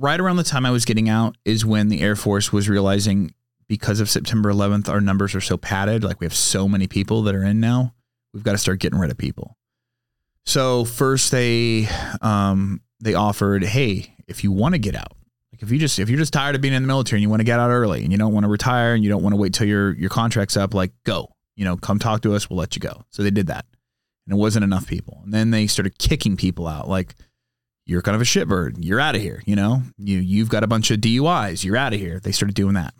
right 0.00 0.18
around 0.18 0.36
the 0.36 0.42
time 0.42 0.64
I 0.64 0.70
was 0.70 0.84
getting 0.84 1.08
out 1.08 1.36
is 1.44 1.64
when 1.64 1.88
the 1.88 2.00
Air 2.00 2.16
Force 2.16 2.52
was 2.52 2.68
realizing 2.68 3.34
because 3.68 4.00
of 4.00 4.08
September 4.08 4.50
11th, 4.50 4.88
our 4.88 5.00
numbers 5.00 5.34
are 5.34 5.40
so 5.40 5.56
padded. 5.56 6.02
Like 6.02 6.20
we 6.20 6.24
have 6.24 6.34
so 6.34 6.66
many 6.66 6.88
people 6.88 7.22
that 7.22 7.34
are 7.34 7.44
in 7.44 7.60
now. 7.60 7.94
We've 8.32 8.42
got 8.42 8.52
to 8.52 8.58
start 8.58 8.80
getting 8.80 8.98
rid 8.98 9.10
of 9.10 9.18
people. 9.18 9.56
So 10.44 10.84
first 10.84 11.30
they 11.30 11.86
um, 12.22 12.80
they 13.00 13.14
offered, 13.14 13.62
hey, 13.62 14.14
if 14.26 14.42
you 14.42 14.52
want 14.52 14.74
to 14.74 14.78
get 14.78 14.96
out, 14.96 15.12
like 15.52 15.62
if 15.62 15.70
you 15.70 15.78
just 15.78 15.98
if 15.98 16.08
you're 16.08 16.18
just 16.18 16.32
tired 16.32 16.54
of 16.54 16.62
being 16.62 16.74
in 16.74 16.82
the 16.82 16.88
military 16.88 17.18
and 17.18 17.22
you 17.22 17.28
want 17.28 17.40
to 17.40 17.44
get 17.44 17.60
out 17.60 17.70
early 17.70 18.02
and 18.02 18.10
you 18.10 18.18
don't 18.18 18.32
want 18.32 18.44
to 18.44 18.48
retire 18.50 18.94
and 18.94 19.04
you 19.04 19.10
don't 19.10 19.22
want 19.22 19.34
to 19.34 19.40
wait 19.40 19.52
till 19.52 19.66
your 19.66 19.92
your 19.92 20.10
contract's 20.10 20.56
up, 20.56 20.72
like 20.72 20.92
go, 21.04 21.28
you 21.56 21.64
know, 21.64 21.76
come 21.76 21.98
talk 21.98 22.22
to 22.22 22.34
us, 22.34 22.48
we'll 22.48 22.58
let 22.58 22.74
you 22.74 22.80
go. 22.80 23.04
So 23.10 23.22
they 23.22 23.30
did 23.30 23.48
that, 23.48 23.66
and 24.26 24.34
it 24.34 24.40
wasn't 24.40 24.64
enough 24.64 24.86
people. 24.86 25.20
And 25.24 25.34
then 25.34 25.50
they 25.50 25.66
started 25.66 25.98
kicking 25.98 26.36
people 26.36 26.66
out, 26.66 26.88
like 26.88 27.14
you're 27.90 28.02
kind 28.02 28.14
of 28.14 28.22
a 28.22 28.24
shitbird, 28.24 28.76
you're 28.78 29.00
out 29.00 29.16
of 29.16 29.20
here. 29.20 29.42
You 29.46 29.56
know, 29.56 29.82
you 29.98 30.18
you've 30.18 30.48
got 30.48 30.62
a 30.62 30.68
bunch 30.68 30.92
of 30.92 31.00
DUIs, 31.00 31.64
you're 31.64 31.76
out 31.76 31.92
of 31.92 31.98
here. 31.98 32.20
They 32.20 32.30
started 32.30 32.54
doing 32.54 32.74
that, 32.74 32.94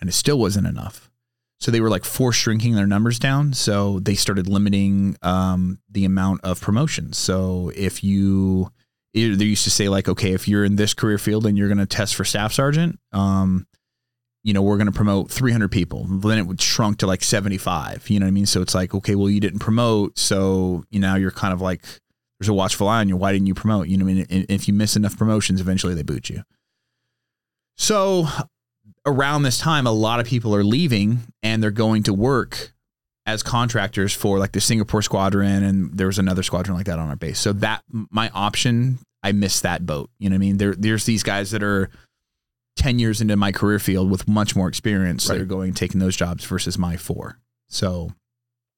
and 0.00 0.08
it 0.08 0.12
still 0.12 0.38
wasn't 0.38 0.68
enough. 0.68 1.10
So 1.58 1.70
they 1.70 1.80
were 1.80 1.90
like 1.90 2.04
force 2.04 2.36
shrinking 2.36 2.74
their 2.74 2.86
numbers 2.86 3.18
down. 3.18 3.52
So 3.52 3.98
they 3.98 4.14
started 4.14 4.48
limiting 4.48 5.16
um, 5.20 5.80
the 5.90 6.04
amount 6.04 6.42
of 6.42 6.60
promotions. 6.60 7.18
So 7.18 7.70
if 7.76 8.02
you, 8.02 8.70
they 9.12 9.20
used 9.20 9.64
to 9.64 9.70
say 9.70 9.90
like, 9.90 10.08
okay, 10.08 10.32
if 10.32 10.48
you're 10.48 10.64
in 10.64 10.76
this 10.76 10.94
career 10.94 11.18
field 11.18 11.44
and 11.44 11.58
you're 11.58 11.68
going 11.68 11.76
to 11.76 11.84
test 11.84 12.14
for 12.14 12.24
staff 12.24 12.54
sergeant, 12.54 12.98
um, 13.12 13.66
you 14.42 14.54
know, 14.54 14.62
we're 14.62 14.78
going 14.78 14.86
to 14.86 14.92
promote 14.92 15.30
300 15.30 15.70
people. 15.70 16.06
Then 16.06 16.38
it 16.38 16.46
would 16.46 16.62
shrunk 16.62 16.98
to 17.00 17.06
like 17.06 17.22
75. 17.22 18.08
You 18.08 18.20
know 18.20 18.24
what 18.24 18.28
I 18.28 18.32
mean? 18.32 18.46
So 18.46 18.62
it's 18.62 18.74
like, 18.74 18.94
okay, 18.94 19.14
well, 19.14 19.28
you 19.28 19.40
didn't 19.40 19.58
promote, 19.58 20.18
so 20.18 20.84
you 20.88 20.98
know 20.98 21.16
you're 21.16 21.30
kind 21.30 21.52
of 21.52 21.60
like 21.60 21.84
there's 22.40 22.48
a 22.48 22.54
watchful 22.54 22.88
eye 22.88 23.00
on 23.00 23.08
you. 23.08 23.16
Why 23.16 23.32
didn't 23.32 23.46
you 23.46 23.54
promote? 23.54 23.88
You 23.88 23.98
know 23.98 24.06
what 24.06 24.12
I 24.12 24.14
mean? 24.14 24.46
If 24.48 24.66
you 24.66 24.74
miss 24.74 24.96
enough 24.96 25.16
promotions, 25.16 25.60
eventually 25.60 25.94
they 25.94 26.02
boot 26.02 26.30
you. 26.30 26.42
So 27.76 28.26
around 29.06 29.42
this 29.42 29.58
time, 29.58 29.86
a 29.86 29.92
lot 29.92 30.20
of 30.20 30.26
people 30.26 30.54
are 30.54 30.64
leaving 30.64 31.20
and 31.42 31.62
they're 31.62 31.70
going 31.70 32.02
to 32.04 32.14
work 32.14 32.72
as 33.26 33.42
contractors 33.42 34.14
for 34.14 34.38
like 34.38 34.52
the 34.52 34.60
Singapore 34.60 35.02
squadron, 35.02 35.62
and 35.62 35.96
there 35.96 36.06
was 36.06 36.18
another 36.18 36.42
squadron 36.42 36.76
like 36.76 36.86
that 36.86 36.98
on 36.98 37.08
our 37.10 37.16
base. 37.16 37.38
So 37.38 37.52
that 37.52 37.84
my 37.90 38.30
option, 38.30 38.98
I 39.22 39.32
missed 39.32 39.62
that 39.62 39.84
boat. 39.84 40.10
You 40.18 40.30
know 40.30 40.34
what 40.34 40.38
I 40.38 40.40
mean? 40.40 40.56
There, 40.56 40.74
there's 40.74 41.04
these 41.04 41.22
guys 41.22 41.50
that 41.50 41.62
are 41.62 41.90
ten 42.76 42.98
years 42.98 43.20
into 43.20 43.36
my 43.36 43.52
career 43.52 43.78
field 43.78 44.10
with 44.10 44.26
much 44.26 44.56
more 44.56 44.66
experience 44.66 45.28
right. 45.28 45.36
that 45.36 45.42
are 45.42 45.46
going 45.46 45.74
taking 45.74 46.00
those 46.00 46.16
jobs 46.16 46.44
versus 46.44 46.78
my 46.78 46.96
four. 46.96 47.38
So, 47.68 48.12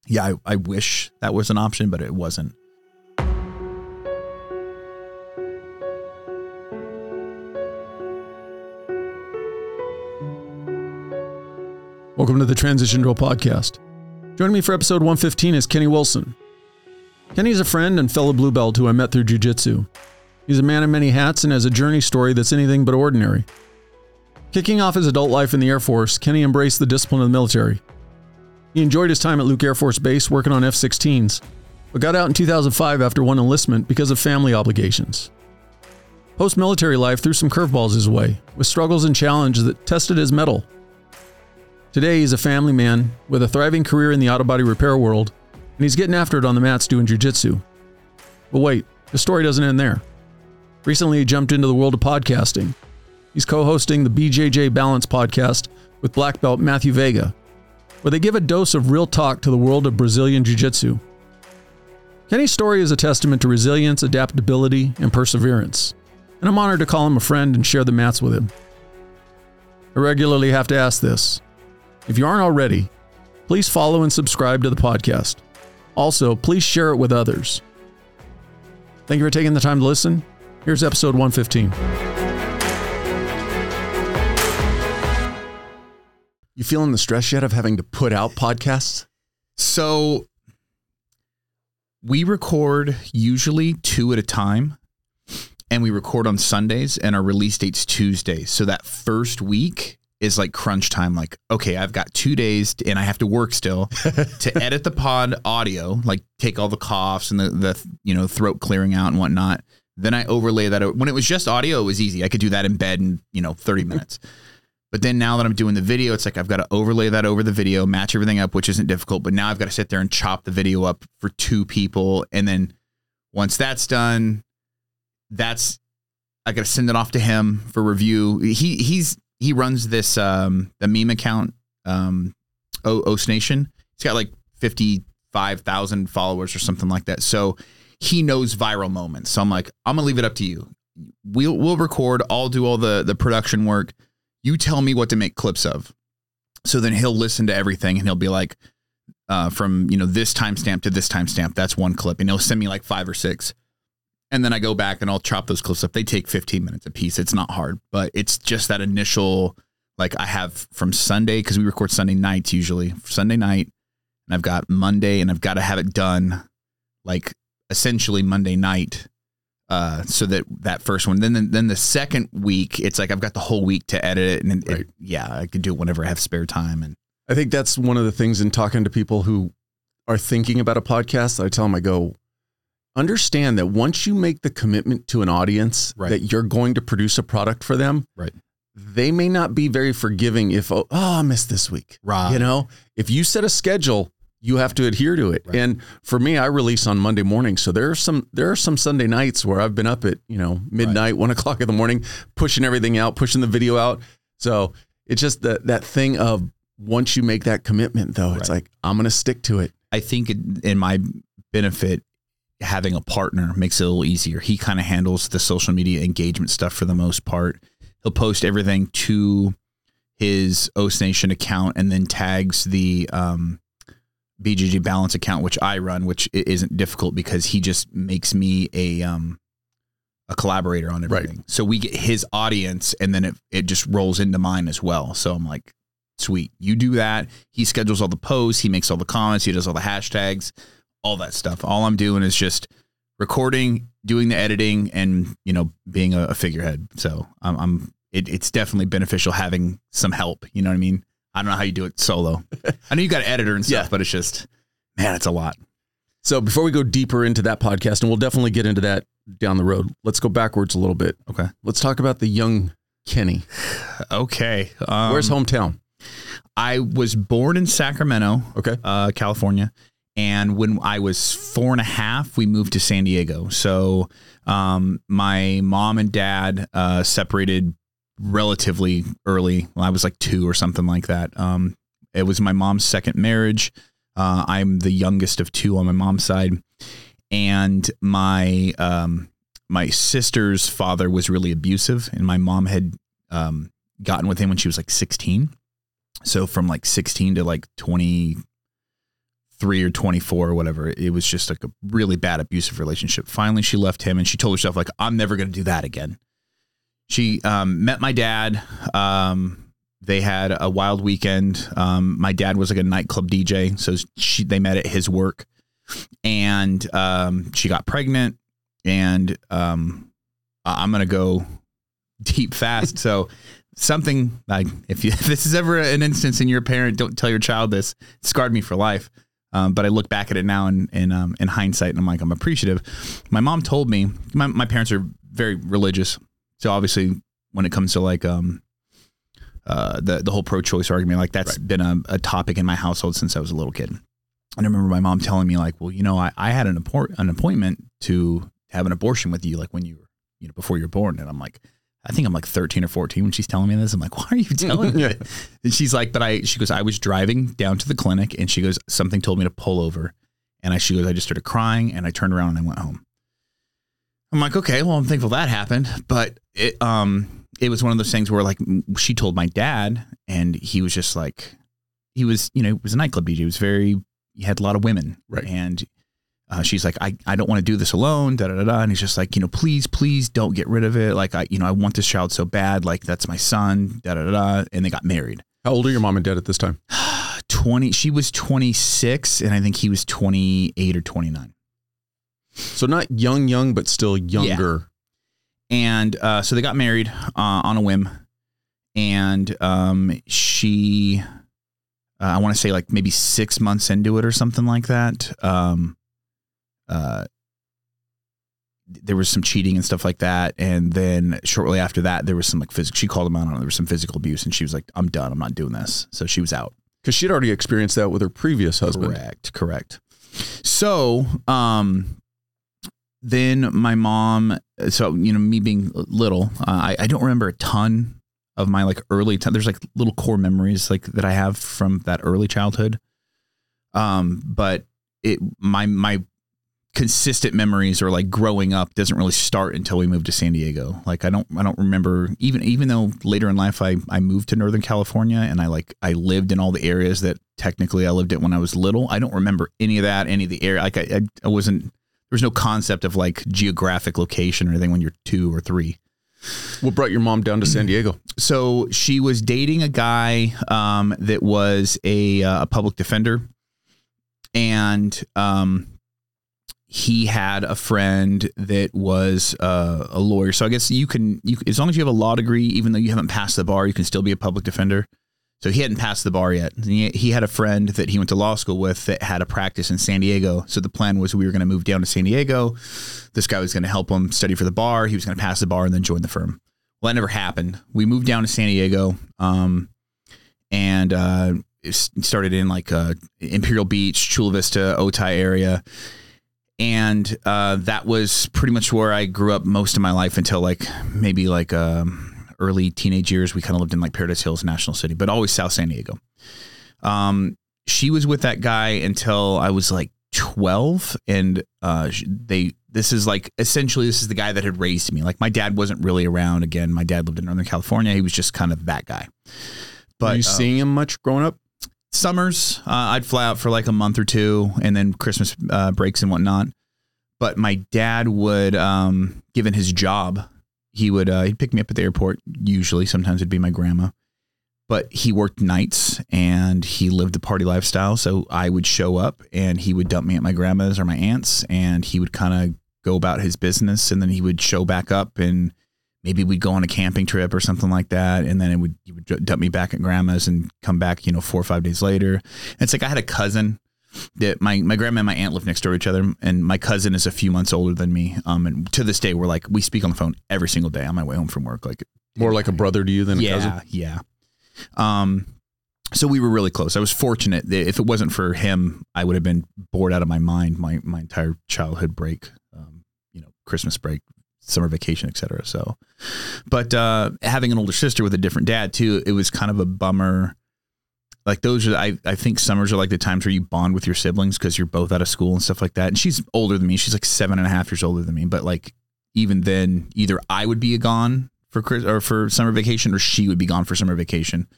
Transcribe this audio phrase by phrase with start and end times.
[0.06, 2.54] yeah, I, I wish that was an option, but it wasn't.
[12.14, 13.78] Welcome to the Transition Drill Podcast.
[14.36, 16.34] Joining me for episode 115 is Kenny Wilson.
[17.34, 19.86] Kenny is a friend and fellow blue belt who I met through jiu-jitsu.
[20.46, 23.46] He's a man of many hats and has a journey story that's anything but ordinary.
[24.52, 27.32] Kicking off his adult life in the Air Force, Kenny embraced the discipline of the
[27.32, 27.80] military.
[28.74, 31.40] He enjoyed his time at Luke Air Force Base working on F 16s,
[31.92, 35.30] but got out in 2005 after one enlistment because of family obligations.
[36.36, 40.30] Post military life threw some curveballs his way, with struggles and challenges that tested his
[40.30, 40.66] mettle
[41.92, 45.30] Today, he's a family man with a thriving career in the auto body repair world,
[45.52, 47.60] and he's getting after it on the mats doing jujitsu.
[48.50, 50.00] But wait, the story doesn't end there.
[50.86, 52.74] Recently, he jumped into the world of podcasting.
[53.34, 55.68] He's co hosting the BJJ Balance podcast
[56.00, 57.34] with black belt Matthew Vega,
[58.00, 60.98] where they give a dose of real talk to the world of Brazilian Jiu Jitsu.
[62.30, 65.92] Kenny's story is a testament to resilience, adaptability, and perseverance,
[66.40, 68.48] and I'm honored to call him a friend and share the mats with him.
[69.94, 71.42] I regularly have to ask this
[72.08, 72.88] if you aren't already,
[73.46, 75.36] please follow and subscribe to the podcast.
[75.94, 77.62] Also, please share it with others.
[79.06, 80.22] Thank you for taking the time to listen.
[80.64, 81.72] Here's episode 115.
[86.54, 89.06] You feeling the stress yet of having to put out podcasts?
[89.56, 90.26] So
[92.02, 94.78] we record usually two at a time
[95.70, 98.50] and we record on Sundays and our release date's Tuesdays.
[98.50, 101.14] So that first week is like crunch time.
[101.14, 103.86] Like, okay, I've got two days to, and I have to work still
[104.40, 108.26] to edit the pod audio, like take all the coughs and the, the, you know,
[108.26, 109.62] throat clearing out and whatnot.
[109.96, 110.96] Then I overlay that.
[110.96, 112.24] When it was just audio, it was easy.
[112.24, 114.18] I could do that in bed in, you know, 30 minutes.
[114.92, 117.24] But then now that I'm doing the video, it's like I've got to overlay that
[117.24, 119.22] over the video, match everything up, which isn't difficult.
[119.22, 122.26] But now I've got to sit there and chop the video up for two people.
[122.30, 122.74] And then
[123.32, 124.42] once that's done,
[125.30, 125.80] that's
[126.44, 128.40] I got to send it off to him for review.
[128.40, 131.52] He he's he runs this um the meme account
[131.84, 132.34] um
[133.28, 133.72] Nation.
[133.96, 137.22] He's got like fifty five thousand followers or something like that.
[137.22, 137.56] So
[137.98, 139.30] he knows viral moments.
[139.30, 140.68] So I'm like, I'm gonna leave it up to you.
[141.24, 142.22] We'll we'll record.
[142.30, 143.92] I'll do all the the production work.
[144.44, 145.92] You tell me what to make clips of.
[146.64, 148.56] So then he'll listen to everything and he'll be like,
[149.28, 151.54] uh, from you know this timestamp to this timestamp.
[151.54, 153.54] That's one clip, and he'll send me like five or six
[154.32, 155.92] and then I go back and I'll chop those clips up.
[155.92, 157.18] They take 15 minutes a piece.
[157.18, 159.56] It's not hard, but it's just that initial
[159.98, 163.70] like I have from Sunday because we record Sunday nights usually Sunday night,
[164.26, 166.48] and I've got Monday, and I've got to have it done
[167.04, 167.34] like
[167.68, 169.06] essentially Monday night.
[169.68, 173.34] Uh, so that that first one, then then the second week, it's like I've got
[173.34, 174.80] the whole week to edit it, and right.
[174.80, 176.82] it, yeah, I can do it whenever I have spare time.
[176.82, 176.94] And
[177.28, 179.52] I think that's one of the things in talking to people who
[180.08, 181.42] are thinking about a podcast.
[181.42, 182.14] I tell them, I go,
[182.96, 186.10] understand that once you make the commitment to an audience right.
[186.10, 188.32] that you're going to produce a product for them, right.
[188.74, 191.98] they may not be very forgiving if, oh, oh I missed this week.
[192.02, 192.32] Right.
[192.32, 194.10] You know, if you set a schedule,
[194.42, 195.42] you have to adhere to it.
[195.46, 195.56] Right.
[195.56, 197.56] And for me, I release on Monday morning.
[197.56, 200.36] So there are some there are some Sunday nights where I've been up at, you
[200.36, 201.16] know, midnight, right.
[201.16, 202.04] one o'clock in the morning,
[202.34, 204.02] pushing everything out, pushing the video out.
[204.40, 204.72] So
[205.06, 208.96] it's just that that thing of once you make that commitment though, it's like, I'm
[208.96, 209.72] gonna stick to it.
[209.92, 210.30] I think
[210.64, 210.98] in my
[211.52, 212.02] benefit
[212.62, 214.40] having a partner makes it a little easier.
[214.40, 217.62] He kind of handles the social media engagement stuff for the most part.
[218.02, 219.54] He'll post everything to
[220.16, 223.60] his Oast Nation account and then tags the um,
[224.42, 229.02] BJJ Balance account, which I run, which isn't difficult because he just makes me a
[229.02, 229.38] um,
[230.28, 231.24] a collaborator on Right.
[231.24, 231.44] everything.
[231.46, 235.14] So we get his audience, and then it it just rolls into mine as well.
[235.14, 235.72] So I'm like,
[236.18, 237.28] sweet, you do that.
[237.50, 240.52] He schedules all the posts, he makes all the comments, he does all the hashtags,
[241.02, 241.64] all that stuff.
[241.64, 242.68] All I'm doing is just
[243.18, 246.88] recording, doing the editing, and you know, being a, a figurehead.
[246.96, 250.44] So I'm, I'm it, it's definitely beneficial having some help.
[250.52, 251.04] You know what I mean?
[251.34, 252.44] I don't know how you do it solo.
[252.90, 253.88] I know you got an editor and stuff, Yeah.
[253.90, 254.46] but it's just,
[254.98, 255.56] man, it's a lot.
[256.24, 259.06] So before we go deeper into that podcast, and we'll definitely get into that
[259.38, 261.16] down the road, let's go backwards a little bit.
[261.30, 261.46] Okay.
[261.64, 262.72] Let's talk about the young
[263.06, 263.42] Kenny.
[264.10, 264.70] Okay.
[264.86, 265.80] Um, Where's hometown?
[266.56, 268.76] I was born in Sacramento, Okay.
[268.84, 269.72] uh, California.
[270.16, 273.48] And when I was four and a half, we moved to San Diego.
[273.48, 274.08] So
[274.46, 277.74] um, my mom and dad uh, separated
[278.20, 279.68] relatively early.
[279.74, 281.38] Well, I was like two or something like that.
[281.38, 281.76] Um,
[282.14, 283.72] it was my mom's second marriage.
[284.14, 286.62] Uh, I'm the youngest of two on my mom's side,
[287.30, 289.30] and my um,
[289.70, 292.94] my sister's father was really abusive, and my mom had
[293.30, 293.70] um,
[294.02, 295.48] gotten with him when she was like 16.
[296.24, 297.66] So from like 16 to like
[299.62, 303.28] 23 or 24 or whatever, it was just like a really bad abusive relationship.
[303.28, 305.84] Finally, she left him and she told herself like, I'm never going to do that
[305.84, 306.18] again.
[307.08, 308.60] She um, met my dad.
[308.92, 311.68] Um, they had a wild weekend.
[311.76, 315.44] Um, my dad was like a nightclub DJ, so she they met at his work,
[316.24, 318.36] and um, she got pregnant.
[318.84, 320.10] And um,
[320.64, 321.46] I'm gonna go
[322.20, 322.98] deep fast.
[322.98, 323.28] so
[323.76, 327.30] something like if, you, if this is ever an instance in you're parent, don't tell
[327.30, 327.94] your child this.
[328.00, 329.08] It scarred me for life.
[329.52, 332.06] Um, but I look back at it now in in, um, in hindsight, and I'm
[332.06, 332.82] like, I'm appreciative.
[333.30, 336.18] My mom told me my, my parents are very religious,
[336.58, 337.20] so obviously
[337.52, 338.62] when it comes to like um
[339.66, 342.74] uh the the whole pro choice argument, like that's been a, a topic in my
[342.76, 343.90] household since I was a little kid.
[343.90, 346.76] And I remember my mom telling me like, well, you know, I, I had an
[346.76, 350.08] apport, an appointment to have an abortion with you, like when you were,
[350.40, 351.60] you know, before you were born, and I'm like.
[352.04, 353.92] I think I'm like 13 or 14 when she's telling me this.
[353.92, 355.04] I'm like, why are you telling me?
[355.64, 358.50] And she's like, but I, she goes, I was driving down to the clinic and
[358.50, 360.14] she goes, something told me to pull over.
[360.62, 362.78] And I, she goes, I just started crying and I turned around and I went
[362.78, 363.04] home.
[364.32, 365.88] I'm like, okay, well, I'm thankful that happened.
[366.08, 368.58] But it, um, it was one of those things where like
[368.96, 371.54] she told my dad and he was just like,
[372.14, 373.36] he was, you know, it was a nightclub DJ.
[373.36, 373.96] He was very,
[374.34, 375.18] he had a lot of women.
[375.28, 375.44] Right.
[375.44, 375.84] And
[376.52, 378.80] uh, she's like, I, I don't want to do this alone, da da da da.
[378.82, 381.14] And he's just like, you know, please, please don't get rid of it.
[381.14, 382.84] Like, I, you know, I want this child so bad.
[382.84, 384.64] Like, that's my son, da da da da.
[384.70, 385.42] And they got married.
[385.64, 386.78] How old are your mom and dad at this time?
[387.48, 391.54] 20, she was 26, and I think he was 28 or 29.
[392.50, 394.88] So not young, young, but still younger.
[395.70, 398.10] And uh, so they got married uh, on a whim.
[398.94, 401.22] And um, she,
[402.20, 405.32] uh, I want to say like maybe six months into it or something like that.
[405.42, 405.96] Um,
[406.92, 407.24] uh,
[408.86, 410.54] there was some cheating and stuff like that.
[410.58, 413.54] And then shortly after that, there was some like physical, she called him out on
[413.54, 413.58] it.
[413.58, 415.32] There was some physical abuse and she was like, I'm done.
[415.32, 416.06] I'm not doing this.
[416.12, 416.74] So she was out.
[417.02, 419.14] Because she'd already experienced that with her previous husband.
[419.14, 420.00] Correct, correct.
[420.62, 422.18] So, um,
[423.22, 424.58] then my mom.
[424.88, 428.20] So you know, me being little, uh, I I don't remember a ton
[428.56, 429.52] of my like early time.
[429.52, 432.98] There's like little core memories like that I have from that early childhood.
[433.94, 434.84] Um, but
[435.22, 436.22] it my my
[436.94, 441.00] consistent memories or like growing up doesn't really start until we moved to San Diego.
[441.06, 444.50] Like I don't I don't remember even even though later in life I I moved
[444.50, 448.10] to Northern California and I like I lived in all the areas that technically I
[448.10, 449.06] lived in when I was little.
[449.10, 450.82] I don't remember any of that, any of the area.
[450.82, 454.90] Like I I, I wasn't there was no concept of like geographic location or anything
[454.90, 455.98] when you're two or three.
[456.80, 458.18] What brought your mom down to San Diego?
[458.36, 463.42] So she was dating a guy um, that was a, uh, a public defender,
[464.52, 465.86] and um,
[466.94, 470.52] he had a friend that was uh, a lawyer.
[470.52, 472.92] So I guess you can, you as long as you have a law degree, even
[472.92, 475.06] though you haven't passed the bar, you can still be a public defender.
[475.62, 476.74] So he hadn't passed the bar yet.
[476.84, 479.46] He, he had a friend that he went to law school with that had a
[479.46, 480.64] practice in San Diego.
[480.66, 482.76] So the plan was we were going to move down to San Diego.
[483.32, 485.06] This guy was going to help him study for the bar.
[485.06, 486.60] He was going to pass the bar and then join the firm.
[487.00, 487.80] Well, that never happened.
[487.94, 489.88] We moved down to San Diego, um,
[490.70, 491.54] and uh,
[491.90, 495.82] started in like uh, Imperial Beach, Chula Vista, Otay area,
[496.82, 500.60] and uh, that was pretty much where I grew up most of my life until
[500.60, 500.84] like
[501.14, 503.54] maybe like um, early teenage years.
[503.54, 506.18] We kind of lived in like Paradise Hills, National City, but always South San Diego.
[507.02, 513.12] Um, she was with that guy until I was like 12 and uh they this
[513.12, 516.02] is like essentially this is the guy that had raised me like my dad wasn't
[516.02, 519.04] really around again my dad lived in northern california he was just kind of that
[519.04, 521.58] guy But but you uh, seeing him much growing up?
[522.12, 525.90] Summers uh, i'd fly out for like a month or two and then christmas uh,
[525.92, 526.68] breaks and whatnot.
[527.40, 530.48] But my dad would um given his job
[530.92, 533.06] he would uh, he'd pick me up at the airport usually.
[533.06, 534.10] Sometimes it'd be my grandma.
[534.88, 538.16] But he worked nights and he lived the party lifestyle.
[538.16, 541.16] So i would show up and he would dump me at my grandma's or my
[541.16, 544.84] aunt's and he would kind of go about his business and then he would show
[544.84, 545.72] back up and
[546.24, 548.94] maybe we'd go on a camping trip or something like that and then it would
[549.04, 551.82] he would dump me back at grandma's and come back you know four or five
[551.82, 552.34] days later.
[552.34, 553.78] And it's like i had a cousin
[554.36, 556.76] that my, my grandma and my aunt live next door to each other and my
[556.78, 559.66] cousin is a few months older than me um and to this day we're like
[559.70, 562.04] we speak on the phone every single day on my way home from work like
[562.36, 563.82] More like a brother to you than a yeah cousin?
[563.88, 564.18] yeah.
[564.96, 565.46] Um
[566.14, 566.94] so we were really close.
[566.94, 570.22] I was fortunate that if it wasn't for him i would have been bored out
[570.22, 574.20] of my mind my my entire childhood break um you know christmas break
[574.64, 575.96] summer vacation etc so
[576.66, 579.78] but uh having an older sister with a different dad too it was kind of
[579.80, 580.56] a bummer.
[581.44, 584.06] Like those are I, I think summers are like the times where you bond with
[584.06, 586.06] your siblings because you're both out of school and stuff like that.
[586.08, 586.96] And she's older than me.
[586.96, 588.44] She's like seven and a half years older than me.
[588.44, 588.94] But like
[589.34, 593.48] even then either i would be gone for Chris or for summer vacation or she
[593.48, 594.68] would be gone for summer vacation.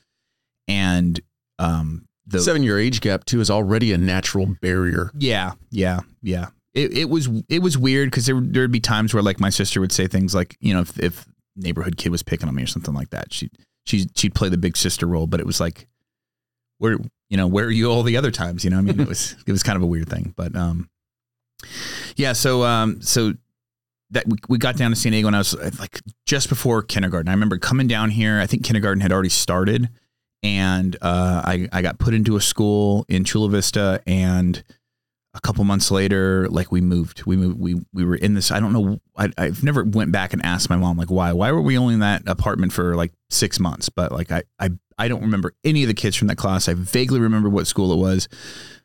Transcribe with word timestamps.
And 0.66 1.20
um 1.58 2.06
the 2.26 2.40
Seven 2.40 2.62
year 2.62 2.78
age 2.78 3.02
gap, 3.02 3.26
too, 3.26 3.40
is 3.40 3.50
already 3.50 3.92
a 3.92 3.98
natural 3.98 4.46
barrier. 4.62 5.10
yeah, 5.18 5.52
yeah, 5.70 6.00
yeah. 6.22 6.46
It, 6.74 6.96
it 6.96 7.08
was 7.08 7.28
it 7.48 7.62
was 7.62 7.78
weird 7.78 8.10
because 8.10 8.26
there 8.26 8.40
there'd 8.40 8.72
be 8.72 8.80
times 8.80 9.14
where 9.14 9.22
like 9.22 9.38
my 9.38 9.50
sister 9.50 9.80
would 9.80 9.92
say 9.92 10.08
things 10.08 10.34
like 10.34 10.56
you 10.60 10.74
know 10.74 10.80
if, 10.80 10.98
if 10.98 11.26
neighborhood 11.56 11.96
kid 11.96 12.10
was 12.10 12.22
picking 12.22 12.48
on 12.48 12.54
me 12.54 12.64
or 12.64 12.66
something 12.66 12.94
like 12.94 13.10
that 13.10 13.32
she 13.32 13.48
she 13.86 14.08
she'd 14.16 14.34
play 14.34 14.48
the 14.48 14.58
big 14.58 14.76
sister 14.76 15.06
role 15.06 15.28
but 15.28 15.38
it 15.38 15.46
was 15.46 15.60
like 15.60 15.86
where 16.78 16.98
you 17.30 17.36
know 17.36 17.46
where 17.46 17.66
are 17.66 17.70
you 17.70 17.90
all 17.90 18.02
the 18.02 18.16
other 18.16 18.30
times? 18.30 18.64
You 18.64 18.70
know 18.70 18.78
I 18.78 18.82
mean 18.82 19.00
it 19.00 19.08
was 19.08 19.36
it 19.46 19.52
was 19.52 19.62
kind 19.62 19.76
of 19.76 19.82
a 19.82 19.86
weird 19.86 20.08
thing 20.08 20.34
but 20.36 20.54
um 20.56 20.88
yeah 22.16 22.32
so 22.32 22.64
um 22.64 23.00
so 23.00 23.34
that 24.10 24.26
we, 24.28 24.36
we 24.48 24.58
got 24.58 24.76
down 24.76 24.90
to 24.90 24.96
San 24.96 25.12
Diego 25.12 25.26
and 25.28 25.36
I 25.36 25.40
was 25.40 25.54
uh, 25.54 25.70
like 25.78 26.00
just 26.26 26.48
before 26.48 26.82
kindergarten. 26.82 27.28
I 27.28 27.32
remember 27.32 27.58
coming 27.58 27.86
down 27.86 28.10
here 28.10 28.40
I 28.40 28.46
think 28.46 28.64
kindergarten 28.64 29.00
had 29.00 29.12
already 29.12 29.28
started 29.28 29.88
and 30.42 30.96
uh, 31.00 31.42
I 31.44 31.68
I 31.72 31.82
got 31.82 31.98
put 31.98 32.14
into 32.14 32.36
a 32.36 32.40
school 32.40 33.06
in 33.08 33.24
Chula 33.24 33.48
Vista 33.48 34.02
and 34.06 34.62
a 35.34 35.40
couple 35.40 35.64
months 35.64 35.90
later, 35.90 36.48
like 36.48 36.70
we 36.70 36.80
moved, 36.80 37.24
we 37.26 37.36
moved, 37.36 37.58
we, 37.58 37.74
we 37.92 38.04
were 38.04 38.14
in 38.14 38.34
this, 38.34 38.52
I 38.52 38.60
don't 38.60 38.72
know. 38.72 39.00
I, 39.16 39.30
I've 39.36 39.64
never 39.64 39.82
went 39.82 40.12
back 40.12 40.32
and 40.32 40.44
asked 40.44 40.70
my 40.70 40.76
mom, 40.76 40.96
like, 40.96 41.10
why, 41.10 41.32
why 41.32 41.50
were 41.50 41.60
we 41.60 41.76
only 41.76 41.94
in 41.94 42.00
that 42.00 42.22
apartment 42.26 42.72
for 42.72 42.94
like 42.94 43.12
six 43.30 43.58
months? 43.58 43.88
But 43.88 44.12
like, 44.12 44.30
I, 44.30 44.44
I, 44.60 44.70
I 44.96 45.08
don't 45.08 45.22
remember 45.22 45.52
any 45.64 45.82
of 45.82 45.88
the 45.88 45.94
kids 45.94 46.14
from 46.14 46.28
that 46.28 46.36
class. 46.36 46.68
I 46.68 46.74
vaguely 46.74 47.18
remember 47.18 47.48
what 47.48 47.66
school 47.66 47.92
it 47.92 47.96
was, 47.96 48.28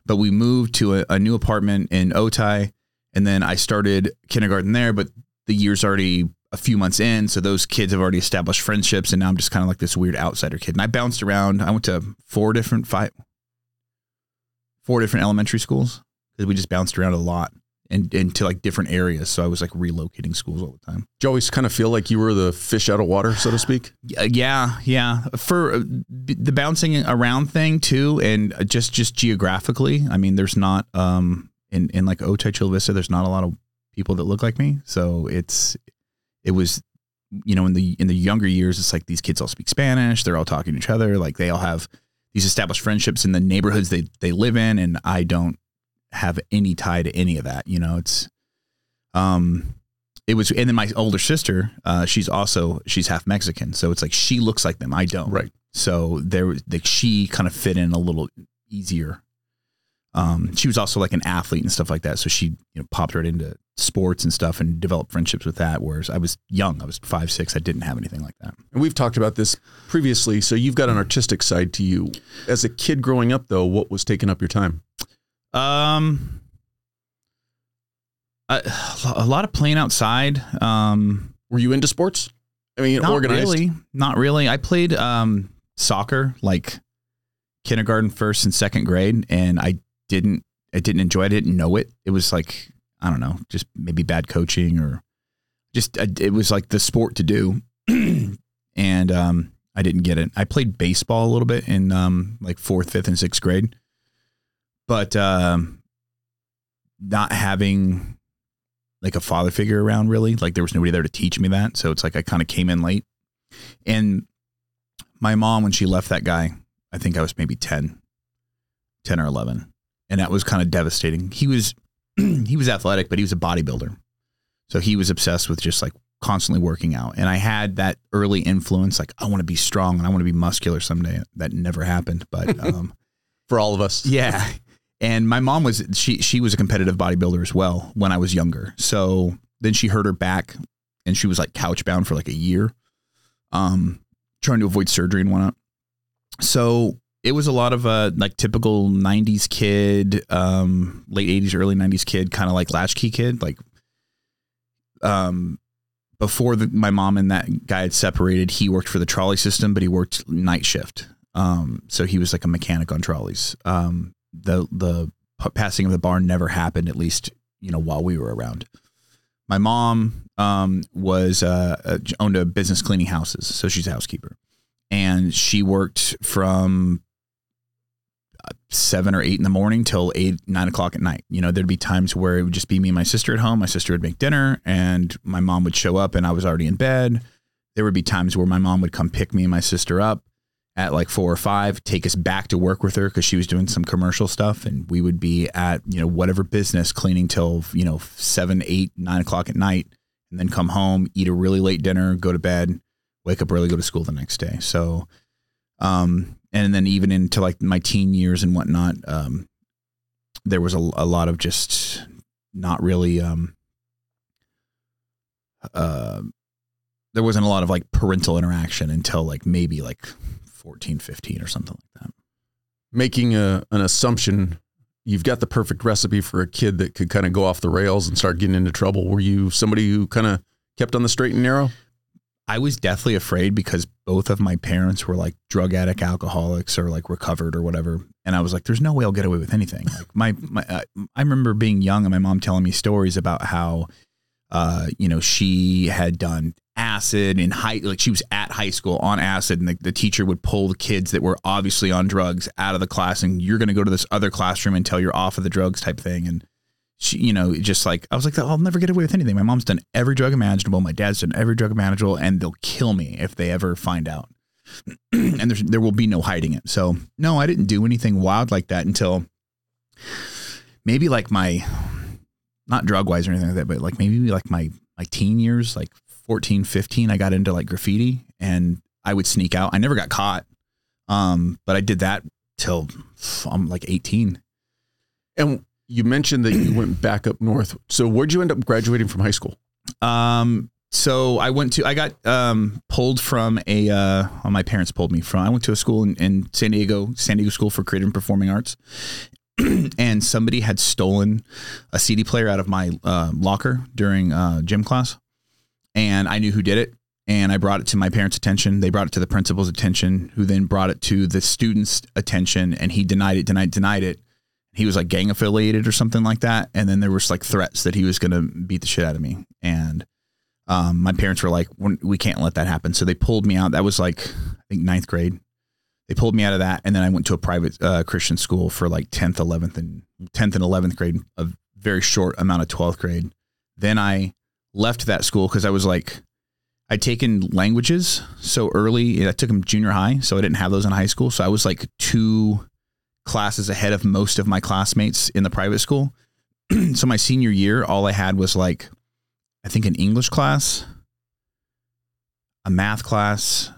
but 0.04 0.16
we 0.16 0.32
moved 0.32 0.74
to 0.76 0.96
a, 0.96 1.04
a 1.08 1.18
new 1.20 1.36
apartment 1.36 1.92
in 1.92 2.10
Otay. 2.10 2.72
and 3.14 3.24
then 3.24 3.44
I 3.44 3.54
started 3.54 4.10
kindergarten 4.28 4.72
there, 4.72 4.92
but 4.92 5.08
the 5.46 5.54
year's 5.54 5.84
already 5.84 6.28
a 6.50 6.56
few 6.56 6.76
months 6.76 6.98
in. 6.98 7.28
So 7.28 7.40
those 7.40 7.64
kids 7.64 7.92
have 7.92 8.00
already 8.00 8.18
established 8.18 8.60
friendships. 8.60 9.12
And 9.12 9.20
now 9.20 9.28
I'm 9.28 9.36
just 9.36 9.52
kind 9.52 9.62
of 9.62 9.68
like 9.68 9.78
this 9.78 9.96
weird 9.96 10.16
outsider 10.16 10.58
kid. 10.58 10.74
And 10.74 10.82
I 10.82 10.88
bounced 10.88 11.22
around. 11.22 11.62
I 11.62 11.70
went 11.70 11.84
to 11.84 12.02
four 12.26 12.52
different, 12.52 12.88
five, 12.88 13.12
four 14.82 15.00
different 15.00 15.22
elementary 15.22 15.60
schools 15.60 16.02
because 16.40 16.48
we 16.48 16.54
just 16.54 16.70
bounced 16.70 16.98
around 16.98 17.12
a 17.12 17.18
lot 17.18 17.52
and 17.90 18.14
into 18.14 18.44
like 18.44 18.62
different 18.62 18.90
areas. 18.90 19.28
So 19.28 19.44
I 19.44 19.46
was 19.46 19.60
like 19.60 19.72
relocating 19.72 20.34
schools 20.34 20.62
all 20.62 20.72
the 20.72 20.90
time. 20.90 21.00
Did 21.18 21.24
you 21.24 21.28
always 21.28 21.50
kind 21.50 21.66
of 21.66 21.72
feel 21.72 21.90
like 21.90 22.10
you 22.10 22.18
were 22.18 22.32
the 22.32 22.50
fish 22.50 22.88
out 22.88 22.98
of 22.98 23.06
water, 23.06 23.34
so 23.34 23.50
to 23.50 23.58
speak? 23.58 23.92
Yeah, 24.02 24.78
yeah. 24.84 25.24
For 25.36 25.74
uh, 25.74 25.80
the 26.08 26.52
bouncing 26.52 27.04
around 27.04 27.50
thing 27.50 27.78
too, 27.78 28.18
and 28.22 28.54
just 28.66 28.94
just 28.94 29.14
geographically, 29.14 30.06
I 30.10 30.16
mean, 30.16 30.36
there's 30.36 30.56
not 30.56 30.86
um 30.94 31.50
in 31.70 31.90
in 31.90 32.06
like 32.06 32.18
Otay 32.18 32.54
Chula 32.54 32.72
Vista, 32.72 32.94
there's 32.94 33.10
not 33.10 33.26
a 33.26 33.28
lot 33.28 33.44
of 33.44 33.54
people 33.94 34.14
that 34.14 34.24
look 34.24 34.42
like 34.42 34.58
me. 34.58 34.78
So 34.84 35.26
it's 35.26 35.76
it 36.42 36.52
was 36.52 36.82
you 37.44 37.54
know 37.54 37.66
in 37.66 37.74
the 37.74 37.96
in 37.98 38.06
the 38.06 38.14
younger 38.14 38.46
years, 38.46 38.78
it's 38.78 38.94
like 38.94 39.04
these 39.04 39.20
kids 39.20 39.42
all 39.42 39.48
speak 39.48 39.68
Spanish. 39.68 40.24
They're 40.24 40.38
all 40.38 40.46
talking 40.46 40.72
to 40.72 40.78
each 40.78 40.88
other. 40.88 41.18
Like 41.18 41.36
they 41.36 41.50
all 41.50 41.58
have 41.58 41.86
these 42.32 42.46
established 42.46 42.80
friendships 42.80 43.26
in 43.26 43.32
the 43.32 43.40
neighborhoods 43.40 43.90
they 43.90 44.04
they 44.20 44.32
live 44.32 44.56
in, 44.56 44.78
and 44.78 44.98
I 45.04 45.24
don't 45.24 45.58
have 46.12 46.38
any 46.50 46.74
tie 46.74 47.02
to 47.02 47.14
any 47.16 47.36
of 47.38 47.44
that. 47.44 47.66
You 47.66 47.78
know, 47.78 47.96
it's 47.98 48.28
um 49.14 49.74
it 50.26 50.34
was 50.34 50.50
and 50.52 50.68
then 50.68 50.74
my 50.76 50.88
older 50.94 51.18
sister 51.18 51.72
uh 51.84 52.04
she's 52.06 52.28
also 52.28 52.78
she's 52.86 53.08
half 53.08 53.26
mexican 53.26 53.72
so 53.72 53.90
it's 53.90 54.02
like 54.02 54.12
she 54.12 54.38
looks 54.38 54.64
like 54.64 54.78
them 54.78 54.94
i 54.94 55.04
don't 55.04 55.30
Right. 55.30 55.50
so 55.74 56.20
there 56.22 56.46
was 56.46 56.62
like 56.70 56.86
she 56.86 57.26
kind 57.26 57.48
of 57.48 57.52
fit 57.54 57.76
in 57.76 57.90
a 57.90 57.98
little 57.98 58.28
easier 58.70 59.22
um 60.14 60.54
she 60.54 60.68
was 60.68 60.78
also 60.78 61.00
like 61.00 61.12
an 61.12 61.22
athlete 61.24 61.62
and 61.62 61.72
stuff 61.72 61.90
like 61.90 62.02
that 62.02 62.20
so 62.20 62.28
she 62.28 62.46
you 62.46 62.56
know 62.76 62.84
popped 62.92 63.16
right 63.16 63.26
into 63.26 63.56
sports 63.76 64.22
and 64.22 64.32
stuff 64.32 64.60
and 64.60 64.78
developed 64.78 65.10
friendships 65.10 65.44
with 65.44 65.56
that 65.56 65.82
whereas 65.82 66.08
i 66.08 66.18
was 66.18 66.36
young 66.48 66.80
i 66.80 66.84
was 66.84 66.98
five 66.98 67.32
six 67.32 67.56
i 67.56 67.58
didn't 67.58 67.82
have 67.82 67.98
anything 67.98 68.20
like 68.20 68.36
that 68.40 68.54
And 68.72 68.80
we've 68.80 68.94
talked 68.94 69.16
about 69.16 69.34
this 69.34 69.56
previously. 69.88 70.40
So 70.40 70.54
you've 70.54 70.76
got 70.76 70.88
an 70.88 70.96
artistic 70.96 71.42
side 71.42 71.72
to 71.74 71.82
you. 71.82 72.12
As 72.46 72.62
a 72.62 72.68
kid 72.68 73.02
growing 73.02 73.32
up, 73.32 73.48
though, 73.48 73.64
what 73.64 73.90
was 73.90 74.04
taking 74.04 74.30
up 74.30 74.40
your 74.40 74.46
time? 74.48 74.82
Um 75.52 76.40
a, 78.48 78.62
a 79.16 79.26
lot 79.26 79.44
of 79.44 79.52
playing 79.52 79.76
outside 79.78 80.42
um 80.62 81.34
Were 81.50 81.58
you 81.58 81.72
into 81.72 81.86
sports? 81.86 82.30
I 82.78 82.82
mean, 82.82 83.02
not 83.02 83.12
organized. 83.12 83.42
really. 83.52 83.70
Not 83.92 84.16
really. 84.16 84.48
I 84.48 84.56
played 84.56 84.92
um 84.94 85.50
soccer 85.76 86.34
like 86.42 86.78
kindergarten 87.64 88.10
first 88.10 88.44
and 88.44 88.52
second 88.54 88.84
grade 88.84 89.24
and 89.28 89.58
i 89.60 89.74
didn't 90.08 90.42
i 90.74 90.80
didn't 90.80 91.00
enjoy 91.00 91.22
it. 91.22 91.26
I 91.26 91.28
didn't 91.28 91.56
know 91.56 91.76
it. 91.76 91.90
It 92.04 92.10
was 92.10 92.32
like 92.32 92.70
i 93.00 93.08
don't 93.10 93.20
know 93.20 93.36
just 93.48 93.66
maybe 93.76 94.02
bad 94.02 94.28
coaching 94.28 94.78
or 94.78 95.02
just 95.74 95.96
it 95.96 96.32
was 96.32 96.50
like 96.50 96.68
the 96.68 96.80
sport 96.80 97.14
to 97.16 97.22
do. 97.22 97.60
And 98.76 99.10
um 99.12 99.52
i 99.74 99.82
didn't 99.82 100.02
get 100.02 100.16
it. 100.18 100.30
I 100.36 100.44
played 100.44 100.78
baseball 100.78 101.26
a 101.28 101.32
little 101.32 101.46
bit 101.46 101.68
in 101.68 101.92
um 101.92 102.38
like 102.40 102.58
fourth 102.58 102.90
fifth 102.90 103.08
and 103.08 103.18
sixth 103.18 103.40
grade 103.42 103.76
but 104.90 105.14
um 105.14 105.78
not 107.00 107.30
having 107.30 108.18
like 109.02 109.14
a 109.14 109.20
father 109.20 109.52
figure 109.52 109.82
around 109.82 110.08
really 110.08 110.34
like 110.34 110.54
there 110.54 110.64
was 110.64 110.74
nobody 110.74 110.90
there 110.90 111.02
to 111.04 111.08
teach 111.08 111.38
me 111.38 111.46
that. 111.46 111.76
So 111.76 111.92
it's 111.92 112.02
like 112.02 112.16
i 112.16 112.22
kind 112.22 112.42
of 112.42 112.48
came 112.48 112.68
in 112.68 112.82
late. 112.82 113.04
And 113.86 114.26
my 115.20 115.36
mom 115.36 115.62
when 115.62 115.70
she 115.70 115.86
left 115.86 116.08
that 116.08 116.24
guy 116.24 116.50
i 116.92 116.98
think 116.98 117.16
i 117.16 117.22
was 117.22 117.38
maybe 117.38 117.54
10 117.54 118.00
10 119.04 119.20
or 119.20 119.26
11 119.26 119.72
and 120.10 120.20
that 120.20 120.28
was 120.30 120.42
kind 120.42 120.60
of 120.60 120.72
devastating. 120.72 121.30
He 121.30 121.46
was 121.46 121.72
he 122.16 122.56
was 122.56 122.68
athletic 122.68 123.08
but 123.08 123.18
he 123.20 123.22
was 123.22 123.32
a 123.32 123.36
bodybuilder. 123.36 123.96
So 124.70 124.80
he 124.80 124.96
was 124.96 125.08
obsessed 125.08 125.48
with 125.48 125.60
just 125.60 125.82
like 125.82 125.92
constantly 126.20 126.60
working 126.60 126.96
out. 126.96 127.14
And 127.16 127.28
i 127.28 127.36
had 127.36 127.76
that 127.76 127.96
early 128.12 128.40
influence 128.40 128.98
like 128.98 129.12
i 129.18 129.24
want 129.26 129.38
to 129.38 129.44
be 129.44 129.54
strong 129.54 129.98
and 129.98 130.06
i 130.06 130.10
want 130.10 130.18
to 130.20 130.24
be 130.32 130.32
muscular 130.32 130.80
someday. 130.80 131.20
That 131.36 131.52
never 131.52 131.84
happened 131.84 132.24
but 132.32 132.58
um 132.66 132.92
For 133.48 133.60
all 133.60 133.72
of 133.74 133.80
us. 133.80 134.04
yeah. 134.04 134.48
And 135.00 135.28
my 135.28 135.40
mom 135.40 135.64
was 135.64 135.82
she 135.94 136.18
she 136.18 136.40
was 136.40 136.52
a 136.52 136.56
competitive 136.56 136.96
bodybuilder 136.96 137.40
as 137.40 137.54
well 137.54 137.90
when 137.94 138.12
I 138.12 138.18
was 138.18 138.34
younger. 138.34 138.74
So 138.76 139.38
then 139.60 139.72
she 139.72 139.88
hurt 139.88 140.06
her 140.06 140.12
back 140.12 140.56
and 141.06 141.16
she 141.16 141.26
was 141.26 141.38
like 141.38 141.54
couch 141.54 141.84
bound 141.84 142.06
for 142.06 142.14
like 142.14 142.28
a 142.28 142.34
year. 142.34 142.72
Um 143.52 144.00
trying 144.42 144.60
to 144.60 144.66
avoid 144.66 144.88
surgery 144.88 145.22
and 145.22 145.30
whatnot. 145.30 145.54
So 146.40 146.98
it 147.22 147.32
was 147.32 147.46
a 147.46 147.52
lot 147.52 147.72
of 147.72 147.86
uh 147.86 148.10
like 148.16 148.36
typical 148.36 148.90
90s 148.90 149.48
kid, 149.48 150.24
um 150.28 151.04
late 151.08 151.28
80s 151.28 151.54
early 151.54 151.74
90s 151.74 152.04
kid, 152.04 152.30
kind 152.30 152.50
of 152.50 152.54
like 152.54 152.70
latchkey 152.70 153.10
kid, 153.10 153.40
like 153.40 153.58
um 155.02 155.58
before 156.18 156.54
the, 156.54 156.68
my 156.68 156.90
mom 156.90 157.16
and 157.16 157.30
that 157.30 157.66
guy 157.66 157.80
had 157.80 157.94
separated, 157.94 158.50
he 158.50 158.68
worked 158.68 158.88
for 158.88 158.98
the 158.98 159.06
trolley 159.06 159.38
system, 159.38 159.72
but 159.72 159.82
he 159.82 159.88
worked 159.88 160.28
night 160.28 160.66
shift. 160.66 161.08
Um, 161.34 161.82
so 161.88 162.04
he 162.04 162.18
was 162.18 162.34
like 162.34 162.44
a 162.44 162.48
mechanic 162.48 162.92
on 162.92 163.00
trolleys. 163.00 163.56
Um, 163.64 164.14
the 164.32 164.66
the 164.70 165.10
passing 165.54 165.86
of 165.86 165.92
the 165.92 165.98
barn 165.98 166.26
never 166.26 166.48
happened. 166.48 166.88
At 166.88 166.96
least 166.96 167.30
you 167.60 167.70
know 167.70 167.78
while 167.78 168.02
we 168.02 168.18
were 168.18 168.34
around. 168.34 168.66
My 169.48 169.58
mom 169.58 170.28
um, 170.38 170.82
was 170.94 171.42
uh, 171.42 171.80
uh, 171.84 171.98
owned 172.20 172.36
a 172.36 172.44
business 172.44 172.82
cleaning 172.82 173.06
houses, 173.06 173.46
so 173.46 173.68
she's 173.68 173.86
a 173.86 173.90
housekeeper, 173.90 174.36
and 174.90 175.34
she 175.34 175.62
worked 175.62 176.16
from 176.22 177.02
uh, 178.44 178.50
seven 178.70 179.14
or 179.14 179.22
eight 179.22 179.38
in 179.38 179.42
the 179.42 179.50
morning 179.50 179.82
till 179.82 180.12
eight 180.14 180.40
nine 180.46 180.68
o'clock 180.68 180.94
at 180.94 181.00
night. 181.00 181.24
You 181.28 181.40
know, 181.40 181.50
there'd 181.50 181.66
be 181.66 181.76
times 181.76 182.14
where 182.14 182.38
it 182.38 182.44
would 182.44 182.54
just 182.54 182.68
be 182.68 182.78
me 182.78 182.90
and 182.90 182.94
my 182.94 183.02
sister 183.02 183.32
at 183.32 183.40
home. 183.40 183.58
My 183.58 183.66
sister 183.66 183.92
would 183.92 184.02
make 184.02 184.18
dinner, 184.18 184.60
and 184.64 185.16
my 185.24 185.40
mom 185.40 185.64
would 185.64 185.76
show 185.76 185.96
up, 185.96 186.14
and 186.14 186.26
I 186.26 186.30
was 186.30 186.46
already 186.46 186.66
in 186.66 186.76
bed. 186.76 187.22
There 187.76 187.84
would 187.84 187.94
be 187.94 188.02
times 188.02 188.36
where 188.36 188.46
my 188.46 188.58
mom 188.58 188.80
would 188.82 188.92
come 188.92 189.10
pick 189.10 189.32
me 189.32 189.44
and 189.44 189.50
my 189.50 189.60
sister 189.60 190.00
up 190.00 190.22
at 190.80 190.94
like 190.94 191.10
four 191.10 191.30
or 191.30 191.36
five, 191.36 191.84
take 191.84 192.06
us 192.06 192.14
back 192.14 192.48
to 192.48 192.56
work 192.56 192.82
with 192.82 192.96
her 192.96 193.08
because 193.08 193.24
she 193.24 193.36
was 193.36 193.46
doing 193.46 193.66
some 193.68 193.84
commercial 193.84 194.26
stuff, 194.26 194.64
and 194.64 194.90
we 194.90 195.02
would 195.02 195.20
be 195.20 195.48
at 195.54 195.82
you 195.86 196.00
know 196.00 196.06
whatever 196.06 196.42
business 196.42 196.90
cleaning 196.92 197.28
till 197.28 197.64
you 197.72 197.84
know 197.84 197.98
seven, 198.16 198.62
eight, 198.66 198.90
nine 198.96 199.20
o'clock 199.20 199.50
at 199.50 199.56
night, 199.56 199.86
and 200.30 200.40
then 200.40 200.48
come 200.48 200.70
home, 200.70 201.06
eat 201.14 201.28
a 201.28 201.32
really 201.32 201.60
late 201.60 201.82
dinner, 201.82 202.14
go 202.14 202.32
to 202.32 202.38
bed, 202.38 202.80
wake 203.24 203.42
up 203.42 203.52
early, 203.52 203.68
go 203.68 203.76
to 203.76 203.82
school 203.82 204.04
the 204.04 204.12
next 204.12 204.38
day. 204.38 204.56
So, 204.60 205.06
um, 205.80 206.36
and 206.52 206.74
then 206.74 206.86
even 206.86 207.12
into 207.12 207.42
like 207.42 207.60
my 207.60 207.78
teen 207.78 208.14
years 208.14 208.42
and 208.42 208.54
whatnot, 208.54 208.94
um, 209.06 209.48
there 210.46 210.62
was 210.62 210.72
a, 210.72 210.78
a 210.78 211.04
lot 211.04 211.28
of 211.28 211.36
just 211.36 212.06
not 212.54 212.82
really 212.82 213.20
um, 213.20 213.54
uh, 215.74 216.22
there 217.12 217.22
wasn't 217.22 217.44
a 217.44 217.48
lot 217.48 217.62
of 217.62 217.68
like 217.70 217.90
parental 217.90 218.38
interaction 218.38 218.88
until 218.88 219.24
like 219.24 219.44
maybe 219.44 219.82
like 219.82 220.08
14, 220.60 220.98
15 220.98 221.42
or 221.42 221.46
something 221.46 221.76
like 221.76 222.02
that. 222.02 222.14
Making 222.92 223.34
a, 223.34 223.62
an 223.70 223.80
assumption, 223.80 224.58
you've 225.04 225.24
got 225.24 225.40
the 225.40 225.46
perfect 225.46 225.84
recipe 225.84 226.20
for 226.20 226.40
a 226.40 226.46
kid 226.46 226.78
that 226.78 226.94
could 226.94 227.08
kind 227.08 227.26
of 227.26 227.32
go 227.32 227.44
off 227.44 227.60
the 227.60 227.70
rails 227.70 228.08
and 228.08 228.18
start 228.18 228.38
getting 228.38 228.54
into 228.54 228.72
trouble. 228.72 229.08
Were 229.08 229.20
you 229.20 229.50
somebody 229.50 229.90
who 229.90 230.06
kind 230.06 230.26
of 230.26 230.42
kept 230.76 230.94
on 230.94 231.02
the 231.02 231.08
straight 231.08 231.32
and 231.32 231.42
narrow? 231.42 231.70
I 232.46 232.58
was 232.58 232.76
deathly 232.76 233.14
afraid 233.14 233.54
because 233.54 233.86
both 234.06 234.28
of 234.28 234.40
my 234.40 234.56
parents 234.56 235.06
were 235.06 235.14
like 235.14 235.36
drug 235.48 235.72
addict 235.72 236.02
alcoholics 236.02 236.78
or 236.78 236.90
like 236.90 237.08
recovered 237.08 237.54
or 237.54 237.62
whatever. 237.62 238.04
And 238.24 238.34
I 238.34 238.40
was 238.40 238.52
like, 238.52 238.64
there's 238.64 238.80
no 238.80 238.92
way 238.92 239.04
I'll 239.04 239.12
get 239.12 239.24
away 239.24 239.38
with 239.38 239.54
anything. 239.54 239.86
Like 239.86 240.14
my, 240.14 240.34
my 240.40 240.64
uh, 240.68 240.82
I 241.14 241.22
remember 241.22 241.54
being 241.54 241.80
young 241.80 242.04
and 242.04 242.10
my 242.10 242.18
mom 242.18 242.40
telling 242.40 242.64
me 242.64 242.72
stories 242.72 243.16
about 243.16 243.42
how, 243.42 243.86
uh, 244.50 244.88
you 244.98 245.08
know, 245.08 245.20
she 245.20 245.86
had 245.86 246.18
done 246.18 246.54
acid 246.80 247.38
in 247.38 247.50
high, 247.50 247.78
like 247.82 248.00
she 248.00 248.10
was 248.10 248.22
at 248.32 248.50
high 248.50 248.70
school 248.70 248.96
on 248.96 249.20
acid 249.20 249.60
and 249.60 249.68
the, 249.68 249.76
the 249.82 249.92
teacher 249.92 250.24
would 250.24 250.42
pull 250.42 250.66
the 250.68 250.74
kids 250.74 251.10
that 251.10 251.22
were 251.22 251.36
obviously 251.44 251.92
on 251.92 252.08
drugs 252.08 252.48
out 252.56 252.74
of 252.74 252.80
the 252.80 252.86
class 252.86 253.22
and 253.22 253.42
you're 253.42 253.58
going 253.58 253.68
to 253.68 253.74
go 253.74 253.84
to 253.84 253.90
this 253.90 254.06
other 254.10 254.30
classroom 254.30 254.74
until 254.74 254.98
you're 254.98 255.14
off 255.14 255.36
of 255.36 255.44
the 255.44 255.50
drugs 255.50 255.82
type 255.82 256.00
thing. 256.00 256.26
And 256.26 256.46
she, 256.96 257.18
you 257.18 257.34
know, 257.34 257.54
just 257.54 257.84
like 257.84 258.06
I 258.10 258.16
was 258.16 258.24
like, 258.24 258.38
I'll 258.38 258.56
never 258.56 258.78
get 258.78 258.88
away 258.88 259.04
with 259.04 259.12
anything. 259.12 259.36
My 259.36 259.42
mom's 259.42 259.64
done 259.64 259.80
every 259.92 260.14
drug 260.14 260.32
imaginable. 260.32 260.80
My 260.80 260.92
dad's 260.92 261.20
done 261.20 261.32
every 261.34 261.54
drug 261.54 261.70
imaginable, 261.70 262.16
and 262.16 262.40
they'll 262.40 262.54
kill 262.62 262.94
me 262.94 263.16
if 263.18 263.34
they 263.34 263.50
ever 263.50 263.76
find 263.76 264.08
out. 264.08 264.28
and 265.12 265.50
there's 265.50 265.62
there 265.62 265.80
will 265.80 265.92
be 265.92 266.06
no 266.06 266.20
hiding 266.20 266.54
it. 266.54 266.68
So 266.68 266.96
no, 267.18 267.38
I 267.38 267.46
didn't 267.46 267.66
do 267.66 267.84
anything 267.84 268.20
wild 268.20 268.50
like 268.50 268.68
that 268.68 268.86
until 268.86 269.24
maybe 270.84 271.08
like 271.08 271.30
my 271.30 271.64
not 272.66 272.84
drug 272.86 273.08
wise 273.08 273.26
or 273.26 273.32
anything 273.32 273.48
like 273.48 273.56
that, 273.56 273.68
but 273.68 273.80
like 273.80 273.98
maybe 273.98 274.18
like 274.30 274.50
my 274.50 274.70
my 274.98 275.04
teen 275.10 275.38
years, 275.38 275.76
like 275.76 275.88
14, 276.30 276.62
15, 276.62 277.10
I 277.10 277.16
got 277.16 277.32
into 277.32 277.52
like 277.52 277.66
graffiti 277.66 278.24
and 278.38 278.80
I 279.04 279.14
would 279.14 279.26
sneak 279.26 279.52
out. 279.52 279.70
I 279.72 279.78
never 279.78 279.96
got 279.96 280.10
caught. 280.10 280.46
Um, 281.08 281.58
but 281.66 281.74
I 281.74 281.80
did 281.80 281.98
that 281.98 282.22
till 282.56 282.88
I'm 283.50 283.68
like 283.68 283.90
18. 283.90 284.40
And 285.36 285.64
you 285.88 286.04
mentioned 286.04 286.44
that 286.44 286.52
you 286.52 286.72
went 286.72 287.02
back 287.02 287.26
up 287.26 287.40
north. 287.40 287.76
So 287.88 288.06
where'd 288.06 288.32
you 288.32 288.42
end 288.42 288.52
up 288.52 288.64
graduating 288.64 289.08
from 289.08 289.22
high 289.22 289.32
school? 289.32 289.58
Um, 290.00 290.70
so 290.92 291.38
I 291.38 291.50
went 291.50 291.72
to, 291.72 291.84
I 291.84 291.94
got 291.94 292.24
um, 292.24 292.80
pulled 292.88 293.20
from 293.20 293.58
a, 293.66 293.90
uh, 293.90 294.28
well, 294.44 294.52
my 294.52 294.62
parents 294.62 294.92
pulled 294.92 295.10
me 295.10 295.22
from, 295.22 295.40
I 295.40 295.48
went 295.48 295.64
to 295.64 295.72
a 295.72 295.76
school 295.76 296.04
in, 296.04 296.14
in 296.14 296.48
San 296.52 296.70
Diego, 296.70 297.12
San 297.16 297.38
Diego 297.38 297.50
School 297.50 297.70
for 297.70 297.82
Creative 297.82 298.06
and 298.06 298.14
Performing 298.14 298.50
Arts. 298.50 298.76
and 299.98 300.22
somebody 300.22 300.60
had 300.60 300.78
stolen 300.78 301.42
a 301.92 301.98
CD 301.98 302.22
player 302.22 302.48
out 302.48 302.60
of 302.60 302.68
my 302.68 302.92
uh, 303.02 303.32
locker 303.34 303.84
during 303.96 304.32
uh, 304.32 304.62
gym 304.62 304.84
class. 304.84 305.18
And 305.94 306.28
I 306.28 306.38
knew 306.38 306.52
who 306.52 306.62
did 306.62 306.78
it. 306.78 306.94
And 307.26 307.52
I 307.52 307.58
brought 307.58 307.80
it 307.80 307.86
to 307.88 307.96
my 307.96 308.08
parents' 308.08 308.36
attention. 308.36 308.80
They 308.80 308.90
brought 308.90 309.06
it 309.06 309.12
to 309.12 309.20
the 309.20 309.26
principal's 309.26 309.68
attention, 309.68 310.32
who 310.34 310.44
then 310.44 310.64
brought 310.64 310.90
it 310.90 311.00
to 311.02 311.26
the 311.26 311.40
student's 311.40 312.02
attention. 312.16 312.74
And 312.74 312.90
he 312.90 313.04
denied 313.04 313.36
it, 313.36 313.46
denied, 313.46 313.70
denied 313.70 314.02
it. 314.02 314.20
He 314.72 314.86
was 314.86 314.96
like 314.96 315.08
gang 315.08 315.30
affiliated 315.30 315.86
or 315.86 315.92
something 315.92 316.22
like 316.22 316.40
that. 316.40 316.70
And 316.74 316.88
then 316.88 317.00
there 317.00 317.10
was 317.10 317.30
like 317.30 317.44
threats 317.44 317.84
that 317.84 317.94
he 317.94 318.04
was 318.04 318.18
going 318.18 318.32
to 318.32 318.42
beat 318.42 318.80
the 318.80 318.86
shit 318.86 319.04
out 319.04 319.14
of 319.14 319.20
me. 319.20 319.44
And 319.62 320.04
um, 320.66 321.00
my 321.00 321.12
parents 321.12 321.42
were 321.42 321.50
like, 321.50 321.68
we 321.78 322.18
can't 322.18 322.40
let 322.40 322.54
that 322.54 322.66
happen. 322.66 322.94
So 322.94 323.04
they 323.04 323.14
pulled 323.14 323.46
me 323.46 323.56
out. 323.56 323.72
That 323.72 323.84
was 323.84 323.98
like, 323.98 324.26
I 324.26 324.62
think 324.68 324.82
ninth 324.82 325.06
grade 325.06 325.38
they 326.10 326.14
pulled 326.14 326.34
me 326.34 326.42
out 326.42 326.52
of 326.52 326.58
that 326.58 326.82
and 326.84 326.94
then 326.94 327.04
i 327.04 327.08
went 327.08 327.24
to 327.24 327.34
a 327.34 327.38
private 327.38 327.78
uh, 327.80 328.02
christian 328.02 328.36
school 328.36 328.68
for 328.68 328.88
like 328.88 329.10
10th 329.10 329.36
11th 329.36 329.78
and 329.78 330.02
10th 330.32 330.56
and 330.56 330.64
11th 330.64 330.96
grade 330.96 331.20
a 331.38 331.46
very 331.76 332.02
short 332.02 332.34
amount 332.36 332.60
of 332.60 332.68
12th 332.68 332.98
grade 332.98 333.32
then 333.76 333.96
i 333.96 334.34
left 334.74 335.06
that 335.06 335.24
school 335.24 335.48
because 335.48 335.64
i 335.64 335.70
was 335.70 335.84
like 335.84 336.20
i'd 336.90 337.02
taken 337.02 337.40
languages 337.52 338.22
so 338.40 338.70
early 338.74 339.26
i 339.28 339.32
took 339.32 339.48
them 339.48 339.64
junior 339.64 339.90
high 339.90 340.18
so 340.20 340.36
i 340.36 340.40
didn't 340.40 340.56
have 340.56 340.70
those 340.70 340.84
in 340.84 340.92
high 340.92 341.06
school 341.06 341.30
so 341.30 341.44
i 341.44 341.48
was 341.48 341.64
like 341.64 341.88
two 341.98 342.66
classes 343.24 343.68
ahead 343.68 343.92
of 343.92 344.04
most 344.04 344.38
of 344.38 344.46
my 344.46 344.60
classmates 344.60 345.28
in 345.30 345.42
the 345.42 345.50
private 345.50 345.78
school 345.78 346.12
so 346.94 347.06
my 347.06 347.16
senior 347.16 347.50
year 347.50 347.84
all 347.84 348.06
i 348.06 348.12
had 348.12 348.36
was 348.36 348.56
like 348.56 348.88
i 349.64 349.68
think 349.68 349.84
an 349.84 349.94
english 349.96 350.28
class 350.28 350.86
a 352.64 352.70
math 352.70 353.02
class 353.02 353.70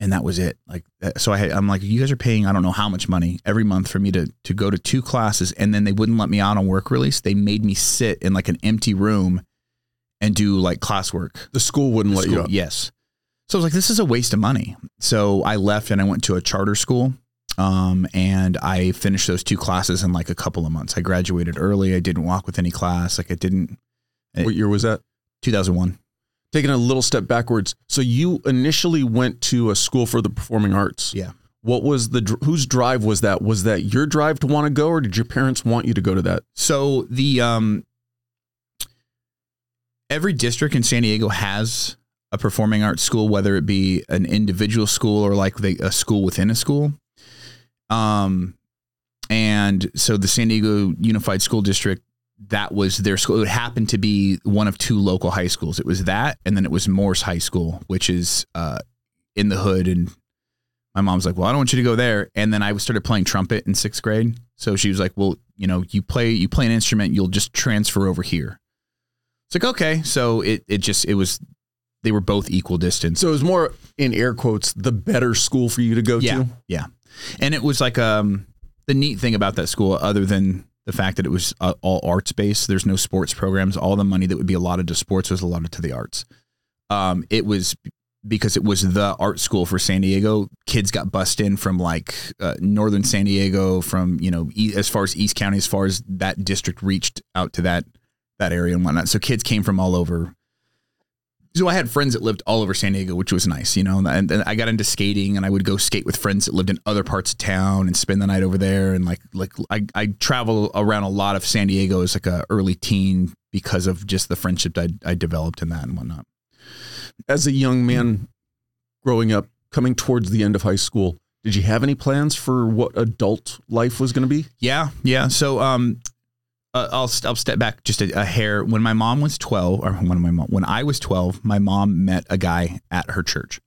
and 0.00 0.12
that 0.12 0.22
was 0.22 0.38
it. 0.38 0.58
Like, 0.66 0.84
uh, 1.02 1.12
so 1.16 1.32
I 1.32 1.38
had, 1.38 1.50
I'm 1.50 1.66
like, 1.66 1.82
you 1.82 1.98
guys 2.00 2.12
are 2.12 2.16
paying, 2.16 2.46
I 2.46 2.52
don't 2.52 2.62
know 2.62 2.72
how 2.72 2.88
much 2.88 3.08
money 3.08 3.40
every 3.44 3.64
month 3.64 3.90
for 3.90 3.98
me 3.98 4.12
to, 4.12 4.32
to 4.44 4.54
go 4.54 4.70
to 4.70 4.78
two 4.78 5.02
classes. 5.02 5.52
And 5.52 5.74
then 5.74 5.84
they 5.84 5.92
wouldn't 5.92 6.18
let 6.18 6.30
me 6.30 6.40
out 6.40 6.56
on 6.56 6.66
work 6.66 6.90
release. 6.90 7.20
They 7.20 7.34
made 7.34 7.64
me 7.64 7.74
sit 7.74 8.18
in 8.22 8.32
like 8.32 8.48
an 8.48 8.58
empty 8.62 8.94
room 8.94 9.42
and 10.20 10.34
do 10.34 10.58
like 10.58 10.80
classwork. 10.80 11.30
The 11.52 11.60
school 11.60 11.92
wouldn't 11.92 12.14
The 12.14 12.18
let 12.20 12.24
school- 12.24 12.34
you 12.38 12.42
up. 12.44 12.50
Yes. 12.50 12.90
So 13.48 13.58
I 13.58 13.60
was 13.60 13.64
like, 13.64 13.72
this 13.72 13.88
is 13.90 13.98
a 13.98 14.04
waste 14.04 14.32
of 14.34 14.40
money. 14.40 14.76
So 15.00 15.42
I 15.42 15.56
left 15.56 15.90
and 15.90 16.00
I 16.00 16.04
went 16.04 16.22
to 16.24 16.34
a 16.34 16.40
charter 16.42 16.74
school. 16.74 17.14
Um, 17.56 18.06
and 18.14 18.56
I 18.58 18.92
finished 18.92 19.26
those 19.26 19.42
two 19.42 19.56
classes 19.56 20.02
in 20.04 20.12
like 20.12 20.28
a 20.30 20.34
couple 20.34 20.64
of 20.66 20.70
months. 20.70 20.96
I 20.96 21.00
graduated 21.00 21.58
early. 21.58 21.94
I 21.94 21.98
didn't 22.00 22.24
walk 22.24 22.46
with 22.46 22.58
any 22.58 22.70
class. 22.70 23.18
Like 23.18 23.32
I 23.32 23.34
didn't, 23.34 23.78
What 24.34 24.54
year 24.54 24.68
was 24.68 24.82
that? 24.82 25.00
2001. 25.42 25.98
Taking 26.52 26.70
a 26.70 26.76
little 26.76 27.02
step 27.02 27.26
backwards. 27.26 27.74
So 27.88 28.00
you 28.00 28.40
initially 28.46 29.02
went 29.02 29.40
to 29.42 29.70
a 29.70 29.76
school 29.76 30.06
for 30.06 30.22
the 30.22 30.30
performing 30.30 30.72
arts. 30.72 31.12
Yeah. 31.14 31.32
What 31.62 31.82
was 31.82 32.10
the 32.10 32.38
whose 32.44 32.64
drive 32.66 33.02
was 33.02 33.22
that? 33.22 33.42
Was 33.42 33.64
that 33.64 33.82
your 33.82 34.06
drive 34.06 34.38
to 34.40 34.46
want 34.46 34.66
to 34.66 34.70
go, 34.70 34.88
or 34.88 35.00
did 35.00 35.16
your 35.16 35.24
parents 35.26 35.64
want 35.64 35.86
you 35.86 35.94
to 35.94 36.00
go 36.00 36.14
to 36.14 36.22
that? 36.22 36.44
So 36.54 37.02
the 37.10 37.40
um 37.40 37.84
every 40.10 40.32
district 40.32 40.74
in 40.74 40.82
San 40.82 41.02
Diego 41.02 41.28
has 41.28 41.96
a 42.32 42.38
performing 42.38 42.82
arts 42.82 43.02
school, 43.02 43.28
whether 43.28 43.56
it 43.56 43.66
be 43.66 44.04
an 44.08 44.26
individual 44.26 44.86
school 44.86 45.22
or 45.22 45.34
like 45.34 45.56
they, 45.56 45.76
a 45.76 45.90
school 45.90 46.22
within 46.22 46.50
a 46.50 46.54
school. 46.54 46.92
Um, 47.90 48.54
and 49.30 49.90
so 49.94 50.16
the 50.16 50.28
San 50.28 50.48
Diego 50.48 50.94
Unified 51.00 51.42
School 51.42 51.62
District, 51.62 52.02
that 52.48 52.72
was 52.72 52.98
their 52.98 53.16
school. 53.16 53.42
It 53.42 53.48
happened 53.48 53.88
to 53.90 53.98
be 53.98 54.38
one 54.44 54.68
of 54.68 54.78
two 54.78 54.98
local 54.98 55.30
high 55.30 55.48
schools. 55.48 55.80
It 55.80 55.86
was 55.86 56.04
that, 56.04 56.38
and 56.44 56.56
then 56.56 56.64
it 56.64 56.70
was 56.70 56.88
Morse 56.88 57.22
High 57.22 57.38
School, 57.38 57.82
which 57.88 58.08
is 58.08 58.46
uh, 58.54 58.78
in 59.34 59.48
the 59.48 59.56
hood. 59.56 59.88
And 59.88 60.10
my 60.94 61.00
mom's 61.00 61.26
like, 61.26 61.36
"Well, 61.36 61.48
I 61.48 61.50
don't 61.50 61.58
want 61.58 61.72
you 61.72 61.78
to 61.78 61.82
go 61.82 61.96
there." 61.96 62.30
And 62.34 62.54
then 62.54 62.62
I 62.62 62.74
started 62.76 63.02
playing 63.02 63.24
trumpet 63.24 63.66
in 63.66 63.74
sixth 63.74 64.02
grade. 64.02 64.38
So 64.54 64.76
she 64.76 64.88
was 64.88 65.00
like, 65.00 65.12
"Well, 65.16 65.36
you 65.56 65.66
know, 65.66 65.82
you 65.90 66.00
play 66.00 66.30
you 66.30 66.48
play 66.48 66.66
an 66.66 66.72
instrument, 66.72 67.12
you'll 67.12 67.28
just 67.28 67.52
transfer 67.52 68.06
over 68.06 68.22
here." 68.22 68.60
It's 69.48 69.54
like 69.54 69.70
okay, 69.70 70.02
so 70.02 70.42
it 70.42 70.64
it 70.68 70.78
just 70.78 71.06
it 71.06 71.14
was 71.14 71.40
they 72.02 72.12
were 72.12 72.20
both 72.20 72.50
equal 72.50 72.78
distance. 72.78 73.20
So 73.20 73.28
it 73.28 73.32
was 73.32 73.42
more 73.44 73.72
in 73.96 74.12
air 74.14 74.34
quotes 74.34 74.72
the 74.74 74.92
better 74.92 75.34
school 75.34 75.68
for 75.68 75.80
you 75.80 75.94
to 75.94 76.02
go 76.02 76.18
yeah, 76.18 76.36
to. 76.36 76.48
yeah, 76.68 76.86
and 77.40 77.54
it 77.54 77.62
was 77.62 77.80
like 77.80 77.98
um 77.98 78.46
the 78.86 78.94
neat 78.94 79.18
thing 79.18 79.34
about 79.34 79.56
that 79.56 79.68
school, 79.68 79.94
other 79.94 80.24
than 80.24 80.64
the 80.86 80.92
fact 80.92 81.18
that 81.18 81.26
it 81.26 81.30
was 81.30 81.54
uh, 81.60 81.74
all 81.82 82.00
arts 82.02 82.32
based, 82.32 82.68
there's 82.68 82.86
no 82.86 82.96
sports 82.96 83.34
programs. 83.34 83.76
All 83.76 83.96
the 83.96 84.04
money 84.04 84.26
that 84.26 84.36
would 84.36 84.46
be 84.46 84.54
allotted 84.54 84.88
to 84.88 84.94
sports 84.94 85.30
was 85.30 85.42
allotted 85.42 85.72
to 85.72 85.82
the 85.82 85.92
arts. 85.92 86.24
Um, 86.88 87.24
it 87.28 87.44
was 87.44 87.76
because 88.26 88.56
it 88.56 88.64
was 88.64 88.94
the 88.94 89.14
art 89.18 89.38
school 89.38 89.66
for 89.66 89.78
San 89.78 90.00
Diego. 90.00 90.48
Kids 90.66 90.90
got 90.90 91.12
bussed 91.12 91.40
in 91.40 91.56
from 91.56 91.78
like 91.78 92.14
uh, 92.40 92.54
northern 92.60 93.04
San 93.04 93.26
Diego, 93.26 93.80
from 93.80 94.18
you 94.20 94.30
know 94.30 94.50
e- 94.54 94.72
as 94.74 94.88
far 94.88 95.04
as 95.04 95.16
East 95.16 95.36
County, 95.36 95.58
as 95.58 95.66
far 95.66 95.84
as 95.84 96.02
that 96.08 96.44
district 96.44 96.82
reached 96.82 97.22
out 97.34 97.52
to 97.54 97.62
that 97.62 97.84
that 98.38 98.52
area 98.52 98.74
and 98.74 98.84
whatnot. 98.84 99.08
So 99.08 99.18
kids 99.18 99.42
came 99.42 99.62
from 99.62 99.80
all 99.80 99.94
over 99.94 100.34
so 101.58 101.66
I 101.66 101.74
had 101.74 101.90
friends 101.90 102.14
that 102.14 102.22
lived 102.22 102.42
all 102.46 102.62
over 102.62 102.74
San 102.74 102.92
Diego, 102.92 103.14
which 103.14 103.32
was 103.32 103.46
nice, 103.46 103.76
you 103.76 103.82
know. 103.82 103.98
And, 103.98 104.30
and 104.30 104.42
I 104.46 104.54
got 104.54 104.68
into 104.68 104.84
skating, 104.84 105.36
and 105.36 105.44
I 105.44 105.50
would 105.50 105.64
go 105.64 105.76
skate 105.76 106.06
with 106.06 106.16
friends 106.16 106.46
that 106.46 106.54
lived 106.54 106.70
in 106.70 106.78
other 106.86 107.02
parts 107.02 107.32
of 107.32 107.38
town 107.38 107.86
and 107.86 107.96
spend 107.96 108.22
the 108.22 108.26
night 108.26 108.42
over 108.42 108.58
there. 108.58 108.94
And 108.94 109.04
like 109.04 109.20
like 109.34 109.52
I 109.70 109.86
I 109.94 110.06
travel 110.06 110.70
around 110.74 111.02
a 111.02 111.08
lot 111.08 111.36
of 111.36 111.44
San 111.44 111.66
Diego 111.66 112.02
as 112.02 112.14
like 112.14 112.26
a 112.26 112.44
early 112.48 112.74
teen 112.74 113.34
because 113.50 113.86
of 113.86 114.06
just 114.06 114.28
the 114.28 114.36
friendship 114.36 114.78
I 114.78 114.88
I 115.04 115.14
developed 115.14 115.62
in 115.62 115.68
that 115.70 115.84
and 115.84 115.96
whatnot. 115.96 116.26
As 117.28 117.46
a 117.46 117.52
young 117.52 117.84
man 117.84 118.28
growing 119.02 119.32
up, 119.32 119.46
coming 119.72 119.94
towards 119.94 120.30
the 120.30 120.42
end 120.42 120.54
of 120.54 120.62
high 120.62 120.76
school, 120.76 121.16
did 121.42 121.54
you 121.56 121.62
have 121.62 121.82
any 121.82 121.94
plans 121.94 122.34
for 122.34 122.68
what 122.68 122.96
adult 122.96 123.58
life 123.68 123.98
was 123.98 124.12
going 124.12 124.22
to 124.22 124.28
be? 124.28 124.46
Yeah, 124.58 124.90
yeah. 125.02 125.28
So 125.28 125.60
um, 125.60 126.00
uh, 126.78 126.88
I'll 126.92 127.10
I'll 127.24 127.36
step 127.36 127.58
back 127.58 127.84
just 127.84 128.00
a, 128.00 128.20
a, 128.20 128.24
hair. 128.24 128.64
When 128.64 128.82
my 128.82 128.92
mom 128.92 129.20
was 129.20 129.36
twelve, 129.38 129.80
or 129.80 129.92
when 129.92 130.20
my 130.20 130.30
mom 130.30 130.46
when 130.48 130.64
I 130.64 130.82
was 130.82 131.00
twelve, 131.00 131.44
my 131.44 131.58
mom 131.58 132.04
met 132.04 132.24
a 132.30 132.38
guy 132.38 132.80
at 132.90 133.10
her 133.10 133.22
church, 133.22 133.60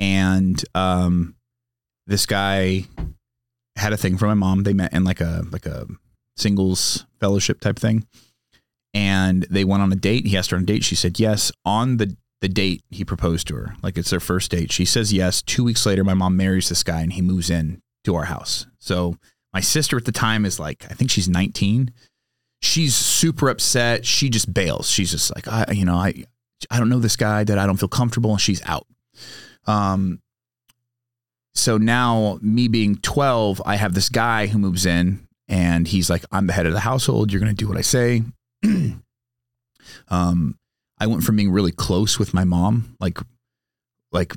and 0.00 0.62
um, 0.74 1.36
this 2.06 2.26
guy 2.26 2.84
had 3.76 3.92
a 3.92 3.96
thing 3.96 4.16
for 4.16 4.26
my 4.26 4.34
mom. 4.34 4.62
They 4.62 4.72
met 4.72 4.92
in 4.92 5.04
like 5.04 5.20
a 5.20 5.44
like 5.50 5.66
a 5.66 5.86
singles 6.36 7.06
fellowship 7.20 7.60
type 7.60 7.78
thing, 7.78 8.06
and 8.94 9.46
they 9.50 9.64
went 9.64 9.82
on 9.82 9.92
a 9.92 9.96
date. 9.96 10.26
He 10.26 10.36
asked 10.36 10.50
her 10.50 10.56
on 10.56 10.62
a 10.62 10.66
date. 10.66 10.84
She 10.84 10.94
said 10.94 11.20
yes. 11.20 11.52
On 11.64 11.98
the 11.98 12.16
the 12.40 12.48
date, 12.48 12.82
he 12.90 13.04
proposed 13.04 13.46
to 13.48 13.56
her. 13.56 13.76
Like 13.82 13.98
it's 13.98 14.10
their 14.10 14.20
first 14.20 14.50
date. 14.50 14.72
She 14.72 14.84
says 14.84 15.12
yes. 15.12 15.42
Two 15.42 15.64
weeks 15.64 15.84
later, 15.84 16.04
my 16.04 16.14
mom 16.14 16.36
marries 16.36 16.68
this 16.68 16.82
guy, 16.82 17.02
and 17.02 17.12
he 17.12 17.22
moves 17.22 17.50
in 17.50 17.82
to 18.04 18.14
our 18.14 18.24
house. 18.24 18.66
So 18.78 19.16
my 19.52 19.60
sister 19.60 19.96
at 19.96 20.04
the 20.04 20.12
time 20.12 20.44
is 20.44 20.60
like, 20.60 20.84
I 20.90 20.94
think 20.94 21.10
she's 21.10 21.28
19 21.28 21.92
she's 22.60 22.94
super 22.94 23.48
upset. 23.48 24.04
She 24.04 24.28
just 24.28 24.52
bails. 24.52 24.90
She's 24.90 25.10
just 25.10 25.34
like, 25.34 25.48
I, 25.48 25.72
you 25.72 25.84
know, 25.84 25.96
I, 25.96 26.24
I 26.70 26.78
don't 26.78 26.88
know 26.88 26.98
this 26.98 27.16
guy 27.16 27.44
that 27.44 27.58
I 27.58 27.66
don't 27.66 27.76
feel 27.76 27.88
comfortable, 27.88 28.32
and 28.32 28.40
she's 28.40 28.62
out. 28.64 28.86
Um. 29.66 30.20
So 31.54 31.76
now, 31.76 32.38
me 32.40 32.68
being 32.68 32.96
twelve, 32.96 33.60
I 33.66 33.76
have 33.76 33.94
this 33.94 34.08
guy 34.08 34.46
who 34.46 34.58
moves 34.58 34.86
in, 34.86 35.26
and 35.48 35.88
he's 35.88 36.08
like, 36.08 36.24
I'm 36.30 36.46
the 36.46 36.52
head 36.52 36.66
of 36.66 36.72
the 36.72 36.80
household. 36.80 37.32
You're 37.32 37.40
going 37.40 37.54
to 37.54 37.56
do 37.56 37.68
what 37.68 37.78
I 37.78 37.82
say. 37.82 38.22
um, 40.08 40.58
I 41.00 41.06
went 41.06 41.24
from 41.24 41.36
being 41.36 41.50
really 41.50 41.72
close 41.72 42.18
with 42.18 42.34
my 42.34 42.44
mom, 42.44 42.96
like, 43.00 43.18
like 44.12 44.34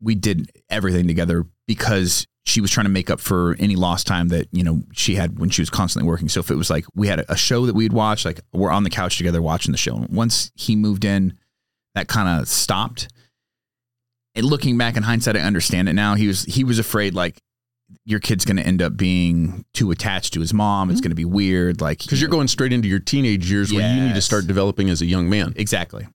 we 0.00 0.14
did 0.14 0.50
everything 0.70 1.06
together 1.06 1.46
because 1.66 2.26
she 2.46 2.60
was 2.60 2.70
trying 2.70 2.84
to 2.84 2.90
make 2.90 3.10
up 3.10 3.20
for 3.20 3.56
any 3.58 3.74
lost 3.74 4.06
time 4.06 4.28
that 4.28 4.48
you 4.52 4.62
know 4.62 4.82
she 4.92 5.14
had 5.14 5.38
when 5.38 5.50
she 5.50 5.62
was 5.62 5.70
constantly 5.70 6.08
working. 6.08 6.28
So 6.28 6.40
if 6.40 6.50
it 6.50 6.56
was 6.56 6.70
like 6.70 6.84
we 6.94 7.08
had 7.08 7.24
a 7.28 7.36
show 7.36 7.66
that 7.66 7.74
we'd 7.74 7.92
watch, 7.92 8.24
like 8.24 8.40
we're 8.52 8.70
on 8.70 8.84
the 8.84 8.90
couch 8.90 9.16
together 9.16 9.40
watching 9.40 9.72
the 9.72 9.78
show. 9.78 9.96
And 9.96 10.08
once 10.10 10.52
he 10.54 10.76
moved 10.76 11.04
in, 11.04 11.38
that 11.94 12.08
kind 12.08 12.40
of 12.40 12.48
stopped. 12.48 13.08
And 14.34 14.44
looking 14.44 14.76
back 14.76 14.96
in 14.96 15.04
hindsight, 15.04 15.36
I 15.36 15.40
understand 15.40 15.88
it 15.88 15.94
now. 15.94 16.16
He 16.16 16.26
was 16.26 16.44
he 16.44 16.64
was 16.64 16.78
afraid 16.78 17.14
like 17.14 17.40
your 18.04 18.20
kid's 18.20 18.44
going 18.44 18.56
to 18.56 18.66
end 18.66 18.82
up 18.82 18.96
being 18.96 19.64
too 19.72 19.90
attached 19.90 20.34
to 20.34 20.40
his 20.40 20.52
mom. 20.52 20.90
It's 20.90 20.98
mm-hmm. 20.98 21.04
going 21.04 21.10
to 21.10 21.16
be 21.16 21.24
weird, 21.24 21.80
like 21.80 22.00
because 22.00 22.20
you 22.20 22.26
are 22.26 22.30
going 22.30 22.48
straight 22.48 22.72
into 22.72 22.88
your 22.88 22.98
teenage 22.98 23.50
years 23.50 23.72
yes. 23.72 23.80
where 23.80 23.94
you 23.94 24.08
need 24.08 24.14
to 24.14 24.20
start 24.20 24.46
developing 24.46 24.90
as 24.90 25.00
a 25.00 25.06
young 25.06 25.30
man. 25.30 25.54
Exactly. 25.56 26.06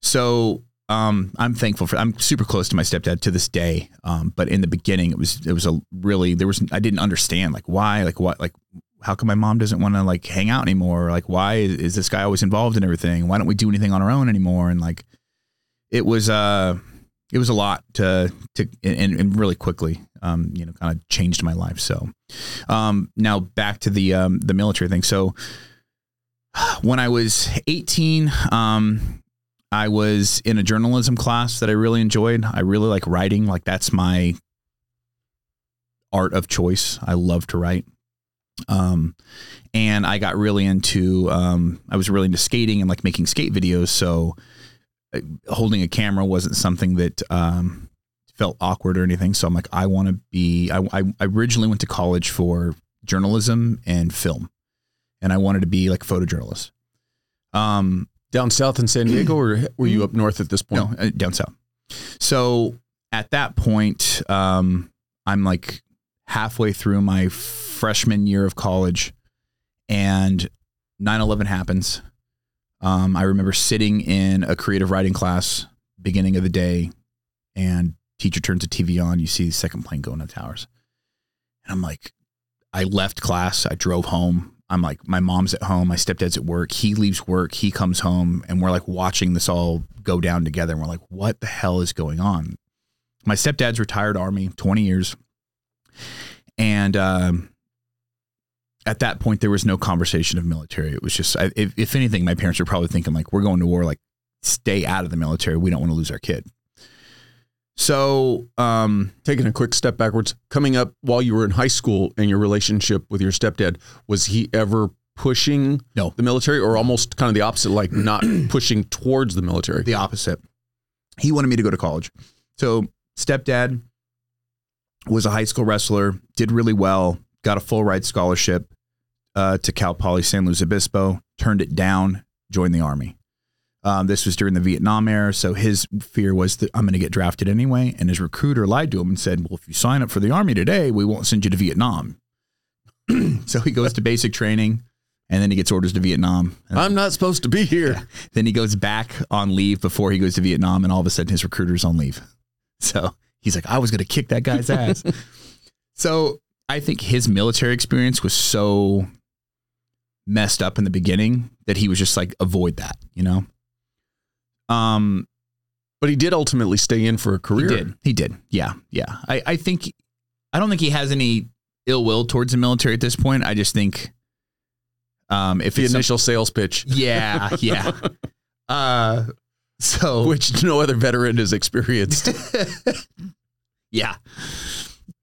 So 0.00 0.62
um, 0.88 1.32
I'm 1.38 1.54
thankful 1.54 1.86
for. 1.86 1.96
I'm 1.96 2.18
super 2.18 2.44
close 2.44 2.68
to 2.70 2.76
my 2.76 2.82
stepdad 2.82 3.20
to 3.20 3.30
this 3.30 3.48
day. 3.48 3.90
Um, 4.04 4.32
but 4.34 4.48
in 4.48 4.62
the 4.62 4.66
beginning, 4.66 5.10
it 5.10 5.18
was 5.18 5.46
it 5.46 5.52
was 5.52 5.66
a 5.66 5.80
really 5.92 6.34
there 6.34 6.46
was 6.46 6.62
I 6.72 6.80
didn't 6.80 7.00
understand 7.00 7.52
like 7.52 7.68
why 7.68 8.02
like 8.04 8.18
what 8.18 8.40
like 8.40 8.52
how 9.02 9.14
come 9.14 9.26
my 9.26 9.34
mom 9.34 9.58
doesn't 9.58 9.80
want 9.80 9.94
to 9.94 10.02
like 10.02 10.24
hang 10.26 10.48
out 10.48 10.62
anymore? 10.62 11.10
Like 11.10 11.28
why 11.28 11.56
is, 11.56 11.74
is, 11.74 11.94
this 11.94 12.08
guy 12.08 12.22
always 12.22 12.42
involved 12.42 12.76
in 12.76 12.84
everything? 12.84 13.28
Why 13.28 13.38
don't 13.38 13.46
we 13.46 13.54
do 13.54 13.68
anything 13.68 13.92
on 13.92 14.02
our 14.02 14.10
own 14.10 14.28
anymore? 14.28 14.70
And 14.70 14.80
like 14.80 15.04
it 15.90 16.06
was 16.06 16.30
uh 16.30 16.78
it 17.32 17.38
was 17.38 17.50
a 17.50 17.54
lot 17.54 17.84
to 17.94 18.32
to 18.54 18.68
and, 18.82 19.20
and 19.20 19.38
really 19.38 19.54
quickly 19.54 20.00
um 20.22 20.52
you 20.54 20.64
know 20.64 20.72
kind 20.72 20.96
of 20.96 21.06
changed 21.08 21.42
my 21.42 21.52
life. 21.52 21.78
So 21.80 22.08
um 22.68 23.12
now 23.14 23.40
back 23.40 23.80
to 23.80 23.90
the 23.90 24.14
um 24.14 24.38
the 24.40 24.54
military 24.54 24.88
thing. 24.88 25.02
So 25.02 25.34
when 26.82 26.98
I 26.98 27.08
was 27.08 27.48
18, 27.66 28.32
um, 28.50 29.22
I 29.70 29.88
was 29.88 30.40
in 30.44 30.58
a 30.58 30.62
journalism 30.62 31.16
class 31.16 31.60
that 31.60 31.68
I 31.68 31.72
really 31.72 32.00
enjoyed. 32.00 32.44
I 32.44 32.60
really 32.60 32.88
like 32.88 33.06
writing. 33.06 33.46
Like 33.46 33.64
that's 33.64 33.92
my 33.92 34.34
art 36.12 36.32
of 36.32 36.48
choice. 36.48 36.98
I 37.02 37.14
love 37.14 37.46
to 37.48 37.58
write. 37.58 37.84
Um, 38.66 39.14
and 39.74 40.06
I 40.06 40.18
got 40.18 40.36
really 40.36 40.64
into, 40.64 41.30
um, 41.30 41.80
I 41.88 41.96
was 41.96 42.10
really 42.10 42.26
into 42.26 42.38
skating 42.38 42.80
and 42.80 42.88
like 42.88 43.04
making 43.04 43.26
skate 43.26 43.52
videos. 43.52 43.88
So 43.88 44.36
uh, 45.14 45.20
holding 45.48 45.82
a 45.82 45.88
camera 45.88 46.24
wasn't 46.24 46.56
something 46.56 46.96
that, 46.96 47.22
um, 47.30 47.88
felt 48.34 48.56
awkward 48.60 48.96
or 48.96 49.02
anything. 49.02 49.34
So 49.34 49.46
I'm 49.46 49.54
like, 49.54 49.68
I 49.72 49.86
want 49.86 50.08
to 50.08 50.14
be, 50.30 50.70
I, 50.70 50.80
I 50.92 51.02
originally 51.20 51.68
went 51.68 51.80
to 51.82 51.86
college 51.86 52.30
for 52.30 52.74
journalism 53.04 53.80
and 53.84 54.14
film 54.14 54.50
and 55.20 55.32
I 55.32 55.36
wanted 55.36 55.60
to 55.60 55.66
be 55.66 55.90
like 55.90 56.04
a 56.04 56.06
photojournalist. 56.06 56.70
Um, 57.52 58.08
down 58.30 58.50
south 58.50 58.78
in 58.78 58.86
San 58.88 59.06
Diego, 59.06 59.36
or 59.36 59.60
were 59.76 59.86
you 59.86 60.04
up 60.04 60.12
north 60.12 60.40
at 60.40 60.48
this 60.48 60.62
point? 60.62 60.90
No, 60.90 61.06
uh, 61.06 61.10
down 61.16 61.32
south. 61.32 61.54
So 62.20 62.78
at 63.12 63.30
that 63.30 63.56
point, 63.56 64.22
um, 64.28 64.90
I'm 65.26 65.44
like 65.44 65.82
halfway 66.26 66.72
through 66.72 67.00
my 67.00 67.28
freshman 67.28 68.26
year 68.26 68.44
of 68.44 68.54
college, 68.54 69.12
and 69.88 70.48
9 70.98 71.20
11 71.20 71.46
happens. 71.46 72.02
Um, 72.80 73.16
I 73.16 73.22
remember 73.22 73.52
sitting 73.52 74.00
in 74.00 74.44
a 74.44 74.54
creative 74.54 74.90
writing 74.90 75.12
class 75.12 75.66
beginning 76.00 76.36
of 76.36 76.42
the 76.42 76.48
day, 76.48 76.90
and 77.56 77.94
teacher 78.18 78.40
turns 78.40 78.60
the 78.60 78.68
TV 78.68 79.02
on. 79.02 79.18
You 79.18 79.26
see 79.26 79.46
the 79.46 79.52
second 79.52 79.84
plane 79.84 80.00
going 80.00 80.20
to 80.20 80.26
the 80.26 80.32
towers. 80.32 80.66
And 81.64 81.72
I'm 81.72 81.82
like, 81.82 82.12
I 82.72 82.84
left 82.84 83.20
class. 83.20 83.66
I 83.66 83.74
drove 83.74 84.06
home. 84.06 84.54
I'm 84.70 84.82
like, 84.82 85.06
my 85.08 85.20
mom's 85.20 85.54
at 85.54 85.62
home, 85.62 85.88
my 85.88 85.96
stepdad's 85.96 86.36
at 86.36 86.44
work. 86.44 86.72
He 86.72 86.94
leaves 86.94 87.26
work, 87.26 87.54
he 87.54 87.70
comes 87.70 88.00
home, 88.00 88.44
and 88.48 88.60
we're 88.60 88.70
like 88.70 88.86
watching 88.86 89.32
this 89.32 89.48
all 89.48 89.84
go 90.02 90.20
down 90.20 90.44
together. 90.44 90.74
And 90.74 90.82
we're 90.82 90.88
like, 90.88 91.00
what 91.08 91.40
the 91.40 91.46
hell 91.46 91.80
is 91.80 91.92
going 91.92 92.20
on? 92.20 92.56
My 93.24 93.34
stepdad's 93.34 93.80
retired 93.80 94.16
Army, 94.16 94.48
20 94.48 94.82
years. 94.82 95.16
And 96.58 96.96
um, 96.96 97.50
at 98.84 98.98
that 98.98 99.20
point, 99.20 99.40
there 99.40 99.50
was 99.50 99.64
no 99.64 99.78
conversation 99.78 100.38
of 100.38 100.44
military. 100.44 100.92
It 100.92 101.02
was 101.02 101.14
just, 101.14 101.36
if, 101.56 101.72
if 101.78 101.94
anything, 101.94 102.24
my 102.24 102.34
parents 102.34 102.58
were 102.58 102.64
probably 102.64 102.88
thinking, 102.88 103.14
like, 103.14 103.32
we're 103.32 103.42
going 103.42 103.60
to 103.60 103.66
war, 103.66 103.84
like, 103.84 104.00
stay 104.42 104.84
out 104.84 105.04
of 105.04 105.10
the 105.10 105.16
military. 105.16 105.56
We 105.56 105.70
don't 105.70 105.80
want 105.80 105.90
to 105.90 105.96
lose 105.96 106.10
our 106.10 106.18
kid. 106.18 106.46
So, 107.78 108.48
um, 108.58 109.12
taking 109.22 109.46
a 109.46 109.52
quick 109.52 109.72
step 109.72 109.96
backwards, 109.96 110.34
coming 110.50 110.76
up 110.76 110.94
while 111.00 111.22
you 111.22 111.32
were 111.32 111.44
in 111.44 111.52
high 111.52 111.68
school 111.68 112.12
and 112.18 112.28
your 112.28 112.40
relationship 112.40 113.04
with 113.08 113.20
your 113.20 113.30
stepdad, 113.30 113.76
was 114.08 114.26
he 114.26 114.50
ever 114.52 114.90
pushing 115.14 115.80
no. 115.94 116.12
the 116.16 116.24
military 116.24 116.58
or 116.58 116.76
almost 116.76 117.16
kind 117.16 117.28
of 117.28 117.34
the 117.34 117.40
opposite, 117.40 117.70
like 117.70 117.92
not 117.92 118.24
pushing 118.48 118.82
towards 118.84 119.36
the 119.36 119.42
military? 119.42 119.84
The 119.84 119.94
opposite. 119.94 120.40
He 121.20 121.30
wanted 121.30 121.48
me 121.48 121.56
to 121.56 121.62
go 121.62 121.70
to 121.70 121.76
college. 121.76 122.10
So, 122.58 122.86
stepdad 123.16 123.80
was 125.06 125.24
a 125.24 125.30
high 125.30 125.44
school 125.44 125.64
wrestler, 125.64 126.16
did 126.36 126.50
really 126.50 126.72
well, 126.72 127.20
got 127.44 127.58
a 127.58 127.60
full 127.60 127.84
ride 127.84 128.04
scholarship 128.04 128.74
uh, 129.36 129.58
to 129.58 129.70
Cal 129.70 129.94
Poly 129.94 130.22
San 130.22 130.44
Luis 130.44 130.60
Obispo, 130.60 131.20
turned 131.38 131.62
it 131.62 131.76
down, 131.76 132.24
joined 132.50 132.74
the 132.74 132.80
Army. 132.80 133.17
Um, 133.88 134.06
this 134.06 134.26
was 134.26 134.36
during 134.36 134.52
the 134.52 134.60
Vietnam 134.60 135.08
era, 135.08 135.32
so 135.32 135.54
his 135.54 135.86
fear 136.00 136.34
was 136.34 136.58
that 136.58 136.70
I'm 136.74 136.82
going 136.82 136.92
to 136.92 136.98
get 136.98 137.10
drafted 137.10 137.48
anyway. 137.48 137.94
And 137.98 138.10
his 138.10 138.20
recruiter 138.20 138.66
lied 138.66 138.90
to 138.92 139.00
him 139.00 139.08
and 139.08 139.18
said, 139.18 139.40
"Well, 139.48 139.58
if 139.60 139.66
you 139.66 139.72
sign 139.72 140.02
up 140.02 140.10
for 140.10 140.20
the 140.20 140.30
army 140.30 140.52
today, 140.52 140.90
we 140.90 141.06
won't 141.06 141.26
send 141.26 141.44
you 141.44 141.50
to 141.50 141.56
Vietnam." 141.56 142.20
so 143.46 143.60
he 143.60 143.70
goes 143.70 143.94
to 143.94 144.02
basic 144.02 144.34
training, 144.34 144.82
and 145.30 145.42
then 145.42 145.50
he 145.50 145.56
gets 145.56 145.72
orders 145.72 145.94
to 145.94 146.00
Vietnam. 146.00 146.56
I'm 146.70 146.94
not 146.94 147.12
supposed 147.12 147.42
to 147.44 147.48
be 147.48 147.64
here. 147.64 147.92
Yeah. 147.92 148.02
Then 148.34 148.44
he 148.44 148.52
goes 148.52 148.76
back 148.76 149.14
on 149.30 149.56
leave 149.56 149.80
before 149.80 150.12
he 150.12 150.18
goes 150.18 150.34
to 150.34 150.42
Vietnam, 150.42 150.84
and 150.84 150.92
all 150.92 151.00
of 151.00 151.06
a 151.06 151.10
sudden 151.10 151.30
his 151.30 151.42
recruiter's 151.42 151.84
on 151.84 151.96
leave. 151.96 152.20
So 152.80 153.14
he's 153.40 153.54
like, 153.54 153.66
"I 153.66 153.78
was 153.78 153.90
going 153.90 153.98
to 153.98 154.04
kick 154.04 154.28
that 154.28 154.42
guy's 154.42 154.68
ass." 154.68 155.02
so 155.94 156.40
I 156.68 156.80
think 156.80 157.00
his 157.00 157.26
military 157.26 157.72
experience 157.72 158.22
was 158.22 158.34
so 158.34 159.06
messed 160.26 160.62
up 160.62 160.76
in 160.76 160.84
the 160.84 160.90
beginning 160.90 161.50
that 161.66 161.78
he 161.78 161.88
was 161.88 161.98
just 161.98 162.16
like, 162.16 162.34
avoid 162.38 162.76
that, 162.76 162.98
you 163.14 163.22
know. 163.22 163.46
Um, 164.68 165.26
but 166.00 166.10
he 166.10 166.16
did 166.16 166.32
ultimately 166.32 166.76
stay 166.76 167.04
in 167.04 167.16
for 167.16 167.34
a 167.34 167.38
career. 167.38 167.68
He 167.68 167.76
did. 167.76 167.94
He 168.02 168.12
did. 168.12 168.36
Yeah. 168.50 168.72
Yeah. 168.90 169.16
I, 169.28 169.42
I 169.46 169.56
think, 169.56 169.92
I 170.52 170.58
don't 170.58 170.68
think 170.68 170.80
he 170.80 170.90
has 170.90 171.10
any 171.10 171.46
ill 171.86 172.04
will 172.04 172.24
towards 172.24 172.52
the 172.52 172.58
military 172.58 172.94
at 172.94 173.00
this 173.00 173.16
point. 173.16 173.44
I 173.44 173.54
just 173.54 173.74
think, 173.74 174.10
um, 175.30 175.60
if 175.60 175.74
the 175.74 175.84
initial 175.84 176.18
some, 176.18 176.32
sales 176.32 176.50
pitch. 176.50 176.84
Yeah. 176.86 177.48
Yeah. 177.58 177.92
uh, 178.68 179.24
so, 179.80 180.26
which 180.26 180.62
no 180.62 180.80
other 180.80 180.94
veteran 180.94 181.38
has 181.38 181.52
experienced. 181.52 182.28
yeah. 183.90 184.16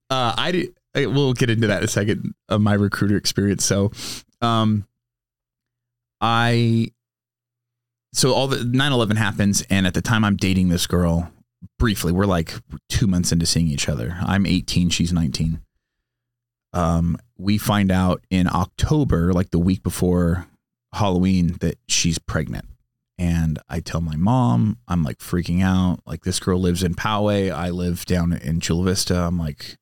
Uh, 0.10 0.34
I 0.38 0.52
did. 0.52 0.76
We'll 0.96 1.34
get 1.34 1.50
into 1.50 1.68
that 1.68 1.80
in 1.80 1.84
a 1.84 1.90
second. 1.90 2.34
Of 2.48 2.62
my 2.62 2.74
recruiter 2.74 3.18
experience. 3.18 3.66
So, 3.66 3.92
um, 4.42 4.88
I 6.22 6.92
so 8.16 8.34
all 8.34 8.48
the 8.48 8.58
9-11 8.58 9.18
happens 9.18 9.62
and 9.70 9.86
at 9.86 9.94
the 9.94 10.02
time 10.02 10.24
i'm 10.24 10.38
dating 10.38 10.70
this 10.70 10.88
girl 10.88 11.32
briefly 11.78 12.12
we're 12.12 12.26
like 12.26 12.54
two 12.90 13.08
months 13.08 13.32
into 13.32 13.46
seeing 13.46 13.68
each 13.68 13.90
other. 13.90 14.18
I'm 14.22 14.46
18 14.46 14.90
she's 14.90 15.14
19 15.14 15.62
um, 16.74 17.18
we 17.38 17.58
find 17.58 17.92
out 17.92 18.24
in 18.30 18.48
october 18.48 19.34
like 19.34 19.52
the 19.52 19.60
week 19.60 19.84
before 19.84 20.48
halloween 20.94 21.58
that 21.60 21.78
she's 21.88 22.18
pregnant. 22.18 22.66
And 23.18 23.60
i 23.70 23.80
tell 23.80 24.02
my 24.02 24.16
mom 24.16 24.78
i'm 24.88 25.04
like 25.04 25.20
freaking 25.20 25.62
out. 25.64 26.00
Like 26.06 26.24
this 26.24 26.40
girl 26.40 26.60
lives 26.60 26.84
in 26.84 26.96
poway. 26.96 27.52
I 27.52 27.70
live 27.70 28.06
down 28.06 28.34
in 28.34 28.60
chula 28.60 28.86
vista. 28.86 29.16
I'm 29.16 29.38
like 29.38 29.78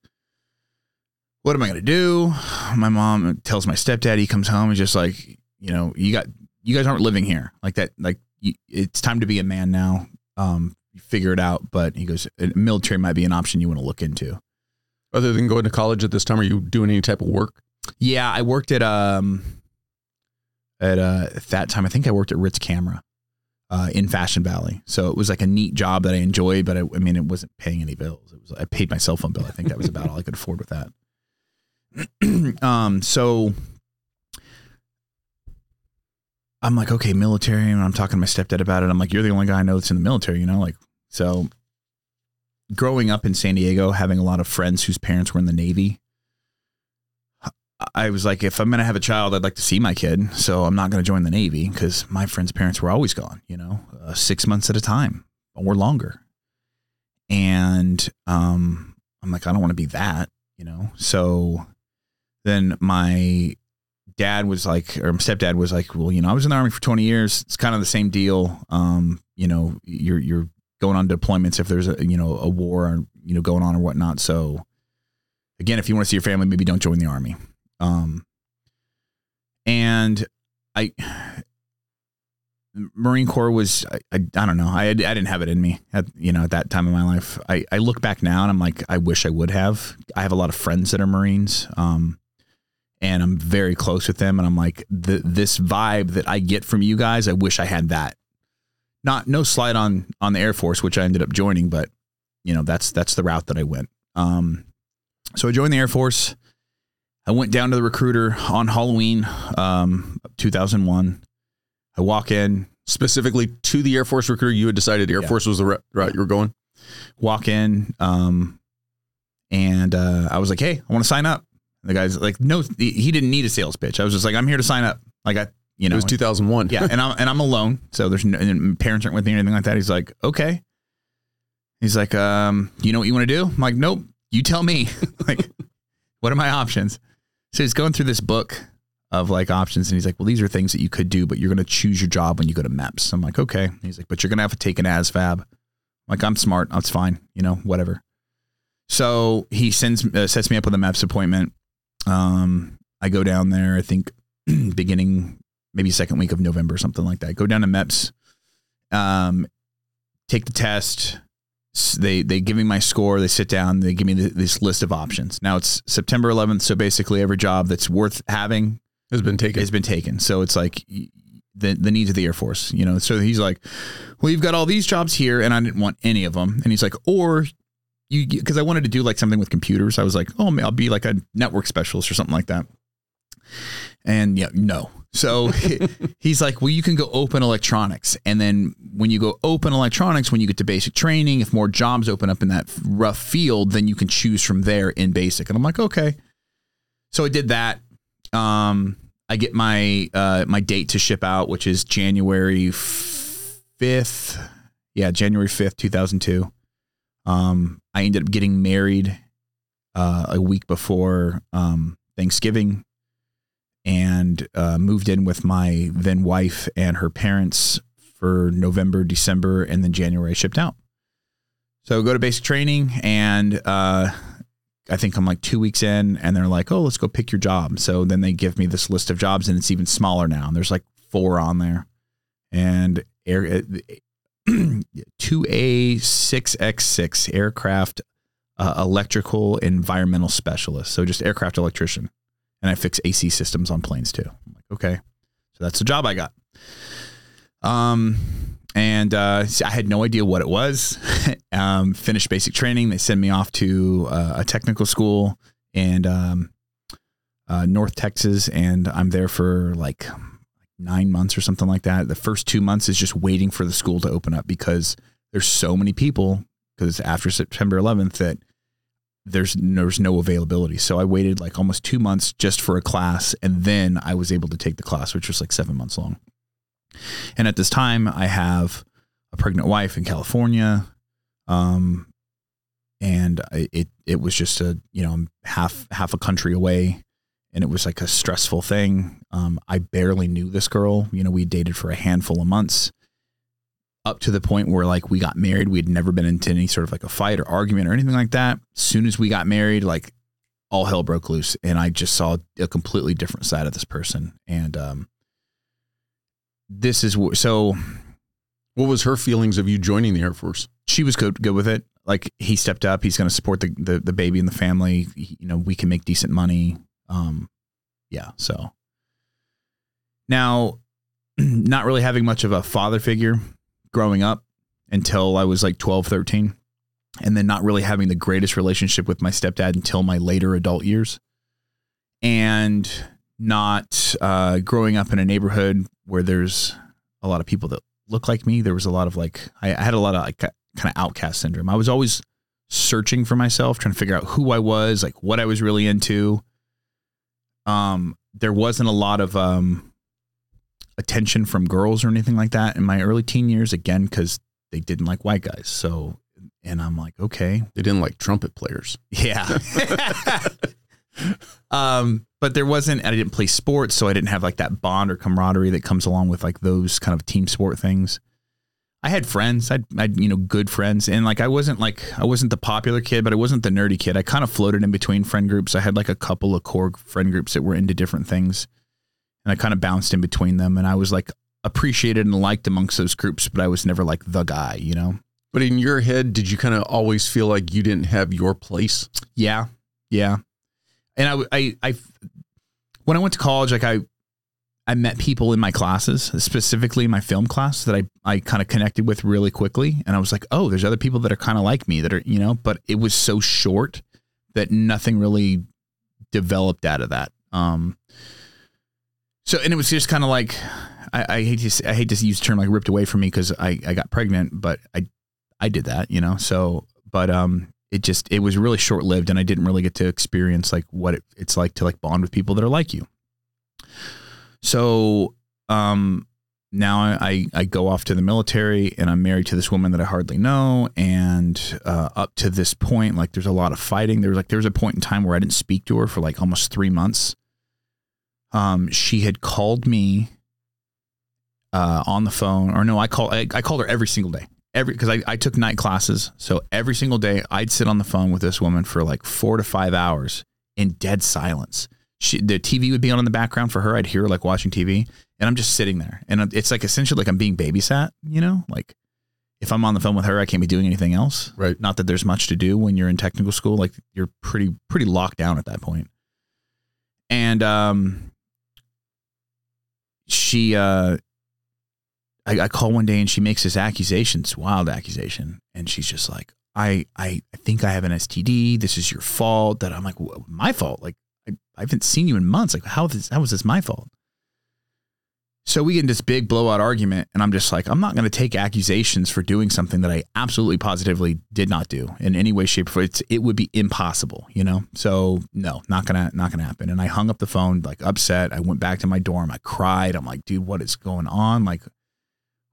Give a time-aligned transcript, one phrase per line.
[1.44, 2.34] what am i going to do?
[2.76, 6.26] My mom tells my stepdad he comes home and just like you know you got
[6.64, 7.54] you guys aren't living here.
[7.62, 10.08] Like that like you, it's time to be a man now.
[10.38, 13.86] Um figure it out but he goes military might be an option you want to
[13.86, 14.40] look into.
[15.14, 17.62] Other than going to college at this time, are you doing any type of work?
[18.00, 19.44] yeah i worked at um
[20.80, 23.02] at uh at that time i think i worked at ritz camera
[23.70, 24.82] uh in fashion valley.
[24.86, 27.26] So it was like a neat job that i enjoyed but i, I mean it
[27.26, 28.32] wasn't paying any bills.
[28.32, 29.46] It was i paid my cell phone bill.
[29.46, 30.88] I think that was about all i could afford with that.
[32.64, 33.54] Um so
[36.64, 38.90] I'm like, okay, military, and I'm talking to my stepdad about it.
[38.90, 40.76] I'm like, you're the only guy I know that's in the military, you know, like
[41.10, 41.48] so.
[42.74, 45.54] Growing up in San Diego, having a lot of friends whose parents were in the
[45.54, 46.00] Navy,
[47.94, 50.34] I was like, if I'm gonna have a child, I'd like to see my kid.
[50.34, 53.58] So I'm not gonna join the Navy because my friends' parents were always gone, you
[53.58, 56.22] know, uh, six months at a time or longer.
[57.30, 60.92] And um, I'm like, I don't want to be that, you know.
[60.96, 61.66] So
[62.46, 63.56] then my
[64.18, 66.56] dad was like, or my stepdad was like, well, you know, I was in the
[66.56, 67.42] army for 20 years.
[67.42, 68.60] It's kind of the same deal.
[68.70, 70.50] Um, you know, you're you're
[70.82, 73.76] going on deployments if there's a you know a war or you know going on
[73.76, 74.20] or whatnot.
[74.20, 74.66] So
[75.60, 77.36] again, if you want to see your family, maybe don't join the army.
[77.80, 78.26] Um,
[79.66, 80.26] and
[80.76, 80.94] I.
[82.96, 85.80] Marine Corps was I, I, I don't know I, I didn't have it in me
[85.94, 88.50] at you know at that time in my life I, I look back now and
[88.50, 91.06] I'm like I wish I would have I have a lot of friends that are
[91.06, 92.18] Marines um
[93.04, 94.40] and I'm very close with them.
[94.40, 97.66] And I'm like, the, this vibe that I get from you guys, I wish I
[97.66, 98.16] had that.
[99.04, 101.90] Not no slide on on the Air Force, which I ended up joining, but
[102.46, 103.90] you know that's that's the route that I went.
[104.16, 104.64] Um,
[105.36, 106.36] so I joined the Air Force.
[107.28, 111.22] I went down to the recruiter on Halloween, um, 2001.
[111.98, 115.28] I walk in, Specifically to the Air Force recruiter, you had decided Air Yeah.
[115.28, 116.54] Force was the route you were going.
[117.18, 118.60] walk in, um,
[119.52, 121.46] and uh, I was like, "Hey, I want to sign up."
[121.84, 124.36] And the guy's like, "No, he didn't need a sales pitch." I was just like,
[124.36, 126.70] "I'm here to sign up." Like I, you know, it was 2001.
[126.70, 129.38] yeah, and I'm and I'm alone, so there's no and parents aren't with me or
[129.38, 129.76] anything like that.
[129.76, 130.62] He's like, okay.
[131.82, 133.44] He's like, um, you know what you want to do?
[133.44, 134.04] I'm like, nope.
[134.32, 134.88] You tell me.
[135.28, 135.50] like,
[136.22, 137.00] what are my options?
[137.52, 138.64] So he's going through this book
[139.12, 141.38] of like options, and he's like, well, these are things that you could do, but
[141.38, 143.12] you're going to choose your job when you go to MEPS.
[143.12, 143.70] I'm like, okay.
[143.82, 145.40] He's like, but you're going to have to take an ASVAB.
[145.42, 145.46] I'm
[146.08, 146.70] like, I'm smart.
[146.70, 147.20] That's fine.
[147.34, 148.02] You know, whatever.
[148.90, 151.52] So he sends uh, sets me up with a MEPS appointment.
[152.06, 153.76] Um, I go down there.
[153.76, 154.12] I think
[154.76, 155.40] beginning
[155.74, 157.34] maybe second week of November, something like that.
[157.34, 158.12] Go down to MEPS,
[158.92, 159.48] um,
[160.28, 161.20] take the test.
[161.98, 163.20] They they give me my score.
[163.20, 163.80] They sit down.
[163.80, 165.42] They give me th this list of options.
[165.42, 169.60] Now it's September 11th, so basically every job that's worth having has been taken.
[169.60, 170.20] has been taken.
[170.20, 173.00] So it's like the the needs of the Air Force, you know.
[173.00, 173.60] So he's like,
[174.22, 176.72] "Well, you've got all these jobs here, and I didn't want any of them." And
[176.72, 177.46] he's like, "Or
[178.14, 180.00] you," because I wanted to do like something with computers.
[180.00, 182.66] I was like, "Oh, I'll be like a network specialist or something like that."
[184.06, 184.90] And yeah, no.
[185.14, 185.50] So
[186.20, 188.18] he's like, well, you can go open electronics.
[188.26, 191.68] And then when you go open electronics, when you get to basic training, if more
[191.68, 195.50] jobs open up in that rough field, then you can choose from there in basic.
[195.50, 196.18] And I'm like, okay.
[197.12, 197.80] So I did that.
[198.34, 198.98] Um,
[199.30, 204.40] I get my uh, my date to ship out, which is January fifth.
[204.96, 206.52] Yeah, January fifth, two thousand two.
[207.28, 209.20] Um, I ended up getting married
[209.96, 212.84] uh, a week before um, Thanksgiving
[213.86, 217.80] and uh, moved in with my then wife and her parents
[218.18, 220.76] for November, December, and then January I shipped out.
[221.84, 224.10] So go to basic training, and uh,
[224.90, 227.40] I think I'm like two weeks in, and they're like, "Oh, let's go pick your
[227.40, 230.48] job." So then they give me this list of jobs, and it's even smaller now.
[230.48, 231.86] And there's like four on there,
[232.54, 233.62] and air
[235.20, 238.02] two A six X six aircraft
[238.58, 240.92] uh, electrical environmental specialist.
[240.92, 242.10] So just aircraft electrician
[242.64, 244.24] and I fix AC systems on planes too.
[244.26, 244.96] I'm like, okay,
[245.54, 246.34] so that's the job I got.
[247.62, 248.18] Um,
[248.74, 250.98] and uh, I had no idea what it was.
[251.52, 252.90] um, finished basic training.
[252.90, 255.38] They send me off to uh, a technical school
[255.74, 256.52] in um,
[257.48, 260.08] uh, North Texas, and I'm there for like
[260.80, 262.08] nine months or something like that.
[262.08, 264.96] The first two months is just waiting for the school to open up because
[265.32, 266.44] there's so many people.
[266.78, 268.40] Because after September 11th, that
[269.26, 270.78] there's there's no availability.
[270.78, 274.32] So I waited like almost two months just for a class, and then I was
[274.32, 276.20] able to take the class, which was like seven months long.
[277.38, 278.84] And at this time, I have
[279.32, 280.88] a pregnant wife in California.
[281.48, 282.08] Um,
[283.02, 287.04] and it it was just a you know half half a country away,
[287.54, 289.22] and it was like a stressful thing.
[289.32, 291.08] Um, I barely knew this girl.
[291.12, 292.92] You know, we dated for a handful of months,
[294.06, 295.70] up to the point where like we got married.
[295.70, 298.14] We had never been into any sort of like a fight or argument or anything
[298.14, 298.60] like that.
[298.76, 300.14] As soon as we got married, like
[300.72, 304.34] all hell broke loose, and I just saw a completely different side of this person.
[304.48, 305.08] And um,
[306.70, 307.76] this is wh- so
[308.76, 310.68] What was her feelings of you joining the Air Force?
[310.88, 311.86] she was good good with it.
[312.06, 313.04] Like he stepped up.
[313.04, 315.08] He's going to support the, the the baby and the family.
[315.16, 316.78] He- you know, we can make decent money.
[317.14, 317.50] Um,
[318.10, 318.32] yeah.
[318.38, 318.74] So
[320.28, 320.80] now,
[321.38, 323.36] not really having much of a father figure
[323.94, 324.44] growing up
[324.92, 326.56] until I was like 12, 13.
[327.22, 330.84] And then not really having the greatest relationship with my stepdad until my later adult
[330.84, 331.20] years.
[332.24, 332.90] And
[333.38, 336.76] not uh, growing up in a neighborhood where there's
[337.22, 338.62] a lot of people that look like me.
[338.62, 340.52] There was a lot of like, I, I had a lot of like kind
[340.86, 341.70] of outcast syndrome.
[341.70, 342.22] I was always
[342.70, 345.86] searching for myself, trying to figure out who I was, like what I was really
[345.86, 346.42] into.
[347.66, 349.94] Um, there wasn't a lot of um,
[350.98, 353.74] attention from girls or anything like that in my early teen years.
[353.74, 354.40] Again, because
[354.72, 355.68] they didn't like white guys.
[355.68, 356.20] So,
[356.64, 358.98] and I'm like, okay, They didn't like trumpet players.
[359.12, 359.58] yeah.
[361.72, 365.12] um, but there wasn't, I didn't play sports, so I didn't have like that bond
[365.12, 368.20] or camaraderie that comes along with like those kind of team sport things.
[369.04, 371.10] I had friends, I'd, I'd, you know, good friends.
[371.10, 374.00] And like, I wasn't like, I wasn't the popular kid, but I wasn't the nerdy
[374.00, 374.16] kid.
[374.16, 375.76] I kind of floated in between friend groups.
[375.76, 378.66] I had like a couple of core friend groups that were into different things.
[379.44, 380.78] And I kind of bounced in between them.
[380.78, 381.32] And I was like
[381.66, 385.20] appreciated and liked amongst those groups, but I was never like the guy, you know?
[385.52, 388.56] But in your head, did you kind of always feel like you didn't have your
[388.56, 389.10] place?
[389.36, 389.66] Yeah,
[390.10, 390.38] yeah.
[391.18, 391.96] And I, I, I,
[393.04, 394.00] when I went to college, like I,
[394.86, 398.68] I met people in my classes, specifically my film class, that I, I kind of
[398.68, 401.58] connected with really quickly, and I was like, oh, there's other people that are kind
[401.58, 404.02] of like me that are, you know, but it was so short
[404.56, 405.64] that nothing really
[406.32, 407.32] developed out of that.
[407.52, 407.98] Um.
[409.46, 410.56] So and it was just kind of like,
[411.12, 413.28] I, I hate to I hate to use the term like ripped away from me
[413.28, 415.06] because I I got pregnant, but I
[415.60, 416.36] I did that, you know.
[416.38, 419.96] So, but um, it just it was really short lived, and I didn't really get
[419.96, 422.94] to experience like what it, it's like to like bond with people that are like
[422.94, 423.08] you.
[424.64, 425.36] So,
[425.70, 426.28] um,
[426.72, 430.02] now I I go off to the military, and I'm married to this woman that
[430.02, 434.22] I hardly know, and uh, up to this point, like there's a lot of fighting.
[434.22, 436.08] There was like there was a point in time where I didn't speak to her
[436.08, 437.36] for like almost three months.
[438.52, 440.30] Um, she had called me
[441.72, 444.48] uh, on the phone, or no, I call I, I called her every single day
[444.74, 448.04] every because I, I took night classes so every single day i'd sit on the
[448.04, 450.44] phone with this woman for like four to five hours
[450.76, 451.88] in dead silence
[452.24, 454.44] she, the tv would be on in the background for her i'd hear her like
[454.44, 455.08] watching tv
[455.40, 458.64] and i'm just sitting there and it's like essentially like i'm being babysat you know
[458.70, 458.94] like
[459.62, 461.80] if i'm on the phone with her i can't be doing anything else Right.
[461.80, 465.06] not that there's much to do when you're in technical school like you're pretty pretty
[465.06, 466.08] locked down at that point.
[467.30, 468.32] and um
[470.28, 471.18] she uh
[472.46, 476.06] I, I call one day and she makes this accusation, this wild accusation, and she's
[476.10, 478.82] just like, I, I, I think I have an STD.
[478.82, 479.80] This is your fault.
[479.80, 481.02] That I'm like, my fault.
[481.02, 481.16] Like,
[481.78, 482.74] I, haven't seen you in months.
[482.74, 484.10] Like, how this, how was this my fault?
[485.66, 488.26] So we get in this big blowout argument, and I'm just like, I'm not going
[488.26, 492.52] to take accusations for doing something that I absolutely positively did not do in any
[492.52, 493.06] way, shape, or form.
[493.06, 494.84] It's, it would be impossible, you know.
[494.94, 496.90] So no, not gonna, not gonna happen.
[496.90, 498.52] And I hung up the phone, like upset.
[498.52, 499.52] I went back to my dorm.
[499.52, 500.16] I cried.
[500.16, 501.64] I'm like, dude, what is going on?
[501.64, 501.84] Like,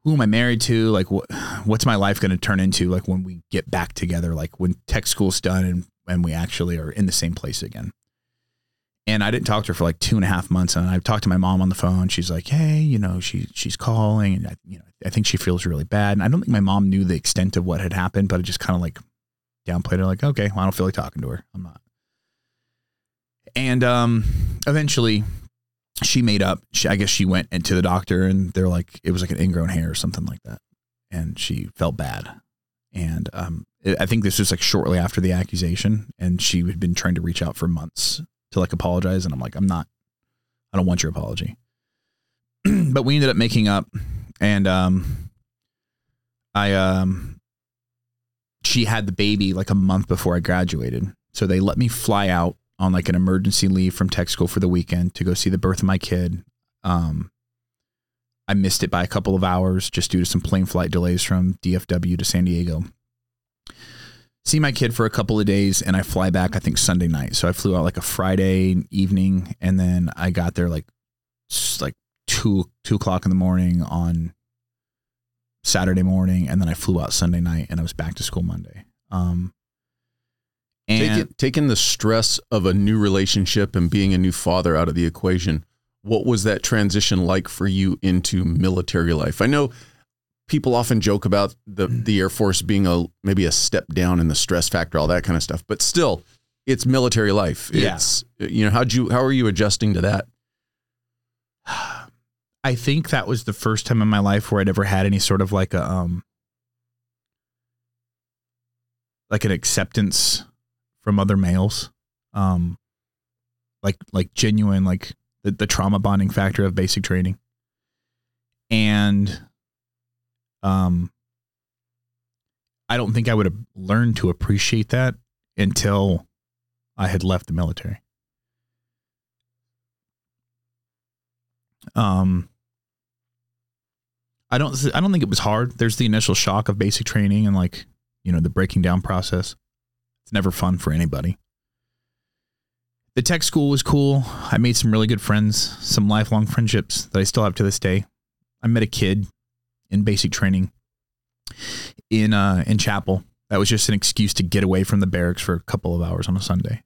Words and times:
who 0.03 0.15
am 0.15 0.21
I 0.21 0.27
married 0.27 0.61
to? 0.63 0.91
Like, 0.91 1.13
what, 1.13 1.27
what's 1.65 1.87
my 1.87 1.95
life 1.95 2.21
going 2.21 2.33
to 2.33 2.39
turn 2.39 2.59
into? 2.59 2.89
Like 2.89 3.07
when 3.07 3.23
we 3.23 3.43
get 3.53 3.71
back 3.71 3.93
together, 3.93 4.35
like 4.35 4.59
when 4.59 4.75
tech 4.87 5.07
school's 5.07 5.41
done 5.41 5.65
and 5.65 5.87
and 6.09 6.25
we 6.25 6.33
actually 6.33 6.77
are 6.77 6.91
in 6.91 7.07
the 7.07 7.13
same 7.13 7.35
place 7.35 7.63
again. 7.63 7.93
And 9.07 9.25
I 9.25 9.31
didn't 9.31 9.47
talk 9.47 9.65
to 9.65 9.69
her 9.69 9.75
for 9.75 9.85
like 9.85 9.99
two 9.99 10.17
and 10.17 10.25
a 10.25 10.29
half 10.29 10.51
months. 10.51 10.77
And 10.77 10.89
I 10.89 10.99
talked 10.99 11.25
to 11.25 11.29
my 11.29 11.37
mom 11.37 11.61
on 11.63 11.69
the 11.69 11.75
phone. 11.75 12.09
She's 12.09 12.31
like, 12.31 12.49
"Hey, 12.49 12.79
you 12.79 12.99
know, 12.99 13.19
she 13.19 13.49
she's 13.55 13.77
calling, 13.77 14.35
and 14.35 14.47
I, 14.47 14.57
you 14.65 14.79
know, 14.79 14.85
I 15.05 15.11
think 15.11 15.27
she 15.27 15.37
feels 15.37 15.67
really 15.67 15.85
bad." 15.85 16.13
And 16.13 16.23
I 16.23 16.29
don't 16.29 16.41
think 16.41 16.53
my 16.53 16.61
mom 16.61 16.89
knew 16.89 17.05
the 17.05 17.17
extent 17.17 17.57
of 17.57 17.65
what 17.65 17.81
had 17.81 17.93
happened, 17.93 18.29
but 18.29 18.39
I 18.39 18.43
just 18.43 18.61
kind 18.61 18.77
of 18.77 18.83
like 18.83 18.99
downplayed 19.67 19.99
her, 19.99 20.07
like, 20.07 20.23
"Okay, 20.23 20.49
well, 20.51 20.61
I 20.61 20.65
don't 20.65 20.75
feel 20.75 20.87
like 20.87 20.95
talking 20.95 21.23
to 21.23 21.29
her. 21.29 21.45
I'm 21.55 21.63
not." 21.63 21.81
And 23.57 23.83
um, 23.83 24.25
eventually, 24.67 25.25
she 26.03 26.23
made 26.23 26.43
up. 26.43 26.61
She, 26.73 26.89
I 26.89 26.97
guess 26.97 27.11
she 27.11 27.25
went 27.25 27.49
into 27.51 27.75
the 27.75 27.83
doctor, 27.83 28.25
and 28.25 28.53
they're 28.53 28.69
like, 28.69 29.01
it 29.03 29.13
was 29.13 29.23
like 29.23 29.31
an 29.31 29.41
ingrown 29.41 29.71
hair 29.71 29.91
or 29.91 29.95
something 29.95 30.25
like 30.25 30.43
that, 30.45 30.59
and 31.11 31.39
she 31.39 31.69
felt 31.75 31.97
bad. 31.97 32.41
And 32.93 33.29
um, 33.33 33.67
I 33.99 34.07
think 34.07 34.25
this 34.25 34.39
was 34.39 34.51
like 34.51 34.63
shortly 34.63 34.99
after 34.99 35.21
the 35.21 35.33
accusation, 35.33 36.13
and 36.19 36.41
she 36.41 36.65
had 36.67 36.79
been 36.79 36.95
trying 36.95 37.15
to 37.15 37.21
reach 37.21 37.43
out 37.43 37.57
for 37.57 37.67
months 37.67 38.21
to 38.53 38.61
like 38.61 38.73
apologize, 38.73 39.25
and 39.25 39.33
I'm 39.33 39.41
like, 39.41 39.55
I'm 39.55 39.67
not, 39.67 39.87
I 40.73 40.77
don't 40.77 40.87
want 40.87 41.03
your 41.03 41.11
apology. 41.11 41.57
but 42.65 43.05
we 43.05 43.17
ended 43.17 43.31
up 43.31 43.37
making 43.37 43.69
up, 43.69 43.87
and 44.41 44.67
um, 44.67 45.31
I 46.55 46.73
um, 46.75 47.41
she 48.65 48.85
had 48.85 49.07
the 49.07 49.13
baby 49.13 49.53
like 49.53 49.71
a 49.71 49.75
month 49.75 50.09
before 50.09 50.37
I 50.37 50.41
graduated, 50.41 51.13
so 51.33 51.47
they 51.47 51.61
let 51.61 51.79
me 51.79 51.89
fly 51.89 52.29
out 52.29 52.57
on 52.79 52.93
like 52.93 53.09
an 53.09 53.15
emergency 53.15 53.69
leave 53.69 53.95
from 53.95 54.09
tech 54.09 54.29
school 54.29 54.49
for 54.49 54.61
the 54.61 54.69
weekend 54.69 55.15
to 55.15 55.25
go 55.25 55.35
see 55.35 55.51
the 55.51 55.59
birth 55.59 55.79
of 55.79 55.85
my 55.85 55.99
kid. 55.99 56.45
Um, 56.83 57.31
I 58.49 58.55
missed 58.55 58.83
it 58.83 58.91
by 58.91 59.05
a 59.05 59.07
couple 59.07 59.37
of 59.37 59.45
hours 59.45 59.91
just 59.91 60.11
due 60.11 60.21
to 60.21 60.27
some 60.27 60.41
plane 60.41 60.67
flight 60.67 60.91
delays 60.91 61.23
from 61.23 61.55
DFW 61.63 62.19
to 62.19 62.25
San 62.25 62.47
Diego. 62.47 62.83
See 64.45 64.59
my 64.59 64.73
kid 64.73 64.95
for 64.95 65.07
a 65.07 65.11
couple 65.11 65.39
of 65.39 65.47
days 65.47 65.83
and 65.83 65.97
I 65.97 66.03
fly 66.03 66.31
back, 66.31 66.57
I 66.57 66.59
think 66.59 66.79
Sunday 66.79 67.09
night. 67.09 67.37
So 67.37 67.49
I 67.49 67.53
flew 67.53 67.77
out 67.77 67.85
like 67.85 67.97
a 67.97 68.03
Friday 68.03 68.77
evening 68.91 69.55
and 69.61 69.79
then 69.79 70.11
I 70.17 70.31
got 70.31 70.55
there 70.55 70.69
like, 70.69 70.87
like 71.81 71.95
two 72.27 72.71
two 72.85 72.95
o'clock 72.95 73.25
in 73.25 73.31
the 73.31 73.35
morning 73.37 73.83
on 73.83 74.35
Saturday 75.65 76.03
morning, 76.03 76.49
and 76.49 76.61
then 76.61 76.69
I 76.69 76.75
flew 76.75 77.01
out 77.01 77.13
Sunday 77.13 77.41
night, 77.41 77.67
and 77.71 77.81
I 77.81 77.83
was 77.83 77.93
back 77.93 78.15
to 78.17 78.23
school 78.23 78.43
Monday. 78.43 78.85
Um, 79.11 79.53
and 80.89 81.09
Take 81.09 81.19
it, 81.19 81.39
taking 81.39 81.67
the 81.69 81.77
stress 81.77 82.39
of 82.51 82.67
a 82.67 82.75
new 82.75 82.99
relationship 82.99 83.77
and 83.77 83.91
being 83.91 84.15
a 84.15 84.19
new 84.19 84.33
father 84.33 84.77
out 84.77 84.89
of 84.89 84.95
the 84.95 85.07
equation, 85.07 85.65
what 86.03 86.25
was 86.25 86.45
that 86.45 86.63
transition 86.63 87.27
like 87.27 87.49
for 87.49 87.67
you 87.67 87.99
into 88.03 88.45
military 88.45 89.13
life? 89.13 89.43
I 89.43 89.47
know 89.47 89.71
people 90.51 90.75
often 90.75 91.01
joke 91.01 91.25
about 91.25 91.55
the 91.67 91.87
the 91.87 92.19
Air 92.19 92.29
Force 92.29 92.61
being 92.61 92.87
a 92.87 93.05
maybe 93.23 93.47
a 93.47 93.53
step 93.53 93.87
down 93.95 94.21
in 94.21 94.29
the 94.29 94.35
stress 94.35 94.69
factor, 94.69 94.99
all 94.99 95.07
that 95.07 95.23
kind 95.23 95.37
of 95.37 95.43
stuff, 95.43 95.65
but 95.67 95.81
still, 95.81 96.23
it's 96.67 96.85
military 96.85 97.33
life. 97.33 97.71
Yeah. 97.73 97.95
It's 97.95 98.25
you 98.39 98.65
know 98.65 98.71
how'd 98.71 98.93
you 98.93 99.09
how 99.09 99.23
are 99.23 99.33
you 99.33 99.47
adjusting 99.47 99.95
to 99.95 100.01
that? 100.03 100.27
I 102.63 102.75
think 102.75 103.09
that 103.09 103.27
was 103.27 103.45
the 103.45 103.55
first 103.55 103.87
time 103.87 104.03
in 104.03 104.09
my 104.09 104.19
life 104.19 104.53
where 104.53 104.61
I'd 104.61 104.69
ever 104.69 104.85
had 104.85 105.07
any 105.07 105.19
sort 105.19 105.41
of 105.41 105.53
like 105.53 105.73
a 105.73 105.83
um 105.83 106.25
like 109.31 109.45
an 109.45 109.53
acceptance 109.53 110.45
from 111.03 111.19
other 111.19 111.37
males. 111.37 111.91
Um 112.35 112.77
like 113.83 113.97
like 114.13 114.35
genuine 114.35 114.85
like 114.85 115.13
the, 115.45 115.53
the 115.53 115.67
trauma 115.67 116.01
bonding 116.01 116.29
factor 116.29 116.65
of 116.65 116.75
basic 116.75 117.05
training. 117.05 117.39
And 118.69 119.41
um 120.63 121.11
I 122.91 122.97
don't 122.97 123.13
think 123.13 123.29
I 123.29 123.35
would 123.35 123.47
have 123.47 123.57
learned 123.77 124.17
to 124.17 124.31
appreciate 124.31 124.89
that 124.89 125.15
until 125.57 126.27
I 126.97 127.07
had 127.07 127.23
left 127.23 127.47
the 127.47 127.53
military. 127.53 128.03
Um, 131.95 132.49
I 134.51 134.59
don't. 134.59 134.77
I 134.93 135.01
don't 135.01 135.13
think 135.13 135.23
it 135.23 135.31
was 135.31 135.39
hard. 135.39 135.79
There's 135.79 135.97
the 135.97 136.07
initial 136.07 136.35
shock 136.35 136.69
of 136.69 136.79
basic 136.79 137.07
training 137.07 137.47
and 137.47 137.55
like 137.55 137.87
you 138.25 138.33
know 138.33 138.41
the 138.41 138.51
breaking 138.51 138.83
down 138.83 139.03
process. 139.03 139.55
It's 140.25 140.33
never 140.33 140.51
fun 140.51 140.77
for 140.77 140.93
anybody. 140.93 141.39
The 143.15 143.23
tech 143.23 143.45
school 143.45 143.71
was 143.71 143.83
cool. 143.83 144.25
I 144.27 144.59
made 144.59 144.77
some 144.77 144.91
really 144.91 145.07
good 145.07 145.21
friends, 145.21 145.57
some 145.79 146.09
lifelong 146.09 146.47
friendships 146.47 147.05
that 147.07 147.19
I 147.19 147.25
still 147.25 147.45
have 147.45 147.55
to 147.57 147.63
this 147.63 147.79
day. 147.79 148.05
I 148.63 148.67
met 148.67 148.83
a 148.83 148.87
kid 148.87 149.27
in 149.91 150.03
basic 150.03 150.33
training 150.33 150.73
in 152.11 152.33
uh 152.33 152.65
in 152.67 152.79
chapel. 152.79 153.25
That 153.49 153.59
was 153.59 153.69
just 153.69 153.89
an 153.89 153.95
excuse 153.95 154.33
to 154.35 154.45
get 154.45 154.63
away 154.63 154.85
from 154.85 155.01
the 155.01 155.07
barracks 155.07 155.43
for 155.43 155.55
a 155.55 155.61
couple 155.61 155.95
of 155.95 156.09
hours 156.09 156.29
on 156.29 156.37
a 156.37 156.41
Sunday. 156.41 156.83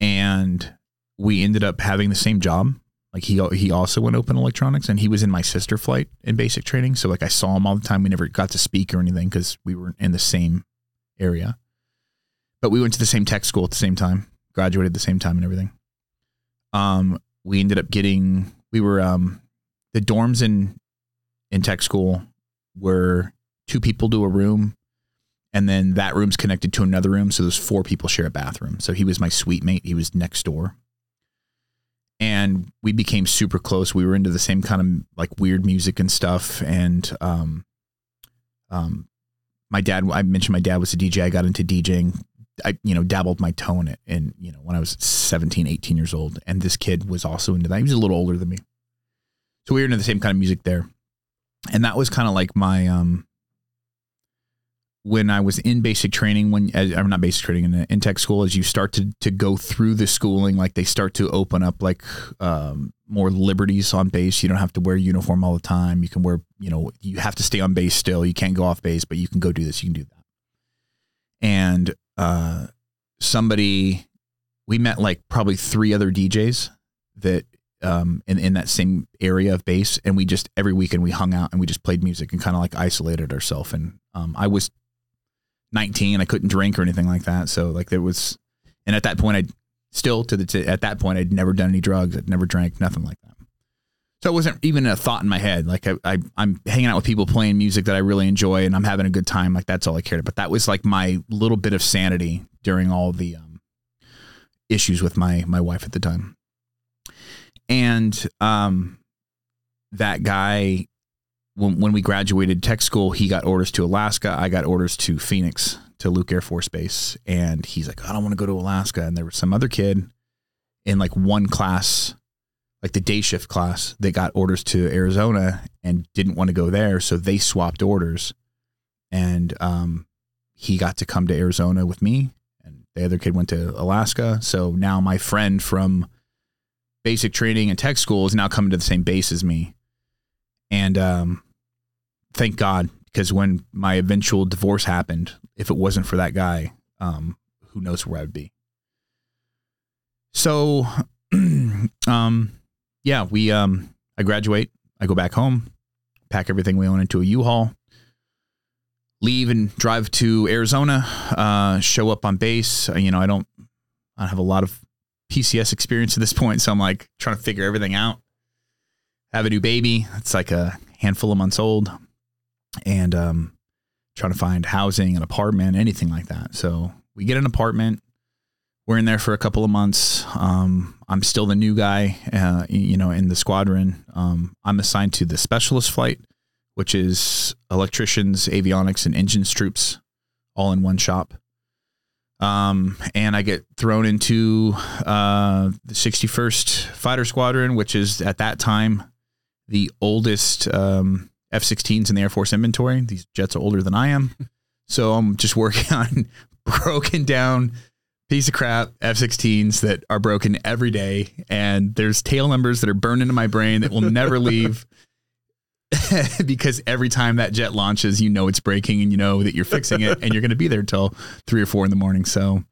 And 0.00 0.74
we 1.18 1.44
ended 1.44 1.62
up 1.62 1.80
having 1.80 2.08
the 2.08 2.16
same 2.16 2.40
job 2.40 2.74
like 3.12 3.24
he 3.24 3.40
he 3.52 3.70
also 3.70 4.00
went 4.00 4.16
open 4.16 4.36
electronics, 4.36 4.88
and 4.88 4.98
he 4.98 5.08
was 5.08 5.22
in 5.22 5.30
my 5.30 5.42
sister 5.42 5.76
flight 5.76 6.08
in 6.24 6.34
basic 6.34 6.64
training. 6.64 6.94
So 6.94 7.08
like 7.08 7.22
I 7.22 7.28
saw 7.28 7.56
him 7.56 7.66
all 7.66 7.76
the 7.76 7.86
time. 7.86 8.02
We 8.02 8.08
never 8.08 8.26
got 8.28 8.50
to 8.50 8.58
speak 8.58 8.94
or 8.94 9.00
anything 9.00 9.28
because 9.28 9.58
we 9.64 9.74
were 9.74 9.94
in 9.98 10.12
the 10.12 10.18
same 10.18 10.64
area. 11.20 11.58
But 12.62 12.70
we 12.70 12.80
went 12.80 12.94
to 12.94 12.98
the 12.98 13.06
same 13.06 13.24
tech 13.24 13.44
school 13.44 13.64
at 13.64 13.70
the 13.70 13.76
same 13.76 13.96
time, 13.96 14.28
graduated 14.54 14.90
at 14.90 14.94
the 14.94 15.00
same 15.00 15.18
time, 15.18 15.36
and 15.36 15.44
everything. 15.44 15.72
Um, 16.72 17.20
we 17.44 17.60
ended 17.60 17.78
up 17.78 17.90
getting 17.90 18.52
we 18.72 18.80
were 18.80 19.00
um 19.00 19.42
the 19.92 20.00
dorms 20.00 20.42
in 20.42 20.78
in 21.52 21.62
tech 21.62 21.82
school 21.82 22.22
were 22.76 23.32
two 23.68 23.78
people 23.78 24.10
to 24.10 24.24
a 24.24 24.28
room 24.28 24.74
and 25.52 25.68
then 25.68 25.94
that 25.94 26.16
room's 26.16 26.36
connected 26.36 26.72
to 26.72 26.82
another 26.82 27.10
room 27.10 27.30
so 27.30 27.44
those 27.44 27.56
four 27.56 27.84
people 27.84 28.08
share 28.08 28.26
a 28.26 28.30
bathroom 28.30 28.80
so 28.80 28.92
he 28.92 29.04
was 29.04 29.20
my 29.20 29.28
suite 29.28 29.62
mate 29.62 29.82
he 29.84 29.94
was 29.94 30.14
next 30.14 30.42
door 30.44 30.76
and 32.22 32.70
we 32.84 32.92
became 32.92 33.26
super 33.26 33.58
close. 33.58 33.96
We 33.96 34.06
were 34.06 34.14
into 34.14 34.30
the 34.30 34.38
same 34.38 34.62
kind 34.62 34.80
of 34.80 35.06
like 35.16 35.40
weird 35.40 35.66
music 35.66 35.98
and 35.98 36.10
stuff. 36.10 36.62
And 36.62 37.10
um, 37.20 37.64
um, 38.70 39.08
my 39.72 39.80
dad, 39.80 40.08
I 40.08 40.22
mentioned 40.22 40.52
my 40.52 40.60
dad 40.60 40.76
was 40.76 40.94
a 40.94 40.96
DJ. 40.96 41.20
I 41.20 41.30
got 41.30 41.46
into 41.46 41.64
DJing. 41.64 42.22
I, 42.64 42.78
you 42.84 42.94
know, 42.94 43.02
dabbled 43.02 43.40
my 43.40 43.50
toe 43.50 43.80
in 43.80 43.88
it. 43.88 43.98
And, 44.06 44.34
you 44.38 44.52
know, 44.52 44.60
when 44.62 44.76
I 44.76 44.78
was 44.78 44.96
17, 45.00 45.66
18 45.66 45.96
years 45.96 46.14
old, 46.14 46.38
and 46.46 46.62
this 46.62 46.76
kid 46.76 47.10
was 47.10 47.24
also 47.24 47.56
into 47.56 47.68
that. 47.68 47.78
He 47.78 47.82
was 47.82 47.90
a 47.90 47.98
little 47.98 48.16
older 48.16 48.36
than 48.36 48.50
me. 48.50 48.58
So 49.66 49.74
we 49.74 49.80
were 49.80 49.86
into 49.86 49.96
the 49.96 50.04
same 50.04 50.20
kind 50.20 50.36
of 50.36 50.38
music 50.38 50.62
there. 50.62 50.88
And 51.70 51.84
that 51.84 51.96
was 51.96 52.10
kind 52.10 52.26
of 52.26 52.34
like 52.34 52.56
my, 52.56 52.88
um, 52.88 53.26
when 55.04 55.30
I 55.30 55.40
was 55.40 55.58
in 55.58 55.80
basic 55.80 56.12
training, 56.12 56.50
when 56.50 56.70
I'm 56.74 57.08
not 57.08 57.20
basic 57.20 57.44
training 57.44 57.64
in, 57.64 57.86
in 57.88 58.00
tech 58.00 58.18
school, 58.18 58.44
as 58.44 58.54
you 58.54 58.62
start 58.62 58.92
to 58.92 59.12
to 59.20 59.30
go 59.30 59.56
through 59.56 59.94
the 59.94 60.06
schooling, 60.06 60.56
like 60.56 60.74
they 60.74 60.84
start 60.84 61.14
to 61.14 61.28
open 61.30 61.62
up 61.62 61.82
like 61.82 62.04
um, 62.40 62.92
more 63.08 63.30
liberties 63.30 63.92
on 63.92 64.08
base. 64.08 64.42
You 64.42 64.48
don't 64.48 64.58
have 64.58 64.72
to 64.74 64.80
wear 64.80 64.96
uniform 64.96 65.42
all 65.42 65.54
the 65.54 65.60
time. 65.60 66.02
You 66.02 66.08
can 66.08 66.22
wear, 66.22 66.40
you 66.60 66.70
know, 66.70 66.90
you 67.00 67.18
have 67.18 67.34
to 67.36 67.42
stay 67.42 67.60
on 67.60 67.74
base 67.74 67.94
still. 67.94 68.24
You 68.24 68.34
can't 68.34 68.54
go 68.54 68.64
off 68.64 68.80
base, 68.80 69.04
but 69.04 69.18
you 69.18 69.26
can 69.26 69.40
go 69.40 69.50
do 69.50 69.64
this. 69.64 69.82
You 69.82 69.92
can 69.92 70.02
do 70.02 70.08
that. 70.08 70.24
And 71.40 71.94
uh, 72.16 72.68
somebody, 73.20 74.06
we 74.68 74.78
met 74.78 74.98
like 74.98 75.20
probably 75.28 75.56
three 75.56 75.92
other 75.92 76.12
DJs 76.12 76.70
that 77.16 77.44
um, 77.82 78.22
in 78.26 78.38
in 78.38 78.54
that 78.54 78.68
same 78.68 79.08
area 79.20 79.54
of 79.54 79.64
base, 79.64 79.98
and 80.04 80.16
we 80.16 80.24
just 80.24 80.48
every 80.56 80.72
weekend 80.72 81.02
we 81.02 81.10
hung 81.10 81.34
out 81.34 81.52
and 81.52 81.60
we 81.60 81.66
just 81.66 81.82
played 81.82 82.02
music 82.02 82.32
and 82.32 82.40
kind 82.40 82.56
of 82.56 82.62
like 82.62 82.74
isolated 82.74 83.32
ourselves. 83.32 83.72
And 83.72 83.98
um, 84.14 84.34
I 84.38 84.46
was 84.46 84.70
19. 85.72 86.20
I 86.20 86.24
couldn't 86.24 86.48
drink 86.48 86.78
or 86.78 86.82
anything 86.82 87.06
like 87.06 87.24
that. 87.24 87.48
So 87.48 87.70
like 87.70 87.90
there 87.90 88.02
was, 88.02 88.38
and 88.86 88.94
at 88.94 89.02
that 89.04 89.18
point, 89.18 89.36
I 89.36 89.44
still 89.90 90.24
to 90.24 90.36
the 90.36 90.46
t- 90.46 90.66
at 90.66 90.80
that 90.80 90.98
point 90.98 91.18
I'd 91.18 91.32
never 91.32 91.52
done 91.52 91.68
any 91.68 91.80
drugs. 91.80 92.16
I'd 92.16 92.28
never 92.28 92.46
drank 92.46 92.80
nothing 92.80 93.04
like 93.04 93.20
that. 93.22 93.36
So 94.22 94.30
it 94.30 94.34
wasn't 94.34 94.64
even 94.64 94.86
a 94.86 94.94
thought 94.94 95.22
in 95.22 95.28
my 95.28 95.38
head. 95.38 95.66
Like 95.66 95.86
I, 95.86 95.94
I 96.04 96.18
I'm 96.36 96.60
hanging 96.66 96.86
out 96.86 96.96
with 96.96 97.04
people 97.04 97.26
playing 97.26 97.58
music 97.58 97.86
that 97.86 97.96
I 97.96 97.98
really 97.98 98.28
enjoy 98.28 98.64
and 98.64 98.74
I'm 98.74 98.84
having 98.84 99.06
a 99.06 99.10
good 99.10 99.26
time. 99.26 99.52
Like 99.52 99.66
that's 99.66 99.86
all 99.86 99.96
I 99.96 100.00
cared 100.00 100.20
about. 100.20 100.36
That 100.36 100.50
was 100.50 100.68
like 100.68 100.84
my 100.84 101.22
little 101.28 101.56
bit 101.56 101.72
of 101.72 101.82
sanity 101.82 102.44
during 102.62 102.90
all 102.90 103.12
the 103.12 103.36
um, 103.36 103.60
issues 104.68 105.02
with 105.02 105.16
my 105.16 105.44
my 105.46 105.60
wife 105.60 105.84
at 105.84 105.92
the 105.92 106.00
time. 106.00 106.36
And 107.72 108.28
um, 108.38 108.98
that 109.92 110.22
guy 110.22 110.88
when, 111.54 111.80
when 111.80 111.92
we 111.92 112.02
graduated 112.02 112.62
tech 112.62 112.82
school, 112.82 113.12
he 113.12 113.28
got 113.28 113.46
orders 113.46 113.70
to 113.72 113.84
Alaska. 113.84 114.36
I 114.38 114.50
got 114.50 114.66
orders 114.66 114.94
to 114.98 115.18
Phoenix, 115.18 115.78
to 115.98 116.10
Luke 116.10 116.30
Air 116.30 116.42
Force 116.42 116.68
Base. 116.68 117.16
And 117.26 117.64
he's 117.64 117.88
like, 117.88 118.06
I 118.06 118.12
don't 118.12 118.22
want 118.22 118.32
to 118.32 118.36
go 118.36 118.44
to 118.44 118.58
Alaska. 118.58 119.06
And 119.06 119.16
there 119.16 119.24
was 119.24 119.36
some 119.36 119.54
other 119.54 119.68
kid 119.68 120.04
in 120.84 120.98
like 120.98 121.16
one 121.16 121.46
class, 121.46 122.14
like 122.82 122.92
the 122.92 123.00
day 123.00 123.22
shift 123.22 123.48
class, 123.48 123.94
that 124.00 124.12
got 124.12 124.32
orders 124.34 124.62
to 124.64 124.92
Arizona 124.92 125.62
and 125.82 126.06
didn't 126.12 126.34
want 126.34 126.48
to 126.48 126.54
go 126.54 126.68
there. 126.68 127.00
So 127.00 127.16
they 127.16 127.38
swapped 127.38 127.82
orders. 127.82 128.34
And 129.10 129.54
um, 129.60 130.06
he 130.54 130.76
got 130.76 130.98
to 130.98 131.06
come 131.06 131.26
to 131.26 131.34
Arizona 131.34 131.86
with 131.86 132.02
me. 132.02 132.32
And 132.62 132.84
the 132.94 133.04
other 133.06 133.16
kid 133.16 133.34
went 133.34 133.48
to 133.48 133.70
Alaska. 133.78 134.40
So 134.42 134.72
now 134.72 135.00
my 135.00 135.16
friend 135.16 135.62
from 135.62 136.06
basic 137.04 137.32
training 137.32 137.70
and 137.70 137.78
tech 137.78 137.98
school 137.98 138.26
is 138.26 138.34
now 138.34 138.48
coming 138.48 138.70
to 138.70 138.76
the 138.76 138.82
same 138.82 139.02
base 139.02 139.32
as 139.32 139.42
me 139.42 139.74
and 140.72 140.96
um, 140.96 141.42
thank 142.32 142.56
God, 142.56 142.88
because 143.04 143.30
when 143.30 143.64
my 143.72 143.94
eventual 143.96 144.46
divorce 144.46 144.84
happened, 144.84 145.34
if 145.54 145.68
it 145.68 145.76
wasn't 145.76 146.06
for 146.06 146.16
that 146.16 146.32
guy, 146.32 146.72
um, 146.98 147.36
who 147.68 147.82
knows 147.82 148.06
where 148.06 148.18
I 148.18 148.22
would 148.22 148.32
be. 148.32 148.52
So, 150.32 150.86
um, 152.06 152.52
yeah, 153.04 153.24
we 153.24 153.52
um, 153.52 153.94
I 154.16 154.22
graduate, 154.22 154.70
I 154.98 155.04
go 155.04 155.14
back 155.14 155.34
home, 155.34 155.70
pack 156.30 156.48
everything 156.48 156.78
we 156.78 156.88
own 156.88 157.00
into 157.00 157.20
a 157.20 157.24
U-Haul, 157.24 157.72
leave 159.20 159.50
and 159.50 159.76
drive 159.76 160.10
to 160.12 160.48
Arizona, 160.48 161.04
uh, 161.36 161.80
show 161.80 162.08
up 162.08 162.24
on 162.24 162.38
base. 162.38 162.88
You 162.88 163.10
know, 163.10 163.20
I 163.20 163.26
don't, 163.26 163.46
I 164.16 164.22
don't 164.22 164.30
have 164.30 164.38
a 164.38 164.42
lot 164.42 164.62
of 164.62 164.80
PCS 165.32 165.72
experience 165.72 166.16
at 166.16 166.20
this 166.20 166.32
point, 166.32 166.60
so 166.60 166.72
I'm 166.72 166.78
like 166.78 167.08
trying 167.18 167.36
to 167.36 167.42
figure 167.42 167.64
everything 167.64 167.94
out 167.94 168.18
have 169.32 169.46
a 169.46 169.50
new 169.50 169.60
baby. 169.60 170.06
It's 170.16 170.34
like 170.34 170.50
a 170.50 170.78
handful 170.98 171.32
of 171.32 171.38
months 171.38 171.58
old, 171.58 171.90
and 172.84 173.14
um, 173.14 173.52
trying 174.16 174.32
to 174.32 174.38
find 174.38 174.66
housing, 174.66 175.16
an 175.16 175.22
apartment, 175.22 175.76
anything 175.76 176.08
like 176.08 176.26
that. 176.26 176.54
So 176.54 176.92
we 177.14 177.24
get 177.24 177.36
an 177.36 177.46
apartment. 177.46 178.02
We're 178.86 178.98
in 178.98 179.04
there 179.04 179.18
for 179.18 179.32
a 179.32 179.38
couple 179.38 179.64
of 179.64 179.70
months. 179.70 180.24
Um, 180.34 180.98
I'm 181.08 181.22
still 181.22 181.46
the 181.46 181.54
new 181.54 181.74
guy, 181.74 182.18
uh, 182.32 182.66
you 182.68 182.96
know, 182.96 183.10
in 183.10 183.28
the 183.28 183.36
squadron. 183.36 184.04
Um, 184.12 184.54
I'm 184.64 184.80
assigned 184.80 185.12
to 185.14 185.24
the 185.24 185.38
specialist 185.38 185.90
flight, 185.90 186.20
which 186.74 186.94
is 186.94 187.54
electricians, 187.70 188.48
avionics, 188.48 189.06
and 189.06 189.14
engines 189.14 189.52
troops, 189.52 190.00
all 190.56 190.72
in 190.72 190.82
one 190.82 190.98
shop. 190.98 191.34
Um, 192.42 192.96
and 193.14 193.36
I 193.36 193.42
get 193.42 193.64
thrown 193.76 194.04
into 194.04 194.74
uh, 195.06 195.70
the 195.84 195.94
61st 195.94 196.86
Fighter 196.88 197.24
Squadron, 197.24 197.76
which 197.76 197.94
is 197.94 198.20
at 198.20 198.38
that 198.38 198.58
time 198.58 199.04
the 199.68 199.90
oldest 200.00 200.72
um, 200.74 201.30
F 201.52 201.62
16s 201.62 202.10
in 202.10 202.16
the 202.16 202.22
Air 202.22 202.28
Force 202.28 202.52
inventory. 202.52 203.00
These 203.00 203.26
jets 203.34 203.54
are 203.54 203.60
older 203.60 203.82
than 203.82 203.94
I 203.94 204.08
am. 204.08 204.34
So 204.88 205.14
I'm 205.14 205.36
just 205.36 205.56
working 205.56 205.90
on 205.96 206.28
broken 206.66 207.24
down 207.24 207.72
piece 208.28 208.48
of 208.48 208.54
crap 208.54 208.90
F-16s 209.00 209.80
that 209.80 210.04
are 210.10 210.18
broken 210.18 210.58
every 210.64 210.90
day, 210.90 211.28
and 211.48 211.94
there's 211.94 212.22
tail 212.22 212.48
numbers 212.48 212.80
that 212.80 212.90
are 212.90 212.94
burned 212.94 213.22
into 213.22 213.34
my 213.34 213.46
brain 213.46 213.82
that 213.82 213.90
will 213.90 214.00
never 214.00 214.38
leave. 214.40 214.86
because 216.46 216.82
every 216.86 217.08
time 217.08 217.36
that 217.36 217.52
jet 217.52 217.74
launches, 217.74 218.20
you 218.20 218.30
know 218.30 218.48
it's 218.48 218.60
breaking 218.60 219.02
and 219.02 219.10
you 219.10 219.18
know 219.18 219.42
that 219.42 219.54
you're 219.54 219.64
fixing 219.64 220.00
it 220.00 220.22
and 220.22 220.32
you're 220.32 220.40
going 220.40 220.50
to 220.50 220.56
be 220.56 220.68
there 220.68 220.80
until 220.80 221.14
three 221.46 221.62
or 221.62 221.66
four 221.66 221.84
in 221.84 221.90
the 221.90 221.96
morning. 221.96 222.24
So, 222.24 222.64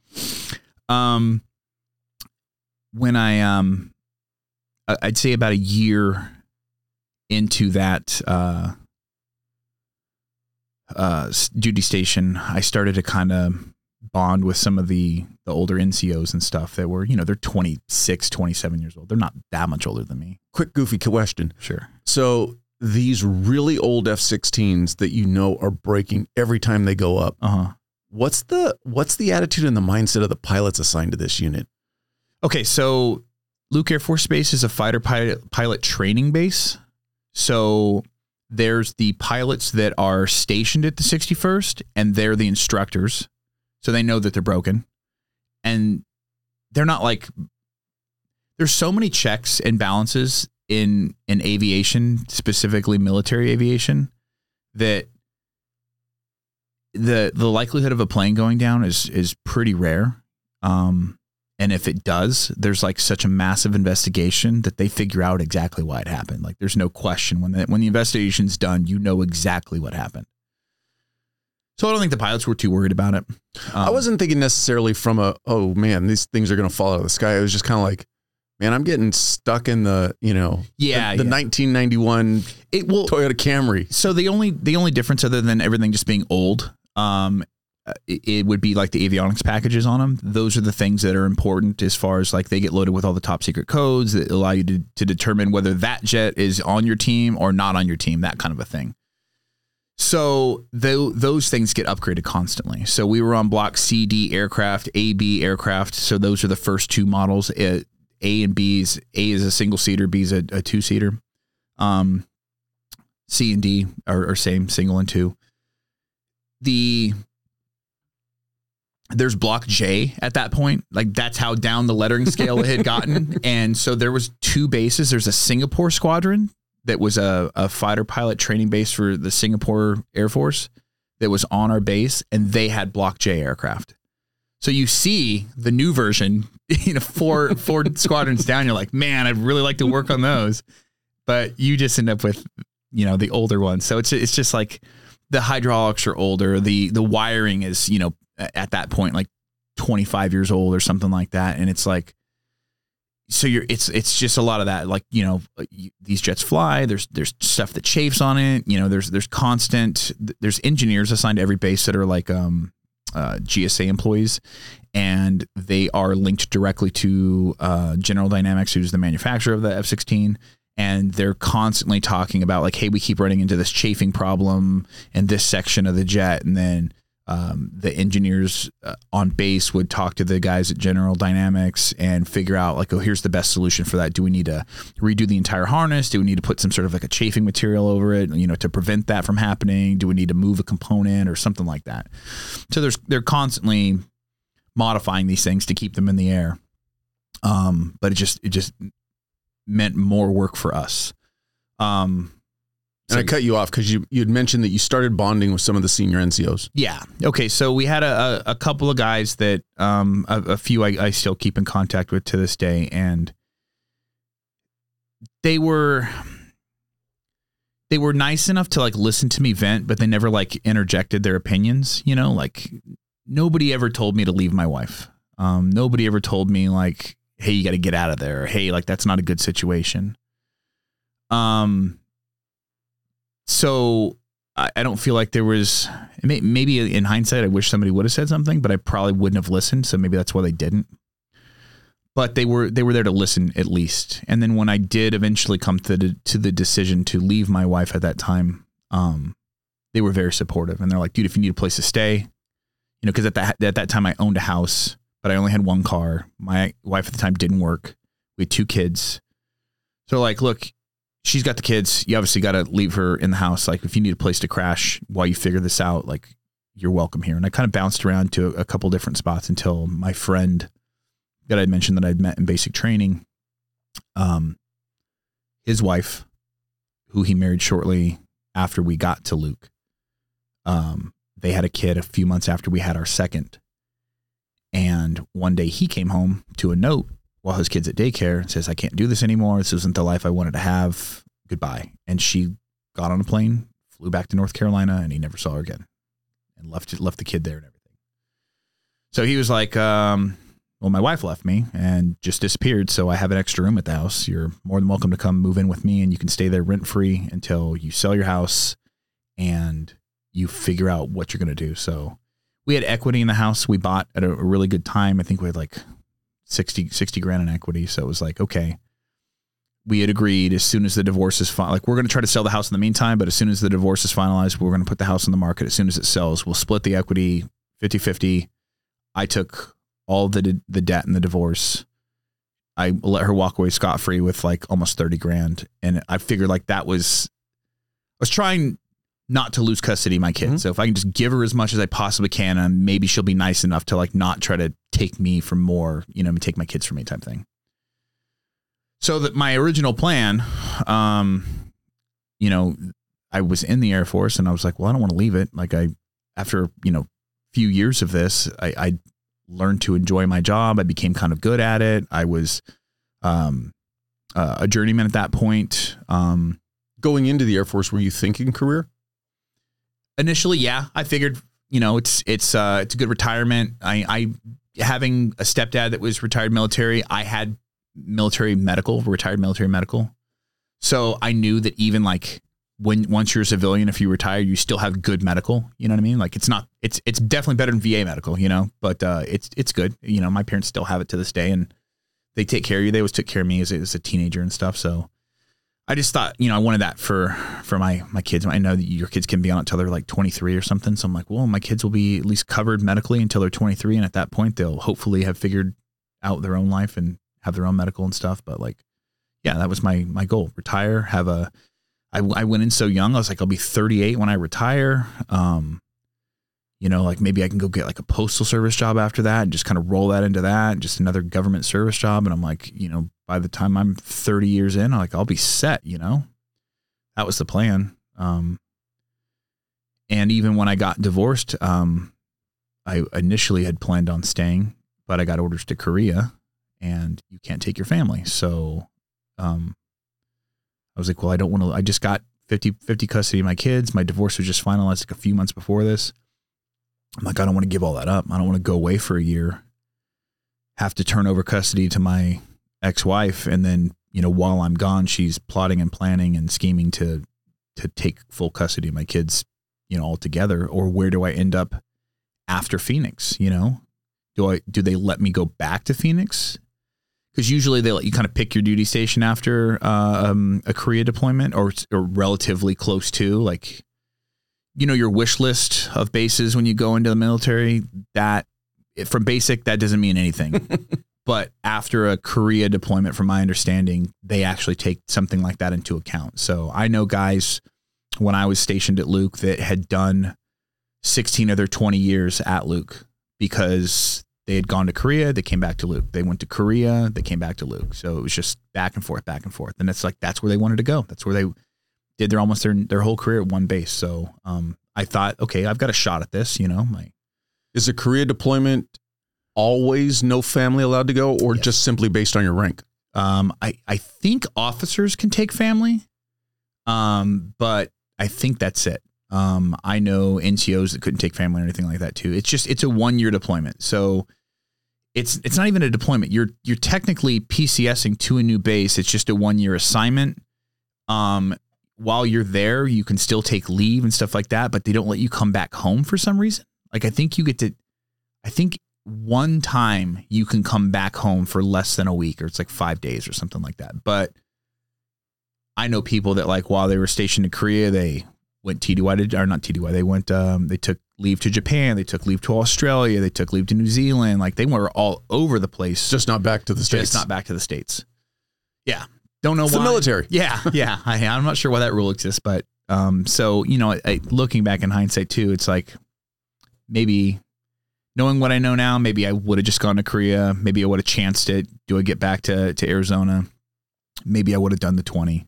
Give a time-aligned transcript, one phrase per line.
[0.88, 1.42] um,
[2.92, 3.92] when I, um,
[4.88, 6.30] I'd say about a year
[7.28, 8.72] into that, uh,
[10.96, 13.72] uh, duty station, I started to kind of
[14.12, 17.36] bond with some of the the older NCOs and stuff that were, you know, they're
[17.36, 19.08] 26, 27 years old.
[19.08, 20.40] They're not that much older than me.
[20.52, 21.52] Quick, goofy question.
[21.58, 21.88] Sure.
[22.04, 27.36] So these really old F-16s that you know are breaking every time they go up.
[27.40, 27.72] Uh-huh.
[28.08, 31.68] What's the what's the attitude and the mindset of the pilots assigned to this unit?
[32.42, 33.22] Okay, so
[33.70, 36.78] Luke Air Force Base is a fighter pilot pilot training base.
[37.34, 38.02] So
[38.48, 43.28] there's the pilots that are stationed at the 61st and they're the instructors.
[43.82, 44.84] So they know that they're broken.
[45.62, 46.04] And
[46.72, 47.28] they're not like
[48.58, 54.10] there's so many checks and balances in in aviation, specifically military aviation,
[54.72, 55.08] that
[56.94, 60.22] the the likelihood of a plane going down is is pretty rare.
[60.62, 61.18] Um,
[61.58, 65.84] and if it does, there's like such a massive investigation that they figure out exactly
[65.84, 66.42] why it happened.
[66.42, 70.26] Like there's no question when the, when the investigation's done, you know exactly what happened.
[71.78, 73.24] So I don't think the pilots were too worried about it.
[73.74, 76.92] Um, I wasn't thinking necessarily from a oh man, these things are going to fall
[76.92, 77.36] out of the sky.
[77.36, 78.06] It was just kind of like,
[78.60, 81.36] man, I'm getting stuck in the you know Yeah, the, the yeah.
[81.36, 82.42] 1991
[82.72, 83.92] it will Toyota Camry.
[83.92, 87.42] So the only the only difference other than everything just being old, um,
[88.06, 90.18] it, it would be like the avionics packages on them.
[90.22, 93.04] Those are the things that are important as far as like they get loaded with
[93.04, 96.60] all the top secret codes that allow you to, to determine whether that jet is
[96.60, 98.94] on your team or not on your team, that kind of a thing.
[99.98, 102.86] So tho- those things get upgraded constantly.
[102.86, 105.94] So we were on block CD aircraft, AB aircraft.
[105.94, 107.50] So those are the first two models.
[107.50, 107.82] Uh,
[108.22, 109.00] A and B's.
[109.14, 110.06] A is a single seater.
[110.06, 111.18] B is a, a two seater.
[111.78, 112.26] Um,
[113.28, 115.36] C and D are, are same, single and two.
[116.60, 117.14] The
[119.10, 120.84] there's block J at that point.
[120.92, 123.38] Like that's how down the lettering scale it had gotten.
[123.44, 125.10] and so there was two bases.
[125.10, 126.50] There's a Singapore squadron
[126.84, 130.68] that was a, a fighter pilot training base for the Singapore Air Force
[131.18, 133.94] that was on our base, and they had block J aircraft.
[134.60, 138.66] So you see the new version, you know, four four squadrons down.
[138.66, 140.62] You're like, man, I'd really like to work on those,
[141.26, 142.46] but you just end up with,
[142.92, 143.84] you know, the older ones.
[143.84, 144.82] So it's it's just like
[145.30, 146.60] the hydraulics are older.
[146.60, 149.28] The the wiring is, you know, at that point like
[149.76, 152.14] 25 years old or something like that, and it's like,
[153.30, 154.88] so you're it's it's just a lot of that.
[154.88, 155.40] Like you know,
[156.02, 156.84] these jets fly.
[156.84, 158.66] There's there's stuff that chafes on it.
[158.66, 160.12] You know, there's there's constant.
[160.40, 162.72] There's engineers assigned to every base that are like um
[163.14, 164.40] uh, GSA employees,
[164.94, 169.86] and they are linked directly to uh, General Dynamics, who's the manufacturer of the F
[169.86, 170.38] 16.
[170.76, 175.26] And they're constantly talking about, like, hey, we keep running into this chafing problem in
[175.26, 176.42] this section of the jet.
[176.44, 176.94] And then
[177.26, 182.26] um, the engineers uh, on base would talk to the guys at General Dynamics and
[182.26, 184.14] figure out, like, oh, here's the best solution for that.
[184.14, 184.64] Do we need to
[184.98, 186.10] redo the entire harness?
[186.10, 188.46] Do we need to put some sort of like a chafing material over it, you
[188.46, 189.96] know, to prevent that from happening?
[189.96, 192.08] Do we need to move a component or something like that?
[192.72, 193.98] So there's they're constantly
[194.74, 196.58] modifying these things to keep them in the air.
[197.42, 198.72] Um, but it just it just
[199.66, 201.12] meant more work for us.
[201.78, 202.32] Um,
[203.10, 205.60] And I cut you off because you you had mentioned that you started bonding with
[205.60, 206.70] some of the senior NCOs.
[206.74, 207.02] Yeah.
[207.22, 207.48] Okay.
[207.48, 211.06] So we had a, a, a couple of guys that, um, a, a few I,
[211.06, 213.32] I still keep in contact with to this day, and
[215.42, 216.08] they were
[217.90, 221.22] they were nice enough to like listen to me vent, but they never like interjected
[221.22, 222.02] their opinions.
[222.06, 222.70] You know, like
[223.26, 225.08] nobody ever told me to leave my wife.
[225.38, 228.42] Um, nobody ever told me like, hey, you got to get out of there.
[228.42, 230.16] Or, hey, like that's not a good situation.
[231.30, 231.99] Um,
[233.50, 234.16] so
[234.56, 235.88] I, I don't feel like there was
[236.22, 239.42] may, maybe in hindsight, I wish somebody would have said something, but I probably wouldn't
[239.42, 239.86] have listened.
[239.86, 240.86] So maybe that's why they didn't.
[242.14, 244.22] But they were they were there to listen at least.
[244.28, 247.64] And then when I did eventually come to the, to the decision to leave my
[247.64, 249.34] wife at that time, um,
[249.94, 250.80] they were very supportive.
[250.80, 253.34] And they're like, dude, if you need a place to stay, you know, because at
[253.34, 256.28] that at that time I owned a house, but I only had one car.
[256.38, 257.96] My wife at the time didn't work.
[258.36, 259.20] We had two kids.
[260.08, 260.72] So like, look,
[261.24, 262.04] she's got the kids.
[262.06, 263.68] You obviously got to leave her in the house.
[263.68, 266.28] Like, if you need a place to crash while you figure this out, like,
[266.74, 267.36] you're welcome here.
[267.36, 270.68] And I kind of bounced around to a couple different spots until my friend
[271.46, 273.26] that I'd mentioned that I'd met in basic training,
[274.16, 274.56] um,
[275.64, 276.24] his wife,
[277.08, 278.18] who he married shortly
[278.54, 279.68] after we got to Luke,
[280.64, 283.58] um, they had a kid a few months after we had our second.
[284.72, 287.08] And And one day he came home to a note
[287.42, 289.58] while his kid's at daycare and says, I can't do this anymore.
[289.58, 291.24] This isn't the life I wanted to have.
[291.48, 291.92] Goodbye.
[292.06, 292.54] And she
[292.94, 295.86] got on a plane, flew back to North Carolina, and he never saw her again
[296.58, 297.96] and left left the kid there and everything.
[299.12, 300.36] So he was like, um,
[300.80, 302.90] well, my wife left me and just disappeared.
[302.90, 304.28] So I have an extra room at the house.
[304.28, 306.62] You're more than welcome to come move in with me and you can stay there
[306.62, 308.76] rent free until you sell your house
[309.36, 309.92] and
[310.32, 311.74] you figure out what you're going to do.
[311.74, 312.18] So
[312.66, 315.20] we had equity in the house we bought at a, a really good time.
[315.20, 315.76] I think we had like
[316.50, 317.86] 60, 60 grand in equity.
[317.86, 318.76] So it was like, okay,
[319.86, 322.20] we had agreed as soon as the divorce is final, like we're going to try
[322.20, 324.60] to sell the house in the meantime, but as soon as the divorce is finalized,
[324.60, 325.66] we're going to put the house on the market.
[325.66, 327.44] As soon as it sells, we'll split the equity
[327.80, 328.50] 50 50.
[329.14, 329.74] I took
[330.06, 331.86] all the, the debt and the divorce.
[332.76, 335.66] I let her walk away scot free with like almost 30 grand.
[335.82, 337.30] And I figured like that was,
[338.20, 338.78] I was trying
[339.28, 340.50] not to lose custody of my kid.
[340.50, 340.60] Mhm.
[340.60, 343.06] So if I can just give her as much as I possibly can, and maybe
[343.06, 346.32] she'll be nice enough to like not try to take me for more, you know,
[346.34, 347.44] take my kids from me type thing.
[349.00, 350.42] So that my original plan,
[350.86, 351.44] um,
[352.38, 352.76] you know,
[353.32, 355.16] I was in the Air Force and I was like, well, I don't want to
[355.16, 355.50] leave it.
[355.54, 355.88] Like I,
[356.36, 357.06] after, you know,
[357.54, 358.98] few years of this, I, I
[359.48, 360.78] learned to enjoy my job.
[360.78, 362.04] I became kind of good at it.
[362.10, 362.62] I was,
[363.22, 363.72] um,
[364.34, 365.96] uh, a journeyman at that point.
[366.08, 366.60] Um,
[367.00, 368.88] Going into the Air Force, were you thinking career?
[370.20, 371.38] initially, yeah, I figured,
[371.70, 373.72] you know, it's it's uh it's a good retirement.
[373.82, 374.26] I I
[374.80, 377.56] having a stepdad that was retired military, I had
[377.94, 380.14] military medical, retired military medical.
[380.80, 382.40] So I knew that even like
[382.78, 385.70] when once you're a civilian, if you retire, you still have good medical.
[385.76, 386.18] You know what I mean?
[386.18, 389.50] Like it's not it's it's definitely better than VA medical, you know, but uh it's
[389.56, 389.94] it's good.
[390.00, 391.72] You know, my parents still have it to this day and
[392.36, 392.90] they take care of you.
[392.90, 394.76] They always took care of me as, as a teenager and stuff.
[394.76, 395.10] So
[395.90, 397.30] I just thought, you know, I wanted that for
[397.64, 398.46] for my my kids.
[398.46, 400.94] I know that your kids can be on it till they're like 23 or something.
[400.94, 403.96] So I'm like, well, my kids will be at least covered medically until they're 23,
[403.96, 405.74] and at that point, they'll hopefully have figured
[406.22, 408.40] out their own life and have their own medical and stuff.
[408.44, 408.76] But like,
[409.42, 411.50] yeah, that was my my goal: retire, have a.
[412.12, 413.16] I, I went in so young.
[413.16, 415.08] I was like, I'll be 38 when I retire.
[415.28, 415.80] Um,
[416.80, 419.42] you know, like maybe I can go get like a postal service job after that
[419.42, 422.24] and just kind of roll that into that, just another government service job.
[422.24, 425.26] And I'm like, you know, by the time I'm 30 years in, I'm like, I'll
[425.26, 426.24] be set, you know?
[427.16, 427.96] That was the plan.
[428.16, 428.58] Um,
[430.08, 432.14] and even when I got divorced, um,
[432.86, 434.74] I initially had planned on staying,
[435.06, 436.32] but I got orders to Korea
[436.80, 438.24] and you can't take your family.
[438.24, 438.88] So,
[439.36, 439.76] um,
[440.96, 443.46] I was like, well, I don't want to, I just got 50, 50 custody of
[443.46, 443.94] my kids.
[443.94, 446.14] My divorce was just finalized like a few months before this.
[447.18, 448.26] I'm like, I don't want to give all that up.
[448.30, 449.64] I don't want to go away for a year,
[450.78, 452.40] have to turn over custody to my
[452.82, 457.24] ex-wife, and then you know while I'm gone, she's plotting and planning and scheming to
[457.76, 459.44] to take full custody of my kids,
[459.88, 460.66] you know, altogether.
[460.66, 461.82] Or where do I end up
[462.48, 463.36] after Phoenix?
[463.40, 463.80] You know,
[464.36, 466.58] do I do they let me go back to Phoenix?
[467.32, 470.74] Because usually they let you kind of pick your duty station after uh, um, a
[470.74, 473.84] Korea deployment or, or relatively close to like
[474.80, 477.82] you know your wish list of bases when you go into the military
[478.14, 478.46] that
[479.04, 480.66] from basic that doesn't mean anything.
[481.26, 485.96] But after a korea deployment from my understanding they actually take something like that into
[485.96, 486.40] account.
[486.40, 487.60] So i know guys
[488.18, 490.34] when i was stationed at luke that had done
[491.04, 493.06] 16 of their 20 years at luke
[493.38, 496.06] because they had gone to korea they came back to luke.
[496.10, 497.94] They went to korea they came back to luke.
[497.94, 499.74] So it was just back and forth back and forth.
[499.78, 501.02] And it's like that's where they wanted to go.
[501.02, 501.44] That's where they
[502.20, 503.90] did their almost their their whole Korea at one base.
[503.90, 506.60] So um, I thought, okay, I've got a shot at this.
[506.60, 507.10] You know, my
[507.74, 508.98] Is a career deployment
[509.56, 511.64] always no family allowed to go, or Yes.
[511.64, 512.82] just simply based on your rank?
[513.14, 516.02] um, I I think officers can take family,
[516.86, 519.02] um, but I think that's it.
[519.30, 522.32] Um, I know NCOs that couldn't take family or anything like that too.
[522.32, 524.26] It's just it's a one year deployment, so
[525.14, 526.30] it's it's not even a deployment.
[526.32, 528.98] You're you're technically PCSing to a new base.
[528.98, 530.38] It's just a one year assignment.
[531.08, 531.56] Um,
[532.00, 535.06] while you're there, you can still take leave and stuff like that, but they don't
[535.06, 536.64] let you come back home for some reason.
[536.94, 537.74] Like I think you get to,
[538.42, 542.46] I think one time you can come back home for less than a week, or
[542.46, 544.02] it's like five days or something like that.
[544.02, 544.32] But
[545.76, 548.24] I know people that like while they were stationed in Korea, they
[548.62, 552.04] went TDY to, or not TDY, they went, um, they took leave to Japan, they
[552.04, 554.40] took leave to Australia, they took leave to New Zealand.
[554.40, 557.02] Like they were all over the place, Just not back to the states.
[557.02, 558.04] just not back to the states.
[558.86, 559.04] Yeah,
[559.42, 559.78] don't know It's why.
[559.78, 560.26] the military.
[560.30, 560.98] Yeah, yeah.
[561.04, 564.64] I, I'm not sure why that rule exists, but um, so you know, I, looking
[564.64, 565.94] back in hindsight too, it's like
[566.88, 567.40] maybe
[568.16, 570.54] knowing what I know now, maybe I would have just gone to Korea.
[570.54, 571.68] Maybe I would have chanced it.
[571.86, 573.44] Do I get back to to Arizona?
[574.24, 575.46] Maybe I would have done the 20.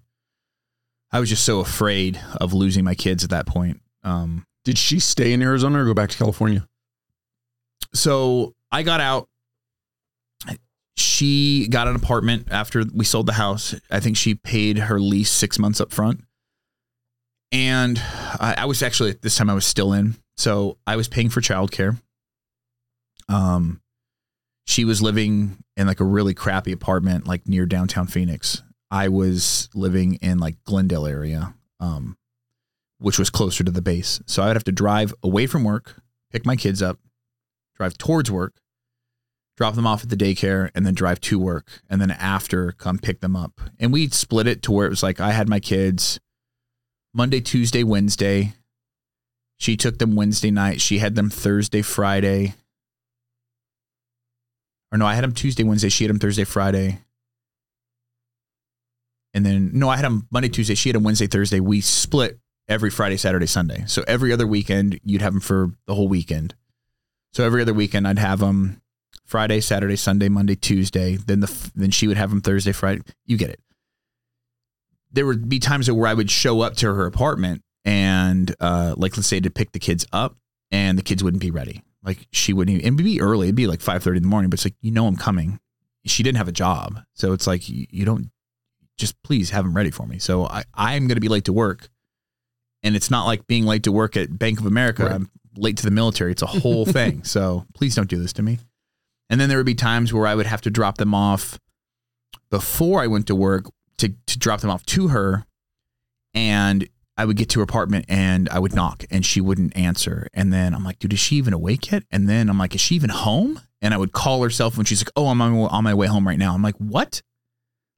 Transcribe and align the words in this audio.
I 1.10 1.20
was 1.20 1.28
just 1.28 1.44
so 1.44 1.60
afraid 1.60 2.18
of 2.40 2.54
losing 2.54 2.84
my 2.84 2.94
kids 2.94 3.22
at 3.22 3.28
that 3.30 3.46
point. 3.46 3.82
Um, 4.02 4.46
Did 4.64 4.78
she 4.78 4.98
stay 4.98 5.34
in 5.34 5.42
Arizona 5.42 5.82
or 5.82 5.84
go 5.84 5.92
back 5.94 6.08
to 6.10 6.16
California? 6.16 6.66
so 7.94 8.54
I 8.70 8.82
got 8.82 9.00
out 9.00 9.28
she 10.96 11.68
got 11.68 11.88
an 11.88 11.96
apartment 11.96 12.48
after 12.50 12.84
we 12.92 13.04
sold 13.04 13.26
the 13.26 13.32
house. 13.34 13.74
I 13.90 14.00
think 14.00 14.16
she 14.16 14.34
paid 14.34 14.78
her 14.78 15.00
lease 15.00 15.30
six 15.30 15.58
months 15.58 15.80
up 15.80 15.92
front. 15.92 16.20
And 17.50 18.00
I, 18.00 18.54
I 18.58 18.64
was 18.64 18.82
actually 18.82 19.12
this 19.12 19.36
time 19.36 19.50
I 19.50 19.54
was 19.54 19.66
still 19.66 19.92
in. 19.92 20.16
So 20.36 20.78
I 20.86 20.96
was 20.96 21.08
paying 21.08 21.28
for 21.28 21.40
childcare. 21.40 22.00
Um 23.28 23.80
she 24.66 24.84
was 24.84 25.02
living 25.02 25.58
in 25.76 25.86
like 25.86 26.00
a 26.00 26.04
really 26.04 26.34
crappy 26.34 26.72
apartment 26.72 27.26
like 27.26 27.48
near 27.48 27.66
downtown 27.66 28.06
Phoenix. 28.06 28.62
I 28.90 29.08
was 29.08 29.68
living 29.74 30.14
in 30.16 30.38
like 30.38 30.62
Glendale 30.64 31.06
area, 31.06 31.54
um, 31.80 32.16
which 32.98 33.18
was 33.18 33.30
closer 33.30 33.64
to 33.64 33.70
the 33.70 33.82
base. 33.82 34.20
So 34.26 34.42
I 34.42 34.48
would 34.48 34.56
have 34.56 34.64
to 34.64 34.72
drive 34.72 35.14
away 35.22 35.46
from 35.46 35.64
work, 35.64 36.00
pick 36.30 36.44
my 36.46 36.56
kids 36.56 36.82
up, 36.82 36.98
drive 37.76 37.96
towards 37.98 38.30
work, 38.30 38.54
drop 39.56 39.74
them 39.74 39.86
off 39.86 40.02
at 40.02 40.10
the 40.10 40.16
daycare, 40.16 40.70
and 40.74 40.86
then 40.86 40.94
drive 40.94 41.20
to 41.20 41.38
work. 41.38 41.82
And 41.88 42.00
then 42.00 42.10
after, 42.10 42.72
come 42.72 42.98
pick 42.98 43.20
them 43.20 43.36
up. 43.36 43.60
And 43.78 43.92
we 43.92 44.08
split 44.08 44.46
it 44.46 44.62
to 44.62 44.72
where 44.72 44.86
it 44.86 44.90
was 44.90 45.02
like 45.02 45.20
I 45.20 45.32
had 45.32 45.48
my 45.48 45.60
kids 45.60 46.20
Monday, 47.14 47.40
Tuesday, 47.40 47.84
Wednesday. 47.84 48.54
She 49.58 49.76
took 49.76 49.98
them 49.98 50.16
Wednesday 50.16 50.50
night. 50.50 50.80
She 50.80 50.98
had 50.98 51.14
them 51.14 51.30
Thursday, 51.30 51.82
Friday. 51.82 52.54
Or 54.90 54.98
no, 54.98 55.06
I 55.06 55.14
had 55.14 55.24
them 55.24 55.32
Tuesday, 55.32 55.62
Wednesday. 55.62 55.88
She 55.88 56.04
had 56.04 56.10
them 56.10 56.18
Thursday, 56.18 56.44
Friday. 56.44 56.98
And 59.34 59.46
then, 59.46 59.70
no, 59.72 59.88
I 59.88 59.96
had 59.96 60.04
them 60.04 60.26
Monday, 60.30 60.48
Tuesday. 60.48 60.74
She 60.74 60.88
had 60.90 60.96
them 60.96 61.04
Wednesday, 61.04 61.26
Thursday. 61.26 61.60
We 61.60 61.80
split 61.80 62.38
every 62.68 62.90
Friday, 62.90 63.16
Saturday, 63.16 63.46
Sunday. 63.46 63.84
So 63.86 64.04
every 64.06 64.32
other 64.32 64.46
weekend, 64.46 65.00
you'd 65.04 65.22
have 65.22 65.32
them 65.32 65.40
for 65.40 65.70
the 65.86 65.94
whole 65.94 66.08
weekend. 66.08 66.54
So 67.32 67.44
every 67.44 67.62
other 67.62 67.72
weekend, 67.72 68.06
I'd 68.06 68.18
have 68.18 68.40
them 68.40 68.81
Friday, 69.24 69.60
Saturday, 69.60 69.96
Sunday, 69.96 70.28
Monday, 70.28 70.54
Tuesday. 70.54 71.16
Then 71.16 71.40
the 71.40 71.70
then 71.74 71.90
she 71.90 72.08
would 72.08 72.16
have 72.16 72.30
them 72.30 72.40
Thursday, 72.40 72.72
Friday. 72.72 73.02
You 73.26 73.36
get 73.36 73.50
it. 73.50 73.60
There 75.12 75.26
would 75.26 75.48
be 75.48 75.58
times 75.58 75.90
where 75.90 76.08
I 76.08 76.14
would 76.14 76.30
show 76.30 76.60
up 76.62 76.74
to 76.76 76.92
her 76.92 77.06
apartment 77.06 77.62
and, 77.84 78.54
uh, 78.60 78.94
like, 78.96 79.16
let's 79.16 79.26
say 79.26 79.40
to 79.40 79.50
pick 79.50 79.72
the 79.72 79.78
kids 79.78 80.06
up, 80.12 80.36
and 80.70 80.96
the 80.96 81.02
kids 81.02 81.22
wouldn't 81.22 81.42
be 81.42 81.50
ready. 81.50 81.82
Like 82.02 82.26
she 82.32 82.52
wouldn't 82.52 82.78
even. 82.78 82.94
It'd 82.94 83.04
be 83.04 83.20
early. 83.20 83.46
It'd 83.46 83.54
be 83.54 83.66
like 83.66 83.80
five 83.80 84.02
thirty 84.02 84.16
in 84.16 84.22
the 84.22 84.28
morning. 84.28 84.50
But 84.50 84.54
it's 84.54 84.66
like 84.66 84.74
you 84.80 84.90
know 84.90 85.06
I'm 85.06 85.16
coming. 85.16 85.60
She 86.04 86.24
didn't 86.24 86.38
have 86.38 86.48
a 86.48 86.52
job, 86.52 87.00
so 87.14 87.32
it's 87.32 87.46
like 87.46 87.68
you, 87.68 87.86
you 87.90 88.04
don't 88.04 88.30
just 88.98 89.22
please 89.22 89.50
have 89.50 89.64
them 89.64 89.74
ready 89.74 89.90
for 89.90 90.06
me. 90.06 90.18
So 90.18 90.46
I 90.46 90.64
I'm 90.74 91.06
going 91.06 91.16
to 91.16 91.20
be 91.20 91.28
late 91.28 91.44
to 91.44 91.52
work, 91.52 91.88
and 92.82 92.96
it's 92.96 93.10
not 93.10 93.24
like 93.24 93.46
being 93.46 93.66
late 93.66 93.84
to 93.84 93.92
work 93.92 94.16
at 94.16 94.36
Bank 94.36 94.58
of 94.58 94.66
America. 94.66 95.04
Right. 95.04 95.12
I'm 95.12 95.30
late 95.56 95.76
to 95.76 95.84
the 95.84 95.92
military. 95.92 96.32
It's 96.32 96.42
a 96.42 96.46
whole 96.46 96.84
thing. 96.86 97.22
So 97.22 97.66
please 97.74 97.94
don't 97.94 98.08
do 98.08 98.18
this 98.18 98.32
to 98.34 98.42
me. 98.42 98.58
And 99.32 99.40
then 99.40 99.48
there 99.48 99.56
would 99.56 99.66
be 99.66 99.74
times 99.74 100.12
where 100.12 100.26
I 100.26 100.34
would 100.34 100.44
have 100.44 100.60
to 100.60 100.70
drop 100.70 100.98
them 100.98 101.14
off 101.14 101.58
before 102.50 103.00
I 103.02 103.06
went 103.06 103.26
to 103.28 103.34
work 103.34 103.64
to 103.96 104.10
to 104.26 104.38
drop 104.38 104.60
them 104.60 104.68
off 104.68 104.84
to 104.86 105.08
her, 105.08 105.46
and 106.34 106.86
I 107.16 107.24
would 107.24 107.38
get 107.38 107.48
to 107.50 107.60
her 107.60 107.64
apartment 107.64 108.04
and 108.08 108.48
I 108.50 108.58
would 108.58 108.74
knock 108.74 109.04
and 109.10 109.24
she 109.24 109.40
wouldn't 109.40 109.74
answer. 109.74 110.28
And 110.34 110.52
then 110.52 110.74
I'm 110.74 110.84
like, 110.84 110.98
dude, 110.98 111.14
is 111.14 111.18
she 111.18 111.36
even 111.36 111.54
awake 111.54 111.90
yet? 111.90 112.04
And 112.10 112.28
then 112.28 112.50
I'm 112.50 112.58
like, 112.58 112.74
is 112.74 112.80
she 112.82 112.94
even 112.94 113.08
home? 113.08 113.60
And 113.80 113.94
I 113.94 113.96
would 113.96 114.12
call 114.12 114.42
herself 114.42 114.76
when 114.76 114.84
she's 114.84 115.00
like, 115.00 115.12
oh, 115.16 115.28
I'm 115.28 115.40
on, 115.40 115.54
on 115.54 115.84
my 115.84 115.94
way 115.94 116.08
home 116.08 116.28
right 116.28 116.38
now. 116.38 116.54
I'm 116.54 116.62
like, 116.62 116.76
what? 116.76 117.22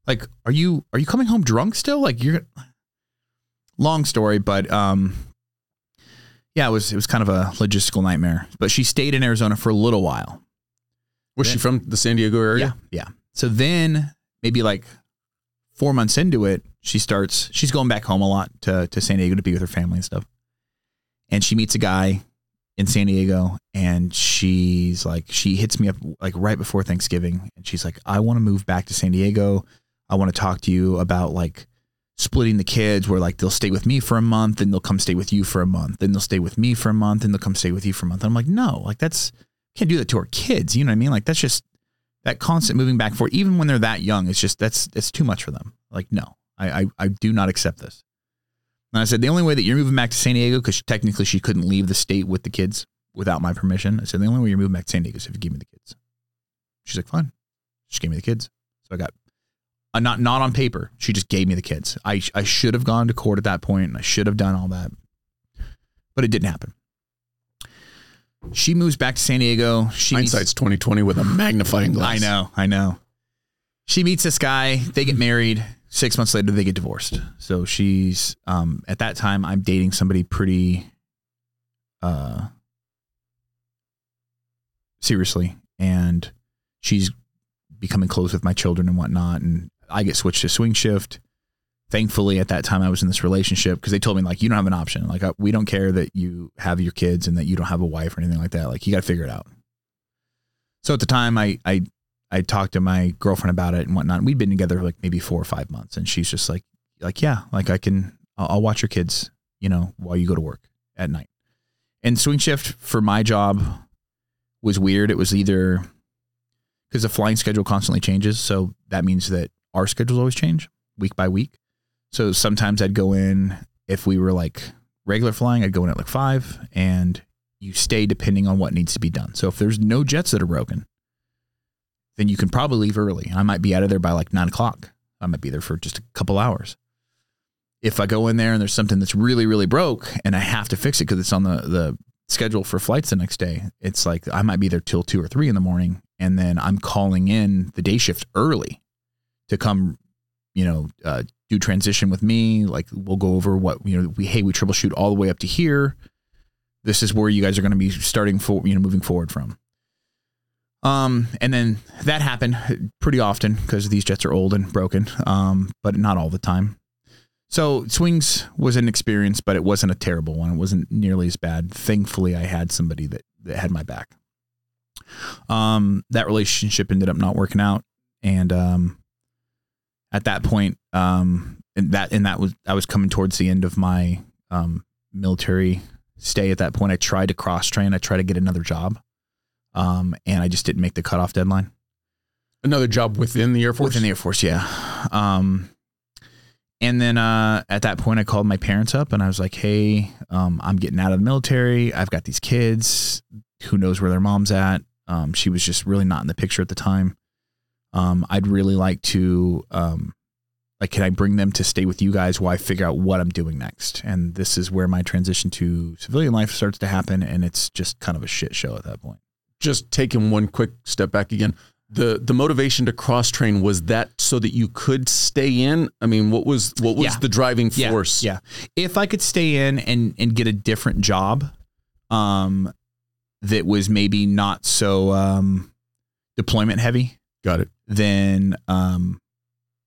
Like, 0.07 0.29
are 0.47 0.53
you 0.53 0.85
are 0.93 1.01
you 1.01 1.07
coming 1.07 1.27
home 1.27 1.43
drunk 1.43 1.75
still? 1.75 2.01
Like 2.01 2.23
you're 2.23 2.47
long 3.77 4.05
story, 4.05 4.39
but 4.39 4.71
um 4.71 5.15
yeah, 6.55 6.69
it 6.69 6.71
was 6.71 6.93
it 6.93 6.97
was 6.97 7.09
kind 7.09 7.23
of 7.23 7.29
a 7.29 7.51
logistical 7.55 8.05
nightmare. 8.05 8.47
But 8.61 8.71
she 8.71 8.85
stayed 8.85 9.15
in 9.15 9.25
Arizona 9.25 9.57
for 9.57 9.71
a 9.71 9.75
little 9.75 10.03
while. 10.03 10.44
Was 11.37 11.49
she 11.49 11.59
from 11.59 11.81
the 11.87 11.97
San 11.97 12.17
Diego 12.17 12.41
area? 12.41 12.77
Yeah. 12.91 13.05
Yeah. 13.05 13.09
So 13.33 13.49
then 13.49 14.13
maybe 14.43 14.63
like 14.63 14.85
four 15.73 15.93
months 15.93 16.17
into 16.17 16.45
it, 16.45 16.65
she 16.81 16.99
starts, 16.99 17.51
she's 17.53 17.73
going 17.73 17.89
back 17.89 18.05
home 18.05 18.23
a 18.23 18.29
lot 18.29 18.51
to, 18.63 18.87
to 18.87 19.01
San 19.01 19.19
Diego 19.19 19.35
to 19.35 19.43
be 19.43 19.53
with 19.53 19.61
her 19.61 19.67
family 19.67 19.97
and 19.97 20.05
stuff. 20.05 20.25
And 21.31 21.43
she 21.43 21.55
meets 21.55 21.75
a 21.75 21.79
guy 21.79 22.23
in 22.77 22.87
San 22.87 23.07
Diego 23.07 23.57
and 23.73 24.15
she's 24.15 25.05
like, 25.05 25.25
she 25.29 25.57
hits 25.57 25.81
me 25.81 25.89
up 25.89 25.97
like 26.21 26.35
right 26.37 26.59
before 26.59 26.83
Thanksgiving. 26.83 27.51
And 27.57 27.67
she's 27.67 27.85
like, 27.85 27.99
I 28.07 28.21
want 28.21 28.37
to 28.37 28.41
move 28.41 28.67
back 28.67 28.87
to 28.87 28.95
San 28.95 29.13
Diego. 29.13 29.65
I 30.09 30.15
want 30.17 30.33
to 30.33 30.39
talk 30.41 30.61
to 30.63 30.71
you 30.71 30.99
about 30.99 31.33
like 31.33 31.67
splitting 32.17 32.59
the 32.59 32.65
kids 32.65 33.09
where 33.09 33.19
like 33.19 33.39
they'll 33.39 33.51
stay 33.51 33.71
with 33.71 33.87
me 33.87 33.99
for 33.99 34.17
a 34.17 34.23
month 34.23 34.61
and 34.61 34.73
they'll 34.73 34.81
come 34.81 35.01
stay 35.01 35.15
with 35.15 35.33
you 35.33 35.43
for 35.43 35.63
a 35.63 35.67
month. 35.67 35.99
Then 35.99 36.13
they'll 36.13 36.21
stay 36.21 36.39
with 36.39 36.59
me 36.59 36.75
for 36.75 36.91
a 36.91 36.95
month 36.95 37.25
and 37.25 37.35
they'll 37.35 37.41
come 37.41 37.57
stay 37.57 37.73
with 37.73 37.85
you 37.85 37.93
for 37.93 38.07
a 38.07 38.09
month. 38.09 38.23
And 38.23 38.29
I'm 38.29 38.35
like, 38.35 38.47
no, 38.47 38.83
like 38.85 38.99
that's, 38.99 39.33
can't 39.75 39.89
do 39.89 39.99
that 39.99 40.09
to 40.09 40.19
our 40.19 40.27
kids. 40.27 40.77
You 40.77 40.85
know 40.85 40.91
what 40.91 40.95
I 40.95 40.97
mean? 40.97 41.11
Like 41.11 41.25
that's 41.25 41.41
just 41.41 41.65
that 42.25 42.39
constant 42.39 42.77
moving 42.77 42.97
back 42.97 43.11
and 43.11 43.19
forth, 43.19 43.33
even 43.33 43.59
when 43.59 43.67
they're 43.69 43.79
that 43.79 44.01
young, 44.03 44.29
it's 44.29 44.41
just 44.41 44.59
that's 44.59 44.89
it's 44.95 45.11
too 45.11 45.25
much 45.25 45.45
for 45.45 45.51
them. 45.51 45.75
Like, 45.91 46.07
no, 46.11 46.37
I 46.59 46.81
I, 46.81 46.87
I 46.99 47.09
do 47.09 47.33
not 47.33 47.49
accept 47.49 47.81
this. 47.81 48.03
And 48.93 49.01
I 49.01 49.05
said 49.05 49.21
the 49.21 49.29
only 49.29 49.43
way 49.43 49.55
that 49.55 49.63
you're 49.63 49.77
moving 49.77 49.97
back 49.97 50.11
to 50.11 50.17
San 50.17 50.35
Diego, 50.35 50.59
because 50.59 50.81
technically 50.83 51.25
she 51.25 51.41
couldn't 51.41 51.69
leave 51.69 51.89
the 51.89 51.95
state 51.95 52.29
with 52.29 52.45
the 52.45 52.51
kids 52.51 52.87
without 53.13 53.43
my 53.43 53.53
permission. 53.53 54.01
I 54.01 54.05
said 54.05 54.21
the 54.21 54.27
only 54.27 54.41
way 54.41 54.49
you're 54.51 54.59
moving 54.59 54.73
back 54.73 54.85
to 54.85 54.91
San 54.91 55.03
Diego 55.03 55.17
is 55.17 55.27
if 55.27 55.35
you 55.35 55.41
give 55.41 55.53
me 55.53 55.59
the 55.59 55.65
kids. 55.65 55.97
She's 56.85 56.97
like, 56.97 57.09
fine. 57.09 57.33
She 57.89 58.01
gave 58.01 58.11
me 58.11 58.17
the 58.17 58.23
kids. 58.23 58.51
So 58.85 58.95
I 58.95 58.99
got 58.99 59.11
uh, 59.95 60.01
not 60.01 60.21
not 60.21 60.43
on 60.43 60.53
paper. 60.53 60.91
She 60.99 61.13
just 61.13 61.29
gave 61.29 61.49
me 61.49 61.55
the 61.55 61.63
kids. 61.63 61.99
I 62.05 62.21
I 62.35 62.43
should 62.43 62.75
have 62.75 62.85
gone 62.85 63.09
to 63.09 63.15
court 63.15 63.39
at 63.39 63.45
that 63.45 63.63
point 63.63 63.89
and 63.89 63.97
I 63.97 64.01
should 64.01 64.27
have 64.27 64.37
done 64.37 64.55
all 64.55 64.69
that. 64.69 64.91
But 66.15 66.25
it 66.25 66.31
didn't 66.31 66.51
happen. 66.51 66.75
She 68.53 68.75
moves 68.75 68.97
back 68.97 69.17
to 69.17 69.23
San 69.23 69.41
Diego. 69.41 69.89
She 69.91 70.15
Hindsight's 70.15 70.55
2020 70.55 71.03
with 71.03 71.19
a 71.19 71.25
magnifying 71.25 71.93
glass. 71.93 72.17
I 72.23 72.27
know, 72.27 72.51
I 72.57 72.67
know. 72.67 72.99
She 73.87 74.05
meets 74.05 74.23
this 74.23 74.39
guy, 74.39 74.77
they 74.77 75.05
get 75.05 75.17
married. 75.19 75.65
Six 75.89 76.17
months 76.19 76.35
later, 76.35 76.51
they 76.51 76.65
get 76.65 76.75
divorced. 76.75 77.21
So 77.39 77.65
she's 77.65 78.37
um 78.47 78.83
at 78.89 78.99
that 78.99 79.17
time 79.17 79.45
I'm 79.45 79.61
dating 79.61 79.93
somebody 79.93 80.25
pretty 80.25 80.91
uh 82.03 82.49
seriously. 85.01 85.57
And 85.79 86.31
she's 86.81 87.11
becoming 87.79 88.09
close 88.09 88.33
with 88.33 88.45
my 88.45 88.53
children 88.53 88.89
and 88.89 88.97
whatnot. 88.97 89.43
And 89.43 89.71
I 89.89 90.03
get 90.03 90.17
switched 90.17 90.41
to 90.43 90.49
swing 90.49 90.73
shift. 90.73 91.21
Thankfully, 91.91 92.39
at 92.39 92.49
that 92.49 92.65
time, 92.65 92.83
I 92.83 92.89
was 92.89 93.03
in 93.03 93.09
this 93.09 93.23
relationship 93.23 93.77
because 93.77 93.93
they 93.93 93.99
told 93.99 94.17
me 94.17 94.23
like 94.23 94.43
you 94.43 94.49
don't 94.49 94.57
have 94.57 94.67
an 94.67 94.73
option. 94.73 95.07
Like 95.07 95.23
uh, 95.23 95.35
we 95.39 95.53
don't 95.53 95.67
care 95.67 95.93
that 95.93 96.11
you 96.15 96.51
have 96.59 96.81
your 96.81 96.93
kids 96.93 97.29
and 97.29 97.37
that 97.37 97.45
you 97.45 97.57
don't 97.57 97.67
have 97.67 97.81
a 97.83 97.87
wife 97.87 98.17
or 98.17 98.21
anything 98.21 98.41
like 98.41 98.51
that. 98.53 98.69
Like 98.69 98.87
you 98.87 98.93
got 98.93 99.03
to 99.03 99.07
figure 99.07 99.25
it 99.25 99.31
out. 99.31 99.47
So 100.83 100.95
at 100.95 101.01
the 101.01 101.07
time, 101.07 101.39
I 101.39 101.59
I 101.65 101.83
I 102.31 102.41
talked 102.41 102.73
to 102.73 102.81
my 102.81 103.15
girlfriend 103.19 103.51
about 103.51 103.75
it 103.75 103.87
and 103.87 103.95
whatnot. 103.95 104.23
We'd 104.23 104.39
been 104.39 104.51
together 104.51 104.83
like 104.83 104.97
maybe 105.03 105.19
four 105.19 105.41
or 105.41 105.45
five 105.45 105.71
months, 105.71 105.97
and 105.97 106.09
she's 106.09 106.31
just 106.31 106.49
like 106.49 106.65
like 107.01 107.23
yeah, 107.23 107.43
like 107.53 107.71
I 107.71 107.79
can 107.79 108.19
I'll, 108.37 108.47
I'll 108.51 108.63
watch 108.63 108.83
your 108.83 108.89
kids, 108.89 109.31
you 109.61 109.69
know, 109.69 109.95
while 109.99 110.17
you 110.17 110.27
go 110.27 110.35
to 110.35 110.41
work 110.41 110.63
at 110.97 111.11
night. 111.11 111.29
And 112.03 112.19
swing 112.19 112.39
shift 112.39 112.75
for 112.79 113.01
my 113.01 113.23
job 113.23 113.63
was 114.63 114.79
weird. 114.79 115.11
It 115.11 115.17
was 115.17 115.35
either 115.35 115.83
because 116.91 117.03
the 117.03 117.09
flying 117.09 117.37
schedule 117.37 117.65
constantly 117.65 118.01
changes, 118.01 118.39
so 118.39 118.75
that 118.89 119.05
means 119.05 119.29
that 119.31 119.51
our 119.73 119.87
schedules 119.87 120.19
always 120.19 120.35
change 120.35 120.69
week 120.99 121.17
by 121.17 121.29
week. 121.29 121.59
So 122.15 122.31
sometimes 122.31 122.81
I'd 122.81 122.95
go 122.95 123.13
in 123.13 123.57
if 123.89 124.07
we 124.07 124.19
were 124.19 124.33
like 124.33 124.63
regular 125.05 125.33
flying, 125.33 125.65
I'd 125.65 125.73
go 125.73 125.83
in 125.83 125.91
at 125.91 125.97
like 125.97 126.07
five, 126.07 126.61
and 126.73 127.21
you 127.59 127.73
stay 127.73 128.07
depending 128.07 128.47
on 128.47 128.57
what 128.57 128.73
needs 128.73 128.93
to 128.95 129.01
be 129.01 129.11
done. 129.11 129.35
So 129.35 129.49
if 129.49 129.59
there's 129.59 129.81
no 129.81 130.05
jets 130.05 130.31
that 130.31 130.41
are 130.41 130.47
broken, 130.47 130.87
then 132.17 132.29
you 132.29 132.37
can 132.37 132.51
probably 132.51 132.87
leave 132.87 132.99
early. 132.99 133.33
I 133.35 133.43
might 133.43 133.63
be 133.63 133.75
out 133.75 133.83
of 133.83 133.89
there 133.89 133.99
by 133.99 134.13
like 134.13 134.33
nine 134.33 134.47
o'clock. 134.47 134.93
I 135.21 135.27
might 135.27 135.41
be 135.41 135.51
there 135.51 135.61
for 135.61 135.77
just 135.77 135.99
a 135.99 136.03
couple 136.15 136.39
hours. 136.39 136.77
If 137.83 137.99
I 137.99 138.07
go 138.07 138.29
in 138.29 138.37
there 138.37 138.53
and 138.53 138.61
there's 138.61 138.73
something 138.73 139.01
that's 139.01 139.17
really, 139.17 139.45
really 139.45 139.67
broke 139.67 140.09
and 140.25 140.37
I 140.37 140.39
have 140.39 140.69
to 140.69 140.77
fix 140.77 141.01
it 141.01 141.07
because 141.07 141.19
it's 141.19 141.33
on 141.33 141.43
the, 141.43 141.57
the 141.63 141.99
schedule 142.29 142.63
for 142.63 142.79
flights 142.79 143.11
the 143.11 143.17
next 143.17 143.39
day, 143.39 143.65
it's 143.81 144.07
like 144.07 144.33
I 144.33 144.43
might 144.43 144.61
be 144.61 144.69
there 144.69 144.81
till 144.81 145.03
two 145.03 145.21
or 145.21 145.27
three 145.27 145.49
in 145.49 145.57
the 145.57 145.61
morning. 145.61 146.01
And 146.21 146.39
then 146.39 146.61
I'm 146.61 146.79
calling 146.79 147.27
in 147.27 147.73
the 147.75 147.83
day 147.83 147.99
shift 147.99 148.25
early 148.37 148.81
to 149.49 149.59
come, 149.59 149.99
you 150.55 150.65
know, 150.65 150.89
uh, 151.05 151.25
do 151.55 151.59
transition 151.59 152.11
with 152.11 152.23
me. 152.23 152.67
Like 152.67 152.89
we'll 152.93 153.17
go 153.17 153.35
over 153.35 153.57
what, 153.57 153.79
you 153.85 154.01
know, 154.01 154.09
we, 154.11 154.27
hey, 154.27 154.43
we 154.43 154.53
troubleshoot 154.53 154.93
all 154.97 155.09
the 155.09 155.21
way 155.21 155.31
up 155.31 155.39
to 155.41 155.47
here. 155.47 155.97
This 156.83 157.03
is 157.03 157.15
where 157.15 157.29
you 157.29 157.43
guys 157.43 157.59
are 157.59 157.63
going 157.63 157.73
to 157.73 157.79
be 157.79 157.91
starting 157.91 158.39
for, 158.39 158.63
you 158.65 158.75
know, 158.75 158.81
moving 158.81 159.01
forward 159.01 159.33
from. 159.33 159.59
Um, 160.83 161.29
and 161.41 161.55
then 161.55 161.79
that 162.03 162.21
happened 162.21 162.91
pretty 163.01 163.19
often 163.19 163.55
because 163.55 163.89
these 163.89 164.05
jets 164.05 164.25
are 164.27 164.33
old 164.33 164.53
and 164.53 164.71
broken, 164.71 165.09
um, 165.27 165.73
but 165.83 165.97
not 165.97 166.19
all 166.19 166.29
the 166.29 166.39
time. 166.39 166.79
So 167.49 167.87
swings 167.87 168.47
was 168.57 168.77
an 168.77 168.89
experience, 168.89 169.41
but 169.41 169.57
it 169.57 169.65
wasn't 169.65 169.93
a 169.93 169.95
terrible 169.95 170.35
one. 170.35 170.53
It 170.53 170.57
wasn't 170.57 170.91
nearly 170.91 171.27
as 171.27 171.37
bad. 171.37 171.71
Thankfully, 171.73 172.37
I 172.37 172.41
had 172.41 172.71
somebody 172.71 173.07
that, 173.07 173.23
that 173.45 173.57
had 173.59 173.71
my 173.71 173.83
back. 173.83 174.11
Um, 175.49 176.03
that 176.11 176.27
relationship 176.27 176.91
ended 176.91 177.09
up 177.09 177.17
not 177.17 177.37
working 177.37 177.61
out, 177.61 177.83
and 178.23 178.53
um, 178.53 178.99
at 180.15 180.25
that 180.25 180.43
point, 180.43 180.79
um, 180.95 181.59
and 181.77 181.93
that 181.93 182.13
and 182.13 182.25
that 182.25 182.41
was 182.41 182.55
I 182.67 182.73
was 182.73 182.87
coming 182.87 183.11
towards 183.11 183.37
the 183.37 183.51
end 183.51 183.67
of 183.67 183.77
my 183.77 184.21
um, 184.51 184.83
military 185.13 185.83
stay. 186.17 186.51
At 186.51 186.59
that 186.59 186.73
point, 186.73 186.93
I 186.93 186.97
tried 186.97 187.29
to 187.29 187.35
cross 187.35 187.69
train. 187.69 187.93
I 187.93 187.99
tried 187.99 188.19
to 188.19 188.23
get 188.23 188.39
another 188.39 188.63
job 188.63 188.99
um, 189.75 190.15
and 190.25 190.43
I 190.43 190.49
just 190.49 190.65
didn't 190.65 190.83
make 190.83 190.95
the 190.95 191.03
cutoff 191.03 191.33
deadline. 191.33 191.71
Another 192.63 192.87
job 192.87 193.19
within 193.19 193.53
the 193.53 193.63
Air 193.63 193.73
Force. 193.73 193.91
Within 193.91 194.03
the 194.05 194.09
Air 194.09 194.17
Force, 194.17 194.43
yeah. 194.43 194.67
Um, 195.13 195.71
and 196.81 197.01
then 197.01 197.19
uh, 197.19 197.65
at 197.69 197.83
that 197.83 197.99
point, 197.99 198.21
I 198.21 198.25
called 198.25 198.47
my 198.47 198.57
parents 198.57 198.95
up 198.95 199.13
and 199.13 199.23
I 199.23 199.27
was 199.27 199.39
like, 199.39 199.55
"Hey, 199.55 200.11
um, 200.31 200.61
I'm 200.63 200.77
getting 200.77 200.99
out 200.99 201.13
of 201.13 201.19
the 201.19 201.25
military. 201.25 201.93
I've 201.93 202.11
got 202.11 202.25
these 202.25 202.41
kids. 202.41 203.23
Who 203.65 203.79
knows 203.79 204.01
where 204.01 204.11
their 204.11 204.21
mom's 204.21 204.51
at? 204.51 204.83
Um, 205.07 205.35
she 205.35 205.51
was 205.51 205.63
just 205.63 205.85
really 205.85 206.05
not 206.05 206.23
in 206.23 206.27
the 206.27 206.35
picture 206.35 206.63
at 206.63 206.69
the 206.69 206.75
time. 206.75 207.17
Um, 207.95 208.27
I'd 208.29 208.47
really 208.47 208.75
like 208.75 209.01
to, 209.03 209.65
um, 209.71 210.13
like, 210.81 210.91
can 210.91 211.03
I 211.05 211.11
bring 211.11 211.37
them 211.37 211.51
to 211.53 211.65
stay 211.65 211.87
with 211.87 212.03
you 212.03 212.13
guys 212.13 212.41
while 212.41 212.53
I 212.53 212.57
figure 212.59 212.85
out 212.87 212.99
what 212.99 213.21
I'm 213.21 213.29
doing 213.31 213.57
next? 213.57 214.03
And 214.05 214.35
this 214.35 214.59
is 214.59 214.71
where 214.71 214.87
my 214.89 215.01
transition 215.03 215.49
to 215.53 215.97
civilian 215.97 216.33
life 216.35 216.51
starts 216.51 216.77
to 216.81 216.87
happen, 216.89 217.23
and 217.23 217.45
it's 217.45 217.71
just 217.71 218.01
kind 218.01 218.17
of 218.17 218.23
a 218.23 218.27
shit 218.27 218.55
show 218.55 218.75
at 218.77 218.85
that 218.85 219.01
point. 219.01 219.21
Just 219.61 219.91
taking 219.91 220.31
one 220.31 220.49
quick 220.49 220.73
step 220.85 221.11
back 221.11 221.33
again. 221.33 221.55
The 221.89 222.19
the 222.21 222.35
motivation 222.35 222.87
to 222.87 222.93
cross 222.93 223.31
train 223.31 223.61
was 223.63 223.83
that 223.83 224.11
so 224.21 224.39
that 224.41 224.53
you 224.53 224.69
could 224.69 225.09
stay 225.09 225.61
in. 225.63 225.89
I 226.01 226.07
mean, 226.07 226.31
what 226.33 226.45
was 226.45 226.75
what 226.81 226.97
was 226.97 227.05
Yeah. 227.15 227.19
the 227.21 227.29
driving 227.29 227.71
Yeah, 227.75 227.91
force? 227.91 228.23
Yeah. 228.25 228.41
If 228.75 228.99
I 228.99 229.07
could 229.07 229.23
stay 229.23 229.69
in 229.69 229.79
and 229.79 230.15
and 230.19 230.35
get 230.35 230.47
a 230.49 230.53
different 230.53 231.03
job, 231.03 231.45
um, 232.11 232.73
that 233.43 233.65
was 233.65 233.89
maybe 233.89 234.27
not 234.27 234.65
so 234.67 235.13
um 235.13 235.73
deployment 236.37 236.81
heavy, 236.81 237.19
Got 237.45 237.61
it. 237.61 237.69
Then 237.87 238.57
um, 238.69 239.21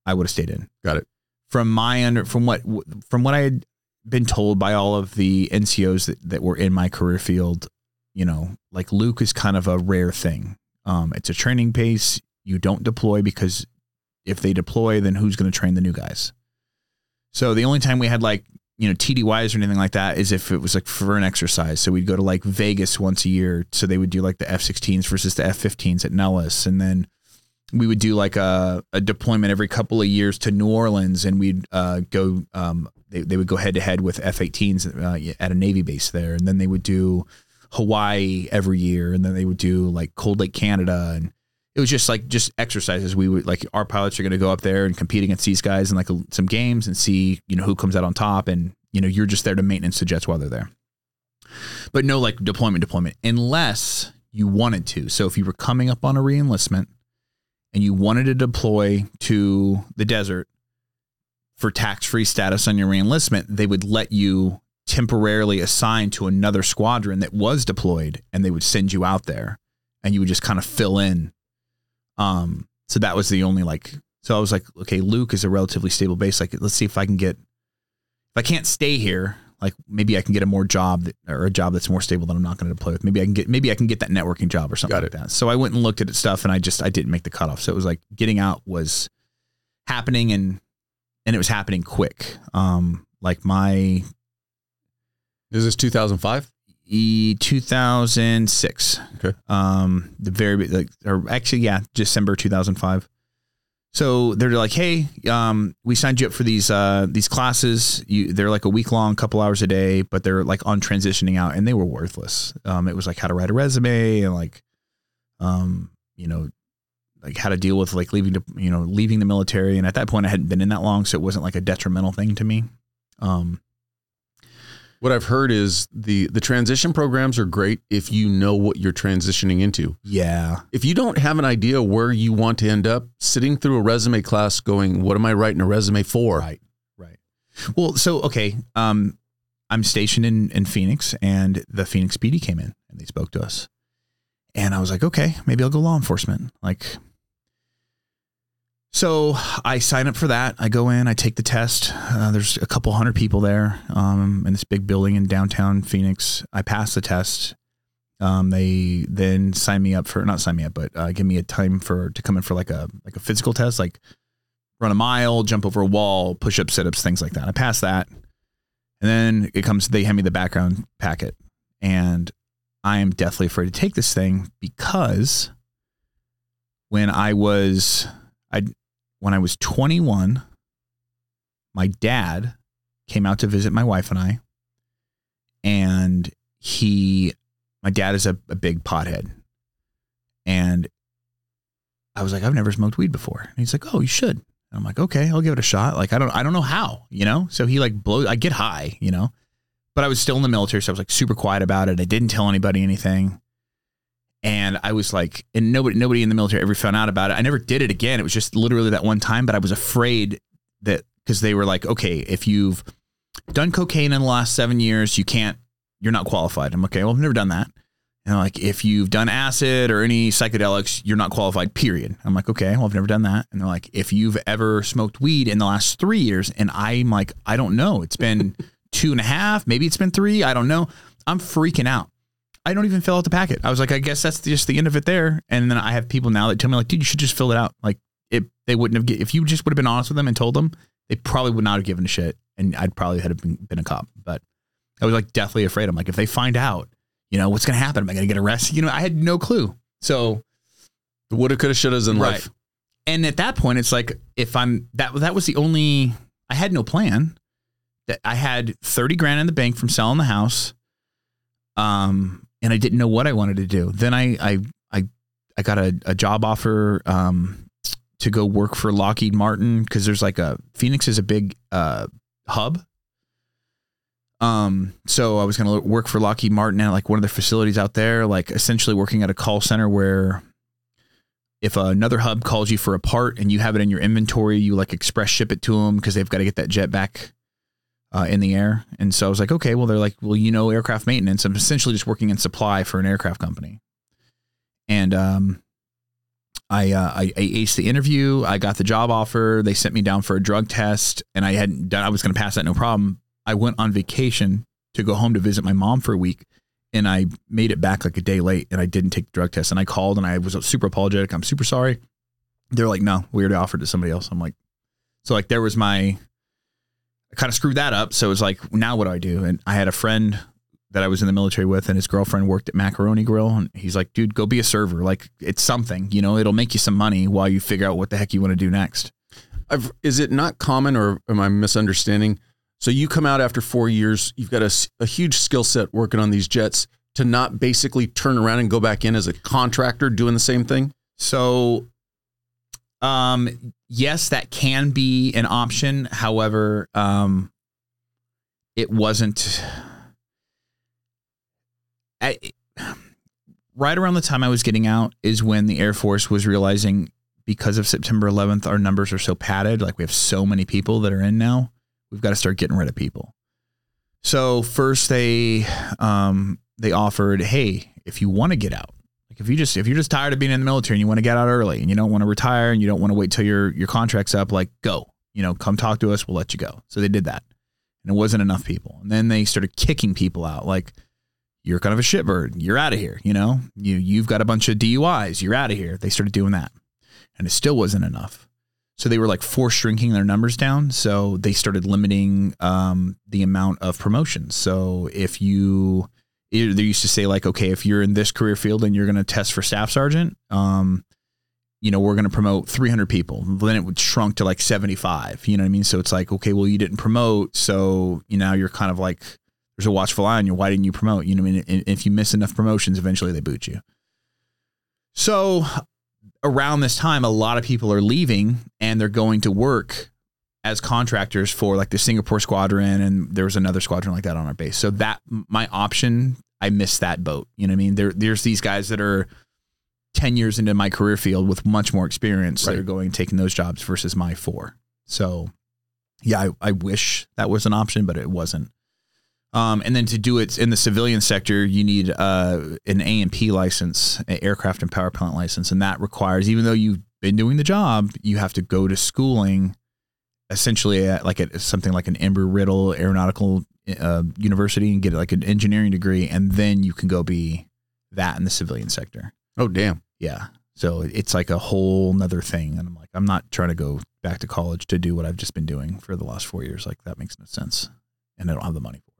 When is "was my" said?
315.62-316.18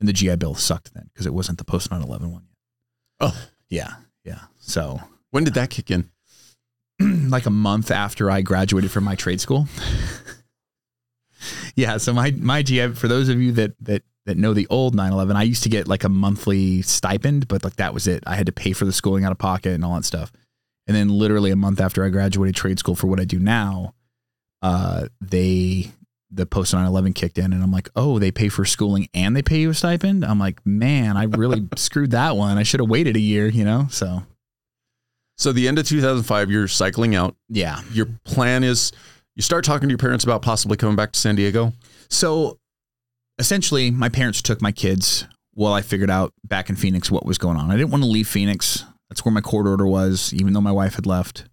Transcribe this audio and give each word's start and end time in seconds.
and 0.00 0.08
the 0.08 0.12
GI 0.12 0.36
Bill 0.36 0.54
sucked 0.54 0.94
then 0.94 1.08
because 1.12 1.26
it 1.26 1.34
wasn't 1.34 1.58
the 1.58 1.64
post 1.64 1.90
9 1.90 2.02
11 2.02 2.32
one 2.32 2.42
yet. 2.42 2.56
Oh, 3.20 3.48
yeah. 3.68 3.94
Yeah. 4.24 4.40
So 4.58 5.00
when 5.30 5.44
did 5.44 5.54
that 5.54 5.70
kick 5.70 5.90
in? 5.90 6.10
like 7.30 7.46
a 7.46 7.50
month 7.50 7.90
after 7.90 8.30
I 8.30 8.42
graduated 8.42 8.90
from 8.90 9.04
my 9.04 9.14
trade 9.14 9.40
school. 9.40 9.68
yeah. 11.76 11.98
So 11.98 12.12
my, 12.12 12.32
my 12.32 12.62
GI, 12.62 12.94
for 12.94 13.08
those 13.08 13.28
of 13.28 13.40
you 13.40 13.52
that, 13.52 13.74
that, 13.82 14.02
that 14.24 14.36
know 14.36 14.52
the 14.52 14.66
old 14.68 14.94
911, 14.94 15.36
I 15.36 15.42
used 15.44 15.62
to 15.62 15.68
get 15.68 15.86
like 15.86 16.02
a 16.02 16.08
monthly 16.08 16.82
stipend, 16.82 17.46
but 17.46 17.62
like 17.62 17.76
that 17.76 17.94
was 17.94 18.08
it. 18.08 18.24
I 18.26 18.34
had 18.34 18.46
to 18.46 18.52
pay 18.52 18.72
for 18.72 18.84
the 18.84 18.92
schooling 18.92 19.24
out 19.24 19.32
of 19.32 19.38
pocket 19.38 19.72
and 19.72 19.84
all 19.84 19.94
that 19.94 20.04
stuff. 20.04 20.32
And 20.88 20.96
then 20.96 21.08
literally 21.08 21.50
a 21.50 21.56
month 21.56 21.80
after 21.80 22.04
I 22.04 22.08
graduated 22.08 22.56
trade 22.56 22.78
school 22.78 22.96
for 22.96 23.06
what 23.06 23.20
I 23.20 23.24
do 23.24 23.38
now, 23.38 23.94
uh, 24.62 25.06
they 25.20 25.92
the 26.30 26.46
post 26.46 26.74
9-11 26.74 27.14
kicked 27.14 27.38
in 27.38 27.52
and 27.52 27.62
i'm 27.62 27.70
like 27.70 27.88
oh 27.94 28.18
they 28.18 28.32
pay 28.32 28.48
for 28.48 28.64
schooling 28.64 29.08
and 29.14 29.36
they 29.36 29.42
pay 29.42 29.58
you 29.58 29.70
a 29.70 29.74
stipend 29.74 30.24
i'm 30.24 30.38
like 30.40 30.64
man 30.66 31.16
i 31.16 31.24
really 31.24 31.66
screwed 31.76 32.10
that 32.10 32.36
one 32.36 32.58
i 32.58 32.62
should 32.62 32.80
have 32.80 32.88
waited 32.88 33.16
a 33.16 33.20
year 33.20 33.46
you 33.46 33.64
know 33.64 33.86
so 33.90 34.22
so 35.38 35.52
the 35.52 35.68
end 35.68 35.78
of 35.78 35.86
2005 35.86 36.50
you're 36.50 36.66
cycling 36.66 37.14
out 37.14 37.36
yeah 37.48 37.80
your 37.92 38.06
plan 38.24 38.64
is 38.64 38.92
you 39.36 39.42
start 39.42 39.64
talking 39.64 39.88
to 39.88 39.92
your 39.92 39.98
parents 39.98 40.24
about 40.24 40.42
possibly 40.42 40.76
coming 40.76 40.96
back 40.96 41.12
to 41.12 41.20
san 41.20 41.36
diego 41.36 41.72
so 42.10 42.58
essentially 43.38 43.90
my 43.90 44.08
parents 44.08 44.42
took 44.42 44.60
my 44.60 44.72
kids 44.72 45.26
while 45.52 45.72
i 45.72 45.82
figured 45.82 46.10
out 46.10 46.32
back 46.44 46.68
in 46.68 46.76
phoenix 46.76 47.10
what 47.10 47.24
was 47.24 47.38
going 47.38 47.56
on 47.56 47.70
i 47.70 47.76
didn't 47.76 47.90
want 47.90 48.02
to 48.02 48.08
leave 48.08 48.26
phoenix 48.26 48.84
that's 49.08 49.24
where 49.24 49.32
my 49.32 49.40
court 49.40 49.66
order 49.66 49.86
was 49.86 50.32
even 50.34 50.52
though 50.52 50.60
my 50.60 50.72
wife 50.72 50.94
had 50.94 51.06
left 51.06 51.44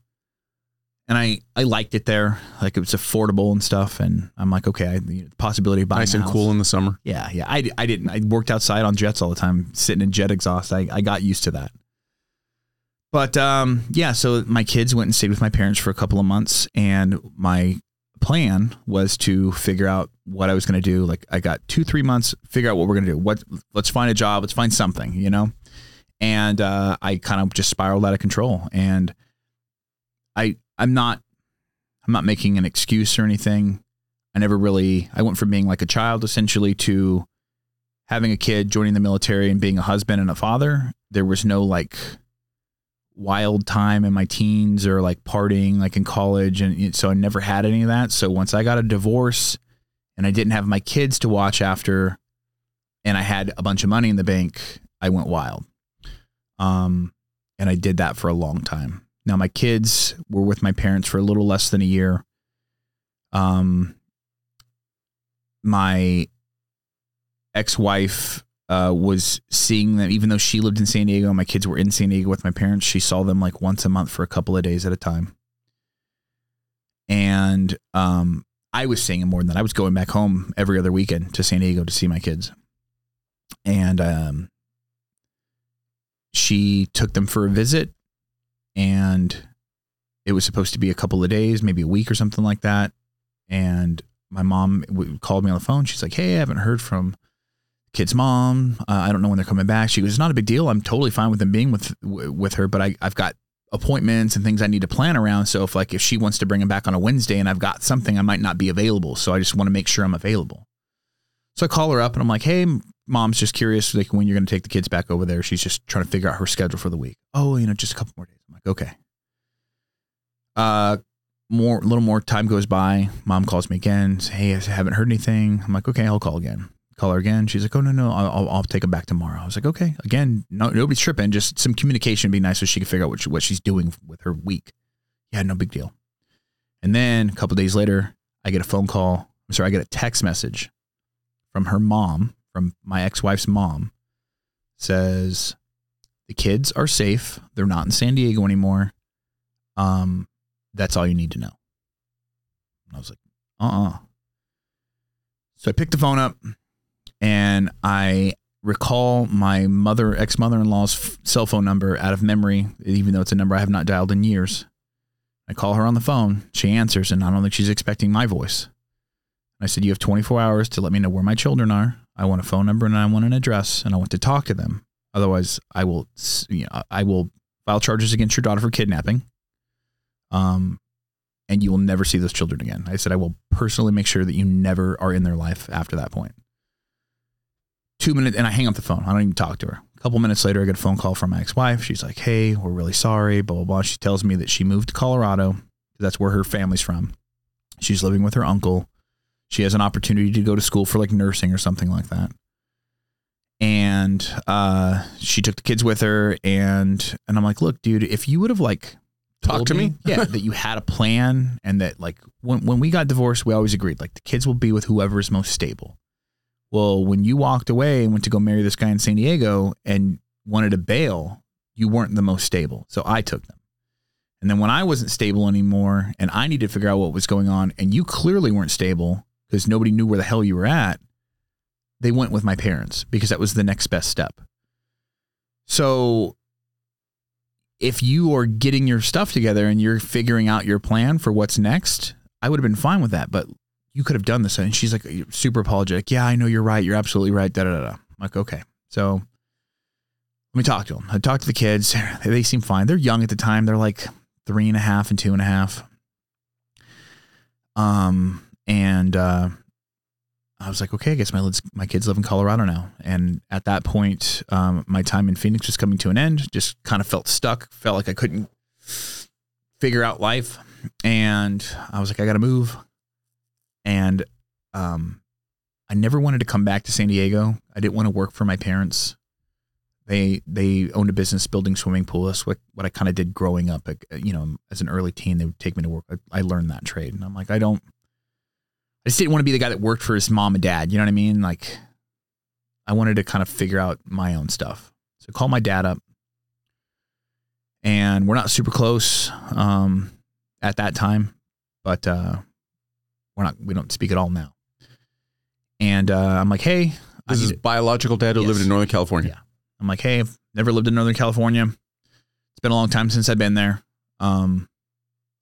and 1.08 1.18
I 1.18 1.40
I 1.56 1.64
liked 1.64 1.94
it 1.96 2.06
there. 2.06 2.40
Like 2.62 2.78
it 2.78 2.80
was 2.80 2.92
affordable 2.92 3.52
and 3.52 3.64
stuff. 3.64 4.00
And 4.00 4.32
I'm 4.38 4.50
like, 4.50 4.68
okay, 4.68 4.88
I, 4.88 5.00
the 5.00 5.28
possibility 5.38 5.82
of 5.82 5.90
buying 5.90 6.00
nice 6.00 6.14
and 6.14 6.24
cool 6.26 6.52
in 6.52 6.58
the 6.58 6.66
summer. 6.66 7.00
Yeah, 7.04 7.30
yeah. 7.32 7.46
I, 7.48 7.70
I 7.78 7.86
didn't. 7.86 8.10
I 8.10 8.22
worked 8.26 8.50
outside 8.50 8.84
on 8.84 8.96
jets 8.96 9.22
all 9.22 9.30
the 9.30 9.36
time, 9.36 9.74
sitting 9.74 10.02
in 10.02 10.12
jet 10.12 10.32
exhaust. 10.32 10.72
I 10.72 10.88
I 10.92 11.02
got 11.02 11.22
used 11.22 11.44
to 11.44 11.52
that. 11.52 11.72
But 13.14 13.38
um, 13.38 13.84
yeah, 13.92 14.12
so 14.12 14.44
my 14.48 14.64
kids 14.64 14.96
went 14.96 15.06
and 15.06 15.14
stayed 15.14 15.30
with 15.30 15.40
my 15.40 15.52
parents 15.52 15.80
for 15.80 15.92
a 15.92 15.94
couple 15.94 16.20
of 16.20 16.26
months, 16.26 16.68
and 16.74 17.20
my 17.38 17.78
plan 18.22 18.76
was 18.88 19.18
to 19.18 19.52
figure 19.52 19.86
out 19.86 20.10
what 20.26 20.50
I 20.50 20.56
was 20.56 20.66
going 20.66 20.82
to 20.82 20.90
do. 20.90 21.06
Like 21.06 21.24
I 21.30 21.40
got 21.40 21.62
two, 21.68 21.84
three 21.84 22.02
months, 22.02 22.34
figure 22.50 22.72
out 22.72 22.76
what 22.76 22.88
we're 22.88 22.96
going 22.96 23.06
to 23.06 23.12
do. 23.12 23.18
What 23.20 23.44
let's 23.76 23.92
find 23.92 24.10
a 24.10 24.16
job, 24.16 24.42
let's 24.42 24.52
find 24.52 24.74
something, 24.74 25.14
you 25.14 25.30
know. 25.30 25.52
And 26.20 26.60
uh, 26.60 26.98
I 27.04 27.18
kind 27.18 27.40
of 27.40 27.54
just 27.54 27.70
spiraled 27.70 28.04
out 28.04 28.14
of 28.14 28.20
control, 28.20 28.68
and 28.72 29.14
I 30.36 30.58
I'm 30.80 30.96
not 30.96 31.22
I'm 32.08 32.14
not 32.14 32.26
making 32.26 32.58
an 32.58 32.66
excuse 32.66 33.20
or 33.20 33.26
anything. 33.26 33.84
I 34.34 34.40
never 34.40 34.58
really, 34.58 35.12
I 35.14 35.22
went 35.22 35.38
from 35.38 35.52
being 35.52 35.68
like 35.68 35.84
a 35.84 35.86
child 35.86 36.24
essentially 36.24 36.74
to 36.76 37.26
having 38.08 38.32
a 38.32 38.38
kid, 38.38 38.72
joining 38.72 38.96
the 38.96 39.00
military, 39.00 39.52
and 39.52 39.62
being 39.62 39.78
a 39.78 39.84
husband 39.84 40.20
and 40.20 40.32
a 40.32 40.36
father. 40.36 40.94
There 41.12 41.26
was 41.26 41.46
no 41.46 41.64
like 41.64 41.96
wild 43.16 43.66
time 43.68 44.06
in 44.06 44.14
my 44.14 44.26
teens 44.26 44.88
or 44.88 45.02
like 45.02 45.24
partying 45.24 45.78
like 45.78 45.96
in 45.96 46.04
college. 46.04 46.62
And 46.62 46.96
so 46.96 47.10
I 47.10 47.14
never 47.14 47.40
had 47.40 47.66
any 47.66 47.84
of 47.84 47.88
that. 47.88 48.12
So 48.12 48.30
once 48.30 48.54
I 48.54 48.64
got 48.64 48.78
a 48.78 48.84
divorce 48.84 49.58
and 50.18 50.26
I 50.26 50.32
didn't 50.32 50.52
have 50.52 50.68
my 50.68 50.80
kids 50.80 51.20
to 51.20 51.30
watch 51.30 51.62
after, 51.62 52.18
and 53.06 53.18
I 53.18 53.22
had 53.22 53.52
a 53.58 53.64
bunch 53.64 53.84
of 53.84 53.90
money 53.90 54.10
in 54.10 54.16
the 54.16 54.24
bank, 54.24 54.80
I 55.02 55.10
went 55.10 55.28
wild. 55.28 55.66
Um, 56.60 57.14
and 57.60 57.70
I 57.70 57.76
did 57.76 57.98
that 57.98 58.16
for 58.16 58.30
a 58.30 58.34
long 58.34 58.62
time. 58.62 59.06
Now 59.26 59.36
my 59.36 59.48
kids 59.48 60.16
were 60.30 60.42
with 60.42 60.64
my 60.64 60.72
parents 60.72 61.08
for 61.08 61.18
a 61.18 61.24
little 61.24 61.46
less 61.46 61.70
than 61.70 61.82
a 61.82 61.86
year. 61.86 62.24
Um, 63.32 63.96
my 65.64 66.28
ex-wife 67.56 68.44
uh, 68.74 68.92
was 68.92 69.40
seeing 69.52 69.98
them, 69.98 70.10
even 70.10 70.30
though 70.30 70.38
she 70.40 70.60
lived 70.60 70.80
in 70.80 70.88
San 70.88 71.06
Diego, 71.06 71.28
and 71.28 71.38
my 71.38 71.46
kids 71.46 71.68
were 71.68 71.78
in 71.78 71.92
San 71.92 72.10
Diego 72.10 72.30
with 72.30 72.44
my 72.44 72.50
parents. 72.50 72.86
She 72.86 73.00
saw 73.00 73.24
them 73.24 73.40
like 73.40 73.62
once 73.62 73.86
a 73.86 73.90
month 73.90 74.10
for 74.10 74.24
a 74.24 74.28
couple 74.28 74.58
of 74.58 74.64
days 74.64 74.84
at 74.86 74.92
a 74.92 74.98
time. 74.98 75.36
And 77.08 77.78
um, 77.94 78.46
I 78.72 78.88
was 78.88 79.04
seeing 79.04 79.20
them 79.20 79.30
more 79.30 79.42
than 79.42 79.48
that. 79.48 79.58
I 79.58 79.62
was 79.62 79.74
going 79.74 79.94
back 79.94 80.10
home 80.10 80.54
every 80.58 80.80
other 80.80 80.92
weekend 80.92 81.36
to 81.36 81.44
San 81.44 81.60
Diego 81.60 81.84
to 81.84 81.94
see 81.94 82.08
my 82.08 82.18
kids. 82.18 82.52
And 83.64 84.02
um, 84.02 84.50
she 86.34 86.88
took 86.94 87.14
them 87.14 87.28
for 87.28 87.46
a 87.46 87.50
visit, 87.52 87.92
and 88.76 89.48
it 90.26 90.32
was 90.32 90.46
supposed 90.46 90.74
to 90.74 90.80
be 90.80 90.90
a 90.90 90.96
couple 90.96 91.24
of 91.24 91.30
days, 91.30 91.62
maybe 91.62 91.84
a 91.84 91.88
week 91.88 92.10
or 92.10 92.16
something 92.16 92.44
like 92.44 92.62
that. 92.62 92.92
And 93.50 94.02
my 94.32 94.42
mom 94.42 94.84
called 95.22 95.44
me 95.44 95.52
on 95.52 95.60
the 95.60 95.64
phone. 95.64 95.86
She's 95.86 96.02
like, 96.02 96.16
"Hey, 96.16 96.38
I 96.38 96.40
haven't 96.40 96.58
heard 96.58 96.82
from 96.82 97.16
kid's 97.94 98.14
mom. 98.16 98.78
Uh, 98.82 98.92
I 98.92 99.12
don't 99.12 99.22
know 99.22 99.30
when 99.30 99.38
they're 99.38 99.46
coming 99.46 99.66
back." 99.66 99.90
She 99.90 100.02
goes, 100.02 100.12
"It's 100.12 100.20
not 100.20 100.32
a 100.32 100.34
big 100.34 100.46
deal. 100.46 100.70
I'm 100.70 100.82
totally 100.82 101.12
fine 101.12 101.30
with 101.30 101.40
them 101.40 101.52
being 101.52 101.72
with 101.72 101.94
with 102.02 102.56
her, 102.56 102.68
but 102.68 102.82
I, 102.82 102.96
I've 103.02 103.16
got 103.16 103.36
appointments 103.72 104.36
and 104.36 104.46
things 104.46 104.62
I 104.62 104.68
need 104.68 104.82
to 104.82 104.88
plan 104.88 105.18
around. 105.18 105.48
So 105.48 105.64
if 105.64 105.76
like 105.76 105.94
if 105.94 106.02
she 106.02 106.18
wants 106.18 106.38
to 106.40 106.46
bring 106.46 106.62
him 106.62 106.68
back 106.68 106.88
on 106.88 106.94
a 106.94 107.00
Wednesday 107.00 107.40
and 107.40 107.50
I've 107.50 107.60
got 107.60 107.84
something, 107.84 108.18
I 108.18 108.22
might 108.22 108.40
not 108.40 108.58
be 108.58 108.70
available. 108.70 109.16
So 109.16 109.34
I 109.34 109.40
just 109.40 109.56
want 109.56 109.68
to 109.68 109.72
make 109.72 109.88
sure 109.88 110.06
I'm 110.06 110.14
available." 110.14 110.68
So 111.56 111.66
I 111.66 111.70
call 111.70 111.92
her 111.92 112.02
up 112.02 112.14
and 112.14 112.22
I'm 112.22 112.28
like, 112.28 112.44
"Hey, 112.44 112.66
mom's 113.08 113.40
just 113.40 113.54
curious 113.54 113.94
like 113.94 114.14
when 114.14 114.28
you're 114.28 114.36
going 114.36 114.46
to 114.46 114.56
take 114.56 114.64
the 114.64 114.70
kids 114.70 114.88
back 114.88 115.12
over 115.12 115.26
there. 115.26 115.44
She's 115.44 115.62
just 115.62 115.86
trying 115.88 116.06
to 116.06 116.10
figure 116.12 116.30
out 116.30 116.38
her 116.38 116.48
schedule 116.48 116.80
for 116.80 116.90
the 116.90 116.98
week. 116.98 117.18
Oh, 117.34 117.58
you 117.58 117.68
know, 117.68 117.74
just 117.74 117.94
a 117.94 117.96
couple 117.96 118.14
more 118.18 118.26
days." 118.26 118.38
I'm 118.48 118.54
like, 118.56 118.68
"Okay." 118.68 118.92
Uh, 120.56 120.98
more 121.50 121.78
a 121.78 121.82
little 121.82 122.02
more 122.02 122.22
time 122.22 122.48
goes 122.48 122.66
by. 122.66 123.10
Mom 123.26 123.46
calls 123.46 123.70
me 123.70 123.76
again. 123.76 124.20
Says, 124.20 124.34
hey, 124.34 124.56
I 124.56 124.60
haven't 124.60 124.94
heard 124.94 125.08
anything. 125.08 125.62
I'm 125.66 125.74
like, 125.74 125.88
okay, 125.88 126.06
I'll 126.06 126.20
call 126.20 126.38
again. 126.38 126.70
Call 126.98 127.12
her 127.12 127.18
again. 127.18 127.48
She's 127.48 127.64
like, 127.64 127.76
oh 127.76 127.82
no 127.82 127.92
no, 127.92 128.12
I'll, 128.12 128.50
I'll 128.50 128.64
take 128.64 128.82
them 128.82 128.92
back 128.92 129.06
tomorrow. 129.08 129.42
I 129.42 129.46
was 129.46 129.56
like, 129.56 129.66
okay. 129.66 129.96
Again, 130.04 130.46
no, 130.50 130.70
nobody's 130.70 131.00
tripping. 131.00 131.32
Just 131.32 131.58
some 131.58 131.74
communication 131.74 132.30
would 132.30 132.34
be 132.34 132.40
nice 132.40 132.60
so 132.60 132.66
she 132.66 132.80
could 132.80 132.88
figure 132.88 133.06
out 133.06 133.10
what 133.10 133.22
she, 133.22 133.30
what 133.30 133.44
she's 133.44 133.60
doing 133.60 133.94
with 134.06 134.22
her 134.22 134.34
week. 134.34 134.72
Yeah, 135.32 135.42
no 135.42 135.56
big 135.56 135.72
deal. 135.72 135.94
And 136.84 136.94
then 136.94 137.30
a 137.30 137.34
couple 137.34 137.56
days 137.56 137.76
later, 137.76 138.16
I 138.46 138.52
get 138.52 138.62
a 138.62 138.66
phone 138.66 138.88
call. 138.88 139.30
I'm 139.50 139.54
sorry, 139.54 139.68
I 139.68 139.72
get 139.72 139.82
a 139.82 139.90
text 139.90 140.24
message 140.24 140.70
from 141.54 141.66
her 141.66 141.80
mom, 141.80 142.36
from 142.52 142.76
my 142.84 143.04
ex-wife's 143.04 143.48
mom, 143.48 143.92
says 144.78 145.56
the 146.28 146.34
kids 146.34 146.72
are 146.74 146.88
safe. 146.88 147.40
They're 147.56 147.66
not 147.66 147.86
in 147.86 147.92
San 147.92 148.16
Diego 148.16 148.46
anymore. 148.46 148.94
Um, 149.78 150.28
that's 150.74 150.96
all 150.96 151.08
you 151.08 151.16
need 151.16 151.32
to 151.32 151.40
know. 151.40 151.52
And 152.88 152.96
I 152.96 152.98
was 152.98 153.10
like, 153.10 153.20
uh 153.60 153.66
uh-uh. 153.66 153.90
uh 153.90 153.98
So 155.58 155.70
I 155.70 155.72
picked 155.72 155.92
the 155.92 155.98
phone 155.98 156.20
up 156.20 156.38
and 157.24 157.72
I 157.84 158.34
recall 158.62 159.26
my 159.26 159.68
mother, 159.68 160.16
ex 160.16 160.38
mother 160.38 160.60
in 160.60 160.70
law's 160.70 161.18
cell 161.24 161.46
phone 161.46 161.66
number 161.66 161.98
out 161.98 162.14
of 162.14 162.22
memory, 162.22 162.68
even 162.86 163.14
though 163.14 163.22
it's 163.22 163.32
a 163.32 163.36
number 163.36 163.56
I 163.56 163.60
have 163.60 163.70
not 163.70 163.86
dialed 163.86 164.12
in 164.12 164.24
years. 164.24 164.66
I 165.50 165.54
call 165.54 165.74
her 165.74 165.86
on 165.86 165.94
the 165.94 166.02
phone. 166.02 166.44
She 166.54 166.72
answers, 166.72 167.12
and 167.12 167.24
I 167.24 167.32
don't 167.32 167.42
think 167.42 167.54
she's 167.54 167.70
expecting 167.70 168.12
my 168.12 168.26
voice. 168.26 168.70
I 169.60 169.66
said, 169.66 169.84
You 169.84 169.92
have 169.92 170.00
24 170.00 170.40
hours 170.40 170.70
to 170.70 170.82
let 170.82 170.92
me 170.92 171.00
know 171.00 171.10
where 171.10 171.24
my 171.24 171.36
children 171.36 171.72
are. 171.72 171.98
I 172.16 172.26
want 172.26 172.42
a 172.42 172.46
phone 172.46 172.66
number 172.66 172.86
and 172.86 172.96
I 172.96 173.06
want 173.08 173.26
an 173.26 173.34
address, 173.34 173.84
and 173.84 173.94
I 173.94 173.98
want 173.98 174.12
to 174.12 174.20
talk 174.20 174.46
to 174.46 174.54
them. 174.54 174.86
Otherwise, 175.14 175.60
I 175.74 175.84
will, 175.84 176.08
you 176.50 176.66
know, 176.66 176.82
I 176.92 177.04
will 177.04 177.30
file 177.66 177.80
charges 177.80 178.14
against 178.14 178.38
your 178.38 178.42
daughter 178.42 178.62
for 178.62 178.70
kidnapping 178.72 179.24
um, 180.34 180.80
and 181.48 181.64
you 181.64 181.72
will 181.72 181.78
never 181.78 182.04
see 182.04 182.18
those 182.18 182.34
children 182.34 182.60
again. 182.60 182.86
I 182.88 182.98
said, 182.98 183.12
I 183.14 183.16
will 183.16 183.36
personally 183.52 183.94
make 183.94 184.08
sure 184.08 184.26
that 184.26 184.34
you 184.34 184.44
never 184.44 185.00
are 185.00 185.14
in 185.14 185.24
their 185.24 185.36
life 185.36 185.70
after 185.72 185.96
that 185.96 186.12
point. 186.12 186.34
Two 188.04 188.14
minutes, 188.14 188.36
and 188.36 188.46
I 188.46 188.50
hang 188.50 188.68
up 188.68 188.76
the 188.76 188.82
phone. 188.82 189.02
I 189.06 189.14
don't 189.14 189.22
even 189.22 189.34
talk 189.34 189.60
to 189.60 189.68
her. 189.68 189.82
A 189.98 190.00
couple 190.02 190.20
minutes 190.20 190.44
later, 190.44 190.62
I 190.62 190.66
get 190.66 190.78
a 190.78 190.82
phone 190.82 190.98
call 190.98 191.16
from 191.16 191.30
my 191.30 191.40
ex 191.40 191.56
wife. 191.56 191.86
She's 191.86 192.04
like, 192.04 192.20
Hey, 192.20 192.54
we're 192.54 192.70
really 192.70 192.92
sorry, 192.92 193.42
blah, 193.42 193.56
blah, 193.56 193.64
blah. 193.64 193.82
She 193.82 193.98
tells 193.98 194.26
me 194.26 194.36
that 194.36 194.50
she 194.50 194.66
moved 194.66 194.90
to 194.90 194.94
Colorado. 194.94 195.56
That's 196.00 196.20
where 196.20 196.32
her 196.32 196.44
family's 196.44 196.82
from. 196.82 197.14
She's 197.80 198.04
living 198.04 198.22
with 198.22 198.34
her 198.34 198.44
uncle. 198.44 198.90
She 199.52 199.64
has 199.64 199.74
an 199.74 199.80
opportunity 199.80 200.34
to 200.34 200.42
go 200.42 200.54
to 200.54 200.62
school 200.62 200.86
for 200.86 201.00
like 201.00 201.14
nursing 201.14 201.54
or 201.54 201.58
something 201.58 201.90
like 201.90 202.10
that. 202.10 202.32
And 203.62 204.30
uh, 204.48 205.06
she 205.20 205.42
took 205.42 205.56
the 205.56 205.62
kids 205.62 205.82
with 205.82 206.02
her, 206.02 206.38
and 206.44 207.18
and 207.30 207.38
I'm 207.38 207.44
like, 207.46 207.62
look, 207.62 207.82
dude, 207.82 208.04
if 208.04 208.28
you 208.28 208.42
would 208.42 208.50
have 208.50 208.60
like 208.60 208.98
talk 209.42 209.66
to 209.68 209.74
me, 209.74 209.92
me? 209.92 209.96
yeah 210.06 210.24
that 210.26 210.42
you 210.42 210.52
had 210.52 210.78
a 210.78 210.82
plan 210.82 211.58
and 211.64 211.80
that 211.80 212.02
like 212.02 212.18
when, 212.42 212.66
when 212.66 212.82
we 212.82 212.90
got 212.90 213.08
divorced 213.08 213.46
we 213.46 213.54
always 213.54 213.74
agreed 213.74 214.00
like 214.00 214.14
the 214.14 214.22
kids 214.22 214.48
will 214.48 214.54
be 214.54 214.72
with 214.72 214.86
whoever 214.86 215.20
is 215.20 215.30
most 215.30 215.52
stable 215.52 215.98
well 216.74 217.06
when 217.06 217.24
you 217.24 217.38
walked 217.38 217.70
away 217.70 218.04
and 218.04 218.12
went 218.12 218.26
to 218.26 218.30
go 218.30 218.40
marry 218.40 218.62
this 218.62 218.76
guy 218.76 218.90
in 218.90 219.00
san 219.00 219.16
diego 219.16 219.74
and 219.86 220.20
wanted 220.46 220.72
to 220.72 220.78
bail 220.78 221.42
you 221.76 221.88
weren't 221.88 222.16
the 222.16 222.22
most 222.22 222.44
stable 222.44 222.86
so 222.90 223.02
i 223.06 223.22
took 223.22 223.48
them 223.48 223.60
and 224.42 224.50
then 224.50 224.60
when 224.60 224.70
i 224.70 224.84
wasn't 224.84 225.10
stable 225.10 225.48
anymore 225.48 226.12
and 226.20 226.30
i 226.32 226.48
needed 226.48 226.68
to 226.68 226.74
figure 226.74 226.90
out 226.90 226.98
what 226.98 227.14
was 227.14 227.26
going 227.26 227.48
on 227.48 227.72
and 227.78 227.94
you 227.94 228.04
clearly 228.04 228.52
weren't 228.52 228.72
stable 228.72 229.26
because 229.48 229.68
nobody 229.68 229.92
knew 229.92 230.06
where 230.06 230.18
the 230.18 230.24
hell 230.24 230.44
you 230.44 230.56
were 230.56 230.66
at 230.66 231.00
they 232.02 232.12
went 232.12 232.32
with 232.32 232.44
my 232.44 232.56
parents 232.56 233.06
because 233.06 233.30
that 233.30 233.40
was 233.40 233.54
the 233.54 233.64
next 233.64 233.88
best 233.88 234.10
step 234.10 234.42
so 235.66 236.36
if 237.84 238.02
you 238.02 238.34
are 238.34 238.46
getting 238.46 238.88
your 238.88 239.02
stuff 239.02 239.34
together 239.34 239.68
and 239.68 239.82
you're 239.82 240.00
figuring 240.00 240.48
out 240.48 240.66
your 240.66 240.80
plan 240.80 241.18
for 241.18 241.34
what's 241.34 241.60
next, 241.60 242.16
I 242.42 242.50
would 242.50 242.58
have 242.58 242.64
been 242.64 242.76
fine 242.76 243.02
with 243.02 243.12
that. 243.12 243.30
But 243.30 243.48
you 243.94 244.04
could 244.04 244.16
have 244.16 244.26
done 244.26 244.42
this. 244.42 244.58
And 244.58 244.76
she's 244.76 244.92
like 244.94 245.04
super 245.30 245.60
apologetic. 245.60 246.12
Yeah, 246.12 246.26
I 246.26 246.36
know 246.36 246.46
you're 246.46 246.64
right. 246.64 246.84
You're 246.84 246.96
absolutely 246.96 247.32
right. 247.32 247.52
Da 247.52 247.64
da 247.64 247.80
da. 247.80 247.90
I'm 247.90 248.00
like, 248.20 248.36
okay. 248.36 248.64
So 248.90 249.22
let 250.54 250.58
me 250.58 250.64
talk 250.64 250.86
to 250.88 250.96
them. 250.96 251.06
I 251.12 251.20
talked 251.20 251.42
to 251.42 251.48
the 251.48 251.54
kids. 251.54 251.96
They 252.24 252.44
seem 252.44 252.62
fine. 252.62 252.88
They're 252.88 252.98
young 252.98 253.24
at 253.24 253.30
the 253.30 253.36
time. 253.36 253.66
They're 253.66 253.78
like 253.78 254.06
three 254.46 254.68
and 254.68 254.78
a 254.78 254.82
half 254.82 255.10
and 255.10 255.18
two 255.18 255.34
and 255.34 255.42
a 255.42 255.46
half. 255.46 255.84
Um, 257.76 258.48
and 258.68 259.16
uh, 259.16 259.50
I 260.60 260.70
was 260.70 260.80
like, 260.80 260.94
okay, 260.94 261.14
I 261.14 261.16
guess 261.16 261.34
my 261.34 261.50
my 261.74 261.86
kids 261.86 262.08
live 262.08 262.18
in 262.18 262.24
Colorado 262.24 262.66
now. 262.66 262.92
And 263.04 263.42
at 263.50 263.66
that 263.66 263.84
point, 263.84 264.44
um, 264.50 264.84
my 264.88 265.02
time 265.02 265.28
in 265.28 265.36
Phoenix 265.36 265.68
was 265.68 265.78
coming 265.78 265.98
to 266.00 266.10
an 266.10 266.18
end. 266.18 266.52
Just 266.52 266.82
kind 266.84 267.02
of 267.02 267.08
felt 267.08 267.28
stuck. 267.28 267.72
Felt 267.72 267.96
like 267.96 268.10
I 268.10 268.14
couldn't 268.14 268.50
figure 269.82 270.04
out 270.04 270.22
life. 270.22 270.58
And 271.04 271.66
I 271.92 272.00
was 272.00 272.10
like, 272.10 272.20
I 272.20 272.26
got 272.26 272.34
to 272.34 272.40
move. 272.40 272.78
And 273.86 274.24
um, 274.74 275.22
I 275.90 275.94
never 275.94 276.20
wanted 276.20 276.40
to 276.40 276.46
come 276.46 276.66
back 276.66 276.84
to 276.84 276.92
San 276.92 277.08
Diego. 277.08 277.56
I 277.76 277.80
didn't 277.80 277.94
want 277.94 278.06
to 278.06 278.12
work 278.12 278.32
for 278.32 278.46
my 278.46 278.56
parents. 278.56 279.16
They 280.06 280.42
they 280.46 280.92
owned 280.92 281.10
a 281.10 281.14
business 281.14 281.48
building 281.48 281.76
swimming 281.76 282.04
pools. 282.06 282.28
That's 282.28 282.48
what, 282.48 282.58
what 282.74 282.86
I 282.86 282.90
kind 282.90 283.08
of 283.08 283.16
did 283.16 283.34
growing 283.34 283.70
up. 283.70 283.88
You 284.14 284.34
know, 284.34 284.58
as 284.70 284.82
an 284.82 284.90
early 284.90 285.12
teen, 285.12 285.38
they 285.38 285.46
would 285.46 285.60
take 285.60 285.78
me 285.78 285.84
to 285.84 285.90
work. 285.90 286.06
I, 286.10 286.40
I 286.40 286.42
learned 286.42 286.70
that 286.72 286.84
trade, 286.84 287.14
and 287.14 287.24
I'm 287.24 287.34
like, 287.34 287.50
I 287.50 287.60
don't 287.60 287.82
I 289.06 289.10
just 289.10 289.20
didn't 289.20 289.32
want 289.32 289.42
to 289.42 289.46
be 289.46 289.52
the 289.52 289.60
guy 289.60 289.70
that 289.70 289.82
worked 289.82 290.02
for 290.02 290.16
his 290.16 290.30
mom 290.30 290.56
and 290.56 290.62
dad. 290.62 290.92
You 290.92 290.98
know 290.98 291.04
what 291.04 291.10
I 291.10 291.14
mean? 291.14 291.42
Like, 291.42 291.78
I 292.88 292.94
wanted 292.94 293.18
to 293.18 293.24
kind 293.24 293.42
of 293.42 293.50
figure 293.50 293.80
out 293.80 294.00
my 294.06 294.36
own 294.36 294.48
stuff. 294.48 294.94
So 295.20 295.28
I 295.30 295.38
called 295.38 295.52
my 295.52 295.60
dad 295.60 295.86
up, 295.86 295.98
and 297.84 298.28
we're 298.28 298.36
not 298.36 298.50
super 298.50 298.72
close 298.72 299.30
um, 299.54 300.12
at 300.62 300.78
that 300.78 300.96
time, 300.96 301.36
but 301.84 302.08
uh, 302.08 302.38
we're 303.36 303.44
not. 303.44 303.56
We 303.60 303.74
don't 303.74 303.92
speak 303.92 304.12
at 304.12 304.18
all 304.18 304.30
now. 304.30 304.54
And 305.80 306.10
uh, 306.12 306.40
I'm 306.40 306.50
like, 306.50 306.62
hey, 306.62 306.94
this 307.28 307.42
is 307.42 307.54
biological 307.54 308.18
dad 308.18 308.36
who 308.36 308.42
yes. 308.42 308.48
lived 308.48 308.62
in 308.62 308.70
Northern 308.70 308.88
California. 308.88 309.32
Yeah. 309.36 309.42
I'm 309.80 309.88
like, 309.88 310.02
hey, 310.02 310.20
I've 310.20 310.38
never 310.54 310.72
lived 310.72 310.88
in 310.88 310.96
Northern 310.96 311.14
California. 311.14 311.64
It's 311.64 312.60
been 312.62 312.72
a 312.72 312.76
long 312.76 312.90
time 312.90 313.10
since 313.10 313.28
I've 313.28 313.38
been 313.38 313.56
there. 313.56 313.84
Um, 314.20 314.70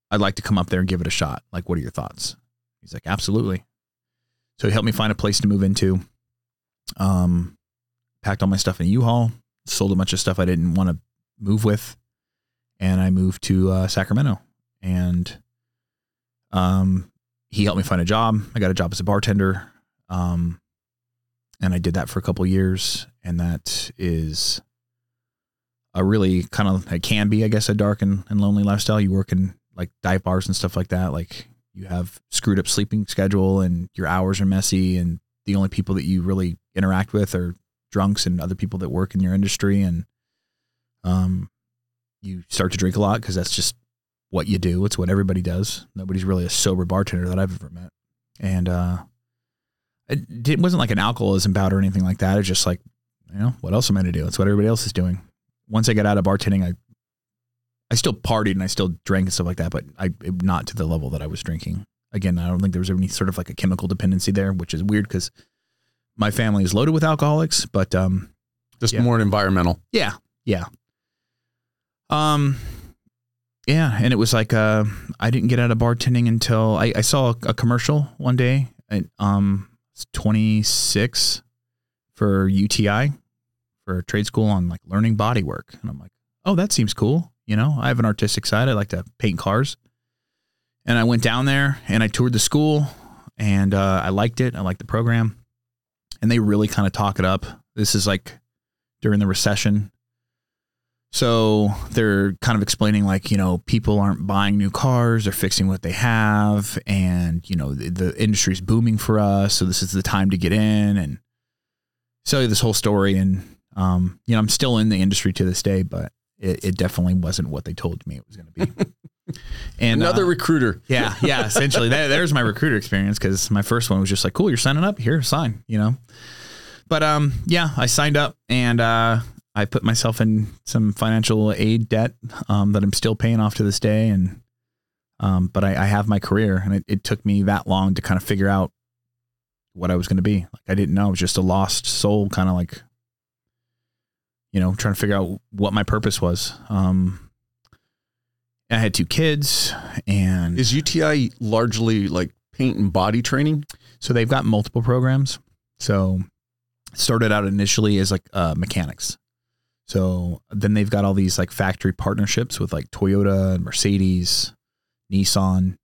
I'd 0.09 0.21
like 0.21 0.35
to 0.35 0.41
come 0.41 0.57
up 0.57 0.69
there 0.69 0.79
and 0.79 0.89
give 0.89 1.01
it 1.01 1.07
a 1.07 1.11
shot. 1.11 1.43
Like, 1.51 1.69
what 1.69 1.77
are 1.77 1.81
your 1.81 1.91
thoughts? 1.91 2.35
He's 2.81 2.93
like, 2.93 3.05
absolutely. 3.05 3.65
So 4.59 4.67
he 4.67 4.73
helped 4.73 4.85
me 4.85 4.91
find 4.91 5.11
a 5.11 5.15
place 5.15 5.39
to 5.41 5.47
move 5.47 5.63
into. 5.63 5.99
Um, 6.97 7.57
packed 8.23 8.41
all 8.41 8.49
my 8.49 8.57
stuff 8.57 8.79
in 8.79 8.87
a 8.87 8.89
U-Haul, 8.89 9.31
sold 9.65 9.91
a 9.91 9.95
bunch 9.95 10.13
of 10.13 10.19
stuff 10.19 10.39
I 10.39 10.45
didn't 10.45 10.73
want 10.73 10.89
to 10.89 10.97
move 11.39 11.63
with, 11.63 11.95
and 12.79 12.99
I 12.99 13.09
moved 13.09 13.43
to 13.43 13.71
uh, 13.71 13.87
Sacramento. 13.87 14.39
And 14.81 15.37
Um, 16.51 17.10
he 17.51 17.65
helped 17.65 17.77
me 17.77 17.83
find 17.83 18.01
a 18.01 18.05
job. 18.05 18.41
I 18.55 18.59
got 18.59 18.71
a 18.71 18.75
job 18.75 18.93
as 18.93 18.99
a 18.99 19.03
bartender. 19.03 19.69
Um, 20.09 20.59
and 21.61 21.73
I 21.73 21.77
did 21.77 21.93
that 21.93 22.09
for 22.09 22.19
a 22.19 22.21
couple 22.21 22.45
years. 22.45 23.07
And 23.23 23.39
that 23.39 23.91
is 23.97 24.61
a 25.93 26.03
really 26.03 26.43
kind 26.43 26.69
of, 26.69 26.91
it 26.91 27.03
can 27.03 27.29
be, 27.29 27.43
I 27.43 27.49
guess, 27.49 27.69
a 27.69 27.73
dark 27.73 28.01
and, 28.01 28.23
and 28.29 28.39
lonely 28.39 28.63
lifestyle. 28.63 28.99
You 28.99 29.11
work 29.11 29.31
in 29.31 29.53
like 29.75 29.91
dive 30.01 30.23
bars 30.23 30.47
and 30.47 30.55
stuff 30.55 30.75
like 30.75 30.87
that. 30.89 31.11
Like 31.11 31.47
you 31.73 31.85
have 31.85 32.19
screwed 32.31 32.59
up 32.59 32.67
sleeping 32.67 33.05
schedule 33.07 33.61
and 33.61 33.89
your 33.95 34.07
hours 34.07 34.41
are 34.41 34.45
messy. 34.45 34.97
And 34.97 35.19
the 35.45 35.55
only 35.55 35.69
people 35.69 35.95
that 35.95 36.05
you 36.05 36.21
really 36.21 36.57
interact 36.73 37.13
with 37.13 37.35
are 37.35 37.55
drunks 37.91 38.25
and 38.25 38.39
other 38.39 38.55
people 38.55 38.79
that 38.79 38.89
work 38.89 39.13
in 39.13 39.21
your 39.21 39.33
industry. 39.33 39.81
And, 39.81 40.05
um, 41.03 41.49
you 42.21 42.43
start 42.49 42.71
to 42.71 42.77
drink 42.77 42.95
a 42.95 43.01
lot 43.01 43.19
because 43.19 43.35
that's 43.35 43.55
just 43.55 43.75
what 44.31 44.47
you 44.47 44.57
do. 44.57 44.83
It's 44.85 44.97
what 44.97 45.09
everybody 45.09 45.41
does. 45.43 45.85
Nobody's 45.95 46.23
really 46.25 46.45
a 46.45 46.49
sober 46.49 46.83
bartender 46.85 47.29
that 47.29 47.37
I've 47.39 47.53
ever 47.53 47.69
met. 47.69 47.89
And 48.39 48.67
uh, 48.67 48.97
it, 50.09 50.49
it 50.49 50.59
wasn't 50.59 50.79
like 50.79 50.89
an 50.91 50.97
alcoholism 50.99 51.53
bout 51.53 51.71
or 51.73 51.77
anything 51.77 52.03
like 52.03 52.17
that. 52.17 52.37
It's 52.39 52.47
just 52.47 52.65
like, 52.65 52.81
you 53.31 53.37
know, 53.39 53.53
what 53.61 53.73
else 53.73 53.89
am 53.89 53.97
I 53.97 54.01
going 54.01 54.11
to 54.11 54.19
do? 54.19 54.25
It's 54.25 54.39
what 54.39 54.47
everybody 54.47 54.67
else 54.67 54.85
is 54.85 54.93
doing. 54.93 55.21
Once 55.69 55.87
I 55.87 55.93
got 55.93 56.05
out 56.07 56.17
of 56.17 56.25
bartending, 56.25 56.63
I 56.65 56.73
I 57.91 57.95
still 57.95 58.13
partied 58.13 58.51
and 58.51 58.63
I 58.63 58.67
still 58.67 58.95
drank 59.05 59.25
and 59.25 59.33
stuff 59.33 59.45
like 59.47 59.57
that, 59.57 59.71
but 59.71 59.83
I 59.99 60.11
not 60.41 60.65
to 60.67 60.75
the 60.75 60.85
level 60.85 61.09
that 61.11 61.21
I 61.21 61.27
was 61.27 61.43
drinking. 61.43 61.85
Again, 62.13 62.37
I 62.39 62.47
don't 62.47 62.59
think 62.59 62.73
there 62.73 62.79
was 62.81 62.89
any 62.89 63.07
sort 63.09 63.29
of 63.29 63.37
like 63.37 63.49
a 63.49 63.53
chemical 63.53 63.87
dependency 63.87 64.31
there, 64.31 64.51
which 64.53 64.73
is 64.73 64.81
weird 64.83 65.07
because 65.07 65.29
my 66.17 66.31
family 66.31 66.63
is 66.63 66.73
loaded 66.73 66.91
with 66.91 67.03
alcoholics, 67.03 67.65
but 67.65 67.93
um, 67.95 68.29
Just 68.79 68.93
Yeah. 68.93 69.01
more 69.01 69.19
environmental. 69.19 69.79
yeah, 69.91 70.13
yeah. 70.45 70.65
Um, 72.09 72.57
yeah, 73.67 73.97
and 74.01 74.11
it 74.11 74.17
was 74.17 74.33
like 74.33 74.53
uh, 74.53 74.85
I 75.19 75.29
didn't 75.29 75.49
get 75.49 75.59
out 75.59 75.71
of 75.71 75.77
bartending 75.77 76.27
until 76.27 76.77
I, 76.77 76.93
I 76.95 77.01
saw 77.01 77.31
a, 77.31 77.49
a 77.49 77.53
commercial 77.53 78.07
one 78.17 78.35
day. 78.35 78.69
At, 78.89 79.05
um, 79.19 79.69
it's 79.93 80.05
26 80.13 81.43
for 82.15 82.47
UTI 82.47 83.11
for 83.85 84.01
trade 84.03 84.25
school 84.25 84.45
on 84.45 84.67
like 84.67 84.81
learning 84.85 85.15
body 85.15 85.43
work, 85.43 85.75
and 85.81 85.89
I'm 85.89 85.99
like, 85.99 86.11
oh, 86.45 86.55
that 86.55 86.71
seems 86.71 86.93
cool. 86.93 87.31
You 87.45 87.55
know, 87.55 87.75
I 87.79 87.89
have 87.89 87.99
an 87.99 88.05
artistic 88.05 88.45
side. 88.45 88.67
I 88.67 88.73
like 88.73 88.89
to 88.89 89.03
paint 89.19 89.37
cars, 89.37 89.77
and 90.85 90.97
I 90.97 91.03
went 91.03 91.21
down 91.21 91.45
there 91.45 91.79
and 91.87 92.01
I 92.01 92.07
toured 92.07 92.33
the 92.33 92.39
school, 92.39 92.87
and 93.37 93.73
uh, 93.73 94.01
I 94.03 94.09
liked 94.09 94.41
it. 94.41 94.55
I 94.55 94.61
liked 94.61 94.79
the 94.79 94.85
program, 94.85 95.37
and 96.21 96.31
they 96.31 96.39
really 96.39 96.67
kind 96.67 96.87
of 96.87 96.93
talk 96.93 97.19
it 97.19 97.25
up. 97.25 97.45
This 97.75 97.93
is 97.93 98.07
like 98.07 98.39
during 99.01 99.19
the 99.19 99.27
recession. 99.27 99.91
So 101.13 101.69
they're 101.91 102.33
kind 102.41 102.55
of 102.55 102.61
explaining 102.63 103.03
like, 103.03 103.31
you 103.31 103.37
know, 103.37 103.57
people 103.59 103.99
aren't 103.99 104.25
buying 104.25 104.57
new 104.57 104.71
cars, 104.71 105.25
they're 105.25 105.33
fixing 105.33 105.67
what 105.67 105.81
they 105.81 105.91
have 105.91 106.79
and, 106.87 107.47
you 107.49 107.55
know, 107.57 107.73
the, 107.73 107.89
the 107.89 108.21
industry's 108.23 108.61
booming 108.61 108.97
for 108.97 109.19
us, 109.19 109.53
so 109.53 109.65
this 109.65 109.83
is 109.83 109.91
the 109.91 110.01
time 110.01 110.29
to 110.29 110.37
get 110.37 110.53
in 110.53 110.97
and 110.97 111.19
tell 112.25 112.41
you 112.41 112.47
this 112.47 112.61
whole 112.61 112.73
story 112.73 113.17
and 113.17 113.43
um, 113.75 114.19
you 114.25 114.35
know, 114.35 114.39
I'm 114.39 114.49
still 114.49 114.77
in 114.77 114.89
the 114.89 115.01
industry 115.01 115.31
to 115.33 115.45
this 115.45 115.63
day, 115.63 115.83
but 115.83 116.11
it, 116.39 116.63
it 116.65 116.77
definitely 116.77 117.13
wasn't 117.13 117.49
what 117.49 117.65
they 117.65 117.73
told 117.73 118.05
me 118.05 118.17
it 118.17 118.23
was 118.27 118.35
going 118.35 118.47
to 118.47 118.65
be. 118.65 118.91
and 119.79 120.01
Another 120.01 120.23
uh, 120.23 120.27
recruiter. 120.27 120.81
yeah, 120.87 121.15
yeah. 121.21 121.45
Essentially, 121.45 121.89
that, 121.89 122.07
there's 122.07 122.33
my 122.33 122.41
recruiter 122.41 122.75
experience 122.75 123.17
because 123.17 123.49
my 123.49 123.61
first 123.61 123.89
one 123.89 123.99
was 123.99 124.09
just 124.09 124.23
like, 124.23 124.33
"Cool, 124.33 124.49
you're 124.49 124.57
signing 124.57 124.83
up. 124.83 124.99
Here, 124.99 125.21
sign." 125.21 125.63
You 125.67 125.77
know. 125.77 125.95
But 126.89 127.03
um, 127.03 127.31
yeah, 127.45 127.69
I 127.77 127.85
signed 127.85 128.17
up 128.17 128.35
and 128.49 128.81
uh, 128.81 129.19
I 129.53 129.65
put 129.65 129.83
myself 129.83 130.21
in 130.21 130.47
some 130.65 130.93
financial 130.93 131.51
aid 131.51 131.89
debt 131.89 132.13
um, 132.47 132.71
that 132.71 132.83
I'm 132.83 132.93
still 132.93 133.15
paying 133.15 133.39
off 133.39 133.55
to 133.55 133.63
this 133.63 133.79
day. 133.79 134.09
And 134.09 134.41
um, 135.19 135.47
but 135.47 135.63
I, 135.63 135.83
I 135.83 135.85
have 135.85 136.07
my 136.07 136.19
career, 136.19 136.61
and 136.63 136.73
it, 136.73 136.83
it 136.87 137.03
took 137.03 137.23
me 137.25 137.43
that 137.43 137.67
long 137.67 137.93
to 137.93 138.01
kind 138.01 138.19
of 138.19 138.23
figure 138.23 138.47
out 138.47 138.71
what 139.73 139.91
I 139.91 139.95
was 139.95 140.07
going 140.07 140.17
to 140.17 140.23
be. 140.23 140.47
Like 140.51 140.63
I 140.67 140.73
didn't 140.73 140.95
know. 140.95 141.07
I 141.07 141.09
was 141.09 141.19
just 141.19 141.37
a 141.37 141.41
lost 141.41 141.85
soul, 141.85 142.27
kind 142.29 142.49
of 142.49 142.55
like 142.55 142.81
you 144.51 144.59
know, 144.59 144.73
trying 144.75 144.93
to 144.93 144.99
figure 144.99 145.15
out 145.15 145.39
what 145.51 145.73
my 145.73 145.83
purpose 145.83 146.21
was. 146.21 146.53
Um, 146.69 147.29
I 148.69 148.77
had 148.77 148.93
two 148.93 149.05
kids, 149.05 149.73
and 150.07 150.57
Is 150.59 150.73
UTI 150.73 151.31
largely 151.39 152.07
like 152.07 152.31
paint 152.53 152.77
and 152.77 152.91
body 152.91 153.21
training? 153.21 153.65
So 153.99 154.13
they've 154.13 154.29
got 154.29 154.45
multiple 154.45 154.81
programs. 154.81 155.39
So 155.79 156.21
started 156.93 157.31
out 157.31 157.45
initially 157.45 157.97
as 157.97 158.11
like 158.11 158.23
uh, 158.33 158.55
mechanics. 158.57 159.17
So 159.91 160.41
then 160.49 160.73
they've 160.73 160.89
got 160.89 161.03
all 161.03 161.13
these 161.13 161.37
like 161.37 161.51
factory 161.51 161.91
partnerships 161.91 162.61
with 162.61 162.71
like 162.71 162.89
Toyota 162.91 163.55
and 163.55 163.65
Mercedes, 163.65 164.53
Nissan, 165.11 165.75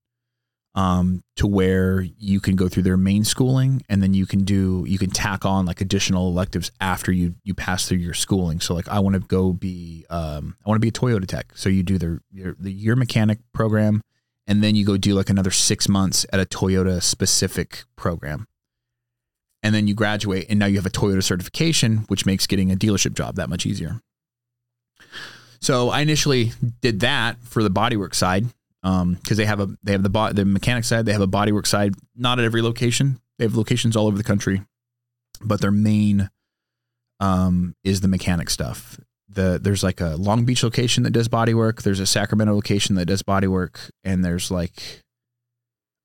um, 0.76 1.26
to 1.36 1.46
where 1.46 2.00
you 2.18 2.40
can 2.40 2.56
go 2.56 2.70
through 2.70 2.84
their 2.84 2.96
main 2.96 3.26
schooling 3.26 3.82
and 3.90 4.02
then 4.02 4.14
you 4.14 4.26
can 4.26 4.46
do 4.46 4.86
you 4.88 4.98
can 4.98 5.10
tack 5.10 5.44
on 5.44 5.66
like 5.66 5.82
additional 5.82 6.30
electives 6.30 6.72
after 6.80 7.12
you 7.12 7.36
you 7.44 7.54
pass 7.54 7.86
through 7.86 7.98
your 7.98 8.14
schooling. 8.14 8.62
So 8.62 8.74
like 8.74 8.88
I 8.88 9.02
want 9.02 9.16
to 9.16 9.20
go 9.20 9.52
be 9.52 10.06
um, 10.10 10.56
I 10.66 10.70
want 10.70 10.78
to 10.78 10.86
be 10.86 10.88
a 10.88 10.92
Toyota 10.94 11.28
tech. 11.28 11.52
So 11.56 11.68
you 11.68 11.84
do 11.84 11.98
their 11.98 12.22
your 12.32 12.56
the 12.58 12.72
year 12.72 12.96
mechanic 12.96 13.40
program 13.54 14.00
and 14.48 14.64
then 14.64 14.76
you 14.76 14.86
go 14.86 14.96
do 14.96 15.16
like 15.16 15.30
another 15.30 15.52
six 15.52 15.90
months 15.90 16.26
at 16.32 16.40
a 16.40 16.46
Toyota 16.46 17.04
specific 17.04 17.84
program. 17.98 18.48
And 19.68 19.76
then 19.76 19.86
you 19.86 19.96
graduate, 19.96 20.46
and 20.48 20.58
now 20.58 20.66
you 20.66 20.78
have 20.78 20.86
a 20.86 20.90
Toyota 20.90 21.22
certification, 21.22 22.06
which 22.08 22.26
makes 22.26 22.48
getting 22.48 22.72
a 22.72 22.78
dealership 22.78 23.16
job 23.16 23.36
that 23.36 23.50
much 23.50 23.66
easier. 23.66 24.00
So 25.60 25.90
I 25.90 26.00
initially 26.00 26.54
did 26.80 27.02
that 27.02 27.44
for 27.44 27.62
the 27.62 27.70
bodywork 27.70 28.16
side 28.16 28.46
because 28.82 29.36
they 29.36 29.44
have 29.44 29.60
a 29.60 29.68
they 29.84 29.92
have 29.92 30.04
the 30.04 30.10
bo- 30.10 30.32
the 30.32 30.46
mechanic 30.46 30.86
side, 30.86 31.06
they 31.06 31.12
have 31.12 31.20
a 31.20 31.28
bodywork 31.28 31.68
side. 31.68 31.96
Not 32.16 32.40
at 32.40 32.46
every 32.46 32.62
location; 32.62 33.20
they 33.38 33.44
have 33.44 33.58
locations 33.58 33.98
all 33.98 34.08
over 34.08 34.16
the 34.16 34.24
country, 34.24 34.62
but 35.42 35.60
their 35.60 35.70
main 35.70 36.30
um, 37.20 37.76
is 37.84 38.00
the 38.00 38.08
mechanic 38.08 38.50
stuff. 38.50 38.98
The 39.28 39.60
there's 39.62 39.84
like 39.84 40.00
a 40.00 40.16
Long 40.16 40.46
Beach 40.46 40.64
location 40.64 41.04
that 41.04 41.12
does 41.12 41.28
bodywork. 41.28 41.82
There's 41.82 42.00
a 42.00 42.06
Sacramento 42.06 42.56
location 42.56 42.96
that 42.96 43.08
does 43.08 43.22
bodywork, 43.22 43.90
and 44.06 44.24
there's 44.24 44.50
like, 44.50 45.04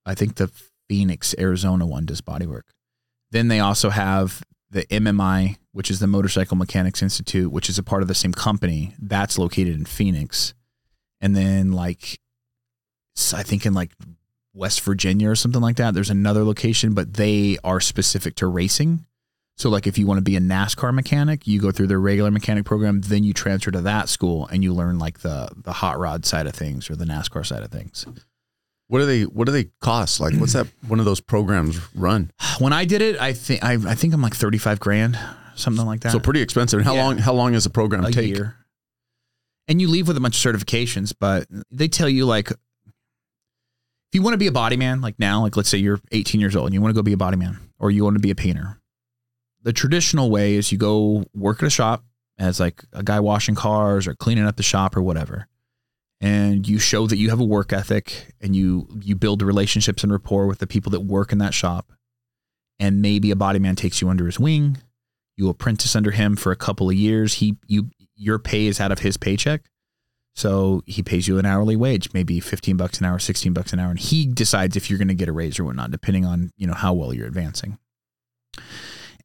I 0.04 0.16
think 0.16 0.34
the 0.34 0.50
Phoenix, 0.88 1.32
Arizona 1.38 1.86
one 1.86 2.06
does 2.06 2.20
bodywork. 2.20 2.62
Then 3.32 3.48
they 3.48 3.60
also 3.60 3.90
have 3.90 4.44
the 4.70 4.84
MMI, 4.84 5.56
which 5.72 5.90
is 5.90 5.98
the 6.00 6.06
Motorcycle 6.06 6.56
Mechanics 6.56 7.02
Institute, 7.02 7.50
which 7.50 7.68
is 7.68 7.78
a 7.78 7.82
part 7.82 8.02
of 8.02 8.08
the 8.08 8.14
same 8.14 8.32
company. 8.32 8.94
That's 9.00 9.38
located 9.38 9.74
in 9.74 9.86
Phoenix, 9.86 10.54
and 11.20 11.34
then 11.34 11.72
like, 11.72 12.20
I 13.34 13.42
think 13.42 13.66
in 13.66 13.74
like 13.74 13.92
West 14.54 14.82
Virginia 14.82 15.30
or 15.30 15.34
something 15.34 15.62
like 15.62 15.76
that. 15.76 15.94
There's 15.94 16.10
another 16.10 16.44
location, 16.44 16.92
but 16.92 17.14
they 17.14 17.56
are 17.64 17.80
specific 17.80 18.34
to 18.36 18.46
racing. 18.46 19.06
So 19.56 19.70
like 19.70 19.86
if 19.86 19.96
you 19.96 20.06
want 20.06 20.18
to 20.18 20.22
be 20.22 20.36
a 20.36 20.40
NASCAR 20.40 20.92
mechanic, 20.92 21.46
you 21.46 21.60
go 21.60 21.70
through 21.70 21.86
their 21.86 22.00
regular 22.00 22.30
mechanic 22.30 22.64
program, 22.64 23.00
then 23.00 23.24
you 23.24 23.32
transfer 23.32 23.70
to 23.70 23.80
that 23.82 24.08
school 24.08 24.46
and 24.48 24.62
you 24.62 24.74
learn 24.74 24.98
like 24.98 25.20
the 25.20 25.48
the 25.56 25.72
hot 25.72 25.98
rod 25.98 26.24
side 26.26 26.46
of 26.46 26.54
things 26.54 26.90
or 26.90 26.96
the 26.96 27.04
NASCAR 27.04 27.46
side 27.46 27.62
of 27.62 27.70
things. 27.70 28.06
What 28.92 28.98
do 28.98 29.06
they 29.06 29.22
what 29.22 29.46
do 29.46 29.52
they 29.52 29.70
cost? 29.80 30.20
Like 30.20 30.34
what's 30.34 30.52
that 30.52 30.66
one 30.86 30.98
of 30.98 31.06
those 31.06 31.18
programs 31.22 31.80
run? 31.94 32.30
When 32.58 32.74
I 32.74 32.84
did 32.84 33.00
it, 33.00 33.18
I 33.18 33.32
think 33.32 33.64
I, 33.64 33.72
I 33.72 33.94
think 33.94 34.12
I'm 34.12 34.20
like 34.20 34.34
35 34.34 34.80
grand, 34.80 35.18
something 35.54 35.86
like 35.86 36.00
that. 36.00 36.12
So 36.12 36.18
pretty 36.20 36.42
expensive. 36.42 36.78
And 36.80 36.86
how 36.86 36.94
Yeah. 36.94 37.04
long 37.04 37.16
how 37.16 37.32
long 37.32 37.54
is 37.54 37.64
the 37.64 37.70
program 37.70 38.04
a 38.04 38.10
take? 38.10 38.28
year. 38.28 38.54
And 39.66 39.80
you 39.80 39.88
leave 39.88 40.08
with 40.08 40.18
a 40.18 40.20
bunch 40.20 40.44
of 40.44 40.54
certifications, 40.54 41.14
but 41.18 41.46
they 41.70 41.88
tell 41.88 42.06
you 42.06 42.26
like 42.26 42.50
if 42.50 42.56
you 44.12 44.20
want 44.20 44.34
to 44.34 44.38
be 44.38 44.46
a 44.46 44.52
body 44.52 44.76
man, 44.76 45.00
like 45.00 45.18
now, 45.18 45.40
like 45.40 45.56
let's 45.56 45.70
say 45.70 45.78
you're 45.78 45.98
18 46.12 46.38
years 46.38 46.54
old 46.54 46.66
and 46.66 46.74
you 46.74 46.82
want 46.82 46.94
to 46.94 46.98
go 46.98 47.02
be 47.02 47.14
a 47.14 47.16
body 47.16 47.38
man 47.38 47.58
or 47.78 47.90
you 47.90 48.04
want 48.04 48.16
to 48.16 48.20
be 48.20 48.30
a 48.30 48.34
painter. 48.34 48.78
The 49.62 49.72
traditional 49.72 50.28
way 50.30 50.56
is 50.56 50.70
you 50.70 50.76
go 50.76 51.24
work 51.34 51.62
at 51.62 51.66
a 51.66 51.70
shop 51.70 52.04
as 52.38 52.60
like 52.60 52.84
a 52.92 53.02
guy 53.02 53.20
washing 53.20 53.54
cars 53.54 54.06
or 54.06 54.14
cleaning 54.14 54.44
up 54.44 54.56
the 54.56 54.62
shop 54.62 54.94
or 54.98 55.02
whatever. 55.02 55.48
And 56.22 56.66
you 56.66 56.78
show 56.78 57.06
that 57.08 57.16
you 57.16 57.30
have 57.30 57.40
a 57.40 57.44
work 57.44 57.72
ethic 57.72 58.32
and 58.40 58.54
you 58.56 58.88
you 59.02 59.16
build 59.16 59.42
relationships 59.42 60.02
and 60.02 60.12
rapport 60.12 60.46
with 60.46 60.60
the 60.60 60.66
people 60.66 60.90
that 60.92 61.00
work 61.00 61.32
in 61.32 61.38
that 61.38 61.52
shop. 61.52 61.92
And 62.78 63.02
maybe 63.02 63.30
a 63.30 63.36
body 63.36 63.58
man 63.58 63.76
takes 63.76 64.00
you 64.00 64.08
under 64.08 64.26
his 64.26 64.40
wing. 64.40 64.78
You 65.36 65.48
apprentice 65.48 65.96
under 65.96 66.12
him 66.12 66.36
for 66.36 66.52
a 66.52 66.56
couple 66.56 66.88
of 66.88 66.94
years. 66.94 67.34
He 67.34 67.56
you 67.66 67.90
your 68.14 68.38
pay 68.38 68.66
is 68.66 68.80
out 68.80 68.92
of 68.92 69.00
his 69.00 69.16
paycheck. 69.16 69.62
So 70.34 70.82
he 70.86 71.02
pays 71.02 71.28
you 71.28 71.38
an 71.38 71.44
hourly 71.44 71.76
wage, 71.76 72.08
maybe 72.14 72.40
15 72.40 72.76
bucks 72.76 72.98
an 73.00 73.06
hour, 73.06 73.18
16 73.18 73.52
bucks 73.52 73.72
an 73.72 73.78
hour, 73.78 73.90
and 73.90 73.98
he 73.98 74.26
decides 74.26 74.76
if 74.76 74.88
you're 74.88 74.98
going 74.98 75.08
to 75.08 75.14
get 75.14 75.28
a 75.28 75.32
raise 75.32 75.58
or 75.58 75.64
whatnot, 75.64 75.90
depending 75.90 76.24
on, 76.24 76.50
you 76.56 76.66
know, 76.66 76.72
how 76.72 76.94
well 76.94 77.12
you're 77.12 77.26
advancing. 77.26 77.78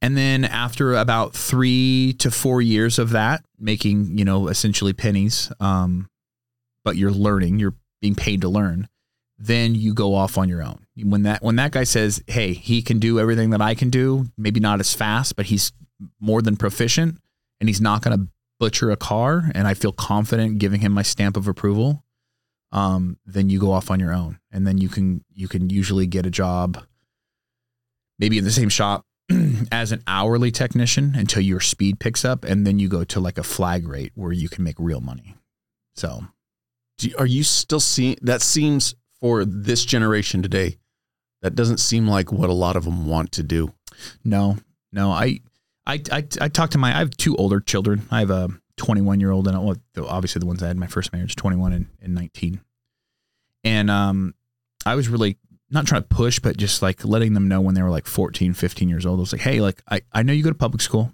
And 0.01 0.17
then 0.17 0.43
after 0.43 0.95
about 0.95 1.33
three 1.33 2.13
to 2.19 2.29
four 2.29 2.61
years 2.61 2.99
of 2.99 3.11
that, 3.11 3.43
making, 3.57 4.17
you 4.17 4.25
know, 4.25 4.47
essentially 4.47 4.93
pennies, 4.93 5.51
um, 5.59 6.09
but 6.87 6.95
you're 6.95 7.11
learning, 7.11 7.59
you're 7.59 7.75
being 7.99 8.15
paid 8.15 8.39
to 8.39 8.47
learn, 8.47 8.87
then 9.37 9.75
you 9.75 9.93
go 9.93 10.15
off 10.15 10.37
on 10.37 10.47
your 10.47 10.63
own. 10.63 10.85
When 10.95 11.23
that 11.23 11.43
when 11.43 11.57
that 11.57 11.73
guy 11.73 11.83
says, 11.83 12.23
Hey, 12.27 12.53
he 12.53 12.81
can 12.81 12.97
do 12.97 13.19
everything 13.19 13.49
that 13.49 13.61
I 13.61 13.75
can 13.75 13.89
do, 13.89 14.27
maybe 14.37 14.61
not 14.61 14.79
as 14.79 14.93
fast, 14.93 15.35
but 15.35 15.47
he's 15.47 15.73
more 16.21 16.41
than 16.41 16.55
proficient 16.55 17.19
and 17.59 17.67
he's 17.67 17.81
not 17.81 18.01
gonna 18.03 18.29
butcher 18.57 18.89
a 18.89 18.95
car 18.95 19.51
and 19.53 19.67
I 19.67 19.73
feel 19.73 19.91
confident 19.91 20.59
giving 20.59 20.79
him 20.79 20.93
my 20.93 21.01
stamp 21.01 21.35
of 21.35 21.45
approval, 21.49 22.05
um, 22.71 23.17
then 23.25 23.49
you 23.49 23.59
go 23.59 23.73
off 23.73 23.91
on 23.91 23.99
your 23.99 24.13
own, 24.13 24.39
and 24.49 24.65
then 24.65 24.77
you 24.77 24.87
can 24.87 25.25
you 25.33 25.49
can 25.49 25.69
usually 25.69 26.07
get 26.07 26.25
a 26.25 26.31
job, 26.31 26.81
maybe 28.17 28.37
in 28.37 28.45
the 28.45 28.51
same 28.51 28.69
shop 28.69 29.05
as 29.73 29.91
an 29.91 30.03
hourly 30.07 30.51
technician 30.51 31.15
until 31.17 31.41
your 31.41 31.59
speed 31.59 31.99
picks 31.99 32.23
up, 32.23 32.45
and 32.45 32.65
then 32.65 32.79
you 32.79 32.87
go 32.87 33.03
to 33.03 33.19
like 33.19 33.37
a 33.37 33.43
flag 33.43 33.89
rate 33.89 34.13
where 34.15 34.31
you 34.31 34.47
can 34.47 34.63
make 34.63 34.77
real 34.79 35.01
money. 35.01 35.35
So, 35.97 36.27
Do, 36.97 37.11
are 37.17 37.25
you 37.25 37.43
still 37.43 37.79
seeing 37.79 38.17
that 38.21 38.41
seems 38.41 38.95
for 39.19 39.45
this 39.45 39.85
generation 39.85 40.41
today? 40.41 40.77
That 41.41 41.55
doesn't 41.55 41.77
seem 41.77 42.07
like 42.07 42.31
what 42.31 42.49
a 42.49 42.53
lot 42.53 42.75
of 42.75 42.85
them 42.85 43.07
want 43.07 43.31
to 43.33 43.43
do. 43.43 43.73
no, 44.23 44.57
no, 44.91 45.11
I, 45.11 45.39
I, 45.85 46.01
I, 46.11 46.23
I 46.41 46.47
talked 46.49 46.73
to 46.73 46.77
my. 46.77 46.89
I 46.95 46.99
have 46.99 47.11
two 47.11 47.35
older 47.35 47.59
children. 47.59 48.07
I 48.09 48.19
have 48.19 48.31
a 48.31 48.49
21 48.77 49.19
year 49.19 49.31
old 49.31 49.47
and 49.47 49.79
obviously 49.97 50.39
the 50.39 50.45
ones 50.45 50.63
I 50.63 50.67
had 50.67 50.75
in 50.75 50.79
my 50.79 50.87
first 50.87 51.11
marriage, 51.13 51.35
21 51.35 51.73
and, 51.73 51.87
and 52.01 52.15
19. 52.15 52.61
And 53.63 53.89
um, 53.89 54.35
I 54.85 54.95
was 54.95 55.09
really 55.09 55.37
not 55.69 55.85
trying 55.85 56.01
to 56.01 56.07
push, 56.07 56.39
but 56.39 56.57
just 56.57 56.81
like 56.81 57.03
letting 57.03 57.33
them 57.33 57.47
know 57.47 57.59
when 57.59 57.75
they 57.75 57.81
were 57.81 57.89
like 57.89 58.07
14, 58.07 58.53
15 58.53 58.89
years 58.89 59.05
old. 59.05 59.19
I 59.19 59.21
was 59.21 59.33
like, 59.33 59.41
hey, 59.41 59.59
like 59.59 59.81
I, 59.89 60.01
I 60.13 60.23
know 60.23 60.33
you 60.33 60.43
go 60.43 60.49
to 60.49 60.55
public 60.55 60.81
school 60.81 61.11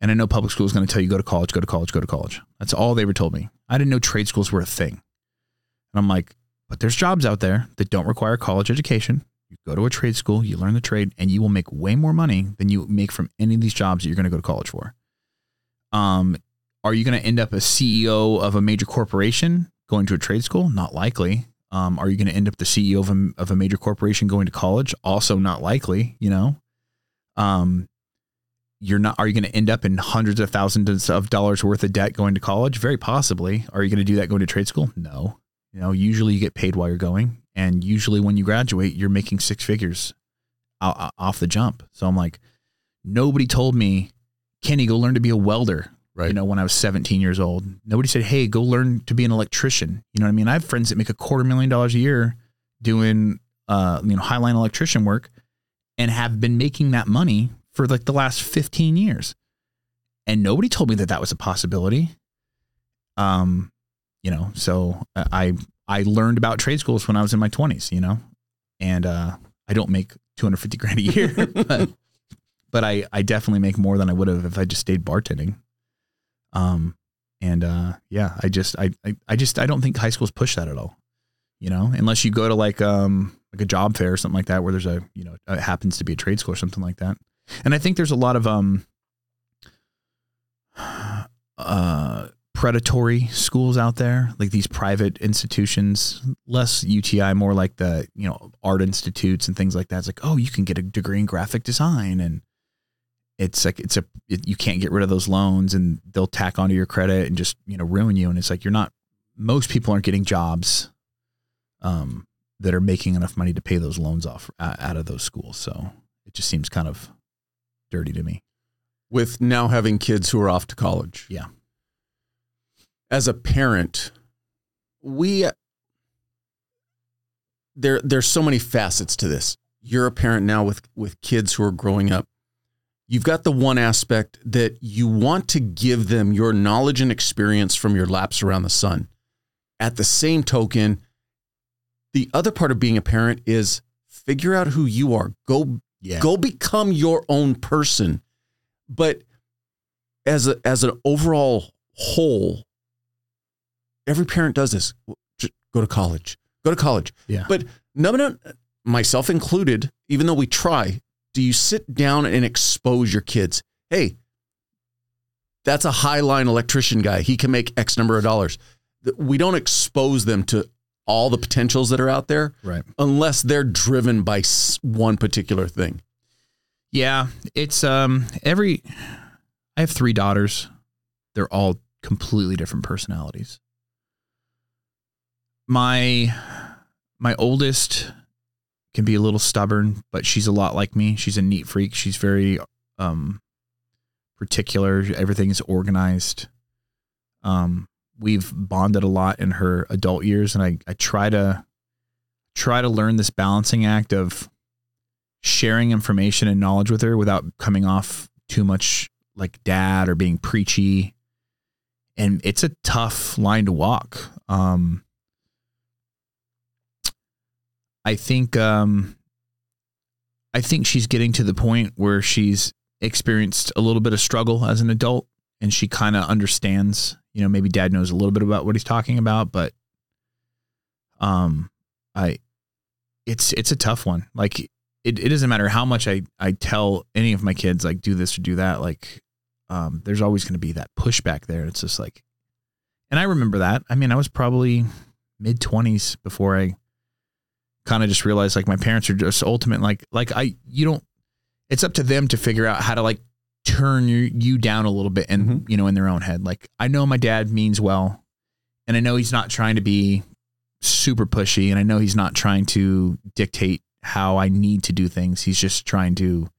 and 0.00 0.10
I 0.10 0.14
know 0.14 0.26
public 0.26 0.52
school 0.52 0.66
is 0.66 0.72
going 0.72 0.86
to 0.86 0.92
tell 0.92 1.02
you 1.02 1.08
go 1.08 1.16
to 1.16 1.22
college, 1.22 1.52
go 1.52 1.60
to 1.60 1.66
college, 1.66 1.92
go 1.92 2.00
to 2.00 2.06
college. 2.06 2.40
That's 2.58 2.74
all 2.74 2.94
they 2.94 3.02
ever 3.02 3.12
told 3.12 3.32
me. 3.32 3.48
I 3.68 3.78
didn't 3.78 3.90
know 3.90 3.98
trade 3.98 4.28
schools 4.28 4.52
were 4.52 4.60
a 4.60 4.66
thing. 4.66 4.92
And 4.92 5.98
I'm 5.98 6.08
like, 6.08 6.34
but 6.68 6.80
there's 6.80 6.96
jobs 6.96 7.24
out 7.24 7.40
there 7.40 7.68
that 7.76 7.90
don't 7.90 8.06
require 8.06 8.36
college 8.36 8.70
education. 8.70 9.24
You 9.50 9.56
go 9.66 9.74
to 9.74 9.86
a 9.86 9.90
trade 9.90 10.16
school, 10.16 10.44
you 10.44 10.56
learn 10.56 10.74
the 10.74 10.80
trade, 10.80 11.14
and 11.18 11.30
you 11.30 11.40
will 11.40 11.48
make 11.48 11.70
way 11.70 11.94
more 11.94 12.12
money 12.12 12.46
than 12.58 12.68
you 12.68 12.86
make 12.88 13.12
from 13.12 13.30
any 13.38 13.54
of 13.54 13.60
these 13.60 13.74
jobs 13.74 14.02
that 14.02 14.08
you're 14.08 14.16
going 14.16 14.24
to 14.24 14.30
go 14.30 14.36
to 14.36 14.42
college 14.42 14.70
for. 14.70 14.94
Um, 15.92 16.36
are 16.82 16.92
you 16.92 17.04
going 17.04 17.18
to 17.18 17.24
end 17.24 17.38
up 17.38 17.52
a 17.52 17.58
CEO 17.58 18.42
of 18.42 18.54
a 18.54 18.60
major 18.60 18.86
corporation 18.86 19.70
going 19.88 20.06
to 20.06 20.14
a 20.14 20.18
trade 20.18 20.44
school? 20.44 20.68
Not 20.68 20.94
likely. 20.94 21.46
Um, 21.70 21.98
are 21.98 22.08
you 22.08 22.16
going 22.16 22.28
to 22.28 22.34
end 22.34 22.48
up 22.48 22.56
the 22.56 22.64
CEO 22.64 23.00
of 23.00 23.10
a, 23.10 23.40
of 23.40 23.50
a 23.50 23.56
major 23.56 23.76
corporation 23.76 24.28
going 24.28 24.46
to 24.46 24.52
college? 24.52 24.94
Also 25.02 25.38
not 25.38 25.62
likely, 25.62 26.16
you 26.18 26.30
know. 26.30 26.56
Um, 27.36 27.88
you're 28.80 28.98
not 28.98 29.14
are 29.18 29.26
you 29.26 29.32
going 29.32 29.44
to 29.44 29.56
end 29.56 29.70
up 29.70 29.84
in 29.84 29.96
hundreds 29.96 30.40
of 30.40 30.50
thousands 30.50 31.08
of 31.08 31.30
dollars 31.30 31.64
worth 31.64 31.82
of 31.84 31.92
debt 31.92 32.12
going 32.12 32.34
to 32.34 32.40
college? 32.40 32.78
Very 32.78 32.96
possibly. 32.96 33.64
Are 33.72 33.82
you 33.82 33.90
going 33.90 33.98
to 33.98 34.04
do 34.04 34.16
that 34.16 34.28
going 34.28 34.40
to 34.40 34.46
trade 34.46 34.68
school? 34.68 34.90
No. 34.96 35.38
You 35.72 35.80
know, 35.80 35.92
usually 35.92 36.34
you 36.34 36.40
get 36.40 36.54
paid 36.54 36.76
while 36.76 36.88
you're 36.88 36.96
going 36.96 37.42
and 37.54 37.82
usually 37.82 38.20
when 38.20 38.36
you 38.36 38.44
graduate, 38.44 38.94
you're 38.94 39.08
making 39.08 39.40
six 39.40 39.64
figures 39.64 40.12
off 40.80 41.40
the 41.40 41.46
jump. 41.46 41.82
So 41.92 42.06
I'm 42.06 42.16
like 42.16 42.40
nobody 43.04 43.46
told 43.46 43.74
me, 43.74 44.10
"Kenny, 44.62 44.86
go 44.86 44.98
learn 44.98 45.14
to 45.14 45.20
be 45.20 45.30
a 45.30 45.36
welder." 45.36 45.90
Right. 46.16 46.28
You 46.28 46.32
know, 46.32 46.44
when 46.44 46.60
I 46.60 46.62
was 46.62 46.72
17 46.72 47.20
years 47.20 47.40
old, 47.40 47.64
nobody 47.84 48.08
said, 48.08 48.22
"Hey, 48.22 48.46
go 48.46 48.62
learn 48.62 49.00
to 49.06 49.14
be 49.14 49.24
an 49.24 49.32
electrician." 49.32 50.04
You 50.12 50.20
know 50.20 50.26
what 50.26 50.30
I 50.30 50.32
mean? 50.32 50.48
I 50.48 50.52
have 50.52 50.64
friends 50.64 50.90
that 50.90 50.98
make 50.98 51.10
a 51.10 51.14
quarter 51.14 51.42
million 51.42 51.70
dollars 51.70 51.94
a 51.94 51.98
year 51.98 52.36
doing, 52.80 53.40
uh, 53.66 54.00
you 54.04 54.14
know, 54.14 54.22
highline 54.22 54.54
electrician 54.54 55.04
work, 55.04 55.30
and 55.98 56.10
have 56.10 56.40
been 56.40 56.56
making 56.56 56.92
that 56.92 57.08
money 57.08 57.50
for 57.74 57.86
like 57.86 58.04
the 58.04 58.12
last 58.12 58.42
15 58.42 58.96
years, 58.96 59.34
and 60.26 60.42
nobody 60.42 60.68
told 60.68 60.88
me 60.88 60.94
that 60.96 61.08
that 61.08 61.20
was 61.20 61.32
a 61.32 61.36
possibility. 61.36 62.10
Um, 63.16 63.70
you 64.22 64.30
know, 64.30 64.50
so 64.54 65.02
I 65.14 65.52
I 65.86 66.02
learned 66.02 66.38
about 66.38 66.58
trade 66.58 66.80
schools 66.80 67.06
when 67.06 67.16
I 67.16 67.22
was 67.22 67.34
in 67.34 67.40
my 67.40 67.48
20s. 67.48 67.92
You 67.92 68.00
know, 68.00 68.18
and 68.80 69.06
uh, 69.06 69.36
I 69.68 69.72
don't 69.74 69.90
make 69.90 70.12
250 70.36 70.76
grand 70.76 70.98
a 70.98 71.02
year, 71.02 71.46
but 71.46 71.90
but 72.70 72.84
I 72.84 73.06
I 73.12 73.22
definitely 73.22 73.60
make 73.60 73.78
more 73.78 73.98
than 73.98 74.10
I 74.10 74.12
would 74.12 74.28
have 74.28 74.44
if 74.44 74.58
I 74.58 74.64
just 74.64 74.80
stayed 74.80 75.04
bartending. 75.04 75.56
Um, 76.52 76.96
and 77.40 77.64
uh, 77.64 77.92
yeah, 78.08 78.36
I 78.42 78.48
just 78.48 78.76
I, 78.78 78.90
I 79.04 79.16
I 79.28 79.36
just 79.36 79.58
I 79.58 79.66
don't 79.66 79.80
think 79.80 79.96
high 79.96 80.10
schools 80.10 80.30
push 80.30 80.56
that 80.56 80.68
at 80.68 80.78
all. 80.78 80.96
You 81.60 81.70
know, 81.70 81.92
unless 81.94 82.24
you 82.24 82.30
go 82.30 82.48
to 82.48 82.54
like 82.54 82.80
um 82.80 83.36
like 83.52 83.60
a 83.60 83.66
job 83.66 83.96
fair 83.96 84.12
or 84.12 84.16
something 84.16 84.36
like 84.36 84.46
that 84.46 84.62
where 84.62 84.72
there's 84.72 84.86
a 84.86 85.02
you 85.14 85.24
know 85.24 85.36
it 85.48 85.60
happens 85.60 85.98
to 85.98 86.04
be 86.04 86.14
a 86.14 86.16
trade 86.16 86.40
school 86.40 86.52
or 86.52 86.56
something 86.56 86.82
like 86.82 86.96
that. 86.96 87.16
And 87.64 87.74
I 87.74 87.78
think 87.78 87.96
there's 87.96 88.10
a 88.10 88.16
lot 88.16 88.36
of 88.36 88.46
um 88.46 88.86
uh 91.58 92.28
predatory 92.54 93.26
schools 93.26 93.76
out 93.76 93.96
there, 93.96 94.32
like 94.38 94.50
these 94.50 94.66
private 94.66 95.18
institutions, 95.18 96.22
less 96.46 96.82
UTI, 96.84 97.34
more 97.34 97.52
like 97.52 97.76
the, 97.76 98.08
you 98.14 98.26
know, 98.28 98.52
art 98.62 98.80
institutes 98.80 99.48
and 99.48 99.56
things 99.56 99.74
like 99.76 99.88
that. 99.88 99.98
It's 99.98 100.06
like, 100.06 100.20
oh, 100.22 100.36
you 100.36 100.50
can 100.50 100.64
get 100.64 100.78
a 100.78 100.82
degree 100.82 101.18
in 101.18 101.26
graphic 101.26 101.64
design 101.64 102.20
and 102.20 102.42
it's 103.38 103.64
like 103.64 103.80
it's 103.80 103.96
a 103.96 104.04
it, 104.28 104.46
you 104.46 104.56
can't 104.56 104.80
get 104.80 104.92
rid 104.92 105.02
of 105.02 105.08
those 105.08 105.28
loans 105.28 105.74
and 105.74 106.00
they'll 106.10 106.26
tack 106.26 106.58
onto 106.58 106.74
your 106.74 106.86
credit 106.86 107.26
and 107.26 107.36
just 107.36 107.56
you 107.66 107.76
know 107.76 107.84
ruin 107.84 108.16
you 108.16 108.28
and 108.30 108.38
it's 108.38 108.50
like 108.50 108.64
you're 108.64 108.72
not 108.72 108.92
most 109.36 109.68
people 109.68 109.92
aren't 109.92 110.04
getting 110.04 110.24
jobs 110.24 110.90
um, 111.82 112.26
that 112.60 112.74
are 112.74 112.80
making 112.80 113.14
enough 113.16 113.36
money 113.36 113.52
to 113.52 113.60
pay 113.60 113.76
those 113.76 113.98
loans 113.98 114.24
off 114.24 114.50
uh, 114.58 114.76
out 114.78 114.96
of 114.96 115.06
those 115.06 115.22
schools 115.22 115.56
so 115.56 115.90
it 116.26 116.32
just 116.32 116.48
seems 116.48 116.68
kind 116.68 116.86
of 116.86 117.10
dirty 117.94 118.12
to 118.12 118.24
me 118.24 118.42
With 119.08 119.40
now 119.40 119.68
having 119.68 119.98
kids 119.98 120.30
who 120.30 120.40
are 120.40 120.50
off 120.50 120.66
to 120.66 120.74
college. 120.74 121.26
Yeah. 121.30 121.46
As 123.08 123.28
a 123.28 123.34
parent, 123.34 124.10
we 125.00 125.44
uh, 125.44 125.52
there 127.76 128.00
there's 128.02 128.26
so 128.26 128.42
many 128.42 128.58
facets 128.58 129.14
to 129.16 129.28
this. 129.28 129.56
You're 129.80 130.06
a 130.06 130.12
parent 130.12 130.44
now 130.44 130.64
with 130.64 130.82
with 130.96 131.20
kids 131.20 131.52
who 131.52 131.62
are 131.62 131.70
growing 131.70 132.10
up. 132.10 132.26
You've 133.06 133.22
got 133.22 133.44
the 133.44 133.52
one 133.52 133.78
aspect 133.78 134.38
that 134.44 134.78
you 134.80 135.06
want 135.06 135.46
to 135.48 135.60
give 135.60 136.08
them 136.08 136.32
your 136.32 136.52
knowledge 136.52 137.00
and 137.00 137.12
experience 137.12 137.76
from 137.76 137.94
your 137.94 138.06
laps 138.06 138.42
around 138.42 138.62
the 138.62 138.70
sun. 138.70 139.08
At 139.78 139.96
the 139.96 140.04
same 140.04 140.42
token, 140.42 141.00
the 142.14 142.30
other 142.32 142.50
part 142.50 142.72
of 142.72 142.80
being 142.80 142.96
a 142.96 143.02
parent 143.02 143.42
is 143.46 143.82
figure 144.08 144.54
out 144.54 144.68
who 144.68 144.86
you 144.86 145.14
are. 145.14 145.34
Go 145.46 145.80
yeah 146.04 146.20
go 146.20 146.36
become 146.36 146.92
your 146.92 147.24
own 147.28 147.54
person. 147.56 148.20
But 148.88 149.22
as 150.26 150.46
a 150.46 150.60
as 150.64 150.84
an 150.84 151.00
overall 151.04 151.72
whole, 151.94 152.64
every 154.06 154.26
parent 154.26 154.54
does 154.54 154.70
this. 154.70 154.94
Just 155.38 155.52
go 155.72 155.80
to 155.80 155.86
college. 155.86 156.38
Go 156.64 156.70
to 156.70 156.76
college. 156.76 157.12
yeah 157.26 157.44
But 157.48 157.64
no, 157.94 158.12
no, 158.12 158.36
myself 158.84 159.28
included, 159.28 159.90
even 160.08 160.26
though 160.26 160.34
we 160.34 160.46
try, 160.46 161.00
do 161.32 161.42
you 161.42 161.52
sit 161.52 161.92
down 161.92 162.26
and 162.26 162.44
expose 162.44 163.12
your 163.12 163.22
kids? 163.22 163.62
Hey, 163.90 164.16
that's 165.64 165.84
a 165.84 165.90
high 165.90 166.20
line 166.20 166.48
electrician 166.48 167.00
guy. 167.00 167.22
He 167.22 167.36
can 167.36 167.50
make 167.50 167.72
X 167.76 167.96
number 167.96 168.16
of 168.16 168.24
dollars. 168.24 168.58
We 169.16 169.38
don't 169.38 169.54
expose 169.54 170.24
them 170.24 170.44
to 170.44 170.68
all 171.06 171.30
the 171.30 171.38
potentials 171.38 171.90
that 171.90 172.00
are 172.00 172.08
out 172.08 172.28
there 172.28 172.54
right 172.62 172.82
unless 172.98 173.42
they're 173.42 173.64
driven 173.64 174.22
by 174.22 174.42
one 174.82 175.16
particular 175.16 175.68
thing. 175.68 176.00
Yeah, 176.92 177.26
it's 177.54 177.84
um 177.84 178.26
every 178.42 178.82
I 179.76 179.80
have 179.80 179.90
3 179.90 180.12
daughters. 180.12 180.68
They're 181.34 181.52
all 181.52 181.80
completely 182.02 182.54
different 182.56 182.84
personalities. 182.84 183.58
My 185.66 186.32
my 187.18 187.34
oldest 187.36 188.12
can 188.94 189.04
be 189.04 189.14
a 189.14 189.20
little 189.20 189.40
stubborn, 189.40 190.02
but 190.12 190.24
she's 190.24 190.46
a 190.46 190.52
lot 190.52 190.74
like 190.74 190.94
me. 190.94 191.16
She's 191.16 191.36
a 191.36 191.42
neat 191.42 191.66
freak. 191.66 191.94
She's 191.94 192.16
very 192.16 192.58
um 192.98 193.40
particular. 194.38 195.04
Everything 195.16 195.50
is 195.50 195.60
organized. 195.62 196.48
Um 197.42 197.88
we've 198.18 198.52
bonded 198.54 199.02
a 199.02 199.08
lot 199.08 199.40
in 199.40 199.52
her 199.52 199.86
adult 199.90 200.24
years 200.24 200.54
and 200.54 200.62
I 200.62 200.78
I 200.86 200.94
try 200.94 201.30
to 201.30 201.64
try 202.54 202.80
to 202.80 202.88
learn 202.88 203.16
this 203.16 203.30
balancing 203.30 203.84
act 203.84 204.12
of 204.12 204.48
sharing 205.42 205.90
information 205.90 206.48
and 206.48 206.58
knowledge 206.58 206.90
with 206.90 207.02
her 207.02 207.16
without 207.16 207.44
coming 207.58 207.84
off 207.84 208.28
too 208.48 208.64
much 208.64 209.10
like 209.36 209.62
dad 209.64 210.08
or 210.08 210.14
being 210.14 210.38
preachy. 210.38 211.14
And 212.16 212.40
it's 212.44 212.62
a 212.62 212.70
tough 212.84 213.36
line 213.36 213.66
to 213.66 213.72
walk. 213.72 214.30
Um, 214.48 215.04
I 218.04 218.14
think 218.14 218.56
um, 218.56 219.16
I 220.52 220.60
think 220.60 220.86
she's 220.86 221.06
getting 221.06 221.32
to 221.32 221.44
the 221.44 221.54
point 221.54 221.92
where 221.96 222.22
she's 222.22 222.72
experienced 223.00 223.72
a 223.76 223.80
little 223.80 224.00
bit 224.00 224.12
of 224.12 224.20
struggle 224.20 224.64
as 224.64 224.80
an 224.80 224.90
adult 224.90 225.26
and 225.60 225.72
she 225.72 225.88
kind 225.88 226.16
of 226.16 226.24
understands, 226.24 227.16
you 227.32 227.42
know, 227.42 227.48
maybe 227.48 227.68
dad 227.68 227.92
knows 227.92 228.10
a 228.10 228.14
little 228.14 228.32
bit 228.32 228.42
about 228.42 228.66
what 228.66 228.74
he's 228.74 228.84
talking 228.84 229.18
about, 229.18 229.52
but 229.52 229.72
um 231.20 231.70
I 232.14 232.38
it's 233.26 233.52
it's 233.54 233.72
a 233.72 233.76
tough 233.76 234.06
one. 234.06 234.28
Like 234.34 234.60
it, 235.04 235.18
it 235.18 235.28
doesn't 235.28 235.50
matter 235.50 235.68
how 235.68 235.84
much 235.84 236.08
I, 236.08 236.22
I 236.38 236.52
tell 236.52 237.06
any 237.14 237.32
of 237.34 237.42
my 237.42 237.54
kids 237.54 237.84
like 237.84 238.00
do 238.00 238.14
this 238.14 238.38
or 238.38 238.42
do 238.42 238.56
that, 238.56 238.80
like 238.80 239.22
um, 239.70 240.02
there's 240.04 240.22
always 240.22 240.44
going 240.44 240.54
to 240.54 240.58
be 240.58 240.72
that 240.72 240.90
pushback 240.98 241.46
there. 241.46 241.64
It's 241.66 241.80
just 241.80 241.98
like, 241.98 242.22
and 243.10 243.20
I 243.20 243.24
remember 243.24 243.58
that. 243.58 243.82
I 243.88 243.94
mean, 243.94 244.12
I 244.12 244.16
was 244.16 244.28
probably 244.28 244.84
mid 245.40 245.60
twenties 245.60 246.16
before 246.16 246.58
I 246.58 246.74
kind 247.86 248.02
of 248.02 248.08
just 248.08 248.24
realized 248.24 248.56
like 248.56 248.68
my 248.68 248.76
parents 248.76 249.10
are 249.10 249.14
just 249.14 249.42
ultimate. 249.42 249.80
Like, 249.80 250.04
like 250.10 250.32
I, 250.32 250.54
you 250.66 250.84
don't, 250.84 251.04
it's 251.70 251.84
up 251.84 251.94
to 251.94 252.02
them 252.02 252.28
to 252.28 252.36
figure 252.36 252.66
out 252.66 252.82
how 252.82 252.94
to 252.94 253.02
like 253.02 253.20
turn 253.64 254.08
you, 254.08 254.30
you 254.34 254.58
down 254.58 254.84
a 254.84 254.90
little 254.90 255.10
bit 255.10 255.26
and, 255.28 255.48
Mhm. 255.48 255.70
you 255.70 255.76
know, 255.76 255.86
in 255.86 255.94
their 255.94 256.08
own 256.08 256.20
head. 256.22 256.44
Like 256.44 256.68
I 256.78 256.88
know 256.88 257.06
my 257.06 257.16
dad 257.16 257.50
means 257.50 257.80
well 257.80 258.22
and 258.86 258.96
I 258.96 259.00
know 259.00 259.16
he's 259.16 259.32
not 259.32 259.48
trying 259.50 259.76
to 259.76 259.80
be 259.80 260.22
super 260.82 261.24
pushy, 261.24 261.70
and 261.70 261.78
I 261.78 261.82
know 261.82 261.98
he's 261.98 262.14
not 262.16 262.34
trying 262.34 262.66
to 262.66 263.18
dictate 263.34 263.82
how 264.02 264.36
I 264.36 264.48
need 264.50 264.82
to 264.84 264.92
do 264.92 265.08
things. 265.08 265.42
He's 265.42 265.58
just 265.58 265.86
trying 265.86 266.14
to 266.16 266.50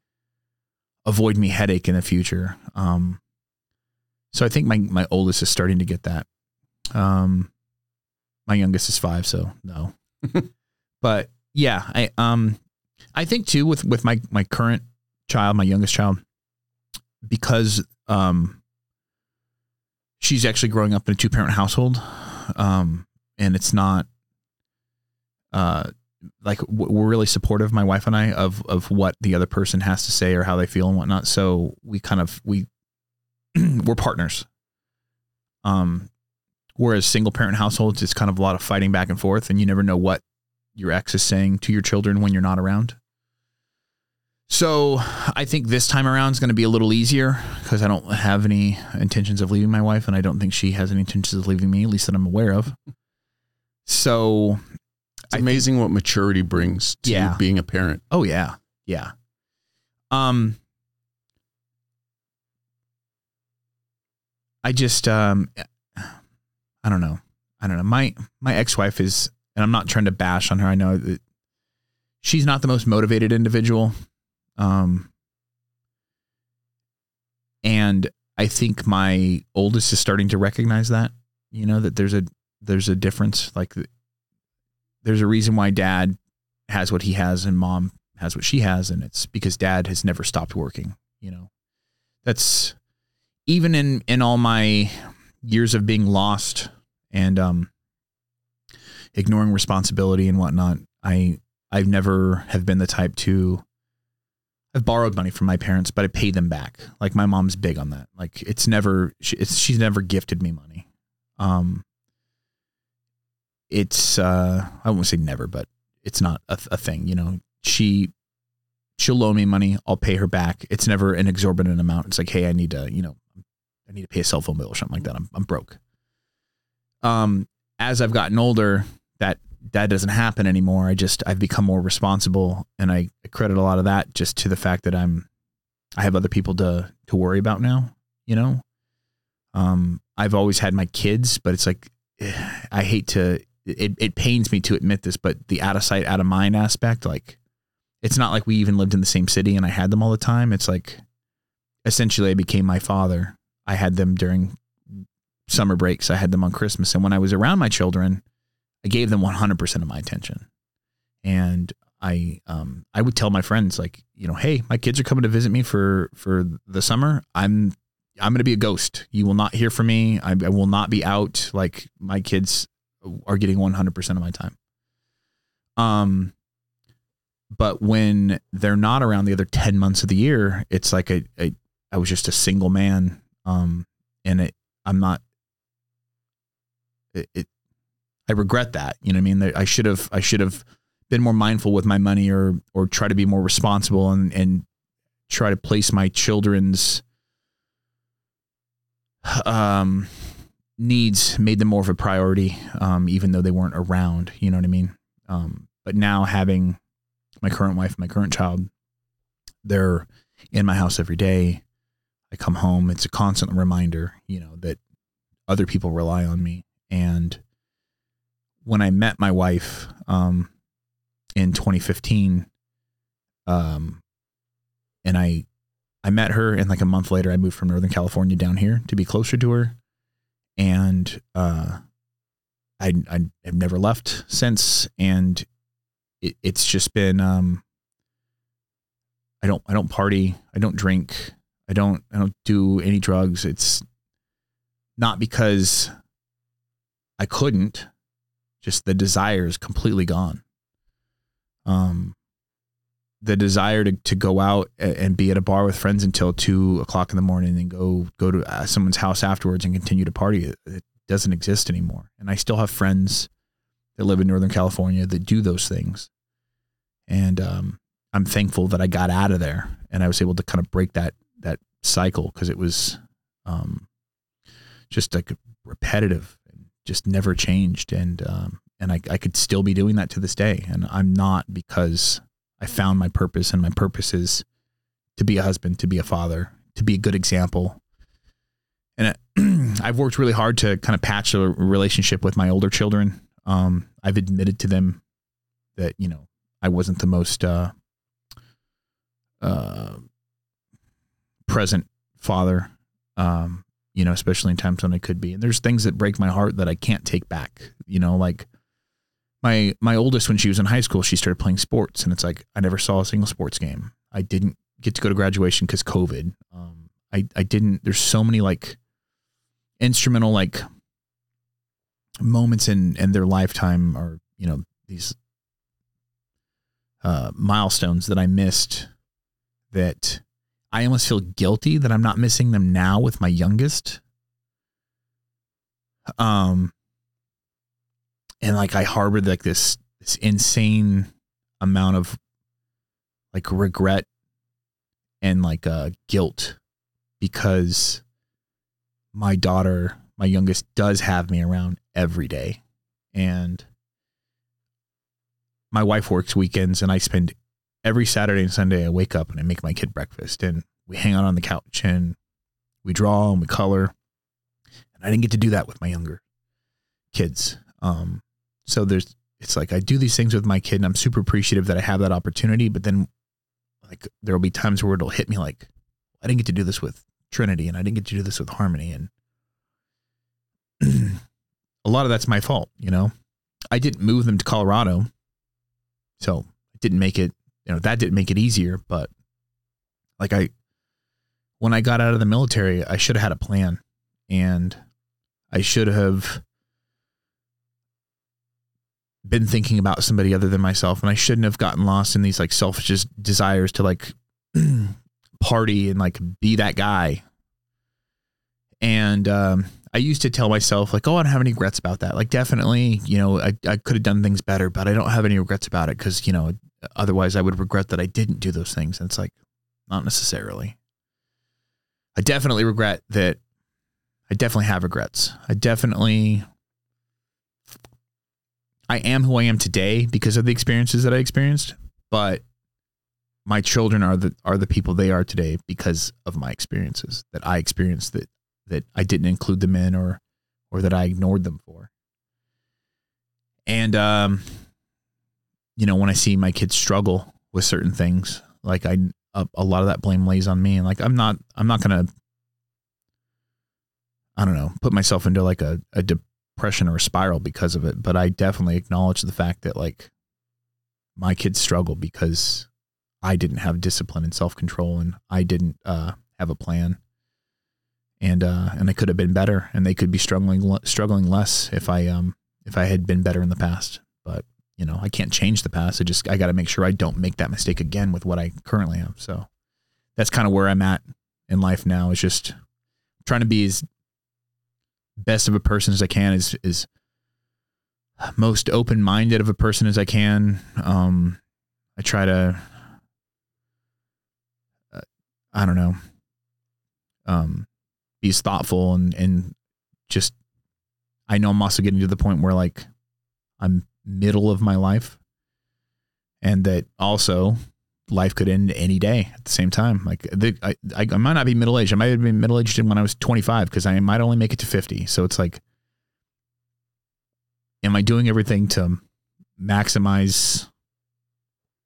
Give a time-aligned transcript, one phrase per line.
[1.05, 2.57] avoid me headache in the future.
[2.73, 3.19] Um,
[4.33, 6.25] so I think my my oldest is starting to get that.
[6.95, 7.51] Um,
[8.47, 9.93] my youngest is five, so no.
[11.03, 12.57] but yeah, I um,
[13.13, 14.81] I think too with with my my current
[15.29, 16.17] child, my youngest child,
[17.27, 18.61] because um,
[20.19, 22.01] she's actually growing up in a two parent household,
[22.55, 23.05] um,
[23.37, 24.07] and it's not
[25.53, 25.89] uh
[26.43, 30.05] like we're really supportive my wife and i of of what the other person has
[30.05, 31.27] to say or how they feel and whatnot.
[31.27, 32.67] So we kind of we
[33.55, 34.45] we're partners.
[35.63, 36.09] Um
[36.75, 39.59] whereas single parent households it's kind of a lot of fighting back and forth and
[39.59, 40.21] you never know what
[40.73, 42.97] your ex is saying to your children when you're not around
[44.49, 44.97] so
[45.35, 48.05] i think this time around is going to be a little easier because i don't
[48.13, 51.33] have any intentions of leaving my wife and i don't think she has any intentions
[51.33, 52.73] of leaving me at least that i'm aware of
[53.87, 54.59] so
[55.23, 57.35] it's amazing what maturity brings to Yeah.
[57.39, 58.03] being a parent.
[58.11, 58.55] Oh yeah.
[58.85, 59.11] Yeah.
[60.11, 60.57] Um
[64.63, 65.49] I just um
[66.83, 67.19] I don't know.
[67.61, 67.83] I don't know.
[67.83, 70.67] My my ex-wife is and I'm not trying to bash on her.
[70.67, 71.21] I know that
[72.21, 73.93] she's not the most motivated individual.
[74.57, 75.11] Um
[77.63, 81.11] and I think my oldest is starting to recognize that,
[81.51, 82.23] you know, that there's a
[82.61, 83.73] there's a difference like
[85.03, 86.17] there's a reason why dad
[86.69, 90.03] has what he has and mom has what she has and it's because dad has
[90.03, 90.95] never stopped working
[91.25, 91.49] you know.
[92.23, 92.75] That's
[93.47, 94.91] even in in all my
[95.41, 96.69] years of being lost
[97.11, 97.69] and um
[99.13, 101.39] ignoring responsibility and whatnot i
[101.71, 103.63] i've never have been the type to
[104.75, 107.77] i've borrowed money from my parents but i pay them back like my mom's big
[107.77, 110.87] on that like it's never she, it's, she's never gifted me money
[111.39, 111.83] um
[113.69, 115.67] it's uh I won't say never, but
[116.03, 117.07] it's not a, a thing.
[117.07, 118.11] You know, she
[118.97, 120.65] she'll loan me money, I'll pay her back.
[120.69, 122.07] It's never an exorbitant amount.
[122.07, 123.17] It's like, hey, I need to, you know,
[123.89, 125.15] I need to pay a cell phone bill or something like that.
[125.15, 125.77] I'm I'm broke.
[127.03, 127.47] Um,
[127.77, 128.85] as I've gotten older,
[129.19, 129.39] that
[129.71, 130.87] that doesn't happen anymore.
[130.87, 134.49] I just I've become more responsible, and I credit a lot of that just to
[134.49, 135.29] the fact that I'm
[135.97, 137.95] I have other people to to worry about now.
[138.25, 138.61] You know,
[139.53, 141.87] um, I've always had my kids, but it's like
[142.71, 146.05] I hate to it, it pains me to admit this, but the out of sight,
[146.05, 147.37] out of mind aspect, like
[148.03, 150.11] it's not like we even lived in the same city and I had them all
[150.11, 150.53] the time.
[150.53, 150.99] It's like
[151.85, 153.37] essentially I became my father.
[153.65, 154.57] I had them during
[155.47, 156.11] summer breaks.
[156.11, 156.93] I had them on Christmas.
[156.93, 158.21] And when I was around my children,
[158.85, 160.47] I gave them 100% of my attention.
[161.23, 165.03] And I, um, I would tell my friends like, you know, Hey, my kids are
[165.03, 167.23] coming to visit me for, for the summer.
[167.33, 167.73] I'm,
[168.21, 169.07] I'm going to be a ghost.
[169.09, 170.19] You will not hear from me.
[170.19, 171.49] I, I will not be out.
[171.51, 172.67] Like my kids
[173.25, 174.55] are getting 100% of my time.
[175.77, 176.33] Um,
[177.55, 181.23] but when they're not around the other 10 months of the year, it's like a,
[181.39, 181.53] a
[181.91, 183.21] I was just a single man.
[183.45, 183.87] Um,
[184.23, 184.55] and it,
[184.85, 185.21] I'm not,
[187.15, 187.47] it, it
[188.29, 188.97] I regret that.
[189.01, 189.53] You know what I mean?
[189.55, 190.63] I should have, I should have
[191.09, 194.65] been more mindful with my money or, or try to be more responsible and, and
[195.29, 197.03] try to place my children's,
[199.45, 200.07] um,
[200.77, 204.31] needs made them more of a priority, um, even though they weren't around.
[204.39, 204.95] You know what I mean?
[205.27, 206.77] Um, but now having
[207.41, 208.67] my current wife, my current child,
[209.63, 210.07] they're
[210.51, 211.63] in my house every day.
[212.31, 212.89] I come home.
[212.89, 214.79] It's a constant reminder, you know, that
[215.47, 216.65] other people rely on me.
[216.89, 217.39] And
[218.65, 220.49] when I met my wife um,
[221.35, 222.47] in 2015,
[223.47, 224.01] um,
[225.05, 225.45] and I
[226.03, 228.81] I met her, and like a month later, I moved from Northern California down here
[228.87, 229.75] to be closer to her.
[230.55, 231.79] And uh,
[232.79, 235.43] I, I have never left since, and
[236.21, 237.63] it, it's just been um,
[239.41, 241.31] I don't I don't party, I don't drink,
[241.67, 243.43] I don't I don't do any drugs.
[243.43, 243.83] It's
[244.97, 245.89] not because
[247.17, 247.87] I couldn't,
[248.65, 250.41] just the desire is completely gone.
[251.67, 252.15] Um,
[253.21, 256.81] the desire to, to go out and be at a bar with friends until two
[256.81, 260.11] o'clock in the morning and go go to uh, someone's house afterwards and continue to
[260.11, 262.09] party it, doesn't exist anymore.
[262.17, 263.29] And i still have friends
[263.97, 266.09] that live in northern california that do those things.
[267.07, 267.79] And um,
[268.13, 270.71] i'm thankful that i got out of there and i was able to kind of
[270.71, 272.97] break that that cycle because it was
[273.45, 273.87] um,
[274.89, 275.31] just like
[275.63, 276.37] repetitive
[276.85, 280.35] just never changed and um, and I, I could still be doing that to this
[280.35, 282.21] day and i'm not because
[282.61, 284.43] I found my purpose, and my purpose is
[285.17, 287.81] to be a husband, to be a father, to be a good example.
[288.97, 289.15] And
[289.83, 293.21] I've worked really hard to kind of patch a relationship with my older children.
[293.45, 295.01] Um, I've admitted to them
[295.77, 296.27] that you know
[296.61, 297.71] I wasn't the most uh,
[299.41, 299.95] uh,
[301.47, 301.87] present
[302.17, 302.71] father.
[303.17, 303.64] Um,
[303.95, 305.33] you know, especially in times when I could be.
[305.33, 307.71] And there's things that break my heart that I can't take back.
[307.87, 308.45] You know, like
[309.41, 312.23] my my oldest when she was in high school, she started playing sports, and it's
[312.23, 313.93] like I never saw a single sports game.
[314.11, 316.33] I didn't get to go to graduation because COVID.
[316.53, 317.83] Um, I I didn't.
[317.83, 318.77] There's so many like
[319.79, 320.61] instrumental like
[322.19, 325.15] moments in in their lifetime, or you know these
[327.01, 328.89] uh, milestones that I missed.
[329.71, 330.21] That
[330.75, 334.01] I almost feel guilty that I'm not missing them now with my youngest.
[336.17, 336.73] Um,
[338.41, 341.13] and like I harbored like this this insane
[341.61, 342.19] amount of
[343.33, 344.03] like regret
[345.21, 346.59] and like uh guilt
[347.21, 348.03] because
[349.13, 352.63] my daughter, my youngest, does have me around every day.
[353.13, 353.63] And
[355.71, 357.33] my wife works weekends and I spend
[357.85, 360.97] every Saturday and Sunday I wake up and I make my kid breakfast and we
[360.97, 362.15] hang out on the couch and
[362.83, 363.93] we draw and we color.
[364.95, 366.21] And I didn't get to do that with my younger
[367.13, 367.57] kids.
[367.81, 368.21] Um,
[368.65, 371.67] so there's it's like I do these things with my kid and I'm super appreciative
[371.67, 373.07] that I have that opportunity, but then
[373.87, 375.67] like there'll be times where it'll hit me like
[376.23, 378.39] I didn't get to do this with Trinity and I didn't get to do this
[378.39, 379.09] with Harmony and
[381.85, 383.11] a lot of that's my fault, you know.
[383.69, 385.05] I didn't move them to Colorado.
[386.19, 387.31] So it didn't make it,
[387.65, 389.09] you know, that didn't make it easier, but
[390.19, 390.49] like I
[391.59, 393.79] when I got out of the military, I should have had a plan
[394.29, 394.75] and
[395.51, 396.43] I should have
[399.27, 402.39] been thinking about somebody other than myself and I shouldn't have gotten lost in these
[402.39, 404.13] like selfish desires to like
[405.41, 407.23] party and like be that guy.
[408.81, 412.01] And um, I used to tell myself like, oh, I don't have any regrets about
[412.01, 412.15] that.
[412.15, 415.25] Like definitely, you know, I, I could have done things better, but I don't have
[415.25, 416.53] any regrets about it because, you know,
[416.95, 418.99] otherwise I would regret that I didn't do those things.
[418.99, 419.31] And it's like,
[419.89, 420.77] not necessarily.
[422.17, 423.37] I definitely regret that
[424.31, 425.31] I definitely have regrets.
[425.47, 426.43] I definitely
[428.87, 431.75] I am who I am today because of the experiences that I experienced,
[432.11, 432.43] but
[433.45, 437.45] my children are the are the people they are today because of my experiences that
[437.45, 438.29] I experienced that
[438.67, 440.21] that I didn't include them in or
[440.71, 441.91] or that I ignored them for.
[443.67, 444.41] And um
[445.77, 448.97] you know, when I see my kids struggle with certain things, like I
[449.33, 451.81] a, a lot of that blame lays on me and like I'm not I'm not
[451.81, 452.13] going to
[454.37, 457.85] I don't know, put myself into like a, a depression or a spiral because of
[457.85, 460.11] it, but I definitely acknowledge the fact that like
[461.15, 462.67] my kids struggle because
[463.23, 466.97] I didn't have discipline and self control and I didn't uh, have a plan.
[468.21, 471.69] And uh, and I could have been better, and they could be struggling struggling less
[471.73, 472.33] if I um
[472.65, 473.99] if I had been better in the past.
[474.77, 476.01] You know, I can't change the past.
[476.01, 478.39] I just I got to make sure I don't make that mistake again with what
[478.39, 479.15] I currently have.
[479.17, 479.47] So
[480.17, 481.01] that's kind of where I'm at
[481.47, 482.11] in life now.
[482.11, 482.53] Is just
[483.25, 483.83] trying to be as
[485.17, 486.87] best of a person as I can, as is
[488.35, 490.59] most open minded of a person as I can.
[490.83, 491.39] Um,
[491.97, 492.61] I try to,
[494.93, 495.01] uh,
[495.53, 495.95] I don't know,
[497.25, 497.67] um,
[498.21, 499.55] be as thoughtful and and
[500.09, 500.33] just.
[501.27, 502.85] I know I'm also getting to the point where like
[503.59, 505.17] I'm middle of my life,
[506.41, 507.55] and that also
[508.09, 510.01] life could end any day at the same time.
[510.05, 511.93] Like the, I, I, might not be middle aged.
[511.93, 514.53] I might have been middle aged when I was 25 because I might only make
[514.53, 515.05] it to 50.
[515.07, 515.61] So it's like,
[517.83, 518.97] am I doing everything to
[519.61, 520.69] maximize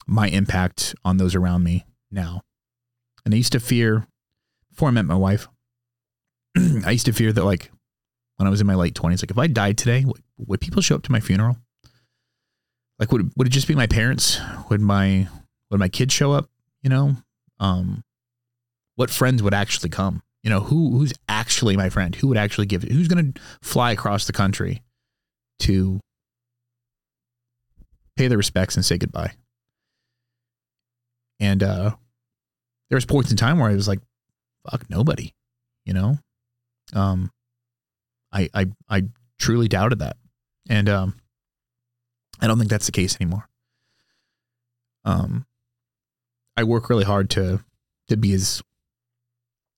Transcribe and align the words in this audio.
my 0.07 0.27
impact 0.27 0.95
on 1.05 1.17
those 1.17 1.35
around 1.35 1.63
me 1.63 1.85
now? 2.11 2.41
And 3.25 3.33
I 3.33 3.37
used 3.37 3.53
to 3.53 3.59
fear 3.59 4.07
before 4.71 4.89
I 4.89 4.91
met 4.91 5.05
my 5.05 5.15
wife. 5.15 5.47
I 6.85 6.91
used 6.91 7.05
to 7.05 7.13
fear 7.13 7.31
that 7.31 7.45
like 7.45 7.71
when 8.37 8.47
I 8.47 8.49
was 8.49 8.61
in 8.61 8.67
my 8.67 8.75
late 8.75 8.95
20s, 8.95 9.21
like 9.21 9.31
if 9.31 9.37
I 9.37 9.47
died 9.47 9.77
today, 9.77 10.05
would 10.37 10.61
people 10.61 10.81
show 10.81 10.95
up 10.95 11.03
to 11.03 11.11
my 11.11 11.19
funeral? 11.19 11.57
Like 12.99 13.11
would 13.11 13.31
would 13.37 13.47
it 13.47 13.51
just 13.51 13.67
be 13.67 13.75
my 13.75 13.87
parents? 13.87 14.39
Would 14.69 14.81
my 14.81 15.27
would 15.71 15.79
my 15.79 15.87
kids 15.87 16.13
show 16.13 16.33
up? 16.33 16.49
You 16.83 16.89
know, 16.89 17.15
um, 17.59 18.03
what 18.95 19.09
friends 19.09 19.41
would 19.41 19.53
actually 19.53 19.89
come? 19.89 20.21
You 20.43 20.49
know, 20.49 20.59
who 20.61 20.91
who's 20.91 21.13
actually 21.27 21.77
my 21.77 21.89
friend? 21.89 22.13
Who 22.15 22.27
would 22.27 22.37
actually 22.37 22.67
give? 22.67 22.83
Who's 22.83 23.07
going 23.07 23.33
to 23.33 23.41
fly 23.61 23.91
across 23.91 24.25
the 24.25 24.33
country 24.33 24.81
to 25.59 25.99
pay 28.17 28.27
their 28.27 28.37
respects 28.37 28.75
and 28.75 28.83
say 28.83 28.97
goodbye? 28.97 29.33
And 31.39 31.63
uh, 31.63 31.95
there 32.89 32.97
was 32.97 33.05
points 33.05 33.31
in 33.31 33.37
time 33.37 33.59
where 33.59 33.69
I 33.69 33.75
was 33.75 33.87
like, 33.87 33.99
"Fuck, 34.69 34.89
nobody," 34.89 35.33
you 35.85 35.93
know. 35.93 36.17
Um, 36.93 37.31
I 38.33 38.49
I 38.53 38.67
I 38.89 39.03
truly 39.39 39.69
doubted 39.69 39.99
that, 39.99 40.17
and 40.69 40.89
um, 40.89 41.15
I 42.39 42.47
don't 42.47 42.57
think 42.57 42.69
that's 42.69 42.85
the 42.85 42.91
case 42.91 43.17
anymore. 43.19 43.47
Um, 45.05 45.45
I 46.55 46.63
work 46.63 46.89
really 46.89 47.03
hard 47.03 47.29
to 47.31 47.63
to 48.07 48.17
be 48.17 48.33
as 48.33 48.61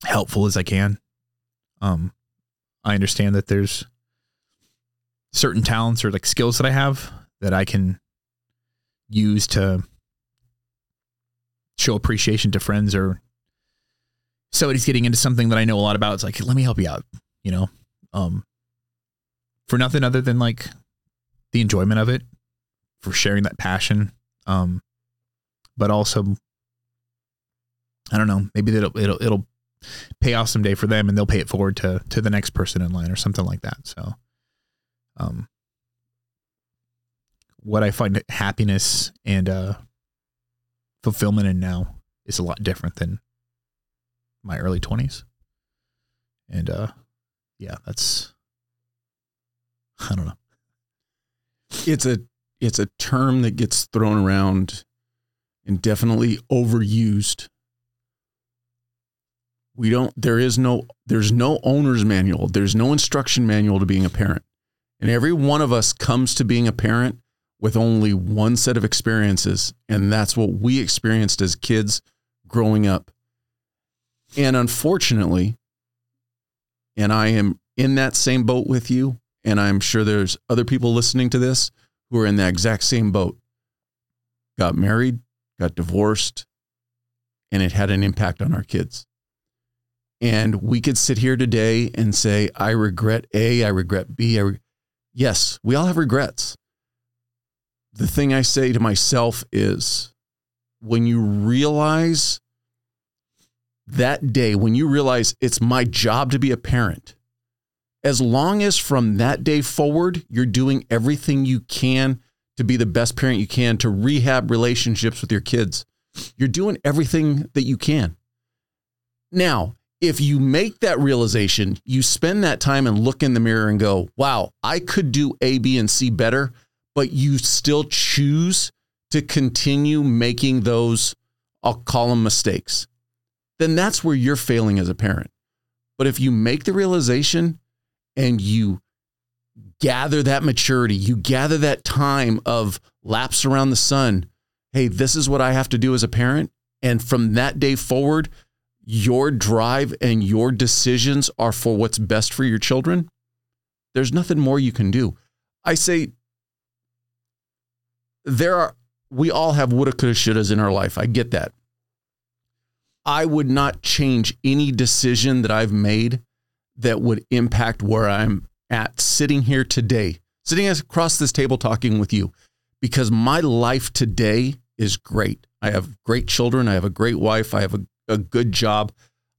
helpful 0.03 0.45
as 0.45 0.57
I 0.57 0.63
can. 0.63 0.99
Um, 1.81 2.13
I 2.83 2.95
understand 2.95 3.35
that 3.35 3.47
there's 3.47 3.85
certain 5.33 5.63
talents 5.63 6.03
or 6.03 6.11
like 6.11 6.25
skills 6.25 6.57
that 6.57 6.65
I 6.65 6.71
have 6.71 7.11
that 7.41 7.53
I 7.53 7.65
can 7.65 7.99
use 9.09 9.47
to 9.47 9.83
show 11.77 11.95
appreciation 11.95 12.51
to 12.51 12.59
friends 12.59 12.95
or 12.95 13.21
somebody's 14.51 14.85
getting 14.85 15.05
into 15.05 15.17
something 15.17 15.49
that 15.49 15.57
I 15.57 15.65
know 15.65 15.77
a 15.77 15.81
lot 15.81 15.95
about. 15.95 16.13
It's 16.13 16.23
like, 16.23 16.43
let 16.43 16.55
me 16.55 16.63
help 16.63 16.79
you 16.79 16.87
out, 16.87 17.03
you 17.43 17.51
know? 17.51 17.69
Um, 18.13 18.43
for 19.67 19.77
nothing 19.77 20.03
other 20.03 20.21
than 20.21 20.37
like 20.37 20.67
the 21.51 21.61
enjoyment 21.61 21.99
of 21.99 22.09
it, 22.09 22.23
for 23.01 23.11
sharing 23.11 23.43
that 23.43 23.57
passion. 23.57 24.11
Um, 24.47 24.81
but 25.77 25.91
also, 25.91 26.35
I 28.11 28.17
don't 28.17 28.27
know, 28.27 28.49
maybe 28.53 28.75
it'll 28.75 28.97
it'll 28.97 29.21
it'll 29.21 29.47
pay 30.19 30.33
off 30.33 30.49
someday 30.49 30.75
for 30.75 30.87
them, 30.87 31.09
and 31.09 31.17
they'll 31.17 31.25
pay 31.25 31.39
it 31.39 31.49
forward 31.49 31.77
to 31.77 32.01
to 32.09 32.21
the 32.21 32.29
next 32.29 32.51
person 32.51 32.81
in 32.81 32.91
line 32.91 33.11
or 33.11 33.15
something 33.15 33.45
like 33.45 33.61
that. 33.61 33.85
So, 33.85 34.13
um, 35.17 35.47
what 37.63 37.83
I 37.83 37.91
find 37.91 38.21
happiness 38.29 39.11
and 39.23 39.47
uh 39.47 39.73
fulfillment 41.03 41.47
in 41.47 41.59
now 41.59 41.95
is 42.25 42.39
a 42.39 42.43
lot 42.43 42.61
different 42.63 42.95
than 42.95 43.19
my 44.43 44.57
early 44.59 44.79
20s. 44.79 45.23
And 46.49 46.69
uh 46.69 46.87
yeah, 47.59 47.75
that's 47.85 48.33
I 50.09 50.15
don't 50.15 50.25
know. 50.25 50.37
It's 51.85 52.05
a 52.05 52.17
it's 52.61 52.79
a 52.79 52.85
term 52.99 53.41
that 53.41 53.55
gets 53.55 53.85
thrown 53.87 54.23
around 54.23 54.85
and 55.65 55.81
definitely 55.81 56.37
overused. 56.51 57.47
We 59.75 59.89
don't 59.89 60.13
there 60.15 60.37
is 60.37 60.59
no 60.59 60.83
there's 61.05 61.31
no 61.31 61.59
owner's 61.63 62.05
manual. 62.05 62.47
There's 62.47 62.75
no 62.75 62.93
instruction 62.93 63.47
manual 63.47 63.79
to 63.79 63.85
being 63.85 64.05
a 64.05 64.09
parent. 64.09 64.43
And 64.99 65.09
every 65.09 65.33
one 65.33 65.61
of 65.61 65.73
us 65.73 65.91
comes 65.91 66.35
to 66.35 66.45
being 66.45 66.67
a 66.67 66.71
parent 66.71 67.19
with 67.59 67.75
only 67.75 68.13
one 68.13 68.55
set 68.55 68.77
of 68.77 68.85
experiences. 68.85 69.73
And 69.89 70.13
that's 70.13 70.37
what 70.37 70.53
we 70.53 70.79
experienced 70.79 71.41
as 71.41 71.55
kids 71.55 72.01
growing 72.47 72.85
up. 72.85 73.09
And 74.37 74.55
unfortunately, 74.55 75.57
and 76.95 77.11
I 77.11 77.27
am 77.27 77.59
in 77.75 77.95
that 77.95 78.15
same 78.15 78.43
boat 78.43 78.67
with 78.67 78.91
you, 78.91 79.19
and 79.43 79.59
I'm 79.59 79.79
sure 79.79 80.03
there's 80.03 80.37
other 80.49 80.65
people 80.65 80.93
listening 80.93 81.29
to 81.31 81.39
this 81.39 81.71
who 82.11 82.19
are 82.19 82.25
in 82.27 82.35
that 82.35 82.49
exact 82.49 82.83
same 82.83 83.11
boat. 83.11 83.37
Got 84.59 84.75
married, 84.75 85.19
got 85.59 85.73
divorced, 85.73 86.45
and 87.51 87.63
it 87.63 87.71
had 87.71 87.89
an 87.89 88.03
impact 88.03 88.41
on 88.41 88.53
our 88.53 88.63
kids. 88.63 89.07
And 90.19 90.61
we 90.61 90.81
could 90.81 90.99
sit 90.99 91.17
here 91.17 91.35
today 91.35 91.89
and 91.95 92.13
say, 92.13 92.49
I 92.55 92.69
regret 92.71 93.25
A, 93.33 93.63
I 93.63 93.69
regret 93.69 94.15
B. 94.15 94.37
I 94.37 94.41
re-. 94.43 94.59
Yes, 95.13 95.59
we 95.63 95.73
all 95.73 95.87
have 95.87 95.97
regrets 95.97 96.55
the 97.93 98.07
thing 98.07 98.33
I 98.33 98.41
say 98.41 98.71
to 98.71 98.79
myself 98.79 99.43
is 99.51 100.13
when 100.79 101.05
you 101.05 101.21
realize 101.21 102.39
that 103.87 104.31
day, 104.31 104.55
when 104.55 104.75
you 104.75 104.87
realize 104.87 105.35
it's 105.41 105.59
my 105.59 105.83
job 105.83 106.31
to 106.31 106.39
be 106.39 106.51
a 106.51 106.57
parent, 106.57 107.15
as 108.03 108.21
long 108.21 108.63
as 108.63 108.77
from 108.77 109.17
that 109.17 109.43
day 109.43 109.61
forward, 109.61 110.23
you're 110.29 110.45
doing 110.45 110.85
everything 110.89 111.45
you 111.45 111.61
can 111.61 112.19
to 112.57 112.63
be 112.63 112.77
the 112.77 112.85
best 112.85 113.15
parent 113.15 113.39
you 113.39 113.47
can, 113.47 113.77
to 113.77 113.89
rehab 113.89 114.51
relationships 114.51 115.21
with 115.21 115.31
your 115.31 115.41
kids, 115.41 115.85
you're 116.37 116.47
doing 116.47 116.77
everything 116.83 117.49
that 117.53 117.63
you 117.63 117.77
can. 117.77 118.17
Now, 119.31 119.75
if 120.01 120.19
you 120.19 120.39
make 120.39 120.79
that 120.79 120.99
realization, 120.99 121.77
you 121.85 122.01
spend 122.01 122.43
that 122.43 122.59
time 122.59 122.87
and 122.87 122.99
look 122.99 123.23
in 123.23 123.33
the 123.33 123.39
mirror 123.39 123.69
and 123.69 123.79
go, 123.79 124.09
wow, 124.17 124.51
I 124.63 124.79
could 124.79 125.11
do 125.11 125.37
A, 125.41 125.59
B, 125.59 125.77
and 125.77 125.89
C 125.89 126.09
better 126.09 126.53
but 126.95 127.11
you 127.11 127.37
still 127.37 127.83
choose 127.85 128.71
to 129.11 129.21
continue 129.21 130.03
making 130.03 130.61
those, 130.61 131.15
I'll 131.63 131.75
call 131.75 132.09
them 132.09 132.23
mistakes, 132.23 132.87
then 133.59 133.75
that's 133.75 134.03
where 134.03 134.15
you're 134.15 134.35
failing 134.35 134.79
as 134.79 134.89
a 134.89 134.95
parent. 134.95 135.31
But 135.97 136.07
if 136.07 136.19
you 136.19 136.31
make 136.31 136.63
the 136.63 136.73
realization 136.73 137.59
and 138.15 138.41
you 138.41 138.81
gather 139.79 140.23
that 140.23 140.43
maturity, 140.43 140.95
you 140.95 141.15
gather 141.15 141.57
that 141.57 141.83
time 141.83 142.39
of 142.45 142.79
laps 143.03 143.45
around 143.45 143.69
the 143.69 143.75
sun, 143.75 144.25
hey, 144.73 144.87
this 144.87 145.15
is 145.15 145.29
what 145.29 145.41
I 145.41 145.53
have 145.53 145.69
to 145.69 145.77
do 145.77 145.93
as 145.93 146.03
a 146.03 146.07
parent. 146.07 146.51
And 146.81 147.03
from 147.03 147.33
that 147.33 147.59
day 147.59 147.75
forward, 147.75 148.29
your 148.83 149.31
drive 149.31 149.93
and 150.01 150.23
your 150.23 150.51
decisions 150.51 151.29
are 151.37 151.51
for 151.51 151.77
what's 151.77 151.99
best 151.99 152.33
for 152.33 152.43
your 152.43 152.57
children. 152.57 153.09
There's 153.93 154.13
nothing 154.13 154.39
more 154.39 154.59
you 154.59 154.71
can 154.71 154.89
do. 154.89 155.17
I 155.63 155.75
say 155.75 156.13
there 158.25 158.55
are 158.55 158.75
we 159.09 159.29
all 159.29 159.53
have 159.53 159.73
woulda, 159.73 159.91
coulda, 159.91 160.15
shouldas 160.15 160.51
in 160.51 160.59
our 160.59 160.71
life. 160.71 160.97
I 160.97 161.05
get 161.05 161.31
that. 161.31 161.51
I 163.05 163.25
would 163.25 163.49
not 163.49 163.81
change 163.81 164.37
any 164.43 164.71
decision 164.71 165.41
that 165.41 165.51
I've 165.51 165.73
made 165.73 166.21
that 166.77 167.01
would 167.01 167.25
impact 167.31 167.81
where 167.83 168.09
I'm 168.09 168.47
at 168.69 168.99
sitting 168.99 169.43
here 169.43 169.63
today, 169.63 170.19
sitting 170.45 170.67
across 170.67 171.17
this 171.17 171.31
table 171.31 171.57
talking 171.57 171.99
with 171.99 172.13
you, 172.13 172.31
because 172.81 173.11
my 173.11 173.39
life 173.39 173.91
today 173.93 174.55
is 174.77 174.97
great. 174.97 175.45
I 175.61 175.71
have 175.71 176.01
great 176.03 176.27
children. 176.27 176.67
I 176.67 176.73
have 176.73 176.85
a 176.85 176.89
great 176.89 177.19
wife. 177.19 177.53
I 177.53 177.61
have 177.61 177.73
a, 177.73 177.85
a 178.07 178.17
good 178.17 178.51
job. 178.51 178.91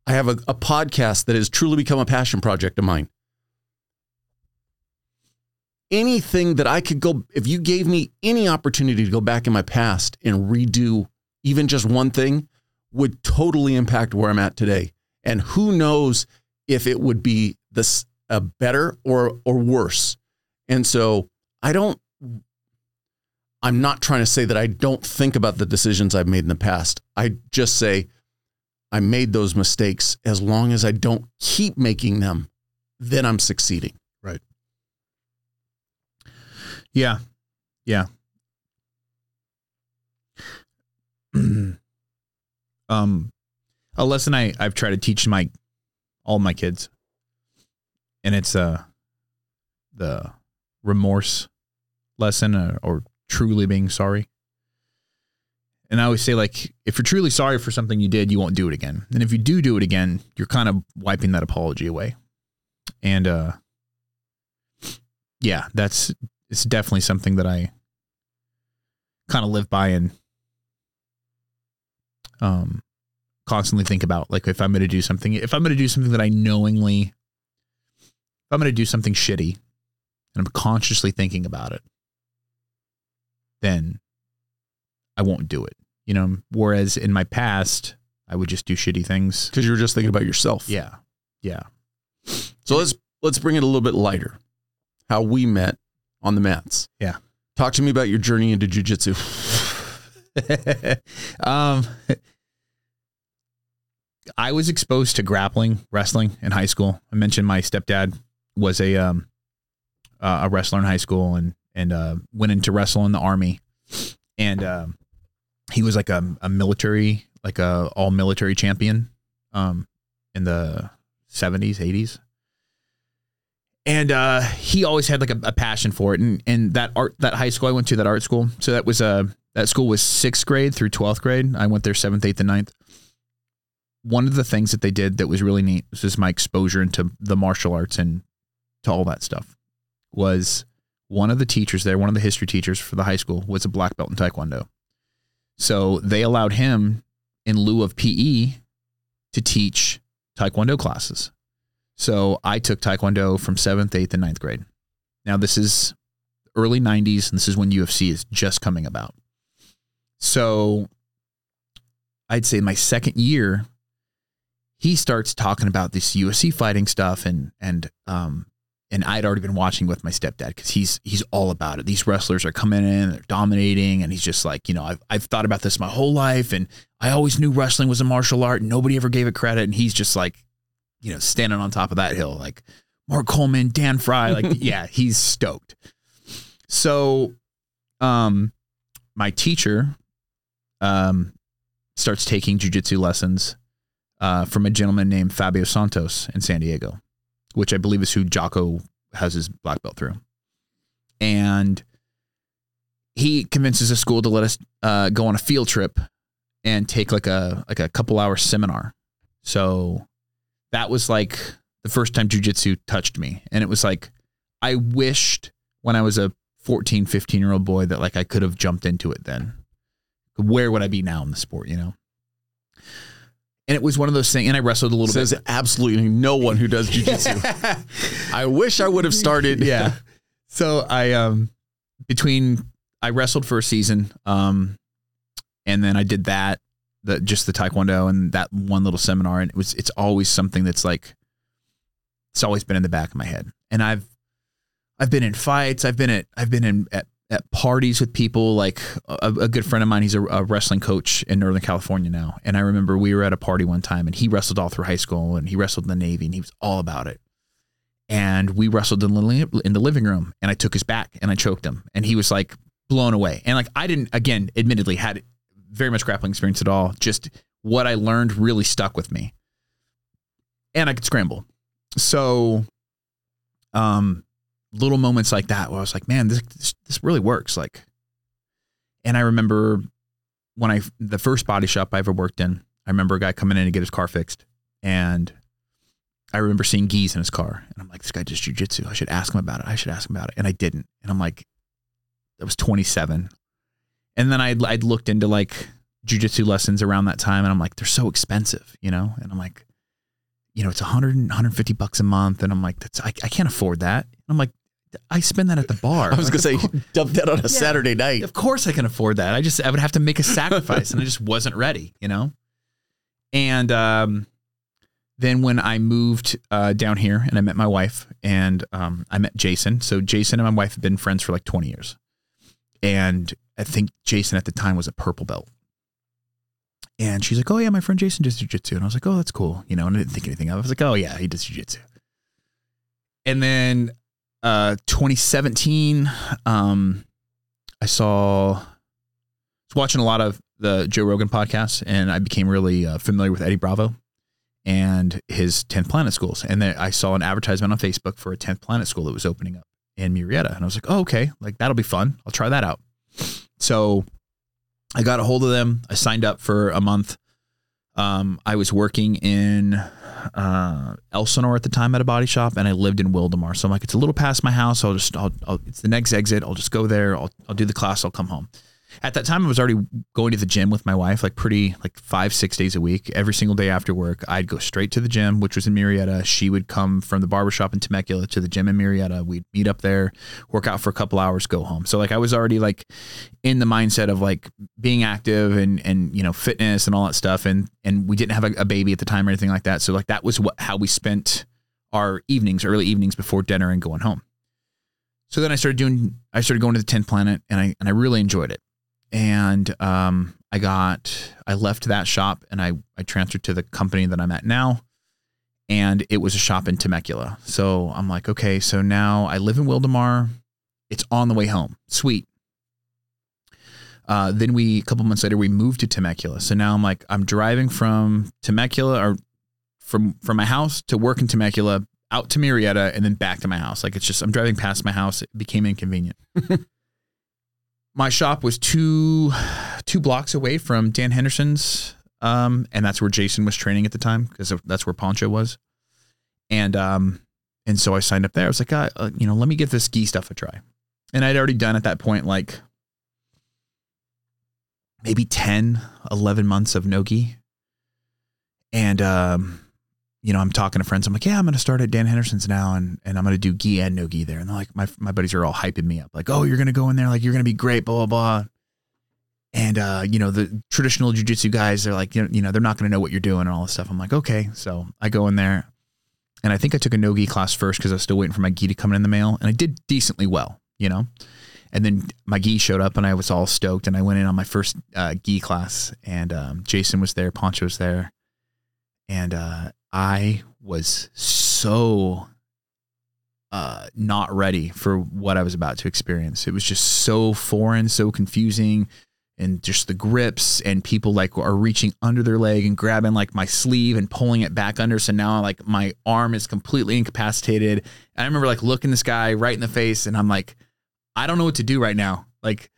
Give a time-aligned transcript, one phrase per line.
[0.07, 3.09] I have a, a podcast that has truly become a passion project of mine
[5.93, 9.53] anything that I could go, if you gave me any opportunity to go back in
[9.53, 11.07] my past and redo
[11.45, 12.49] even just one thing,
[12.93, 14.93] would totally impact where I'm at today.
[15.23, 16.27] And who knows
[16.75, 20.17] if it would be this a better or or worse.
[20.69, 21.29] And so
[21.63, 22.01] I don't
[23.63, 26.49] I'm not trying to say that I don't think about the decisions I've made in
[26.49, 27.01] the past.
[27.17, 28.09] I just say
[28.91, 32.49] I made those mistakes as long as I don't keep making them,
[32.99, 33.95] then I'm succeeding.
[34.23, 34.41] Right.
[36.93, 37.19] Yeah.
[37.87, 38.07] Yeah.
[42.89, 43.31] um
[43.97, 45.49] a lesson I I've tried to teach my
[46.25, 46.89] all my kids
[48.25, 48.83] and it's uh
[49.95, 50.33] the
[50.83, 51.49] remorse
[52.19, 54.29] lesson uh, or truly being sorry.
[55.91, 58.55] And I always say, like, if you're truly sorry for something you did, you won't
[58.55, 59.07] do it again.
[59.13, 62.15] And if you do do it again, you're kind of wiping that apology away.
[63.03, 63.53] And uh,
[65.41, 66.15] yeah, that's
[66.49, 67.73] it's definitely something that I
[69.29, 70.11] kind of live by and
[72.41, 72.83] um
[73.47, 75.89] constantly think about like if I'm going to do something if I'm going to do
[75.89, 77.13] something that I knowingly
[78.01, 79.57] if I'm going to do something shitty
[80.35, 81.83] and I'm consciously thinking about it
[83.61, 84.01] then
[85.17, 87.97] I won't do it you know whereas in my past
[88.29, 90.97] I would just do shitty things cuz you were just thinking about yourself yeah
[91.43, 91.63] yeah
[92.25, 94.39] so let's let's bring it a little bit lighter
[95.09, 95.77] how we met
[96.23, 96.89] on the mats.
[96.99, 97.17] Yeah.
[97.57, 99.13] Talk to me about your journey into jujitsu.
[101.47, 101.87] um,
[104.37, 107.01] I was exposed to grappling wrestling in high school.
[107.13, 108.19] I mentioned my stepdad
[108.57, 109.27] was a um,
[110.21, 113.61] uh, a wrestler in high school and and uh, went into wrestle in the army,
[114.39, 114.87] and uh,
[115.73, 119.11] he was like a, a military like a all military champion
[119.53, 119.89] um,
[120.35, 120.91] in the
[121.29, 122.19] seventies eighties
[123.85, 126.21] and uh, he always had like a, a, passion for it.
[126.21, 128.87] And and that art that high school I went to, that art school, so that
[128.87, 129.25] was uh
[129.55, 131.55] that school was sixth grade through twelfth grade.
[131.57, 132.73] I went there seventh, eighth, and ninth.
[134.03, 136.83] One of the things that they did that was really neat was just my exposure
[136.83, 138.23] into the martial arts and
[138.85, 139.57] to all that stuff
[140.13, 140.65] was
[141.09, 143.65] one of the teachers there, one of the history teachers for the high school, was
[143.65, 144.67] a black belt in Taekwondo.
[145.59, 147.03] So they allowed him,
[147.45, 148.55] in lieu of PE,
[149.33, 150.01] to teach
[150.39, 151.31] Taekwondo classes.
[151.97, 154.65] So I took Taekwondo from seventh, eighth, and ninth grade.
[155.25, 155.95] Now, this is
[156.57, 159.15] early 90s, and this is when UFC is just coming about.
[160.19, 160.89] So
[162.29, 163.67] I'd say my second year,
[164.83, 168.47] he starts talking about this UFC fighting stuff and and um
[168.91, 171.87] and I'd already been watching with my stepdad because he's he's all about it.
[171.87, 175.25] These wrestlers are coming in, they're dominating, and he's just like, you know, I've I've
[175.25, 176.67] thought about this my whole life, and
[177.01, 179.75] I always knew wrestling was a martial art, and nobody ever gave it credit, and
[179.75, 180.35] he's just like,
[181.01, 182.63] you know, standing on top of that hill, like
[183.09, 185.77] Mark Coleman, Don Frye, like, yeah, he's stoked.
[186.69, 187.33] So,
[188.01, 188.53] um,
[189.15, 189.95] my teacher,
[190.81, 191.33] um,
[191.97, 193.57] starts taking jujitsu lessons,
[194.23, 196.99] uh, from a gentleman named Fabio Santos in San Diego
[197.55, 198.81] which I believe is who Jocko
[199.13, 200.15] has his black belt through.
[201.21, 201.83] And
[203.15, 206.01] he convinces a school to let us uh, go on a field trip
[206.65, 208.95] and take like a like a couple hour seminar.
[209.43, 210.07] So
[210.73, 211.39] that was like
[211.85, 213.43] the first time jujitsu touched me.
[213.53, 214.11] And it was like
[214.63, 218.43] I wished when I was a 14, 15 year old boy that like I could
[218.43, 219.55] have jumped into it then.
[220.37, 221.95] Where would I be now in the sport, you know?
[223.73, 225.45] And it was one of those things, and I wrestled a little Says bit.
[225.47, 228.31] absolutely no one who does jujitsu.
[228.35, 229.61] I wish I would have started.
[229.61, 229.95] yeah.
[230.49, 231.49] So I um
[232.07, 232.67] between
[233.01, 234.77] I wrestled for a season, um,
[235.65, 236.61] and then I did that,
[237.03, 240.65] the just the taekwondo and that one little seminar, and it was it's always something
[240.65, 241.15] that's like
[242.35, 243.51] it's always been in the back of my head.
[243.71, 244.05] And I've
[244.99, 248.55] I've been in fights, I've been at I've been in at, at parties with people
[248.55, 252.11] like a, a good friend of mine he's a, a wrestling coach in northern california
[252.11, 254.69] now and i remember we were at a party one time and he wrestled all
[254.69, 257.21] through high school and he wrestled in the navy and he was all about it
[258.13, 261.31] and we wrestled in the, in the living room and I took his back and
[261.31, 262.55] I choked him and he was like
[262.91, 263.41] blown away.
[263.47, 265.23] And like I didn't again admittedly had
[265.71, 266.93] very much grappling experience at all.
[267.01, 267.31] Just
[267.63, 269.33] what I learned really stuck with me.
[270.75, 271.47] And I could scramble.
[271.97, 272.67] So
[273.73, 274.25] um
[274.73, 277.83] little moments like that where I was like, man, this this, this really works like
[279.05, 279.83] and I remember
[280.57, 283.59] when I the first body shop I ever worked in, I remember a guy coming
[283.59, 284.45] in to get his car fixed
[284.83, 285.33] and
[286.33, 288.87] I remember seeing gis in his car, and I'm like, this guy does jujitsu.
[288.87, 289.67] I should ask him about it.
[289.69, 290.87] I should ask him about it, and I didn't.
[291.03, 291.47] And I'm like,
[292.41, 293.29] I was 27,
[294.17, 295.69] and then I'd I'd looked into like
[296.07, 299.13] jujitsu lessons around that time, and I'm like, they're so expensive, you know.
[299.21, 299.67] And I'm like,
[300.55, 303.49] you know, it's 100 150 bucks a month, and I'm like, that's I, I can't
[303.49, 304.05] afford that.
[304.07, 304.53] And I'm like,
[305.11, 306.13] I spend that at the bar.
[306.13, 308.23] I was Like, gonna say, cour- dump that on a Saturday night.
[308.23, 309.35] of course I can afford that.
[309.35, 312.09] I just I would have to make a sacrifice and I just wasn't ready, you
[312.09, 312.33] know?
[313.33, 314.27] And um
[315.19, 319.19] then when I moved uh, down here and I met my wife and um, I
[319.19, 319.81] met Jason.
[319.81, 321.97] So Jason and my wife have been friends for like 20 years.
[322.83, 325.49] And I think Jason at the time was a purple belt.
[326.99, 328.73] And she's like, Oh yeah, my friend Jason does jujitsu.
[328.73, 329.65] And I was like, Oh, that's cool.
[329.69, 330.59] You know, and I didn't think anything of it.
[330.59, 331.79] I was like, Oh yeah, he does jujitsu.
[333.25, 333.93] And then
[334.43, 336.11] uh 2017
[336.47, 337.05] um
[337.81, 342.49] i saw I was watching a lot of the joe rogan podcast and i became
[342.49, 343.95] really uh, familiar with eddie bravo
[344.65, 346.45] and his 10th planet schools.
[346.45, 349.27] And then i saw an advertisement on facebook for a 10th planet school that was
[349.27, 349.65] opening up
[349.97, 350.55] in murrieta.
[350.55, 352.19] And i was like oh okay like that'll be fun.
[352.27, 352.81] I'll try that out.
[353.59, 354.05] So
[354.95, 355.83] i got a hold of them.
[355.89, 357.17] I signed up for a month.
[357.95, 359.83] Um, i was working in
[360.35, 363.57] uh, Elsinore at the time at a body shop, and I lived in Wildomar.
[363.57, 364.85] So I'm like, it's a little past my house.
[364.85, 366.43] I'll just, I'll, I'll, it's the next exit.
[366.43, 367.17] I'll just go there.
[367.17, 368.05] I'll, I'll do the class.
[368.05, 368.49] I'll come home.
[369.03, 369.79] At that time, I was already
[370.15, 373.11] going to the gym with my wife, like pretty, like five, six days a week.
[373.15, 376.25] Every single day after work, I'd go straight to the gym, which was in Murrieta.
[376.25, 379.25] She would come from the barbershop in Temecula to the gym in Murrieta.
[379.25, 380.13] We'd meet up there,
[380.51, 381.87] work out for a couple hours, go home.
[381.87, 382.85] So like I was already like
[383.43, 384.51] in the mindset of like
[384.81, 387.47] being active and and you know fitness and all that stuff.
[387.47, 389.83] And and we didn't have a, a baby at the time or anything like that.
[389.83, 391.47] So like that was what how we spent
[391.93, 394.23] our evenings, early evenings before dinner and going home.
[395.29, 397.89] So then I started doing I started going to the 10th planet and I and
[397.89, 398.61] I really enjoyed it.
[399.13, 404.07] And um I got I left that shop and I I transferred to the company
[404.07, 404.81] that I'm at now.
[405.69, 407.39] And it was a shop in Temecula.
[407.45, 410.29] So I'm like, okay, so now I live in Wildomar.
[410.91, 411.77] It's on the way home.
[411.89, 412.29] Sweet.
[414.07, 416.41] Uh, then we a couple months later we moved to Temecula.
[416.41, 419.17] So now I'm like I'm driving from Temecula or
[419.81, 423.49] from from my house to work in Temecula out to Murrieta and then back to
[423.49, 423.83] my house.
[423.83, 425.23] Like it's just I'm driving past my house.
[425.23, 426.17] It became inconvenient.
[427.95, 429.33] my shop was two
[429.85, 433.99] two blocks away from Dan Henderson's, um, and that's where Jason was training at the
[433.99, 435.59] time because that's where Poncho was.
[436.51, 437.21] And um,
[437.67, 438.45] and so I signed up there.
[438.45, 440.61] I was like, uh, you know, let me give this ski stuff a try.
[441.13, 442.61] and I'd already done at that point like
[445.05, 447.37] maybe 10, 11 months of Nogi.
[448.73, 449.62] And, um,
[450.23, 451.07] you know, I'm talking to friends.
[451.07, 453.35] I'm like, yeah, I'm going to start at Dan Henderson's now and, and I'm going
[453.35, 454.39] to do gi and no gi there.
[454.39, 456.11] And they're like, my, my buddies are all hyping me up.
[456.15, 457.09] Like, oh, you're going to go in there.
[457.09, 458.49] Like, you're going to be great, blah, blah, blah.
[459.53, 462.89] And, uh, you know, the traditional jujitsu guys, they're like, you know, they're not going
[462.89, 463.91] to know what you're doing and all this stuff.
[463.91, 464.49] I'm like, okay.
[464.55, 465.67] So I go in there
[466.45, 468.33] and I think I took a no gi class first because I was still waiting
[468.33, 469.37] for my gi to come in the mail.
[469.41, 471.07] And I did decently well, you know?
[471.73, 473.87] And then my gi showed up and I was all stoked.
[473.89, 477.33] And I went in on my first uh, gi class and um, Jason was there,
[477.33, 478.13] Poncho was there.
[479.09, 482.29] And uh, I was so
[483.51, 486.47] uh, not ready for what I was about to experience.
[486.47, 488.89] It was just so foreign, so confusing,
[489.39, 493.35] and just the grips and people like are reaching under their leg and grabbing like
[493.35, 494.99] my sleeve and pulling it back under.
[494.99, 497.79] So now like my arm is completely incapacitated.
[498.15, 500.57] And I remember like looking this guy right in the face, and I'm like,
[501.15, 502.27] I don't know what to do right now.
[502.43, 502.71] Like.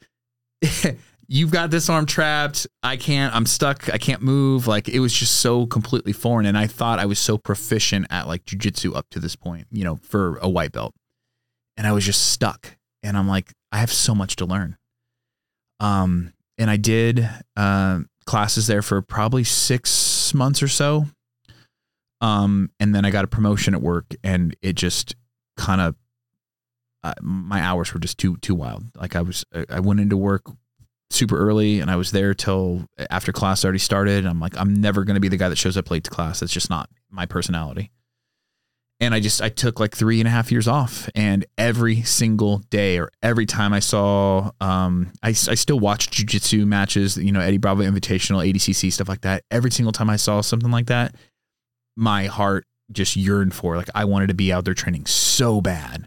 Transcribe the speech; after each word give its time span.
you've 1.28 1.50
got 1.50 1.70
this 1.70 1.88
arm 1.88 2.06
trapped. 2.06 2.66
I 2.82 2.96
can't, 2.96 3.34
I'm 3.34 3.46
stuck. 3.46 3.92
I 3.92 3.98
can't 3.98 4.22
move. 4.22 4.66
Like 4.66 4.88
it 4.88 5.00
was 5.00 5.12
just 5.12 5.36
so 5.36 5.66
completely 5.66 6.12
foreign. 6.12 6.46
And 6.46 6.56
I 6.56 6.66
thought 6.66 6.98
I 6.98 7.06
was 7.06 7.18
so 7.18 7.38
proficient 7.38 8.06
at 8.10 8.26
like 8.26 8.44
jujitsu 8.44 8.96
up 8.96 9.06
to 9.10 9.18
this 9.18 9.36
point, 9.36 9.66
you 9.70 9.84
know, 9.84 9.96
for 9.96 10.38
a 10.38 10.48
white 10.48 10.72
belt. 10.72 10.94
And 11.76 11.86
I 11.86 11.92
was 11.92 12.04
just 12.04 12.32
stuck. 12.32 12.76
And 13.02 13.16
I'm 13.16 13.28
like, 13.28 13.52
I 13.72 13.78
have 13.78 13.92
so 13.92 14.14
much 14.14 14.36
to 14.36 14.46
learn. 14.46 14.76
Um, 15.80 16.32
and 16.56 16.70
I 16.70 16.76
did 16.76 17.28
uh, 17.56 18.00
classes 18.26 18.66
there 18.66 18.82
for 18.82 19.02
probably 19.02 19.44
six 19.44 20.32
months 20.32 20.62
or 20.62 20.68
so. 20.68 21.06
Um, 22.20 22.70
and 22.80 22.94
then 22.94 23.04
I 23.04 23.10
got 23.10 23.24
a 23.24 23.28
promotion 23.28 23.74
at 23.74 23.82
work 23.82 24.06
and 24.22 24.56
it 24.62 24.74
just 24.74 25.16
kind 25.56 25.80
of, 25.80 25.96
uh, 27.02 27.14
my 27.20 27.60
hours 27.60 27.92
were 27.92 28.00
just 28.00 28.16
too, 28.16 28.36
too 28.38 28.54
wild. 28.54 28.84
Like 28.96 29.14
I 29.14 29.20
was, 29.20 29.44
I 29.68 29.80
went 29.80 30.00
into 30.00 30.16
work 30.16 30.44
super 31.14 31.38
early 31.38 31.80
and 31.80 31.90
I 31.90 31.96
was 31.96 32.10
there 32.10 32.34
till 32.34 32.84
after 33.10 33.32
class 33.32 33.64
already 33.64 33.78
started. 33.78 34.26
I'm 34.26 34.40
like, 34.40 34.56
I'm 34.58 34.74
never 34.74 35.04
going 35.04 35.14
to 35.14 35.20
be 35.20 35.28
the 35.28 35.36
guy 35.36 35.48
that 35.48 35.56
shows 35.56 35.76
up 35.76 35.90
late 35.90 36.04
to 36.04 36.10
class. 36.10 36.40
That's 36.40 36.52
just 36.52 36.70
not 36.70 36.90
my 37.10 37.26
personality. 37.26 37.90
And 39.00 39.14
I 39.14 39.20
just, 39.20 39.42
I 39.42 39.48
took 39.48 39.80
like 39.80 39.94
three 39.94 40.20
and 40.20 40.28
a 40.28 40.30
half 40.30 40.52
years 40.52 40.68
off 40.68 41.08
and 41.14 41.44
every 41.58 42.02
single 42.02 42.58
day 42.70 42.98
or 42.98 43.10
every 43.22 43.44
time 43.44 43.72
I 43.72 43.80
saw, 43.80 44.52
um, 44.60 45.12
I, 45.22 45.30
I 45.30 45.32
still 45.32 45.80
watch 45.80 46.10
jujitsu 46.10 46.64
matches, 46.66 47.16
you 47.16 47.32
know, 47.32 47.40
Eddie 47.40 47.58
Bravo 47.58 47.82
Invitational, 47.82 48.48
ADCC, 48.48 48.92
stuff 48.92 49.08
like 49.08 49.22
that. 49.22 49.42
Every 49.50 49.70
single 49.70 49.92
time 49.92 50.08
I 50.08 50.16
saw 50.16 50.40
something 50.40 50.70
like 50.70 50.86
that, 50.86 51.14
my 51.96 52.26
heart 52.26 52.66
just 52.92 53.16
yearned 53.16 53.54
for, 53.54 53.76
like, 53.76 53.90
I 53.94 54.04
wanted 54.04 54.28
to 54.28 54.34
be 54.34 54.52
out 54.52 54.64
there 54.64 54.74
training 54.74 55.06
so 55.06 55.60
bad 55.60 56.06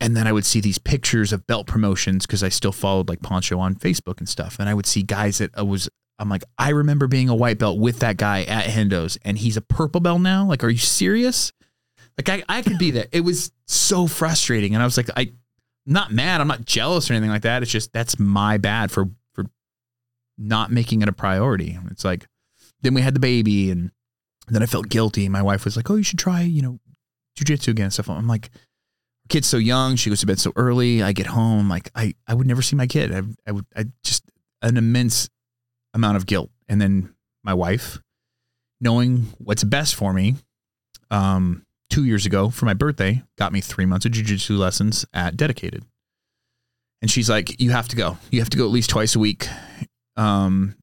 and 0.00 0.16
then 0.16 0.26
I 0.26 0.32
would 0.32 0.46
see 0.46 0.60
these 0.60 0.78
pictures 0.78 1.32
of 1.32 1.46
belt 1.46 1.66
promotions 1.66 2.26
because 2.26 2.42
I 2.42 2.48
still 2.48 2.72
followed 2.72 3.08
like 3.08 3.20
Poncho 3.20 3.58
on 3.58 3.74
Facebook 3.74 4.18
and 4.18 4.28
stuff. 4.28 4.58
And 4.58 4.68
I 4.68 4.74
would 4.74 4.86
see 4.86 5.02
guys 5.02 5.38
that 5.38 5.50
I 5.54 5.62
was, 5.62 5.88
I'm 6.18 6.28
like, 6.28 6.44
I 6.58 6.70
remember 6.70 7.06
being 7.06 7.28
a 7.28 7.34
white 7.34 7.58
belt 7.58 7.78
with 7.78 8.00
that 8.00 8.16
guy 8.16 8.42
at 8.44 8.66
Hendo's 8.66 9.18
and 9.24 9.38
he's 9.38 9.56
a 9.56 9.60
purple 9.60 10.00
belt 10.00 10.20
now. 10.20 10.46
Like, 10.46 10.64
are 10.64 10.68
you 10.68 10.78
serious? 10.78 11.52
Like, 12.16 12.28
I, 12.28 12.42
I 12.48 12.62
could 12.62 12.78
be 12.78 12.92
that. 12.92 13.08
It 13.12 13.20
was 13.20 13.52
so 13.66 14.06
frustrating. 14.06 14.74
And 14.74 14.82
I 14.82 14.86
was 14.86 14.96
like, 14.96 15.08
I, 15.16 15.32
not 15.86 16.12
mad. 16.12 16.40
I'm 16.40 16.48
not 16.48 16.64
jealous 16.64 17.10
or 17.10 17.14
anything 17.14 17.30
like 17.30 17.42
that. 17.42 17.62
It's 17.62 17.70
just, 17.70 17.92
that's 17.92 18.18
my 18.18 18.58
bad 18.58 18.90
for, 18.90 19.06
for 19.32 19.44
not 20.36 20.70
making 20.72 21.02
it 21.02 21.08
a 21.08 21.12
priority. 21.12 21.78
It's 21.90 22.04
like, 22.04 22.26
then 22.82 22.94
we 22.94 23.02
had 23.02 23.14
the 23.14 23.20
baby 23.20 23.70
and 23.70 23.90
then 24.48 24.62
I 24.62 24.66
felt 24.66 24.88
guilty. 24.88 25.28
My 25.28 25.42
wife 25.42 25.64
was 25.64 25.76
like, 25.76 25.90
oh, 25.90 25.96
you 25.96 26.02
should 26.02 26.18
try, 26.18 26.42
you 26.42 26.62
know, 26.62 26.78
jujitsu 27.38 27.68
again 27.68 27.84
and 27.84 27.92
stuff. 27.92 28.10
I'm 28.10 28.26
like, 28.26 28.50
kid's 29.28 29.48
so 29.48 29.56
young. 29.56 29.96
She 29.96 30.10
goes 30.10 30.20
to 30.20 30.26
bed 30.26 30.38
so 30.38 30.52
early. 30.56 31.02
I 31.02 31.12
get 31.12 31.26
home, 31.26 31.68
like 31.68 31.90
I, 31.94 32.14
I 32.26 32.34
would 32.34 32.46
never 32.46 32.62
see 32.62 32.76
my 32.76 32.86
kid. 32.86 33.14
I, 33.14 33.22
I 33.46 33.52
would, 33.52 33.66
I 33.76 33.86
just 34.02 34.24
an 34.62 34.76
immense 34.76 35.28
amount 35.94 36.16
of 36.16 36.26
guilt. 36.26 36.50
And 36.68 36.80
then 36.80 37.14
my 37.44 37.54
wife, 37.54 37.98
knowing 38.80 39.28
what's 39.38 39.64
best 39.64 39.94
for 39.94 40.12
me, 40.12 40.36
um, 41.10 41.64
two 41.90 42.04
years 42.04 42.26
ago 42.26 42.50
for 42.50 42.66
my 42.66 42.74
birthday, 42.74 43.22
got 43.36 43.52
me 43.52 43.60
three 43.60 43.86
months 43.86 44.06
of 44.06 44.12
jujitsu 44.12 44.58
lessons 44.58 45.06
at 45.12 45.36
Dedicated. 45.36 45.84
And 47.00 47.10
she's 47.10 47.30
like, 47.30 47.60
"You 47.60 47.70
have 47.70 47.88
to 47.88 47.96
go. 47.96 48.18
You 48.30 48.40
have 48.40 48.50
to 48.50 48.56
go 48.56 48.64
at 48.64 48.70
least 48.70 48.90
twice 48.90 49.14
a 49.14 49.20
week. 49.20 49.48
Um, 50.16 50.74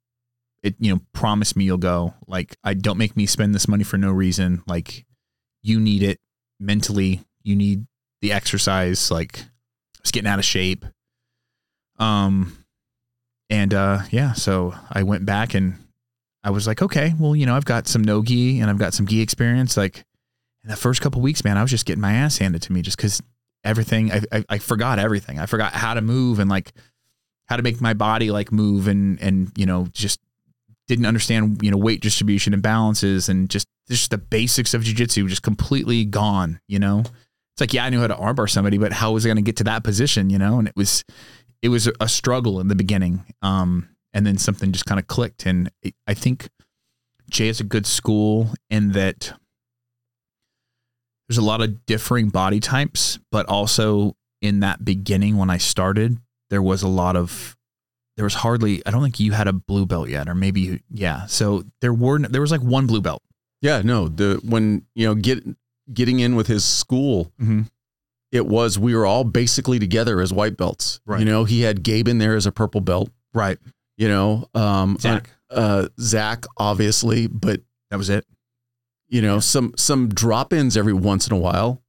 it, 0.63 0.76
you 0.80 0.93
know, 0.93 1.01
promise 1.13 1.55
me 1.55 1.65
you'll 1.65 1.77
go. 1.77 2.13
Like, 2.26 2.55
I 2.63 2.73
don't 2.73 2.97
make 2.97 3.15
me 3.15 3.26
spend 3.26 3.53
this 3.53 3.67
money 3.67 3.84
for 3.84 3.97
no 3.97 4.11
reason. 4.11 4.63
Like, 4.65 5.05
you 5.61 5.80
need 5.80 6.01
it 6.01 6.19
mentally. 6.59 7.22
You 7.43 7.55
need 7.55 7.85
the 8.26 8.34
exercise, 8.34 9.11
like 9.11 9.39
I 9.39 10.02
was 10.02 10.11
getting 10.11 10.30
out 10.30 10.39
of 10.39 10.45
shape. 10.45 10.84
Um, 11.99 12.57
and 13.52 13.72
uh, 13.72 13.99
yeah, 14.10 14.34
so 14.34 14.73
I 14.91 15.03
went 15.03 15.26
back 15.26 15.53
and 15.53 15.76
I 16.43 16.49
was 16.49 16.65
like, 16.65 16.81
okay, 16.81 17.14
well, 17.19 17.35
you 17.35 17.45
know, 17.45 17.56
I've 17.56 17.65
got 17.65 17.88
some 17.88 18.03
no 18.03 18.23
gi 18.23 18.60
and 18.60 18.69
I've 18.69 18.80
got 18.80 18.95
some 18.95 19.06
gi 19.06 19.22
experience. 19.22 19.77
Like 19.77 20.03
in 20.64 20.69
the 20.69 20.76
first 20.76 21.02
couple 21.02 21.22
weeks, 21.22 21.43
man, 21.43 21.56
I 21.56 21.61
was 21.61 21.69
just 21.69 21.85
getting 21.85 22.02
my 22.02 22.14
ass 22.14 22.39
handed 22.39 22.64
to 22.64 22.73
me 22.73 22.81
just 22.81 22.97
because 22.97 23.22
everything, 23.64 24.11
I, 24.11 24.22
I, 24.31 24.45
I 24.49 24.57
forgot 24.57 24.97
everything. 24.97 25.38
I 25.38 25.45
forgot 25.45 25.73
how 25.73 25.93
to 25.93 26.02
move 26.02 26.39
and 26.39 26.49
like 26.49 26.73
how 27.45 27.57
to 27.57 27.64
make 27.64 27.80
my 27.80 27.93
body 27.93 28.31
like 28.31 28.52
move 28.52 28.88
and, 28.88 29.22
and, 29.22 29.52
you 29.56 29.68
know, 29.68 29.85
just 29.93 30.19
didn't 30.88 31.06
understand, 31.06 31.61
you 31.61 31.69
know, 31.69 31.77
weight 31.77 32.02
distribution 32.02 32.53
and 32.53 32.64
balances 32.64 33.30
and 33.30 33.52
just, 33.52 33.68
just 33.88 34.10
the 34.10 34.18
basics 34.18 34.73
of 34.73 34.81
jujitsu 34.81 35.27
just 35.27 35.43
completely 35.43 36.06
gone, 36.06 36.60
you 36.68 36.80
know? 36.80 37.03
It's 37.56 37.61
like, 37.61 37.73
yeah, 37.73 37.86
I 37.86 37.90
knew 37.90 38.02
how 38.02 38.07
to 38.07 38.15
armbar 38.15 38.49
somebody, 38.49 38.77
but 38.77 38.91
how 38.91 39.14
was 39.14 39.26
I 39.26 39.30
going 39.30 39.38
to 39.38 39.41
get 39.41 39.56
to 39.57 39.64
that 39.64 39.86
position? 39.86 40.30
You 40.30 40.38
know, 40.38 40.60
and 40.60 40.68
it 40.68 40.76
was, 40.76 41.06
it 41.61 41.69
was 41.69 41.90
a 42.02 42.10
struggle 42.10 42.60
in 42.60 42.68
the 42.68 42.76
beginning. 42.76 43.23
Um, 43.41 43.88
and 44.14 44.27
then 44.27 44.38
something 44.38 44.73
just 44.73 44.86
kind 44.86 44.99
of 44.99 45.07
clicked. 45.07 45.45
And 45.45 45.72
it, 45.82 45.95
I 46.06 46.15
think 46.15 46.49
Jay 47.30 47.48
is 47.48 47.61
a 47.61 47.64
good 47.64 47.86
school 47.86 48.49
in 48.69 48.91
that 48.91 49.32
there's 51.30 51.38
a 51.38 51.41
lot 51.44 51.61
of 51.61 51.86
differing 51.86 52.27
body 52.27 52.60
types, 52.60 53.19
but 53.32 53.45
also 53.48 54.18
in 54.41 54.60
that 54.60 54.84
beginning 54.84 55.38
when 55.38 55.49
I 55.49 55.57
started, 55.57 56.18
there 56.49 56.61
was 56.61 56.84
a 56.84 56.90
lot 56.90 57.15
of 57.15 57.56
there 58.18 58.26
was 58.26 58.36
hardly 58.36 58.86
I 58.86 58.91
don't 58.91 59.02
think 59.02 59.19
you 59.19 59.32
had 59.32 59.48
a 59.48 59.53
blue 59.53 59.86
belt 59.86 60.10
yet, 60.10 60.27
or 60.27 60.36
maybe 60.36 60.61
you, 60.61 60.80
yeah. 60.90 61.26
So 61.26 61.64
there 61.80 61.94
were 61.94 62.19
there 62.19 62.41
was 62.41 62.52
like 62.52 62.61
one 62.61 62.86
blue 62.86 63.02
belt. 63.02 63.23
Yeah, 63.61 63.82
no. 63.82 64.07
The 64.07 64.40
when 64.44 64.86
you 64.94 65.07
know 65.07 65.15
get 65.15 65.44
getting 65.93 66.19
in 66.19 66.35
with 66.35 66.47
his 66.47 66.63
school, 66.63 67.31
mm-hmm. 67.39 67.61
it 68.31 68.45
was 68.45 68.79
we 68.79 68.95
were 68.95 69.05
all 69.05 69.23
basically 69.23 69.79
together 69.79 70.19
as 70.21 70.33
white 70.33 70.57
belts. 70.57 70.99
Right. 71.05 71.19
You 71.19 71.25
know, 71.25 71.43
he 71.43 71.61
had 71.61 71.83
Gabe 71.83 72.07
in 72.07 72.17
there 72.17 72.35
as 72.35 72.45
a 72.45 72.51
purple 72.51 72.81
belt. 72.81 73.09
Right. 73.33 73.57
You 73.97 74.07
know, 74.09 74.49
um, 74.53 74.97
Zach, 74.99 75.29
uh, 75.49 75.87
Zach, 75.99 76.45
obviously, 76.57 77.27
but 77.27 77.61
that 77.89 77.97
was 77.97 78.09
it. 78.09 78.25
You 79.07 79.21
know, 79.21 79.35
yeah. 79.35 79.39
some 79.41 79.73
some 79.77 80.09
drop 80.09 80.51
ins 80.51 80.75
every 80.75 80.93
once 80.93 81.27
in 81.27 81.33
a 81.33 81.39
while, 81.39 81.81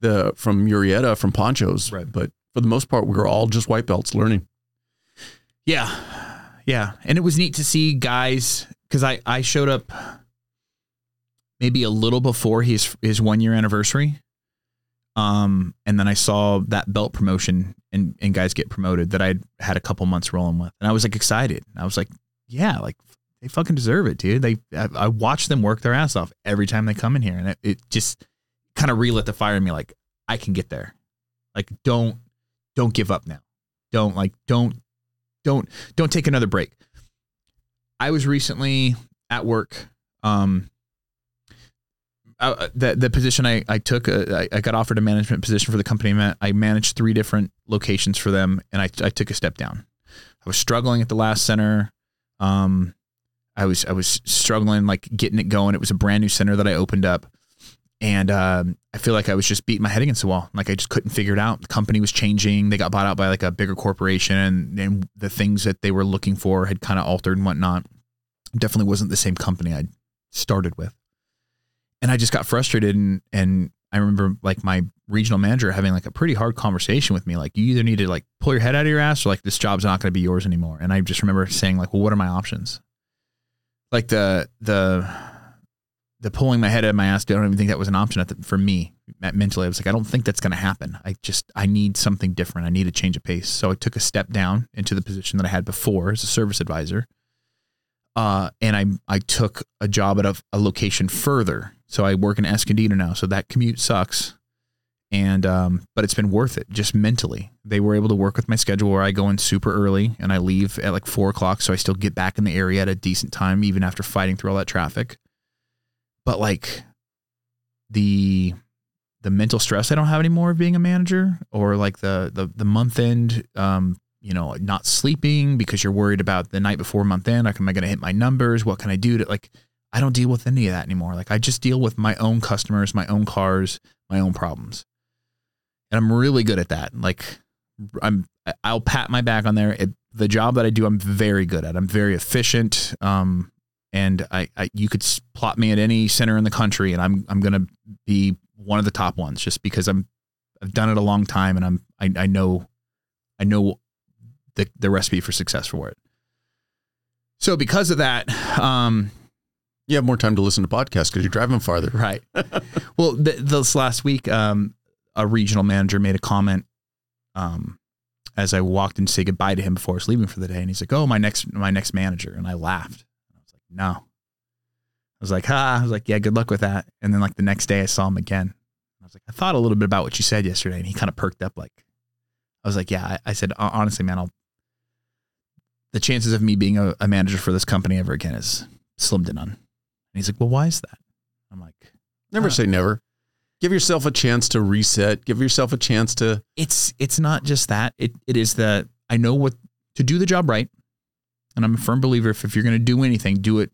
the 0.00 0.32
from 0.36 0.66
Murrieta, 0.66 1.16
from 1.16 1.32
Ponchos. 1.32 1.92
Right. 1.92 2.10
But 2.10 2.32
for 2.54 2.60
the 2.60 2.68
most 2.68 2.88
part, 2.88 3.06
we 3.06 3.16
were 3.16 3.26
all 3.26 3.46
just 3.46 3.68
white 3.68 3.86
belts 3.86 4.14
learning. 4.14 4.46
Yeah, 5.66 5.88
yeah, 6.66 6.92
and 7.04 7.16
it 7.16 7.22
was 7.22 7.38
neat 7.38 7.54
to 7.54 7.64
see 7.64 7.94
guys 7.94 8.66
because 8.88 9.02
I 9.02 9.20
I 9.24 9.40
showed 9.40 9.68
up 9.68 9.90
maybe 11.64 11.82
a 11.82 11.88
little 11.88 12.20
before 12.20 12.62
his 12.62 12.94
his 13.00 13.22
one 13.22 13.40
year 13.40 13.54
anniversary. 13.54 14.20
Um, 15.16 15.74
and 15.86 15.98
then 15.98 16.06
I 16.06 16.12
saw 16.12 16.58
that 16.68 16.92
belt 16.92 17.14
promotion 17.14 17.74
and, 17.90 18.16
and 18.20 18.34
guys 18.34 18.52
get 18.52 18.68
promoted 18.68 19.12
that 19.12 19.22
I'd 19.22 19.42
had 19.60 19.78
a 19.78 19.80
couple 19.80 20.04
months 20.04 20.34
rolling 20.34 20.58
with. 20.58 20.72
And 20.78 20.88
I 20.88 20.92
was 20.92 21.04
like 21.04 21.16
excited. 21.16 21.64
I 21.74 21.84
was 21.84 21.96
like, 21.96 22.08
yeah, 22.48 22.80
like 22.80 22.96
they 23.40 23.48
fucking 23.48 23.76
deserve 23.76 24.06
it, 24.08 24.18
dude. 24.18 24.42
They, 24.42 24.56
I, 24.76 24.88
I 24.94 25.08
watch 25.08 25.46
them 25.46 25.62
work 25.62 25.80
their 25.80 25.94
ass 25.94 26.16
off 26.16 26.32
every 26.44 26.66
time 26.66 26.84
they 26.84 26.92
come 26.92 27.16
in 27.16 27.22
here. 27.22 27.38
And 27.38 27.48
it, 27.48 27.58
it 27.62 27.80
just 27.88 28.26
kind 28.76 28.90
of 28.90 28.98
relit 28.98 29.24
the 29.24 29.32
fire 29.32 29.56
in 29.56 29.64
me. 29.64 29.70
Like 29.70 29.94
I 30.28 30.36
can 30.36 30.52
get 30.52 30.68
there. 30.68 30.94
Like, 31.54 31.70
don't, 31.82 32.16
don't 32.76 32.92
give 32.92 33.10
up 33.10 33.26
now. 33.26 33.40
Don't 33.90 34.14
like, 34.14 34.34
don't, 34.46 34.82
don't, 35.44 35.66
don't 35.96 36.12
take 36.12 36.26
another 36.26 36.48
break. 36.48 36.72
I 37.98 38.10
was 38.10 38.26
recently 38.26 38.96
at 39.30 39.46
work. 39.46 39.88
Um, 40.22 40.68
uh, 42.40 42.68
the 42.74 42.96
the 42.96 43.10
position 43.10 43.46
I 43.46 43.64
I 43.68 43.78
took, 43.78 44.08
uh, 44.08 44.24
I, 44.30 44.48
I 44.56 44.60
got 44.60 44.74
offered 44.74 44.98
a 44.98 45.00
management 45.00 45.42
position 45.42 45.70
for 45.70 45.78
the 45.78 45.84
company. 45.84 46.34
I 46.40 46.52
managed 46.52 46.96
three 46.96 47.12
different 47.12 47.52
locations 47.66 48.18
for 48.18 48.30
them, 48.30 48.60
and 48.72 48.82
I 48.82 48.88
I 49.02 49.10
took 49.10 49.30
a 49.30 49.34
step 49.34 49.56
down. 49.56 49.86
I 50.08 50.48
was 50.48 50.56
struggling 50.56 51.00
at 51.00 51.08
the 51.08 51.14
last 51.14 51.44
center. 51.44 51.92
Um, 52.40 52.94
I 53.56 53.66
was 53.66 53.84
I 53.84 53.92
was 53.92 54.20
struggling 54.24 54.86
like 54.86 55.08
getting 55.16 55.38
it 55.38 55.48
going. 55.48 55.74
It 55.74 55.80
was 55.80 55.90
a 55.90 55.94
brand 55.94 56.22
new 56.22 56.28
center 56.28 56.56
that 56.56 56.66
I 56.66 56.74
opened 56.74 57.04
up, 57.04 57.26
and 58.00 58.30
um, 58.30 58.76
I 58.92 58.98
feel 58.98 59.14
like 59.14 59.28
I 59.28 59.34
was 59.34 59.46
just 59.46 59.64
beating 59.64 59.82
my 59.82 59.88
head 59.88 60.02
against 60.02 60.20
the 60.20 60.26
wall. 60.26 60.50
Like 60.52 60.68
I 60.68 60.74
just 60.74 60.88
couldn't 60.88 61.10
figure 61.10 61.32
it 61.32 61.38
out. 61.38 61.62
The 61.62 61.68
company 61.68 62.00
was 62.00 62.12
changing. 62.12 62.70
They 62.70 62.76
got 62.76 62.92
bought 62.92 63.06
out 63.06 63.16
by 63.16 63.28
like 63.28 63.42
a 63.42 63.50
bigger 63.52 63.74
corporation, 63.74 64.36
and, 64.36 64.78
and 64.78 65.08
the 65.16 65.30
things 65.30 65.64
that 65.64 65.82
they 65.82 65.90
were 65.90 66.04
looking 66.04 66.36
for 66.36 66.66
had 66.66 66.80
kind 66.80 66.98
of 66.98 67.06
altered 67.06 67.38
and 67.38 67.46
whatnot. 67.46 67.86
Definitely 68.56 68.88
wasn't 68.88 69.10
the 69.10 69.16
same 69.16 69.34
company 69.34 69.72
I 69.72 69.84
started 70.30 70.76
with, 70.76 70.94
and 72.04 72.12
I 72.12 72.18
just 72.18 72.32
got 72.32 72.46
frustrated. 72.46 72.94
And 72.94 73.22
and 73.32 73.70
I 73.90 73.98
remember 73.98 74.36
like 74.42 74.62
my 74.62 74.82
regional 75.08 75.38
manager 75.38 75.72
having 75.72 75.92
like 75.92 76.06
a 76.06 76.10
pretty 76.12 76.34
hard 76.34 76.54
conversation 76.54 77.14
with 77.14 77.26
me. 77.26 77.36
Like 77.36 77.56
you 77.56 77.64
either 77.64 77.82
need 77.82 77.98
to 77.98 78.08
like 78.08 78.26
pull 78.40 78.52
your 78.52 78.60
head 78.60 78.74
out 78.74 78.86
of 78.86 78.90
your 78.90 79.00
ass, 79.00 79.24
or 79.24 79.30
like 79.30 79.42
this 79.42 79.58
job's 79.58 79.84
not 79.84 80.00
going 80.00 80.08
to 80.08 80.12
be 80.12 80.20
yours 80.20 80.44
anymore. 80.44 80.78
And 80.80 80.92
I 80.92 81.00
just 81.00 81.22
remember 81.22 81.46
saying 81.46 81.78
like, 81.78 81.92
well, 81.92 82.02
what 82.02 82.12
are 82.12 82.16
my 82.16 82.28
options? 82.28 82.80
Like 83.90 84.08
the 84.08 84.48
the 84.60 85.08
the 86.20 86.30
pulling 86.30 86.60
my 86.60 86.68
head 86.68 86.84
out 86.84 86.90
of 86.90 86.94
my 86.94 87.06
ass, 87.06 87.24
I 87.28 87.34
don't 87.34 87.44
even 87.44 87.58
think 87.58 87.68
that 87.68 87.78
was 87.78 87.88
an 87.88 87.94
option 87.94 88.24
the, 88.26 88.36
for 88.42 88.56
me 88.56 88.94
mentally. 89.20 89.66
I 89.66 89.68
was 89.68 89.78
like, 89.78 89.86
I 89.86 89.92
don't 89.92 90.04
think 90.04 90.24
that's 90.24 90.40
going 90.40 90.52
to 90.52 90.56
happen. 90.56 90.98
I 91.04 91.16
just, 91.22 91.52
I 91.54 91.66
need 91.66 91.98
something 91.98 92.32
different. 92.32 92.66
I 92.66 92.70
need 92.70 92.86
a 92.86 92.90
change 92.90 93.14
of 93.18 93.22
pace. 93.22 93.46
So 93.48 93.70
I 93.70 93.74
took 93.74 93.94
a 93.94 94.00
step 94.00 94.30
down 94.30 94.66
into 94.72 94.94
the 94.94 95.02
position 95.02 95.36
that 95.36 95.44
I 95.44 95.50
had 95.50 95.66
before 95.66 96.12
as 96.12 96.22
a 96.22 96.26
service 96.26 96.62
advisor. 96.62 97.06
Uh, 98.16 98.48
and 98.62 98.74
I, 98.74 98.86
I 99.06 99.18
took 99.18 99.64
a 99.82 99.88
job 99.88 100.18
at 100.18 100.24
a, 100.24 100.42
a 100.50 100.58
location 100.58 101.08
further. 101.08 101.73
So 101.94 102.04
I 102.04 102.14
work 102.14 102.38
in 102.38 102.44
Escondido 102.44 102.94
now. 102.94 103.12
So 103.12 103.26
that 103.28 103.48
commute 103.48 103.78
sucks. 103.78 104.34
And, 105.12 105.46
um, 105.46 105.84
but 105.94 106.04
it's 106.04 106.14
been 106.14 106.30
worth 106.30 106.58
it 106.58 106.68
just 106.70 106.92
mentally. 106.92 107.52
They 107.64 107.78
were 107.78 107.94
able 107.94 108.08
to 108.08 108.16
work 108.16 108.36
with 108.36 108.48
my 108.48 108.56
schedule 108.56 108.90
where 108.90 109.02
I 109.02 109.12
go 109.12 109.28
in 109.28 109.38
super 109.38 109.72
early 109.72 110.16
and 110.18 110.32
I 110.32 110.38
leave 110.38 110.78
at 110.80 110.92
like 110.92 111.06
four 111.06 111.30
o'clock. 111.30 111.62
So 111.62 111.72
I 111.72 111.76
still 111.76 111.94
get 111.94 112.14
back 112.14 112.36
in 112.36 112.44
the 112.44 112.56
area 112.56 112.82
at 112.82 112.88
a 112.88 112.96
decent 112.96 113.32
time, 113.32 113.62
even 113.62 113.84
after 113.84 114.02
fighting 114.02 114.36
through 114.36 114.50
all 114.50 114.56
that 114.56 114.66
traffic 114.66 115.18
but 116.24 116.40
like 116.40 116.82
the 117.90 118.54
the 119.22 119.30
mental 119.30 119.58
stress 119.58 119.90
I 119.90 119.94
don't 119.94 120.06
have 120.06 120.20
anymore 120.20 120.50
of 120.50 120.58
being 120.58 120.76
a 120.76 120.80
manager 120.80 121.38
or 121.52 121.76
like 121.76 121.98
the 121.98 122.30
the 122.32 122.50
the 122.54 122.64
month 122.64 122.98
end 122.98 123.46
um 123.54 123.96
you 124.20 124.32
know 124.32 124.54
not 124.60 124.86
sleeping 124.86 125.56
because 125.56 125.84
you're 125.84 125.92
worried 125.92 126.20
about 126.20 126.50
the 126.50 126.60
night 126.60 126.78
before 126.78 127.04
month 127.04 127.28
end 127.28 127.44
like 127.44 127.60
am 127.60 127.68
I 127.68 127.72
going 127.72 127.82
to 127.82 127.88
hit 127.88 128.00
my 128.00 128.12
numbers 128.12 128.64
what 128.64 128.78
can 128.78 128.90
I 128.90 128.96
do 128.96 129.18
to 129.18 129.28
like 129.28 129.50
I 129.94 130.00
don't 130.00 130.12
deal 130.12 130.28
with 130.28 130.46
any 130.46 130.66
of 130.66 130.72
that 130.72 130.84
anymore. 130.84 131.14
Like 131.14 131.30
I 131.30 131.38
just 131.38 131.62
deal 131.62 131.80
with 131.80 131.96
my 131.96 132.16
own 132.16 132.40
customers 132.40 132.94
my 132.94 133.06
own 133.06 133.24
cars 133.24 133.80
my 134.10 134.20
own 134.20 134.34
problems. 134.34 134.84
And 135.90 135.98
I'm 135.98 136.12
really 136.12 136.42
good 136.42 136.58
at 136.58 136.68
that. 136.68 136.94
Like 136.94 137.38
I'm 138.02 138.26
I'll 138.62 138.80
pat 138.80 139.08
my 139.08 139.20
back 139.22 139.46
on 139.46 139.54
there. 139.54 139.72
It, 139.72 139.90
the 140.12 140.28
job 140.28 140.56
that 140.56 140.66
I 140.66 140.70
do 140.70 140.84
I'm 140.84 140.98
very 140.98 141.46
good 141.46 141.64
at. 141.64 141.76
I'm 141.76 141.86
very 141.86 142.14
efficient. 142.14 142.94
Um 143.00 143.52
and 143.92 144.26
I, 144.32 144.48
I, 144.56 144.68
you 144.74 144.88
could 144.88 145.06
plot 145.34 145.56
me 145.56 145.70
at 145.70 145.78
any 145.78 146.08
center 146.08 146.36
in 146.36 146.42
the 146.42 146.50
country 146.50 146.92
and 146.92 147.00
I'm 147.00 147.24
I'm 147.28 147.38
gonna 147.38 147.66
be 148.04 148.36
one 148.56 148.80
of 148.80 148.84
the 148.84 148.90
top 148.90 149.16
ones 149.16 149.40
just 149.40 149.62
because 149.62 149.86
I'm 149.86 150.08
I've 150.60 150.72
done 150.72 150.90
it 150.90 150.96
a 150.96 151.00
long 151.00 151.24
time 151.24 151.56
and 151.56 151.64
I'm 151.64 151.84
I, 152.00 152.10
I 152.16 152.26
know 152.26 152.66
I 153.38 153.44
know 153.44 153.78
the 154.56 154.66
the 154.76 154.90
recipe 154.90 155.20
for 155.20 155.30
success 155.30 155.68
for 155.68 155.88
it. 155.88 155.96
So 157.40 157.56
because 157.56 157.90
of 157.90 157.98
that, 157.98 158.28
um, 158.58 159.10
you 159.86 159.96
have 159.96 160.04
more 160.04 160.16
time 160.16 160.36
to 160.36 160.42
listen 160.42 160.62
to 160.62 160.68
podcasts 160.68 161.10
because 161.10 161.22
you're 161.22 161.30
driving 161.30 161.60
farther. 161.60 161.90
Right. 161.94 162.22
well, 162.96 163.16
th- 163.16 163.38
this 163.38 163.74
last 163.74 164.04
week, 164.04 164.28
um, 164.28 164.74
a 165.14 165.26
regional 165.26 165.64
manager 165.64 165.98
made 165.98 166.14
a 166.14 166.18
comment 166.18 166.66
um, 167.34 167.78
as 168.36 168.52
I 168.52 168.60
walked 168.60 168.98
in 168.98 169.06
to 169.06 169.12
say 169.12 169.24
goodbye 169.24 169.54
to 169.54 169.62
him 169.62 169.74
before 169.74 169.94
I 169.94 169.96
was 169.96 170.08
leaving 170.08 170.26
for 170.26 170.40
the 170.40 170.48
day, 170.48 170.58
and 170.58 170.68
he's 170.68 170.80
like, 170.80 170.92
"Oh, 170.92 171.06
my 171.06 171.18
next 171.18 171.52
my 171.52 171.70
next 171.70 171.94
manager," 171.94 172.34
and 172.36 172.46
I 172.46 172.54
laughed 172.54 173.04
I 173.34 173.40
was 173.40 173.52
like, 173.52 173.62
no. 173.70 173.90
I 173.94 175.20
was 175.20 175.30
like, 175.30 175.46
ha. 175.46 175.78
I 175.78 175.82
was 175.82 175.90
like, 175.90 176.08
yeah, 176.08 176.18
good 176.18 176.36
luck 176.36 176.50
with 176.50 176.60
that. 176.60 176.86
And 177.00 177.12
then 177.12 177.20
like 177.20 177.36
the 177.36 177.42
next 177.42 177.66
day 177.66 177.80
I 177.80 177.86
saw 177.86 178.08
him 178.08 178.16
again. 178.16 178.54
I 179.02 179.06
was 179.06 179.14
like, 179.14 179.22
I 179.28 179.32
thought 179.32 179.54
a 179.54 179.58
little 179.58 179.76
bit 179.76 179.84
about 179.84 180.04
what 180.04 180.18
you 180.18 180.22
said 180.22 180.44
yesterday. 180.44 180.76
And 180.76 180.86
he 180.86 180.94
kind 180.94 181.08
of 181.08 181.16
perked 181.16 181.42
up 181.42 181.56
like, 181.56 181.72
I 182.64 182.68
was 182.68 182.76
like, 182.76 182.90
yeah, 182.90 183.04
I, 183.04 183.18
I 183.30 183.32
said, 183.32 183.52
honestly, 183.58 184.04
man, 184.04 184.18
I'll, 184.18 184.30
the 185.92 186.00
chances 186.00 186.32
of 186.32 186.42
me 186.42 186.56
being 186.56 186.78
a, 186.78 186.94
a, 187.00 187.06
manager 187.06 187.38
for 187.38 187.52
this 187.52 187.64
company 187.64 187.98
ever 187.98 188.12
again 188.12 188.34
is 188.34 188.66
slim 188.98 189.24
to 189.26 189.32
none. 189.32 189.58
And 190.14 190.20
he's 190.20 190.28
like, 190.28 190.38
well, 190.38 190.48
why 190.48 190.68
is 190.68 190.80
that? 190.80 190.98
I'm 191.52 191.60
like, 191.60 191.74
never 192.30 192.50
say 192.50 192.66
never. 192.66 193.02
Give 193.60 193.72
yourself 193.72 194.06
a 194.06 194.10
chance 194.10 194.48
to 194.50 194.60
reset. 194.60 195.24
Give 195.24 195.40
yourself 195.40 195.72
a 195.72 195.76
chance 195.76 196.14
to. 196.16 196.42
It's 196.56 196.94
it's 196.98 197.18
not 197.18 197.44
just 197.44 197.68
that. 197.68 197.94
It 197.98 198.12
it 198.26 198.36
is 198.36 198.54
that 198.54 198.86
I 199.08 199.16
know 199.16 199.34
what 199.34 199.54
to 199.96 200.04
do 200.04 200.18
the 200.18 200.26
job 200.26 200.48
right. 200.48 200.68
And 201.56 201.64
I'm 201.64 201.74
a 201.74 201.78
firm 201.78 202.00
believer 202.00 202.30
if, 202.30 202.44
if 202.44 202.54
you're 202.54 202.64
going 202.64 202.74
to 202.74 202.80
do 202.80 203.04
anything, 203.04 203.36
do 203.36 203.60
it 203.60 203.70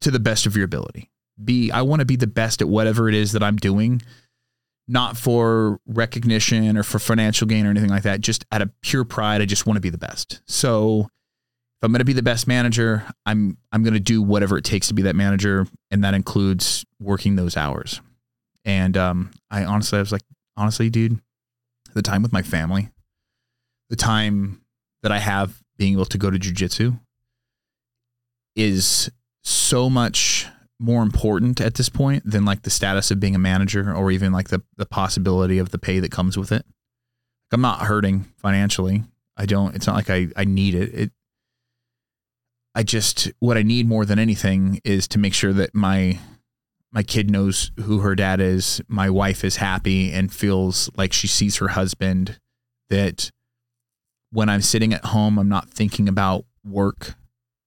to 0.00 0.10
the 0.10 0.18
best 0.18 0.46
of 0.46 0.56
your 0.56 0.64
ability. 0.64 1.10
Be 1.42 1.70
I 1.70 1.82
want 1.82 2.00
to 2.00 2.06
be 2.06 2.16
the 2.16 2.26
best 2.26 2.60
at 2.60 2.68
whatever 2.68 3.08
it 3.08 3.14
is 3.14 3.32
that 3.32 3.42
I'm 3.42 3.56
doing, 3.56 4.02
not 4.88 5.16
for 5.16 5.80
recognition 5.86 6.76
or 6.76 6.82
for 6.82 6.98
financial 6.98 7.46
gain 7.46 7.66
or 7.66 7.70
anything 7.70 7.90
like 7.90 8.02
that. 8.02 8.20
Just 8.20 8.44
out 8.50 8.62
of 8.62 8.70
pure 8.82 9.04
pride, 9.04 9.40
I 9.40 9.44
just 9.44 9.66
want 9.66 9.76
to 9.76 9.80
be 9.80 9.90
the 9.90 9.98
best. 9.98 10.42
So 10.46 11.08
if 11.78 11.84
I'm 11.84 11.92
going 11.92 12.00
to 12.00 12.04
be 12.04 12.12
the 12.12 12.22
best 12.24 12.48
manager, 12.48 13.04
I'm 13.24 13.56
I'm 13.70 13.84
going 13.84 13.94
to 13.94 14.00
do 14.00 14.20
whatever 14.20 14.58
it 14.58 14.64
takes 14.64 14.88
to 14.88 14.94
be 14.94 15.02
that 15.02 15.14
manager, 15.14 15.66
and 15.92 16.02
that 16.02 16.14
includes 16.14 16.84
working 16.98 17.36
those 17.36 17.56
hours. 17.56 18.00
And 18.64 18.96
um, 18.96 19.30
I 19.48 19.64
honestly, 19.64 19.96
I 19.98 20.02
was 20.02 20.10
like, 20.10 20.22
honestly, 20.56 20.90
dude, 20.90 21.20
the 21.94 22.02
time 22.02 22.22
with 22.22 22.32
my 22.32 22.42
family, 22.42 22.90
the 23.90 23.96
time 23.96 24.60
that 25.04 25.12
I 25.12 25.18
have 25.18 25.62
being 25.76 25.92
able 25.92 26.06
to 26.06 26.18
go 26.18 26.30
to 26.30 26.38
jujitsu 26.38 26.98
is 28.56 29.08
so 29.44 29.88
much 29.88 30.46
more 30.80 31.02
important 31.02 31.60
at 31.60 31.74
this 31.74 31.88
point 31.88 32.28
than 32.28 32.44
like 32.44 32.62
the 32.62 32.70
status 32.70 33.12
of 33.12 33.20
being 33.20 33.36
a 33.36 33.38
manager 33.38 33.94
or 33.94 34.10
even 34.10 34.32
like 34.32 34.48
the, 34.48 34.62
the 34.76 34.86
possibility 34.86 35.58
of 35.58 35.70
the 35.70 35.78
pay 35.78 36.00
that 36.00 36.10
comes 36.10 36.36
with 36.36 36.50
it. 36.50 36.64
I'm 37.52 37.60
not 37.60 37.82
hurting 37.82 38.26
financially. 38.36 39.04
I 39.36 39.46
don't, 39.46 39.74
it's 39.74 39.86
not 39.86 39.96
like 39.96 40.10
I, 40.10 40.28
I 40.36 40.44
need 40.44 40.74
it. 40.74 40.94
It, 40.94 41.12
I 42.74 42.82
just, 42.82 43.30
what 43.40 43.56
I 43.56 43.62
need 43.62 43.88
more 43.88 44.04
than 44.04 44.18
anything 44.18 44.80
is 44.84 45.08
to 45.08 45.18
make 45.18 45.34
sure 45.34 45.52
that 45.52 45.74
my, 45.74 46.18
my 46.92 47.02
kid 47.02 47.30
knows 47.30 47.70
who 47.80 48.00
her 48.00 48.14
dad 48.14 48.40
is. 48.40 48.80
My 48.88 49.10
wife 49.10 49.44
is 49.44 49.56
happy 49.56 50.12
and 50.12 50.32
feels 50.32 50.90
like 50.96 51.12
she 51.12 51.26
sees 51.26 51.56
her 51.56 51.68
husband 51.68 52.38
that 52.90 53.30
when 54.30 54.48
I'm 54.48 54.62
sitting 54.62 54.92
at 54.92 55.06
home, 55.06 55.38
I'm 55.38 55.48
not 55.48 55.70
thinking 55.70 56.08
about 56.08 56.44
work. 56.64 57.14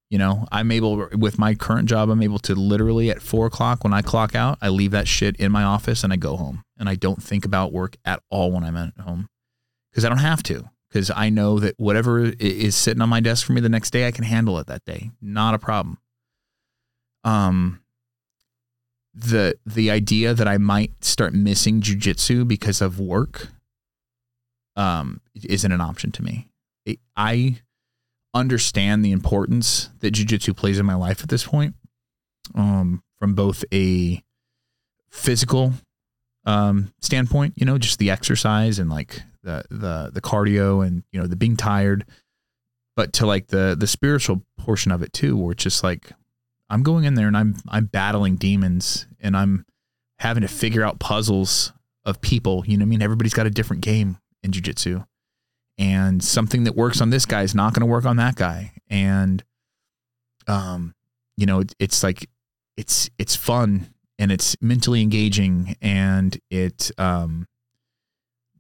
You 0.10 0.18
know, 0.18 0.46
I'm 0.52 0.72
able 0.72 1.08
with 1.14 1.40
my 1.40 1.56
current 1.56 1.88
job, 1.88 2.10
I'm 2.10 2.22
able 2.22 2.40
to 2.40 2.54
literally 2.54 3.10
at 3.10 3.22
four 3.22 3.46
o'clock 3.46 3.84
when 3.84 3.94
I 3.94 4.02
clock 4.02 4.36
out, 4.36 4.58
I 4.62 4.68
leave 4.68 4.92
that 4.92 5.08
shit 5.08 5.38
in 5.38 5.54
my 5.54 5.64
office 5.64 6.04
and 6.04 6.12
I 6.12 6.18
go 6.18 6.36
home 6.36 6.64
and 6.78 6.90
I 6.90 6.96
don't 6.96 7.24
think 7.24 7.46
about 7.46 7.72
work 7.72 7.96
at 8.04 8.22
all 8.30 8.52
when 8.52 8.66
I'm 8.66 8.76
at 8.76 8.94
home 9.00 9.30
because 9.90 10.04
I 10.04 10.10
don't 10.10 10.18
have 10.18 10.44
to 10.44 10.70
because 10.92 11.10
I 11.16 11.30
know 11.30 11.60
that 11.60 11.76
whatever 11.78 12.20
is 12.40 12.76
sitting 12.76 13.02
on 13.02 13.10
my 13.10 13.22
desk 13.22 13.46
for 13.46 13.54
me 13.54 13.62
the 13.62 13.70
next 13.70 13.92
day, 13.92 14.08
I 14.08 14.12
can 14.12 14.26
handle 14.26 14.60
it 14.60 14.68
that 14.68 14.84
day. 14.86 15.12
Not 15.22 15.54
a 15.54 15.60
problem. 15.60 15.98
Um, 17.24 17.82
the 19.14 19.58
the 19.66 19.92
idea 19.92 20.34
that 20.34 20.48
I 20.48 20.58
might 20.58 21.04
start 21.04 21.34
missing 21.34 21.82
jujitsu 21.82 22.48
because 22.48 22.82
of 22.82 23.00
work 23.00 23.50
um 24.78 25.20
isn't 25.36 25.72
an 25.72 25.82
option 25.82 26.12
to 26.14 26.24
me. 26.24 26.48
I 27.16 27.62
understand 28.34 29.04
the 29.04 29.12
importance 29.12 29.90
that 30.00 30.14
jujitsu 30.14 30.56
plays 30.56 30.80
in 30.80 30.86
my 30.86 30.96
life 30.96 31.22
at 31.22 31.30
this 31.30 31.46
point, 31.46 31.76
um, 32.56 33.04
from 33.20 33.36
both 33.36 33.64
a 33.74 34.24
physical 35.10 35.74
um, 36.46 36.94
standpoint, 37.02 37.54
you 37.58 37.66
know, 37.66 37.78
just 37.78 38.00
the 38.00 38.10
exercise 38.10 38.80
and 38.80 38.90
like 38.90 39.22
the 39.44 39.64
the 39.70 40.12
the 40.14 40.22
cardio 40.22 40.86
and 40.86 41.04
you 41.12 41.20
know 41.20 41.28
the 41.28 41.36
being 41.36 41.58
tired, 41.58 42.06
but 42.96 43.14
to 43.14 43.26
like 43.26 43.48
the 43.48 43.76
the 43.78 43.88
spiritual 43.88 44.42
portion 44.58 44.92
of 44.92 45.02
it 45.02 45.14
too, 45.14 45.38
where 45.38 45.52
it's 45.54 45.64
just 45.64 45.84
like 45.84 46.12
I'm 46.70 46.84
going 46.84 47.06
in 47.06 47.16
there 47.16 47.28
and 47.28 47.38
I'm 47.38 47.56
I'm 47.68 47.86
battling 47.86 48.36
demons 48.36 49.08
and 49.20 49.36
I'm 49.36 49.66
having 50.20 50.42
to 50.42 50.48
figure 50.48 50.84
out 50.84 51.00
puzzles 51.00 51.74
of 52.06 52.22
people. 52.22 52.64
You 52.68 52.78
know, 52.78 52.84
I 52.84 52.86
mean, 52.86 53.02
everybody's 53.02 53.34
got 53.34 53.46
a 53.46 53.52
different 53.52 53.84
game 53.84 54.18
in 54.44 54.52
jujitsu 54.52 55.06
and 55.78 56.24
something 56.24 56.66
that 56.66 56.76
works 56.76 57.02
on 57.02 57.10
this 57.10 57.26
guy 57.26 57.42
is 57.42 57.56
not 57.56 57.74
going 57.74 57.82
to 57.82 57.92
work 57.92 58.06
on 58.06 58.18
that 58.18 58.36
guy 58.36 58.72
and 58.90 59.44
um 60.48 60.94
you 61.38 61.46
know 61.46 61.62
it, 61.62 61.74
it's 61.80 62.04
like 62.04 62.30
it's 62.78 63.10
it's 63.18 63.36
fun 63.36 63.90
and 64.20 64.32
it's 64.32 64.56
mentally 64.62 65.02
engaging 65.02 65.76
and 65.82 66.40
it 66.50 66.92
um 66.98 67.48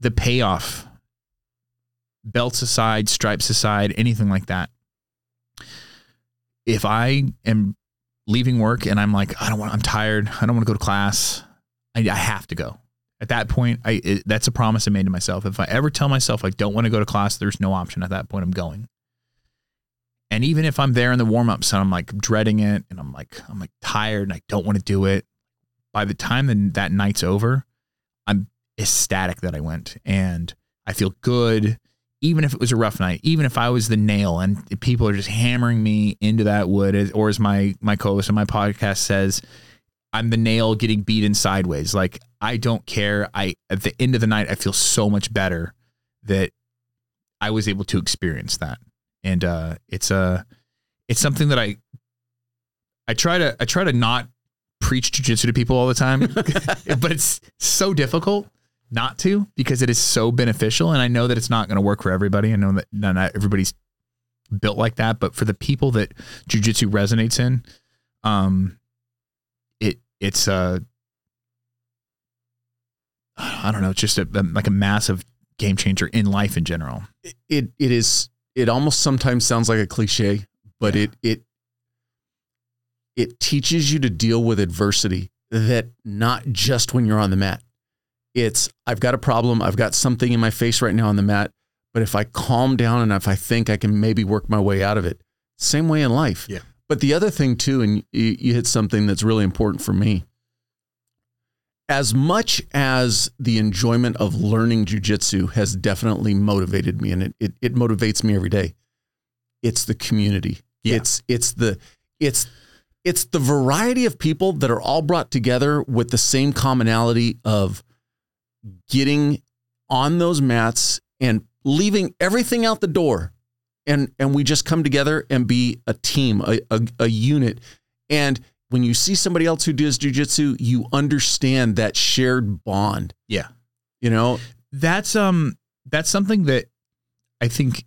the 0.02 0.12
payoff 0.12 0.86
belts 2.24 2.62
aside 2.62 3.08
stripes 3.10 3.50
aside 3.50 3.94
anything 3.98 4.30
like 4.30 4.46
that 4.48 4.70
if 6.66 6.86
i 6.86 7.24
am 7.46 7.76
leaving 8.28 8.60
work 8.60 8.86
and 8.86 9.00
I'm 9.00 9.12
like, 9.12 9.40
I 9.42 9.50
don't 9.50 9.60
want, 9.60 9.74
I'm 9.74 9.82
tired. 9.82 10.30
I 10.42 10.46
don't 10.46 10.56
want 10.56 10.66
to 10.66 10.74
go 10.74 10.78
to 10.78 10.84
class. 10.84 11.44
I, 11.96 12.00
I 12.00 12.16
have 12.16 12.48
to 12.48 12.56
go. 12.56 12.80
At 13.20 13.30
that 13.30 13.50
point, 13.50 13.82
I 13.86 14.02
it, 14.04 14.24
that's 14.26 14.48
a 14.48 14.52
promise 14.52 14.88
I 14.88 14.92
made 14.92 15.06
to 15.06 15.12
myself. 15.12 15.46
If 15.46 15.60
I 15.60 15.66
ever 15.66 15.92
tell 15.92 16.10
myself 16.10 16.44
I 16.44 16.50
don't 16.50 16.74
want 16.74 16.86
to 16.86 16.90
go 16.90 17.00
to 17.00 17.06
class, 17.06 17.38
there's 17.38 17.60
no 17.60 17.74
option. 17.74 18.02
At 18.02 18.10
that 18.10 18.30
point, 18.30 18.44
I'm 18.44 18.52
going. 18.52 18.88
And 20.32 20.44
even 20.44 20.66
if 20.66 20.80
I'm 20.80 20.94
there 20.94 21.12
in 21.12 21.20
the 21.20 21.26
warm 21.26 21.50
ups 21.50 21.72
and 21.72 21.82
I'm 21.82 21.92
like 21.92 22.18
dreading 22.18 22.60
it 22.60 22.84
and 22.90 23.00
I'm 23.00 23.12
like 23.12 23.40
I'm 23.48 23.60
like 23.60 23.70
tired 23.82 24.24
and 24.24 24.34
I 24.34 24.42
don't 24.48 24.66
want 24.66 24.80
to 24.80 24.84
do 24.84 25.06
it, 25.06 25.26
by 25.94 26.04
the 26.04 26.16
time 26.16 26.48
that 26.48 26.74
that 26.74 26.92
night's 26.92 27.22
over, 27.22 27.66
ecstatic 28.82 29.42
that 29.42 29.56
I 29.56 29.60
went 29.60 29.98
and 30.06 30.54
I 30.86 30.94
feel 30.94 31.16
good. 31.22 31.78
Even 32.24 32.44
if 32.44 32.54
it 32.54 32.60
was 32.60 32.72
a 32.72 32.76
rough 32.76 33.00
night, 33.00 33.20
even 33.24 33.48
if 33.48 33.58
I 33.58 33.70
was 33.70 33.88
the 33.88 33.98
nail 33.98 34.40
and 34.40 34.80
people 34.80 35.08
are 35.08 35.14
just 35.14 35.28
hammering 35.28 35.82
me 35.82 36.18
into 36.22 36.44
that 36.44 36.70
wood, 36.70 37.12
or 37.16 37.30
as 37.30 37.40
my 37.40 37.74
my 37.82 37.96
co-host 37.96 38.30
on 38.30 38.36
my 38.36 38.46
podcast 38.46 38.98
says, 38.98 39.42
I'm 40.14 40.30
the 40.30 40.38
nail 40.38 40.76
getting 40.76 41.02
beaten 41.02 41.34
sideways. 41.34 41.96
Like 41.96 42.20
I 42.40 42.58
don't 42.58 42.86
care. 42.86 43.30
I 43.34 43.56
at 43.72 43.82
the 43.82 44.00
end 44.00 44.14
of 44.14 44.22
the 44.22 44.28
night, 44.28 44.52
I 44.52 44.56
feel 44.56 44.74
so 44.74 45.10
much 45.10 45.34
better 45.34 45.74
that 46.24 46.52
I 47.40 47.50
was 47.50 47.68
able 47.68 47.86
to 47.86 47.98
experience 47.98 48.58
that, 48.58 48.78
and 49.24 49.44
uh, 49.44 49.76
it's 49.88 50.12
a 50.12 50.16
uh, 50.16 50.44
it's 51.08 51.20
something 51.20 51.50
that 51.50 51.58
I 51.58 51.78
I 53.08 53.14
try 53.16 53.40
to 53.40 53.56
I 53.60 53.66
try 53.66 53.84
to 53.84 53.94
not 53.94 54.28
preach 54.80 55.12
jujitsu 55.12 55.48
to 55.48 55.54
people 55.54 55.76
all 55.76 55.88
the 55.88 55.94
time, 55.94 56.20
but 57.00 57.12
it's 57.12 57.42
so 57.60 57.94
difficult 57.94 58.48
not 58.92 59.18
to 59.20 59.48
because 59.56 59.82
it 59.82 59.90
is 59.90 59.98
so 59.98 60.32
beneficial, 60.32 60.92
and 60.92 61.02
I 61.02 61.08
know 61.08 61.28
that 61.28 61.38
it's 61.38 61.50
not 61.50 61.68
going 61.68 61.78
to 61.78 61.82
work 61.82 62.04
for 62.04 62.12
everybody. 62.12 62.54
I 62.54 62.58
know 62.58 62.74
that 62.74 62.88
not 62.92 63.18
everybody's 63.36 63.74
built 64.60 64.78
like 64.78 64.96
that, 64.96 65.20
but 65.20 65.34
for 65.34 65.46
the 65.46 65.54
people 65.54 65.92
that 65.92 66.14
jujitsu 66.50 66.92
resonates 66.92 67.40
in, 67.40 67.64
um, 68.24 68.80
it 69.80 70.00
it's 70.20 70.48
a 70.48 70.84
I 73.38 73.72
don't 73.72 73.82
know, 73.82 73.92
it's 73.92 74.02
just 74.02 74.18
a, 74.18 74.28
a, 74.34 74.44
like 74.44 74.68
a 74.68 74.72
massive 74.72 75.24
game 75.58 75.76
changer 75.78 76.08
in 76.08 76.26
life 76.26 76.58
in 76.58 76.66
general. 76.66 77.04
It 77.24 77.70
it 77.80 77.92
is 77.92 78.30
it 78.56 78.70
almost 78.70 79.00
sometimes 79.00 79.46
sounds 79.46 79.70
like 79.70 79.80
a 79.80 79.88
cliche, 79.88 80.46
but 80.80 80.96
yeah. 80.96 81.04
it 81.04 81.12
it 81.24 81.42
it 83.16 83.40
teaches 83.40 83.92
you 83.92 84.00
to 84.00 84.10
deal 84.10 84.44
with 84.44 84.60
adversity 84.60 85.32
that 85.50 85.90
not 86.06 86.48
just 86.52 86.94
when 86.94 87.06
you're 87.06 87.20
on 87.20 87.30
the 87.30 87.36
mat. 87.36 87.62
It's 88.34 88.70
I've 88.88 89.00
got 89.00 89.14
a 89.14 89.18
problem, 89.18 89.62
I've 89.62 89.76
got 89.76 89.94
something 89.94 90.32
in 90.32 90.40
my 90.40 90.52
face 90.52 90.82
right 90.82 90.96
now 90.96 91.08
on 91.08 91.16
the 91.16 91.22
mat, 91.22 91.52
but 91.94 92.04
if 92.04 92.16
I 92.16 92.24
calm 92.24 92.78
down 92.78 93.02
and 93.02 93.12
if 93.12 93.28
I 93.28 93.36
think 93.36 93.70
I 93.70 93.78
can 93.78 94.00
maybe 94.00 94.24
work 94.24 94.50
my 94.50 94.60
way 94.60 94.84
out 94.84 94.98
of 94.98 95.06
it. 95.06 95.22
Same 95.58 95.88
way 95.90 96.02
in 96.02 96.12
life. 96.12 96.48
Yeah. 96.50 96.60
But 96.90 97.02
the 97.02 97.14
other 97.14 97.30
thing 97.30 97.56
too, 97.56 97.82
and 97.82 98.04
you, 98.12 98.36
you 98.40 98.54
hit 98.54 98.68
something 98.68 99.06
that's 99.06 99.24
really 99.24 99.44
important 99.44 99.82
for 99.84 99.94
me. 99.94 100.26
As 101.88 102.14
much 102.14 102.62
as 102.74 103.30
the 103.38 103.58
enjoyment 103.58 104.16
of 104.18 104.36
learning 104.36 104.86
jujitsu 104.86 105.52
has 105.54 105.76
definitely 105.76 106.34
motivated 106.34 107.02
me, 107.02 107.12
and 107.12 107.24
it, 107.24 107.36
it, 107.40 107.54
it 107.62 107.76
motivates 107.76 108.24
me 108.24 108.36
every 108.36 108.50
day, 108.50 108.76
it's 109.62 109.86
the 109.86 109.94
community. 109.94 110.60
Yeah. 110.84 110.96
It's 110.96 111.22
it's 111.28 111.54
the 111.54 111.78
it's 112.20 112.48
it's 113.04 113.26
the 113.26 113.40
variety 113.40 114.06
of 114.06 114.18
people 114.18 114.54
that 114.54 114.72
are 114.72 114.82
all 114.82 115.02
brought 115.02 115.32
together 115.32 115.84
with 115.84 116.12
the 116.12 116.18
same 116.18 116.54
commonality 116.54 117.40
of 117.44 117.84
getting 118.90 119.42
on 119.90 120.18
those 120.18 120.42
mats 120.42 121.02
and 121.20 121.46
leaving 121.64 122.14
everything 122.20 122.66
out 122.66 122.82
the 122.82 122.88
door. 122.88 123.34
And 123.88 124.12
and 124.20 124.36
we 124.36 124.44
just 124.44 124.66
come 124.66 124.84
together 124.84 125.26
and 125.30 125.48
be 125.48 125.82
a 125.88 125.94
team 125.94 126.42
a, 126.42 126.60
a, 126.70 126.82
a 127.00 127.08
unit. 127.08 127.60
And 128.10 128.40
when 128.70 128.84
you 128.84 128.94
see 128.94 129.16
somebody 129.16 129.46
else 129.46 129.66
who 129.66 129.74
does 129.74 129.98
jujitsu 129.98 130.56
you 130.60 130.86
understand 130.94 131.78
that 131.78 131.96
shared 131.96 132.64
bond. 132.64 133.14
Yeah. 133.28 133.48
You 134.02 134.12
know? 134.12 134.40
That's 134.72 135.16
um 135.16 135.58
that's 135.88 136.10
something 136.10 136.44
that 136.44 136.66
i 137.42 137.48
think 137.48 137.86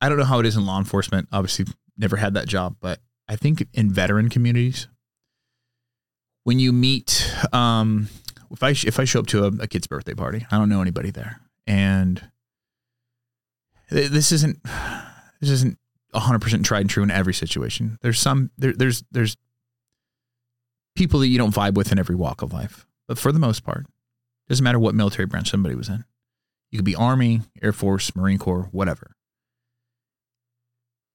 i 0.00 0.08
don't 0.08 0.18
know 0.18 0.24
how 0.24 0.40
it 0.40 0.44
is 0.44 0.56
in 0.56 0.66
law 0.66 0.76
enforcement 0.76 1.28
obviously 1.30 1.64
never 1.96 2.16
had 2.16 2.34
that 2.34 2.48
job 2.48 2.76
but 2.80 2.98
I 3.30 3.36
think 3.36 3.64
in 3.72 3.92
veteran 3.92 4.28
communities, 4.28 4.88
when 6.42 6.58
you 6.58 6.72
meet, 6.72 7.32
um, 7.52 8.08
if 8.50 8.62
I 8.62 8.70
if 8.70 8.98
I 8.98 9.04
show 9.04 9.20
up 9.20 9.26
to 9.28 9.44
a, 9.44 9.48
a 9.62 9.66
kid's 9.66 9.86
birthday 9.86 10.14
party, 10.14 10.46
I 10.50 10.58
don't 10.58 10.68
know 10.68 10.82
anybody 10.82 11.10
there, 11.10 11.40
and 11.66 12.22
this 13.90 14.32
isn't 14.32 14.62
this 15.40 15.50
isn't 15.50 15.78
hundred 16.12 16.40
percent 16.40 16.64
tried 16.64 16.80
and 16.80 16.90
true 16.90 17.02
in 17.02 17.10
every 17.10 17.34
situation. 17.34 17.98
There's 18.02 18.18
some 18.18 18.50
there, 18.58 18.72
there's 18.72 19.04
there's 19.10 19.36
people 20.96 21.20
that 21.20 21.28
you 21.28 21.38
don't 21.38 21.54
vibe 21.54 21.74
with 21.74 21.92
in 21.92 21.98
every 21.98 22.16
walk 22.16 22.42
of 22.42 22.52
life, 22.52 22.86
but 23.06 23.18
for 23.18 23.32
the 23.32 23.38
most 23.38 23.64
part, 23.64 23.86
doesn't 24.48 24.64
matter 24.64 24.78
what 24.78 24.94
military 24.94 25.26
branch 25.26 25.50
somebody 25.50 25.74
was 25.74 25.88
in. 25.88 26.04
You 26.70 26.78
could 26.78 26.84
be 26.84 26.96
Army, 26.96 27.42
Air 27.62 27.72
Force, 27.72 28.14
Marine 28.14 28.38
Corps, 28.38 28.68
whatever. 28.72 29.12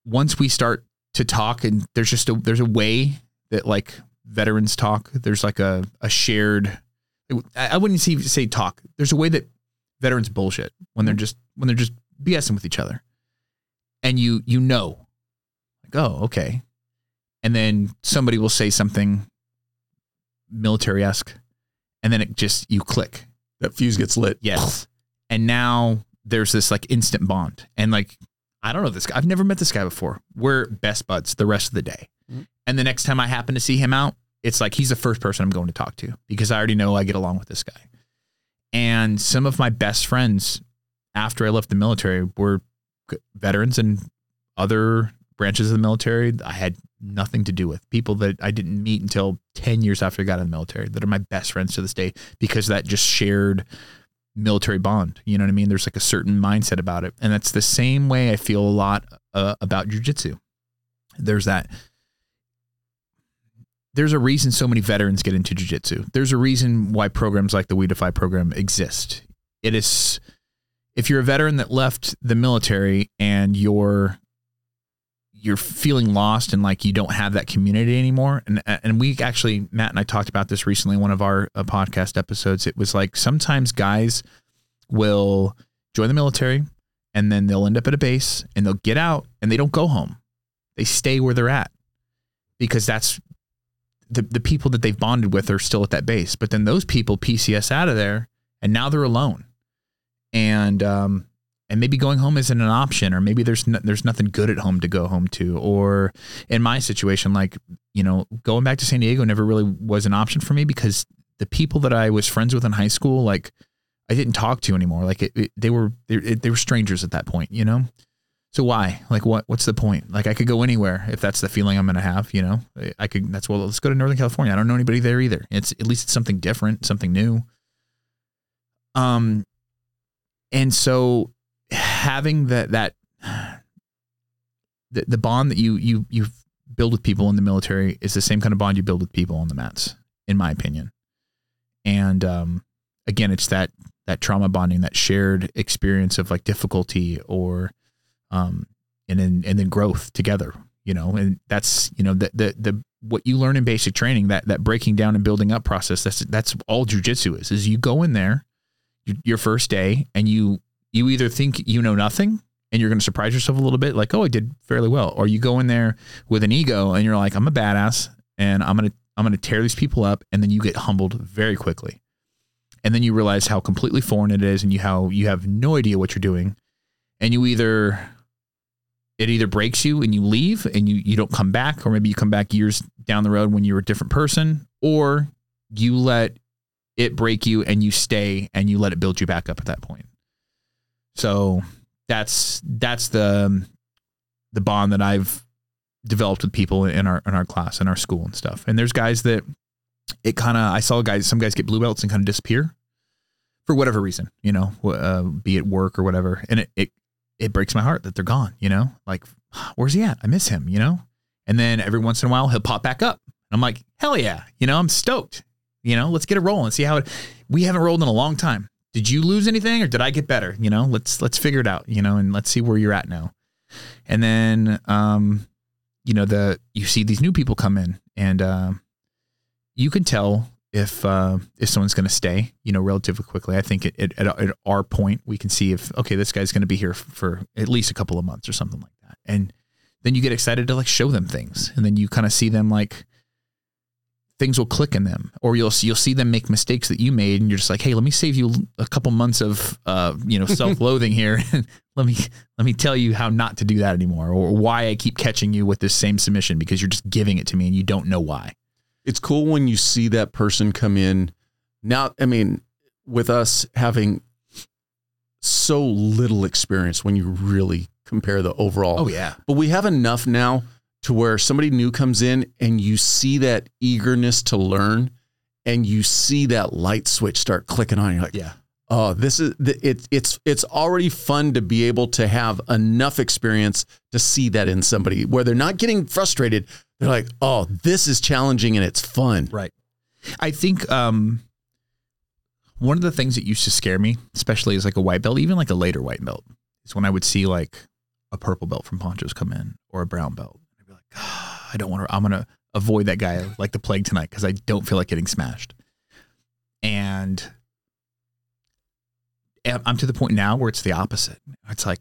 Once 0.05 0.39
we 0.39 0.47
start 0.47 0.85
to 1.15 1.25
talk 1.25 1.63
and 1.63 1.85
there's 1.95 2.09
just 2.09 2.29
a 2.29 2.33
there's 2.33 2.59
a 2.59 2.65
way 2.65 3.13
that 3.49 3.65
like 3.65 3.93
veterans 4.25 4.75
talk 4.75 5.11
there's 5.13 5.43
like 5.43 5.59
a, 5.59 5.85
a 6.01 6.09
shared 6.09 6.79
i 7.55 7.77
wouldn't 7.77 7.99
say, 7.99 8.17
say 8.17 8.45
talk 8.45 8.81
there's 8.97 9.11
a 9.11 9.15
way 9.15 9.29
that 9.29 9.49
veterans 10.01 10.29
bullshit 10.29 10.73
when 10.93 11.05
they're 11.05 11.13
mm-hmm. 11.13 11.19
just 11.19 11.37
when 11.55 11.67
they're 11.67 11.75
just 11.75 11.93
bsing 12.21 12.53
with 12.53 12.65
each 12.65 12.79
other 12.79 13.03
and 14.03 14.19
you 14.19 14.41
you 14.45 14.59
know 14.59 15.07
like 15.83 15.95
oh 15.95 16.23
okay 16.23 16.61
and 17.43 17.55
then 17.55 17.89
somebody 18.03 18.37
will 18.37 18.49
say 18.49 18.69
something 18.69 19.25
military-esque 20.51 21.33
and 22.03 22.13
then 22.13 22.21
it 22.21 22.35
just 22.35 22.69
you 22.69 22.79
click 22.79 23.25
that 23.59 23.73
fuse 23.73 23.97
gets 23.97 24.17
lit 24.17 24.37
yes 24.41 24.87
and 25.29 25.47
now 25.47 26.05
there's 26.23 26.51
this 26.51 26.71
like 26.71 26.85
instant 26.89 27.27
bond 27.27 27.67
and 27.77 27.91
like 27.91 28.17
I 28.65 28.73
don't 28.73 28.81
know 28.81 28.89
this 28.89 29.05
guy. 29.05 29.15
I've 29.15 29.27
never 29.27 29.43
met 29.43 29.59
this 29.59 29.71
guy 29.71 29.83
before. 29.83 30.21
We're 30.35 30.65
best 30.65 31.05
buds 31.05 31.35
the 31.35 31.45
rest 31.45 31.67
of 31.67 31.75
the 31.75 31.83
day. 31.83 32.09
Mm-hmm. 32.31 32.41
And 32.65 32.79
the 32.79 32.83
next 32.83 33.03
time 33.03 33.19
I 33.19 33.27
happen 33.27 33.53
to 33.53 33.61
see 33.61 33.77
him 33.77 33.93
out, 33.93 34.15
it's 34.45 34.61
like 34.61 34.75
he's 34.75 34.89
the 34.89 34.95
first 34.95 35.21
person 35.21 35.41
I'm 35.41 35.49
going 35.49 35.65
to 35.65 35.73
talk 35.73 35.95
to 35.97 36.13
because 36.27 36.51
I 36.51 36.57
already 36.57 36.75
know 36.75 36.95
I 36.95 37.03
get 37.03 37.15
along 37.15 37.39
with 37.39 37.47
this 37.47 37.63
guy. 37.63 37.81
And 38.71 39.19
some 39.19 39.47
of 39.47 39.57
my 39.57 39.71
best 39.71 40.05
friends 40.05 40.61
after 41.15 41.47
I 41.47 41.49
left 41.49 41.69
the 41.69 41.75
military 41.75 42.29
were 42.37 42.61
veterans 43.35 43.79
and 43.79 43.99
other 44.55 45.13
branches 45.35 45.71
of 45.71 45.73
the 45.73 45.81
military 45.81 46.31
I 46.45 46.51
had 46.51 46.75
nothing 47.01 47.43
to 47.45 47.51
do 47.51 47.67
with. 47.67 47.89
People 47.89 48.13
that 48.15 48.37
I 48.39 48.51
didn't 48.51 48.83
meet 48.83 49.01
until 49.01 49.39
10 49.55 49.81
years 49.81 50.03
after 50.03 50.21
I 50.21 50.25
got 50.25 50.37
in 50.37 50.45
the 50.45 50.51
military 50.51 50.89
that 50.89 51.03
are 51.03 51.07
my 51.07 51.17
best 51.17 51.51
friends 51.51 51.73
to 51.73 51.81
this 51.81 51.95
day 51.95 52.13
because 52.39 52.67
that 52.67 52.85
just 52.85 53.03
shared 53.03 53.65
military 54.35 54.77
bond. 54.77 55.21
You 55.25 55.39
know 55.39 55.45
what 55.45 55.49
I 55.49 55.53
mean? 55.53 55.69
There's 55.69 55.87
like 55.87 55.95
a 55.95 56.01
certain 56.01 56.39
mindset 56.39 56.79
about 56.79 57.03
it. 57.03 57.15
And 57.19 57.33
that's 57.33 57.51
the 57.51 57.63
same 57.63 58.09
way 58.09 58.31
I 58.31 58.35
feel 58.35 58.61
a 58.61 58.69
lot 58.69 59.05
uh, 59.33 59.55
about 59.59 59.87
jujitsu. 59.87 60.39
There's 61.17 61.45
that. 61.45 61.67
There's 63.95 64.13
a 64.13 64.19
reason 64.19 64.51
so 64.51 64.67
many 64.67 64.81
veterans 64.81 65.23
get 65.23 65.33
into 65.33 65.55
jujitsu. 65.55 66.11
There's 66.13 66.31
a 66.31 66.37
reason 66.37 66.93
why 66.93 67.07
programs 67.07 67.53
like 67.53 67.67
the 67.67 67.75
We 67.75 67.87
Defy 67.87 68.11
program 68.11 68.53
exist. 68.53 69.23
It 69.63 69.73
is, 69.73 70.19
if 70.95 71.09
you're 71.09 71.21
a 71.21 71.23
veteran 71.23 71.55
that 71.57 71.71
left 71.71 72.15
the 72.21 72.35
military 72.35 73.09
and 73.19 73.55
you're 73.57 74.19
you're 75.45 75.57
feeling 75.57 76.11
lost 76.11 76.53
and 76.53 76.63
like 76.63 76.83
you 76.83 76.91
don't 76.91 77.11
have 77.11 77.33
that 77.33 77.45
community 77.45 77.99
anymore. 77.99 78.41
And 78.47 78.63
and 78.65 78.99
we 78.99 79.15
actually 79.21 79.67
Matt 79.71 79.91
and 79.91 79.99
I 79.99 80.03
talked 80.03 80.27
about 80.27 80.47
this 80.47 80.65
recently 80.65 80.95
in 80.95 81.01
one 81.01 81.11
of 81.11 81.21
our 81.21 81.49
uh, 81.53 81.63
podcast 81.63 82.17
episodes. 82.17 82.65
It 82.65 82.75
was 82.75 82.95
like 82.95 83.15
sometimes 83.15 83.71
guys 83.71 84.23
will 84.89 85.55
join 85.95 86.07
the 86.07 86.15
military 86.15 86.63
and 87.13 87.31
then 87.31 87.45
they'll 87.45 87.67
end 87.67 87.77
up 87.77 87.87
at 87.87 87.93
a 87.93 87.97
base 87.97 88.43
and 88.55 88.65
they'll 88.65 88.73
get 88.73 88.97
out 88.97 89.27
and 89.41 89.51
they 89.51 89.57
don't 89.57 89.71
go 89.71 89.87
home. 89.87 90.17
They 90.77 90.83
stay 90.83 91.19
where 91.19 91.35
they're 91.35 91.47
at 91.47 91.71
because 92.59 92.87
that's 92.87 93.19
the 94.09 94.21
the 94.21 94.39
people 94.39 94.71
that 94.71 94.81
they've 94.81 94.97
bonded 94.97 95.33
with 95.33 95.49
are 95.49 95.59
still 95.59 95.83
at 95.83 95.89
that 95.91 96.05
base. 96.05 96.35
But 96.35 96.49
then 96.49 96.65
those 96.65 96.85
people 96.85 97.17
PCS 97.17 97.71
out 97.71 97.89
of 97.89 97.95
there 97.95 98.29
and 98.61 98.73
now 98.73 98.89
they're 98.89 99.03
alone. 99.03 99.45
And 100.33 100.83
um, 100.83 101.27
and 101.69 101.79
maybe 101.79 101.97
going 101.97 102.19
home 102.19 102.37
isn't 102.37 102.61
an 102.61 102.69
option 102.69 103.13
or 103.13 103.21
maybe 103.21 103.43
there's 103.43 103.67
no, 103.67 103.79
there's 103.83 104.05
nothing 104.05 104.27
good 104.27 104.49
at 104.49 104.59
home 104.59 104.79
to 104.79 104.87
go 104.87 105.07
home 105.07 105.27
to 105.29 105.57
or 105.57 106.13
in 106.49 106.61
my 106.61 106.79
situation 106.79 107.33
like 107.33 107.57
you 107.93 108.03
know 108.03 108.25
going 108.43 108.63
back 108.63 108.77
to 108.79 108.85
San 108.85 108.99
Diego 108.99 109.23
never 109.23 109.45
really 109.45 109.63
was 109.63 110.05
an 110.05 110.13
option 110.13 110.41
for 110.41 110.53
me 110.53 110.63
because 110.63 111.05
the 111.39 111.45
people 111.45 111.79
that 111.81 111.93
I 111.93 112.09
was 112.09 112.27
friends 112.27 112.53
with 112.53 112.65
in 112.65 112.73
high 112.73 112.87
school 112.87 113.23
like 113.23 113.51
I 114.09 114.13
didn't 114.13 114.33
talk 114.33 114.61
to 114.61 114.75
anymore 114.75 115.05
like 115.05 115.23
it, 115.23 115.31
it, 115.35 115.51
they 115.57 115.69
were 115.69 115.91
they, 116.07 116.17
they 116.17 116.49
were 116.49 116.55
strangers 116.55 117.03
at 117.03 117.11
that 117.11 117.25
point 117.25 117.51
you 117.51 117.65
know 117.65 117.85
so 118.55 118.63
why? 118.63 119.01
Like 119.09 119.25
what 119.25 119.43
what's 119.47 119.65
the 119.65 119.73
point? 119.73 120.09
Like 120.09 120.27
I 120.27 120.33
could 120.33 120.47
go 120.47 120.63
anywhere 120.63 121.05
if 121.09 121.19
that's 121.19 121.41
the 121.41 121.49
feeling 121.49 121.77
I'm 121.77 121.85
going 121.85 121.95
to 121.95 122.01
have 122.01 122.33
you 122.33 122.41
know? 122.41 122.61
I 122.97 123.07
could 123.07 123.29
that's 123.29 123.49
well 123.49 123.59
let's 123.59 123.81
go 123.81 123.89
to 123.89 123.95
Northern 123.95 124.15
California. 124.15 124.53
I 124.53 124.55
don't 124.55 124.65
know 124.65 124.75
anybody 124.75 125.01
there 125.01 125.19
either. 125.19 125.45
It's 125.51 125.73
at 125.73 125.85
least 125.85 126.05
it's 126.05 126.13
something 126.13 126.39
different 126.39 126.85
something 126.85 127.11
new. 127.11 127.41
Um 128.95 129.43
and 130.53 130.73
so 130.73 131.33
having 131.69 132.47
that 132.47 132.71
that 132.71 132.95
the, 134.89 135.03
the 135.05 135.17
bond 135.17 135.51
that 135.51 135.57
you 135.57 135.75
you 135.75 136.05
you 136.09 136.27
build 136.73 136.93
with 136.93 137.03
people 137.03 137.29
in 137.29 137.35
the 137.35 137.41
military 137.41 137.97
is 137.99 138.13
the 138.13 138.21
same 138.21 138.39
kind 138.39 138.53
of 138.53 138.57
bond 138.57 138.77
you 138.77 138.83
build 138.83 139.01
with 139.01 139.11
people 139.11 139.35
on 139.35 139.49
the 139.49 139.55
mats, 139.55 139.95
in 140.29 140.37
my 140.37 140.49
opinion. 140.51 140.93
And 141.83 142.23
um, 142.23 142.63
again, 143.05 143.31
it's 143.31 143.47
that 143.47 143.71
that 144.07 144.21
trauma 144.21 144.47
bonding, 144.47 144.79
that 144.79 144.95
shared 144.95 145.51
experience 145.55 146.17
of 146.17 146.31
like 146.31 146.45
difficulty 146.45 147.19
or 147.27 147.71
um, 148.31 148.67
and 149.07 149.19
then 149.19 149.43
and 149.45 149.59
then 149.59 149.69
growth 149.69 150.13
together. 150.13 150.53
You 150.83 150.93
know, 150.93 151.15
and 151.15 151.39
that's 151.47 151.91
you 151.97 152.03
know 152.03 152.13
the 152.13 152.29
the 152.33 152.55
the 152.57 152.83
what 153.01 153.25
you 153.25 153.37
learn 153.37 153.57
in 153.57 153.63
basic 153.63 153.93
training 153.93 154.27
that 154.27 154.47
that 154.47 154.63
breaking 154.63 154.95
down 154.95 155.15
and 155.15 155.23
building 155.23 155.51
up 155.51 155.63
process. 155.63 156.03
That's 156.03 156.19
that's 156.19 156.55
all 156.67 156.85
jujitsu 156.85 157.39
is. 157.39 157.51
Is 157.51 157.67
you 157.67 157.77
go 157.77 158.03
in 158.03 158.13
there 158.13 158.45
your 159.23 159.37
first 159.37 159.69
day 159.69 160.07
and 160.15 160.27
you 160.27 160.61
you 160.91 161.09
either 161.09 161.29
think 161.29 161.67
you 161.67 161.81
know 161.81 161.95
nothing 161.95 162.41
and 162.71 162.81
you're 162.81 162.89
going 162.89 162.99
to 162.99 163.03
surprise 163.03 163.33
yourself 163.33 163.57
a 163.57 163.61
little 163.61 163.77
bit 163.77 163.95
like 163.95 164.13
oh 164.13 164.23
i 164.23 164.27
did 164.27 164.51
fairly 164.63 164.89
well 164.89 165.13
or 165.15 165.27
you 165.27 165.39
go 165.39 165.59
in 165.59 165.67
there 165.67 165.95
with 166.27 166.43
an 166.43 166.51
ego 166.51 166.93
and 166.93 167.05
you're 167.05 167.17
like 167.17 167.35
i'm 167.35 167.47
a 167.47 167.51
badass 167.51 168.09
and 168.37 168.63
i'm 168.63 168.75
going 168.75 168.89
to 168.89 168.95
i'm 169.15 169.23
going 169.23 169.31
to 169.31 169.37
tear 169.37 169.61
these 169.61 169.75
people 169.75 170.03
up 170.03 170.23
and 170.31 170.41
then 170.41 170.49
you 170.49 170.59
get 170.59 170.75
humbled 170.75 171.13
very 171.13 171.55
quickly 171.55 172.01
and 172.83 172.95
then 172.95 173.03
you 173.03 173.13
realize 173.13 173.47
how 173.47 173.59
completely 173.59 174.01
foreign 174.01 174.31
it 174.31 174.41
is 174.41 174.63
and 174.63 174.73
you 174.73 174.79
how 174.79 175.09
you 175.09 175.27
have 175.27 175.47
no 175.47 175.75
idea 175.75 175.99
what 175.99 176.15
you're 176.15 176.19
doing 176.21 176.55
and 177.19 177.33
you 177.33 177.45
either 177.45 178.09
it 179.17 179.29
either 179.29 179.47
breaks 179.47 179.85
you 179.85 180.01
and 180.01 180.13
you 180.13 180.23
leave 180.23 180.65
and 180.65 180.89
you 180.89 180.95
you 180.95 181.15
don't 181.15 181.31
come 181.31 181.51
back 181.51 181.85
or 181.85 181.89
maybe 181.91 182.09
you 182.09 182.15
come 182.15 182.29
back 182.29 182.53
years 182.53 182.83
down 183.03 183.23
the 183.23 183.29
road 183.31 183.51
when 183.51 183.63
you're 183.63 183.79
a 183.79 183.85
different 183.85 184.11
person 184.11 184.67
or 184.81 185.27
you 185.69 185.95
let 185.95 186.37
it 186.97 187.15
break 187.15 187.45
you 187.45 187.63
and 187.63 187.83
you 187.83 187.91
stay 187.91 188.49
and 188.53 188.69
you 188.69 188.77
let 188.77 188.93
it 188.93 188.99
build 188.99 189.19
you 189.19 189.27
back 189.27 189.49
up 189.49 189.59
at 189.59 189.65
that 189.65 189.81
point 189.81 190.05
so 191.15 191.61
that's 192.07 192.61
that's 192.63 193.09
the 193.09 193.65
the 194.53 194.61
bond 194.61 194.93
that 194.93 195.01
I've 195.01 195.45
developed 196.05 196.43
with 196.43 196.53
people 196.53 196.85
in 196.85 197.07
our 197.07 197.21
in 197.25 197.33
our 197.33 197.45
class 197.45 197.81
in 197.81 197.87
our 197.87 197.95
school 197.95 198.25
and 198.25 198.35
stuff. 198.35 198.63
And 198.67 198.77
there's 198.77 198.91
guys 198.91 199.23
that 199.23 199.43
it 200.23 200.35
kind 200.35 200.57
of 200.57 200.73
I 200.73 200.79
saw 200.79 201.01
guys 201.01 201.27
some 201.27 201.39
guys 201.39 201.55
get 201.55 201.65
blue 201.65 201.79
belts 201.79 202.03
and 202.03 202.09
kind 202.09 202.21
of 202.21 202.25
disappear 202.25 202.75
for 203.65 203.75
whatever 203.75 203.99
reason, 203.99 204.29
you 204.43 204.51
know, 204.51 204.71
uh, 204.83 205.23
be 205.23 205.57
it 205.57 205.65
work 205.65 205.97
or 205.97 206.03
whatever, 206.03 206.43
and 206.49 206.59
it, 206.59 206.69
it 206.75 206.91
it 207.39 207.53
breaks 207.53 207.75
my 207.75 207.81
heart 207.81 208.03
that 208.03 208.15
they're 208.15 208.23
gone. 208.23 208.55
You 208.59 208.69
know, 208.69 208.91
like 209.05 209.23
where's 209.75 209.93
he 209.93 210.03
at? 210.03 210.17
I 210.23 210.27
miss 210.27 210.47
him. 210.47 210.69
You 210.69 210.79
know, 210.79 210.99
and 211.47 211.59
then 211.59 211.79
every 211.79 211.99
once 211.99 212.23
in 212.23 212.29
a 212.29 212.31
while 212.31 212.47
he'll 212.47 212.59
pop 212.59 212.83
back 212.83 213.01
up. 213.01 213.19
I'm 213.51 213.61
like, 213.61 213.83
hell 213.99 214.17
yeah, 214.17 214.43
you 214.59 214.67
know, 214.67 214.77
I'm 214.77 214.89
stoked. 214.89 215.43
You 215.83 215.95
know, 215.95 216.09
let's 216.09 216.25
get 216.25 216.37
a 216.37 216.41
roll 216.41 216.65
and 216.65 216.73
see 216.73 216.83
how 216.83 216.97
it. 216.97 217.07
We 217.47 217.63
haven't 217.63 217.81
rolled 217.81 218.01
in 218.01 218.07
a 218.07 218.13
long 218.13 218.35
time 218.35 218.69
did 218.95 219.09
you 219.09 219.21
lose 219.21 219.45
anything 219.45 219.83
or 219.83 219.87
did 219.87 219.99
I 219.99 220.09
get 220.09 220.25
better? 220.25 220.55
You 220.57 220.69
know, 220.69 220.85
let's 220.85 221.21
let's 221.21 221.37
figure 221.37 221.59
it 221.59 221.67
out, 221.67 221.83
you 221.89 222.01
know, 222.01 222.15
and 222.15 222.31
let's 222.31 222.49
see 222.49 222.61
where 222.61 222.77
you're 222.77 222.93
at 222.93 223.09
now. 223.09 223.33
And 224.07 224.23
then 224.23 224.79
um, 224.85 225.47
you 226.05 226.13
know, 226.13 226.23
the 226.23 226.61
you 226.73 226.85
see 226.85 227.03
these 227.03 227.19
new 227.19 227.33
people 227.33 227.55
come 227.55 227.77
in 227.77 227.99
and 228.15 228.41
uh, 228.41 228.71
you 229.75 229.89
can 229.89 230.05
tell 230.05 230.49
if 230.75 231.05
uh, 231.05 231.37
if 231.57 231.69
someone's 231.69 231.93
going 231.93 232.05
to 232.05 232.13
stay, 232.13 232.51
you 232.63 232.73
know, 232.73 232.81
relatively 232.81 233.23
quickly. 233.23 233.55
I 233.55 233.61
think 233.61 233.85
it, 233.85 233.95
it, 233.97 234.13
at, 234.17 234.27
at 234.27 234.55
our 234.65 234.83
point, 234.83 235.21
we 235.25 235.37
can 235.37 235.49
see 235.49 235.71
if 235.71 235.95
okay, 235.97 236.15
this 236.15 236.33
guy's 236.33 236.51
going 236.51 236.61
to 236.61 236.67
be 236.67 236.75
here 236.75 236.93
for 236.93 237.43
at 237.55 237.69
least 237.69 237.89
a 237.89 237.93
couple 237.93 238.19
of 238.19 238.25
months 238.25 238.49
or 238.49 238.53
something 238.53 238.81
like 238.81 238.91
that. 239.03 239.17
And 239.25 239.53
then 240.03 240.15
you 240.15 240.21
get 240.21 240.33
excited 240.33 240.67
to 240.67 240.75
like 240.75 240.87
show 240.87 241.07
them 241.07 241.27
things, 241.27 241.71
and 241.75 241.85
then 241.85 241.95
you 241.95 242.09
kind 242.09 242.25
of 242.25 242.33
see 242.33 242.49
them 242.49 242.69
like 242.69 243.05
things 244.37 244.59
will 244.59 244.65
click 244.65 244.95
in 244.95 245.05
them. 245.05 245.31
Or 245.41 245.55
you'll 245.55 245.71
see, 245.71 245.87
you'll 245.87 245.95
see 245.95 246.13
them 246.13 246.29
make 246.29 246.49
mistakes 246.49 246.89
that 246.89 246.99
you 246.99 247.13
made 247.13 247.39
and 247.39 247.49
you're 247.49 247.57
just 247.57 247.69
like 247.69 247.81
hey 247.81 247.93
let 247.93 248.03
me 248.03 248.11
save 248.11 248.35
you 248.35 248.51
a 248.77 248.85
couple 248.85 249.09
months 249.13 249.39
of 249.39 249.79
uh, 249.85 250.13
you 250.25 250.37
know 250.37 250.45
self-loathing 250.61 251.13
here. 251.13 251.39
Let 251.97 252.05
me 252.05 252.17
let 252.57 252.65
me 252.65 252.73
tell 252.73 252.93
you 252.93 253.13
how 253.15 253.29
not 253.29 253.55
to 253.59 253.63
do 253.63 253.77
that 253.77 253.93
anymore. 253.93 254.33
Or 254.33 254.53
why 254.53 254.89
I 254.89 254.95
keep 254.95 255.17
catching 255.17 255.53
you 255.53 255.65
with 255.65 255.79
this 255.79 255.95
same 255.95 256.17
submission 256.17 256.59
because 256.59 256.81
you're 256.81 256.89
just 256.89 257.09
giving 257.09 257.37
it 257.37 257.47
to 257.47 257.55
me 257.55 257.67
and 257.67 257.73
you 257.73 257.83
don't 257.83 258.07
know 258.07 258.19
why 258.19 258.51
it's 259.05 259.19
cool 259.19 259.45
when 259.45 259.67
you 259.67 259.77
see 259.77 260.07
that 260.09 260.33
person 260.33 260.71
come 260.71 260.97
in 260.97 261.31
now 261.83 262.13
I 262.19 262.25
mean 262.25 262.61
with 263.05 263.29
us 263.29 263.65
having 263.75 264.21
so 265.41 265.83
little 265.83 266.43
experience 266.43 267.03
when 267.03 267.15
you 267.15 267.29
really 267.29 267.87
compare 268.05 268.41
the 268.41 268.53
overall 268.53 268.99
oh 268.99 269.07
yeah 269.07 269.35
but 269.47 269.53
we 269.53 269.69
have 269.69 269.85
enough 269.85 270.25
now 270.27 270.63
to 271.03 271.13
where 271.13 271.37
somebody 271.37 271.69
new 271.69 271.91
comes 271.91 272.23
in 272.23 272.51
and 272.59 272.81
you 272.81 272.97
see 272.97 273.37
that 273.37 273.69
eagerness 273.79 274.41
to 274.41 274.57
learn 274.57 275.11
and 275.65 275.85
you 275.85 276.03
see 276.03 276.47
that 276.47 276.73
light 276.73 277.07
switch 277.07 277.37
start 277.37 277.67
clicking 277.67 277.99
on. 277.99 278.13
You're 278.13 278.23
like, 278.23 278.35
yeah. 278.35 278.53
Oh, 278.87 279.13
this 279.13 279.39
is 279.39 279.55
it, 279.59 280.07
it's 280.11 280.39
it's 280.45 280.63
already 280.65 281.09
fun 281.09 281.53
to 281.53 281.61
be 281.61 281.85
able 281.85 282.07
to 282.09 282.27
have 282.27 282.61
enough 282.69 283.19
experience 283.19 283.85
to 284.11 284.19
see 284.19 284.49
that 284.49 284.67
in 284.67 284.83
somebody 284.83 285.25
where 285.25 285.43
they're 285.43 285.55
not 285.55 285.77
getting 285.77 286.05
frustrated. 286.05 286.67
They're 286.99 287.09
like, 287.09 287.27
oh, 287.41 287.65
this 287.65 288.07
is 288.07 288.21
challenging 288.21 288.77
and 288.77 288.85
it's 288.85 289.01
fun. 289.01 289.49
Right. 289.51 289.71
I 290.39 290.51
think 290.51 290.89
um, 290.91 291.41
one 292.77 292.97
of 292.97 293.01
the 293.01 293.11
things 293.11 293.35
that 293.35 293.45
used 293.45 293.63
to 293.63 293.71
scare 293.71 293.99
me, 293.99 294.17
especially 294.35 294.75
as 294.75 294.85
like 294.85 294.97
a 294.97 295.01
white 295.01 295.21
belt, 295.21 295.39
even 295.39 295.57
like 295.57 295.69
a 295.69 295.75
later 295.75 296.01
white 296.01 296.23
belt, 296.23 296.43
is 296.85 296.95
when 296.95 297.05
I 297.05 297.09
would 297.09 297.23
see 297.23 297.45
like 297.45 297.75
a 298.31 298.37
purple 298.37 298.67
belt 298.67 298.85
from 298.85 298.99
Ponchos 298.99 299.33
come 299.33 299.51
in 299.51 299.75
or 299.89 300.01
a 300.01 300.05
brown 300.05 300.35
belt. 300.35 300.59
I 301.15 301.75
don't 301.77 301.89
want 301.89 302.07
to, 302.07 302.15
I'm 302.15 302.23
to 302.29 302.45
avoid 302.73 303.07
that 303.07 303.17
guy 303.17 303.45
like 303.57 303.71
the 303.71 303.79
plague 303.79 304.05
tonight 304.05 304.29
because 304.29 304.45
I 304.45 304.51
don't 304.51 304.87
feel 304.87 304.97
like 304.97 305.07
getting 305.07 305.27
smashed. 305.27 305.73
And 306.83 307.41
I'm 309.65 309.97
to 309.97 310.05
the 310.05 310.13
point 310.13 310.33
now 310.33 310.55
where 310.55 310.69
it's 310.69 310.81
the 310.81 310.91
opposite. 310.91 311.39
It's 311.69 311.85
like, 311.85 311.99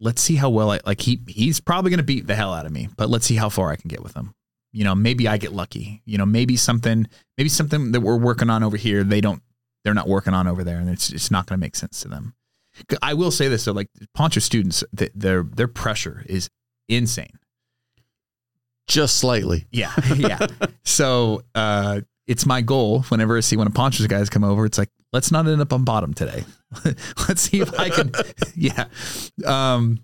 let's 0.00 0.20
see 0.20 0.36
how 0.36 0.50
well 0.50 0.70
I 0.70 0.80
like 0.84 1.00
he 1.00 1.20
he's 1.28 1.60
probably 1.60 1.90
going 1.90 1.98
to 1.98 2.04
beat 2.04 2.26
the 2.26 2.34
hell 2.34 2.52
out 2.52 2.66
of 2.66 2.72
me, 2.72 2.88
but 2.96 3.10
let's 3.10 3.26
see 3.26 3.36
how 3.36 3.48
far 3.48 3.70
I 3.70 3.76
can 3.76 3.88
get 3.88 4.02
with 4.02 4.14
him. 4.14 4.34
You 4.72 4.84
know, 4.84 4.94
maybe 4.94 5.28
I 5.28 5.36
get 5.36 5.52
lucky. 5.52 6.02
You 6.04 6.18
know, 6.18 6.26
maybe 6.26 6.56
something 6.56 7.06
maybe 7.36 7.48
something 7.48 7.92
that 7.92 8.00
we're 8.00 8.16
working 8.16 8.50
on 8.50 8.62
over 8.62 8.76
here 8.76 9.04
they 9.04 9.20
don't 9.20 9.42
they're 9.84 9.94
not 9.94 10.08
working 10.08 10.34
on 10.34 10.46
over 10.46 10.64
there 10.64 10.78
and 10.78 10.88
it's 10.88 11.10
it's 11.10 11.30
not 11.30 11.46
going 11.46 11.58
to 11.58 11.60
make 11.60 11.76
sense 11.76 12.00
to 12.00 12.08
them. 12.08 12.34
I 13.02 13.14
will 13.14 13.30
say 13.30 13.48
this 13.48 13.64
so 13.64 13.72
like 13.72 13.88
Poncho 14.14 14.40
students 14.40 14.82
their 14.92 15.42
their 15.42 15.68
pressure 15.68 16.24
is 16.26 16.48
insane 16.88 17.38
just 18.88 19.16
slightly. 19.18 19.66
Yeah, 19.70 19.92
yeah. 20.16 20.46
so 20.84 21.42
uh, 21.54 22.00
it's 22.26 22.46
my 22.46 22.60
goal 22.60 23.02
whenever 23.02 23.36
I 23.36 23.40
see 23.40 23.56
one 23.56 23.66
of 23.66 23.74
Poncho's 23.74 24.06
guys 24.06 24.30
come 24.30 24.44
over, 24.44 24.64
it's 24.66 24.78
like 24.78 24.90
let's 25.12 25.30
not 25.30 25.46
end 25.46 25.60
up 25.60 25.72
on 25.72 25.84
bottom 25.84 26.14
today. 26.14 26.44
let's 27.28 27.42
see 27.42 27.60
if 27.60 27.78
I 27.78 27.90
can. 27.90 28.12
yeah. 28.54 28.86
Um, 29.44 30.00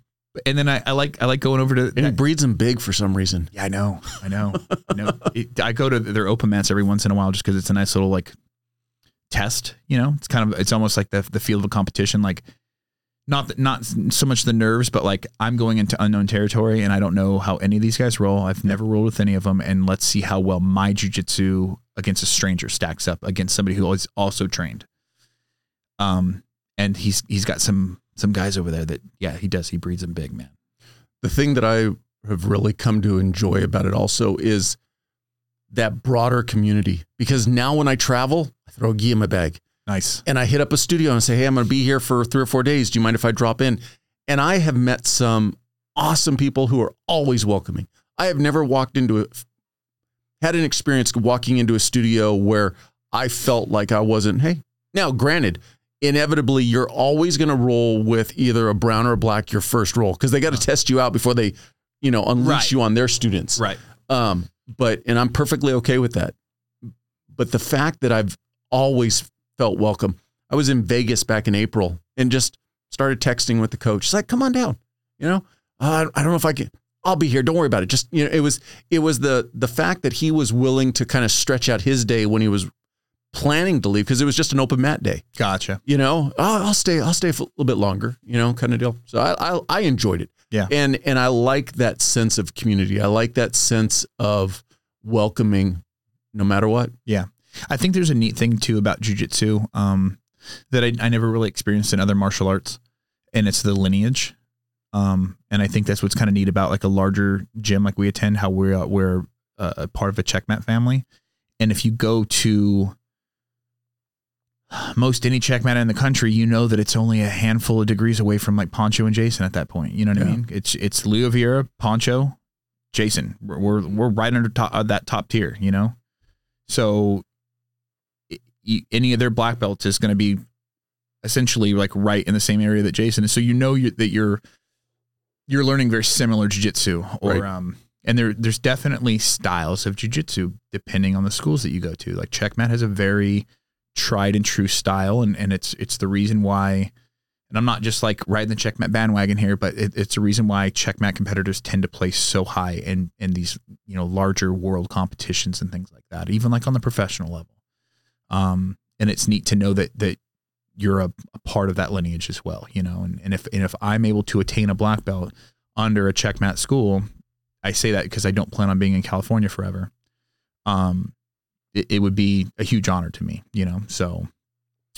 and 0.47 0.57
then 0.57 0.69
I, 0.69 0.83
I, 0.87 0.93
like 0.93 1.21
I 1.23 1.27
like 1.27 1.41
going 1.41 1.61
over 1.61 1.75
to 1.75 1.93
and 1.97 2.07
he 2.07 2.13
breeds 2.13 2.43
them 2.43 2.55
big 2.55 2.81
for 2.81 2.93
some 2.93 3.17
reason. 3.17 3.49
Yeah, 3.53 3.65
I 3.65 3.69
know, 3.69 4.01
I 4.23 4.29
know, 4.29 4.55
I 4.89 4.95
know. 4.95 5.19
It, 5.35 5.61
I 5.61 5.73
go 5.73 5.89
to 5.89 5.99
their 5.99 6.29
open 6.29 6.51
mats 6.51 6.71
every 6.71 6.83
once 6.83 7.05
in 7.05 7.11
a 7.11 7.15
while 7.15 7.33
just 7.33 7.45
because 7.45 7.57
it's 7.57 7.71
a 7.71 7.73
nice 7.73 7.95
little 7.95 8.11
like 8.11 8.33
test. 9.31 9.75
You 9.87 9.99
know, 9.99 10.15
it's 10.17 10.29
kind 10.29 10.53
of 10.53 10.61
it's 10.61 10.73
almost 10.73 10.97
like 10.97 11.11
the 11.11 11.23
the 11.23 11.41
field 11.41 11.63
of 11.63 11.67
a 11.67 11.69
competition. 11.69 12.23
Like 12.23 12.43
not 13.27 13.59
not 13.59 13.85
so 13.85 14.27
much 14.27 14.45
the 14.45 14.53
nerves, 14.53 14.91
but 14.91 15.05
like 15.05 15.27
I'm 15.41 15.57
going 15.57 15.79
into 15.79 16.03
unknown 16.03 16.27
territory 16.27 16.83
and 16.83 16.93
I 16.93 17.01
don't 17.01 17.15
know 17.15 17.39
how 17.39 17.57
any 17.57 17.77
of 17.77 17.83
these 17.83 17.97
guys 17.97 18.21
roll. 18.21 18.41
I've 18.41 18.65
never 18.65 18.85
rolled 18.85 19.07
with 19.07 19.21
any 19.21 19.35
of 19.35 19.45
them, 19.45 19.61
and 19.61 19.87
let's 19.87 20.05
see 20.05 20.21
how 20.21 20.41
well 20.41 20.61
my 20.61 20.93
jujitsu 20.93 21.79
against 21.97 22.23
a 22.23 22.27
stranger 22.27 22.69
stacks 22.69 23.09
up 23.09 23.19
against 23.23 23.55
somebody 23.55 23.77
who 23.77 23.93
is 23.93 24.07
also 24.17 24.47
trained. 24.47 24.87
Um, 25.99 26.43
and 26.77 26.97
he's 26.97 27.23
he's 27.29 27.45
got 27.45 27.61
some 27.61 28.01
some 28.17 28.33
guys 28.33 28.57
over 28.57 28.71
there 28.71 28.85
that 28.85 29.01
yeah 29.19 29.37
he 29.37 29.49
does 29.49 29.69
he 29.69 29.77
breeds 29.77 30.03
them 30.03 30.13
big 30.13 30.33
man. 30.33 30.51
The 31.23 31.29
thing 31.29 31.55
that 31.55 31.65
I 31.65 31.91
have 32.27 32.45
really 32.45 32.73
come 32.73 33.01
to 33.03 33.19
enjoy 33.19 33.63
about 33.63 33.87
it 33.87 33.95
also 33.95 34.37
is 34.37 34.77
that 35.71 36.03
broader 36.03 36.43
community 36.43 37.03
because 37.19 37.47
now 37.47 37.75
when 37.75 37.89
I 37.89 37.97
travel, 37.97 38.51
I 38.67 38.71
throw 38.71 38.91
a 38.91 38.95
gi 38.95 39.13
in 39.13 39.19
my 39.19 39.27
bag. 39.27 39.59
Nice. 39.87 40.23
And 40.27 40.39
I 40.39 40.45
hit 40.45 40.61
up 40.61 40.73
a 40.73 40.77
studio 40.77 41.13
and 41.13 41.23
say, 41.23 41.37
Hey, 41.37 41.47
I'm 41.47 41.55
going 41.55 41.65
to 41.65 41.69
be 41.69 41.83
here 41.83 41.99
for 41.99 42.25
three 42.25 42.43
or 42.43 42.47
four 42.47 42.63
days. 42.63 42.91
Do 42.91 42.99
you 42.99 43.03
mind 43.03 43.15
if 43.15 43.25
I 43.25 43.33
drop 43.33 43.61
in? 43.61 43.81
And 44.27 44.41
I 44.41 44.59
have 44.59 44.77
met 44.77 45.07
some 45.07 45.57
awesome 45.97 46.37
people 46.37 46.67
who 46.67 46.81
are 46.83 46.95
always 47.07 47.47
welcoming. 47.47 47.89
I 48.19 48.27
have 48.27 48.39
never 48.39 48.65
walked 48.65 48.97
into 48.97 49.19
it, 49.19 49.45
had 50.43 50.55
an 50.55 50.65
experience 50.65 51.15
walking 51.15 51.59
into 51.59 51.75
a 51.75 51.81
studio 51.81 52.35
where 52.35 52.75
I 53.13 53.29
felt 53.29 53.71
like 53.71 53.91
I 53.91 54.01
wasn't, 54.01 54.43
hey, 54.43 54.63
now 54.93 55.11
granted, 55.11 55.61
inevitably 56.01 56.65
you're 56.65 56.89
always 56.89 57.37
going 57.37 57.49
to 57.49 57.57
roll 57.57 58.03
with 58.03 58.33
either 58.37 58.69
a 58.69 58.75
brown 58.75 59.07
or 59.07 59.13
a 59.13 59.17
black 59.17 59.53
your 59.53 59.61
first 59.61 59.97
roll 59.97 60.13
because 60.13 60.31
they 60.31 60.41
got 60.41 60.53
to 60.53 60.61
test 60.61 60.89
you 60.89 61.01
out 61.01 61.13
before 61.13 61.35
they, 61.35 61.55
you 62.01 62.11
know, 62.11 62.25
unleash 62.25 62.49
right. 62.49 62.73
you 62.73 62.83
on 62.83 62.95
their 62.95 63.09
students. 63.09 63.59
Right. 63.59 63.79
Um, 64.09 64.49
but, 64.77 65.03
and 65.07 65.19
I'm 65.19 65.31
perfectly 65.31 65.73
okay 65.75 65.99
with 65.99 66.15
that. 66.15 66.35
But 67.35 67.53
the 67.53 67.59
fact 67.59 68.01
that 68.01 68.13
I've 68.13 68.37
always 68.71 69.31
felt 69.59 69.79
welcome. 69.79 70.17
I 70.51 70.57
was 70.57 70.69
in 70.69 70.85
Vegas 70.85 71.25
back 71.25 71.49
in 71.49 71.55
April 71.55 72.01
and 72.17 72.31
just 72.31 72.57
started 72.91 73.21
texting 73.21 73.61
with 73.61 73.71
the 73.71 73.77
coach. 73.77 74.07
He's 74.07 74.15
like, 74.15 74.29
"Come 74.29 74.43
on 74.43 74.53
down," 74.53 74.79
you 75.19 75.29
know. 75.29 75.45
Uh, 75.81 76.07
I 76.15 76.23
don't 76.23 76.33
know 76.33 76.37
if 76.37 76.45
I 76.45 76.53
can. 76.53 76.71
I'll 77.05 77.17
be 77.17 77.29
here. 77.29 77.43
Don't 77.43 77.57
worry 77.57 77.67
about 77.67 77.83
it. 77.83 77.87
Just 77.87 78.09
you 78.11 78.25
know, 78.25 78.31
it 78.31 78.41
was 78.41 78.61
it 78.91 79.01
was 79.01 79.19
the 79.19 79.51
the 79.53 79.69
fact 79.69 80.03
that 80.03 80.15
he 80.15 80.31
was 80.31 80.53
willing 80.53 80.93
to 80.95 81.05
kind 81.05 81.25
of 81.25 81.31
stretch 81.31 81.69
out 81.69 81.83
his 81.83 82.05
day 82.05 82.25
when 82.25 82.41
he 82.41 82.49
was 82.49 82.71
planning 83.33 83.81
to 83.83 83.89
leave 83.89 84.05
because 84.05 84.21
it 84.21 84.25
was 84.25 84.37
just 84.37 84.53
an 84.53 84.61
open 84.61 84.81
mat 84.81 85.03
day. 85.03 85.23
Gotcha. 85.37 85.81
You 85.85 85.99
know, 85.99 86.33
oh, 86.39 86.67
I'll 86.67 86.75
stay. 86.75 87.01
I'll 87.01 87.15
stay 87.15 87.29
a 87.29 87.33
little 87.33 87.65
bit 87.65 87.77
longer. 87.77 88.17
You 88.23 88.39
know, 88.39 88.55
kind 88.55 88.73
of 88.73 88.81
deal. 88.81 88.97
So 89.05 89.19
I, 89.21 89.35
I 89.39 89.61
I 89.69 89.81
enjoyed 89.81 90.21
it. 90.21 90.31
Yeah. 90.51 90.67
And 90.71 90.99
and 91.05 91.19
I 91.19 91.29
like 91.29 91.73
that 91.73 92.01
sense 92.01 92.39
of 92.39 92.55
community. 92.55 93.01
I 93.01 93.07
like 93.07 93.35
that 93.35 93.55
sense 93.55 94.07
of 94.19 94.65
welcoming, 95.03 95.85
no 96.33 96.45
matter 96.45 96.69
what. 96.69 96.91
Yeah. 97.05 97.27
I 97.69 97.77
think 97.77 97.95
there's 97.95 98.11
a 98.11 98.15
neat 98.15 98.37
thing 98.37 98.59
too 98.59 98.79
about 98.79 99.01
jujitsu 99.01 99.67
um, 99.75 100.19
that 100.71 100.85
I, 100.85 100.93
I 101.01 101.09
never 101.09 101.29
really 101.29 101.49
experienced 101.49 101.93
in 101.93 102.01
other 102.01 102.15
martial 102.15 102.49
arts, 102.49 102.79
and 103.33 103.49
it's 103.49 103.63
the 103.63 103.75
lineage. 103.75 104.35
Um, 104.93 105.37
and 105.51 105.61
I 105.61 105.67
think 105.67 105.87
that's 105.87 106.03
what's 106.03 106.15
kind 106.15 106.29
of 106.29 106.35
neat 106.35 106.49
about 106.49 106.71
like 106.71 106.85
a 106.85 106.89
larger 106.89 107.47
gym 107.61 107.85
like 107.85 107.99
we 107.99 108.09
attend, 108.09 108.39
how 108.39 108.51
we're 108.51 108.75
uh, 108.75 108.87
we're 108.87 109.25
uh, 109.59 109.75
a 109.77 109.89
part 109.89 110.11
of 110.11 110.19
a 110.19 110.23
checkmat 110.23 110.65
family, 110.65 111.05
and 111.59 111.71
if 111.71 111.85
you 111.85 111.91
go 111.91 112.25
to 112.25 112.97
most 114.97 115.25
any 115.25 115.41
checkmat 115.41 115.77
in 115.77 115.89
the 115.89 115.95
country, 115.95 116.31
you 116.33 116.45
know 116.47 116.67
that 116.67 116.79
it's 116.79 116.95
only 116.97 117.23
a 117.23 117.29
handful 117.29 117.81
of 117.81 117.87
degrees 117.87 118.21
away 118.21 118.39
from 118.39 118.57
like 118.57 118.71
Poncho 118.71 119.07
and 119.07 119.15
Jason 119.15 119.45
at 119.47 119.53
that 119.55 119.69
point. 119.69 119.95
You 119.95 120.05
know 120.05 120.13
what 120.13 120.23
I 120.23 120.25
mean? 120.25 120.47
It's 120.51 120.75
it's 120.75 121.07
Leo 121.07 121.31
Vieira, 121.31 121.69
Poncho, 121.79 122.37
Jason. 122.93 123.37
We're 123.41 123.59
we're, 123.59 123.87
we're 123.87 124.09
right 124.11 124.33
under 124.35 124.49
top, 124.51 124.75
uh, 124.75 124.83
that 124.85 125.07
top 125.07 125.29
tier. 125.29 125.57
You 125.61 125.71
know, 125.71 125.95
so 126.69 127.23
i- 128.33 128.39
i- 128.69 128.87
any 128.93 129.13
of 129.15 129.19
their 129.21 129.31
black 129.31 129.59
belts 129.59 129.87
is 129.87 129.99
going 129.99 130.11
to 130.11 130.17
be 130.17 130.39
essentially 131.25 131.73
like 131.75 131.91
right 131.95 132.25
in 132.27 132.35
the 132.35 132.41
same 132.41 132.61
area 132.61 132.83
that 132.83 132.93
Jason 132.93 133.25
is. 133.25 133.33
So 133.33 133.41
you 133.41 133.55
know 133.55 133.75
you, 133.75 133.91
that 133.93 134.09
you're 134.09 134.41
you're 135.47 135.65
learning 135.65 135.91
very 135.91 136.05
similar 136.05 136.47
jujitsu, 136.49 137.19
or 137.23 137.33
Right. 137.39 137.43
um, 137.43 137.77
and 138.05 138.19
there 138.19 138.35
there's 138.35 138.59
definitely 138.59 139.17
styles 139.19 139.87
of 139.87 139.97
jujitsu 139.97 140.53
depending 140.73 141.17
on 141.17 141.25
the 141.25 141.31
schools 141.31 141.63
that 141.63 141.71
you 141.71 141.81
go 141.81 141.95
to. 141.95 142.13
Like 142.15 142.31
Checkmat 142.31 142.69
has 142.69 142.83
a 142.83 142.87
very 142.87 143.47
tried 143.99 144.37
and 144.37 144.45
true 144.45 144.69
style, 144.69 145.21
and 145.21 145.37
and 145.37 145.53
it's 145.53 145.75
it's 145.75 145.99
the 145.99 146.09
reason 146.09 146.43
why. 146.43 146.93
And 147.51 147.57
I'm 147.57 147.65
not 147.65 147.81
just 147.81 148.03
like 148.03 148.23
riding 148.27 148.51
the 148.51 148.57
Checkmat 148.57 148.93
bandwagon 148.93 149.39
here, 149.39 149.57
but 149.57 149.73
it, 149.73 149.97
it's 149.97 150.19
a 150.19 150.21
reason 150.21 150.49
why 150.49 150.69
Checkmat 150.69 151.15
competitors 151.15 151.63
tend 151.63 151.81
to 151.81 151.89
place 151.89 152.19
so 152.19 152.45
high 152.45 152.75
in 152.75 153.11
in 153.19 153.33
these 153.33 153.59
you 153.87 153.97
know 153.97 154.05
larger 154.05 154.53
world 154.53 154.91
competitions 154.91 155.61
and 155.61 155.73
things 155.73 155.91
like 155.93 156.05
that, 156.11 156.31
even 156.31 156.51
like 156.51 156.67
on 156.67 156.75
the 156.75 156.81
professional 156.81 157.33
level. 157.33 157.55
Um, 158.31 158.77
and 159.01 159.09
it's 159.11 159.27
neat 159.27 159.47
to 159.47 159.57
know 159.57 159.73
that 159.73 159.99
that 159.99 160.19
you're 160.77 161.01
a, 161.01 161.13
a 161.35 161.39
part 161.41 161.71
of 161.71 161.77
that 161.77 161.91
lineage 161.91 162.31
as 162.31 162.45
well, 162.45 162.67
you 162.73 162.83
know. 162.83 163.03
And 163.03 163.21
and 163.25 163.35
if 163.35 163.47
and 163.53 163.63
if 163.63 163.75
I'm 163.81 164.05
able 164.05 164.23
to 164.25 164.41
attain 164.41 164.71
a 164.71 164.75
black 164.75 165.05
belt 165.05 165.33
under 165.75 166.07
a 166.07 166.13
Checkmat 166.13 166.59
school, 166.59 167.03
I 167.63 167.73
say 167.73 167.93
that 167.93 168.05
because 168.05 168.27
I 168.27 168.31
don't 168.31 168.53
plan 168.53 168.69
on 168.69 168.79
being 168.79 168.95
in 168.95 169.03
California 169.03 169.49
forever. 169.49 169.91
Um, 170.67 171.15
it, 171.75 171.87
it 171.91 171.99
would 172.01 172.15
be 172.15 172.47
a 172.59 172.65
huge 172.65 172.89
honor 172.89 173.11
to 173.11 173.25
me, 173.25 173.43
you 173.53 173.65
know. 173.65 173.81
So 173.89 174.27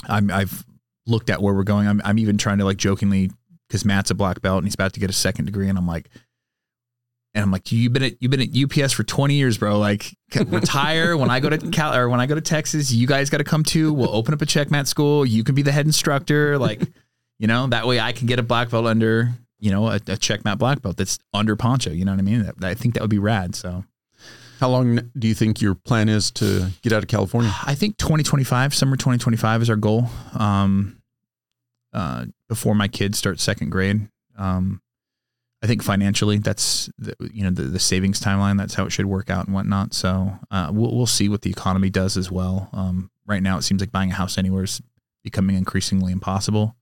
I'm 0.09 0.31
I've 0.31 0.65
looked 1.07 1.31
at 1.31 1.43
where 1.43 1.55
we're 1.55 1.65
going. 1.65 1.89
I'm 1.89 2.01
I'm 2.05 2.19
even 2.19 2.39
trying 2.39 2.59
to 2.59 2.65
like 2.65 2.77
jokingly 2.77 3.31
because 3.69 3.85
Matt's 3.85 4.11
a 4.11 4.15
black 4.15 4.41
belt 4.41 4.59
and 4.59 4.67
he's 4.67 4.75
about 4.75 4.93
to 4.95 5.01
get 5.01 5.11
a 5.11 5.15
second 5.15 5.47
degree, 5.47 5.69
and 5.69 5.79
I'm 5.79 5.87
like, 5.87 6.09
and 7.35 7.45
I'm 7.45 7.53
like, 7.53 7.71
you've 7.71 7.93
been 7.93 8.03
at 8.03 8.15
you've 8.21 8.31
been 8.31 8.41
at 8.41 8.57
UPS 8.57 8.93
for 8.93 9.05
20 9.05 9.35
years, 9.35 9.59
bro. 9.59 9.79
Like, 9.79 10.17
retire 10.47 11.17
when 11.19 11.31
I 11.31 11.41
go 11.41 11.49
to 11.49 11.59
Cal 11.71 11.95
or 11.95 12.09
when 12.09 12.21
I 12.21 12.27
go 12.27 12.35
to 12.35 12.41
Texas. 12.41 12.91
You 12.91 13.07
guys 13.07 13.31
got 13.31 13.39
to 13.39 13.45
come 13.45 13.63
too. 13.63 13.93
We'll 13.93 14.15
open 14.15 14.35
up 14.35 14.43
a 14.43 14.47
checkmat 14.47 14.87
school. 14.87 15.25
You 15.25 15.45
can 15.45 15.55
be 15.55 15.63
the 15.63 15.73
head 15.73 15.87
instructor. 15.87 16.59
Like, 16.59 16.83
you 17.39 17.47
know, 17.47 17.67
that 17.69 17.87
way 17.87 18.01
I 18.01 18.13
can 18.13 18.27
get 18.27 18.39
a 18.39 18.43
black 18.43 18.71
belt 18.71 18.87
under 18.87 19.31
you 19.61 19.71
know 19.71 19.89
a, 19.89 19.97
a 19.97 20.17
checkmat 20.17 20.59
black 20.59 20.83
belt 20.83 20.97
that's 20.97 21.19
under 21.33 21.55
Poncho. 21.55 21.91
You 21.91 22.05
know 22.05 22.13
what 22.13 22.19
I 22.19 22.23
mean? 22.23 22.43
That, 22.43 22.65
I 22.65 22.75
think 22.75 22.95
that 22.95 23.01
would 23.01 23.11
be 23.11 23.19
rad. 23.19 23.55
So 23.55 23.85
How 24.61 24.69
long 24.69 25.11
do 25.19 25.27
you 25.27 25.35
think 25.35 25.63
your 25.63 25.75
plan 25.75 26.11
is 26.11 26.31
to 26.33 26.71
get 26.83 26.93
out 26.93 27.03
of 27.03 27.09
California? 27.09 27.51
I 27.65 27.75
think 27.75 27.97
2025, 27.97 28.75
summer 28.75 28.95
2025 28.95 29.63
is 29.63 29.71
our 29.71 29.77
goal. 29.77 30.11
Um, 30.39 31.01
uh, 31.95 32.27
before 32.47 32.75
my 32.75 32.87
kids 32.87 33.17
start 33.17 33.41
second 33.41 33.71
grade. 33.71 34.09
Um, 34.37 34.83
I 35.63 35.67
think 35.67 35.83
financially, 35.83 36.39
that's 36.39 36.91
the, 36.99 37.15
you 37.33 37.43
know 37.43 37.51
the, 37.51 37.63
the 37.63 37.79
savings 37.79 38.21
timeline. 38.21 38.59
That's 38.59 38.75
how 38.75 38.85
it 38.85 38.91
should 38.91 39.07
work 39.07 39.31
out 39.31 39.47
and 39.47 39.55
whatnot. 39.55 39.95
So 39.95 40.39
uh, 40.51 40.71
we'll 40.73 40.95
we'll 40.95 41.07
see 41.07 41.29
what 41.31 41.41
the 41.43 41.51
economy 41.51 41.89
does 41.89 42.19
as 42.19 42.31
well. 42.31 42.69
Um, 42.75 43.11
right 43.27 43.43
now, 43.43 43.57
it 43.57 43.63
seems 43.63 43.81
like 43.81 43.93
buying 43.93 44.11
a 44.11 44.15
house 44.15 44.39
anywhere 44.39 44.65
is 44.65 44.83
becoming 45.25 45.57
increasingly 45.57 46.13
impossible. 46.13 46.77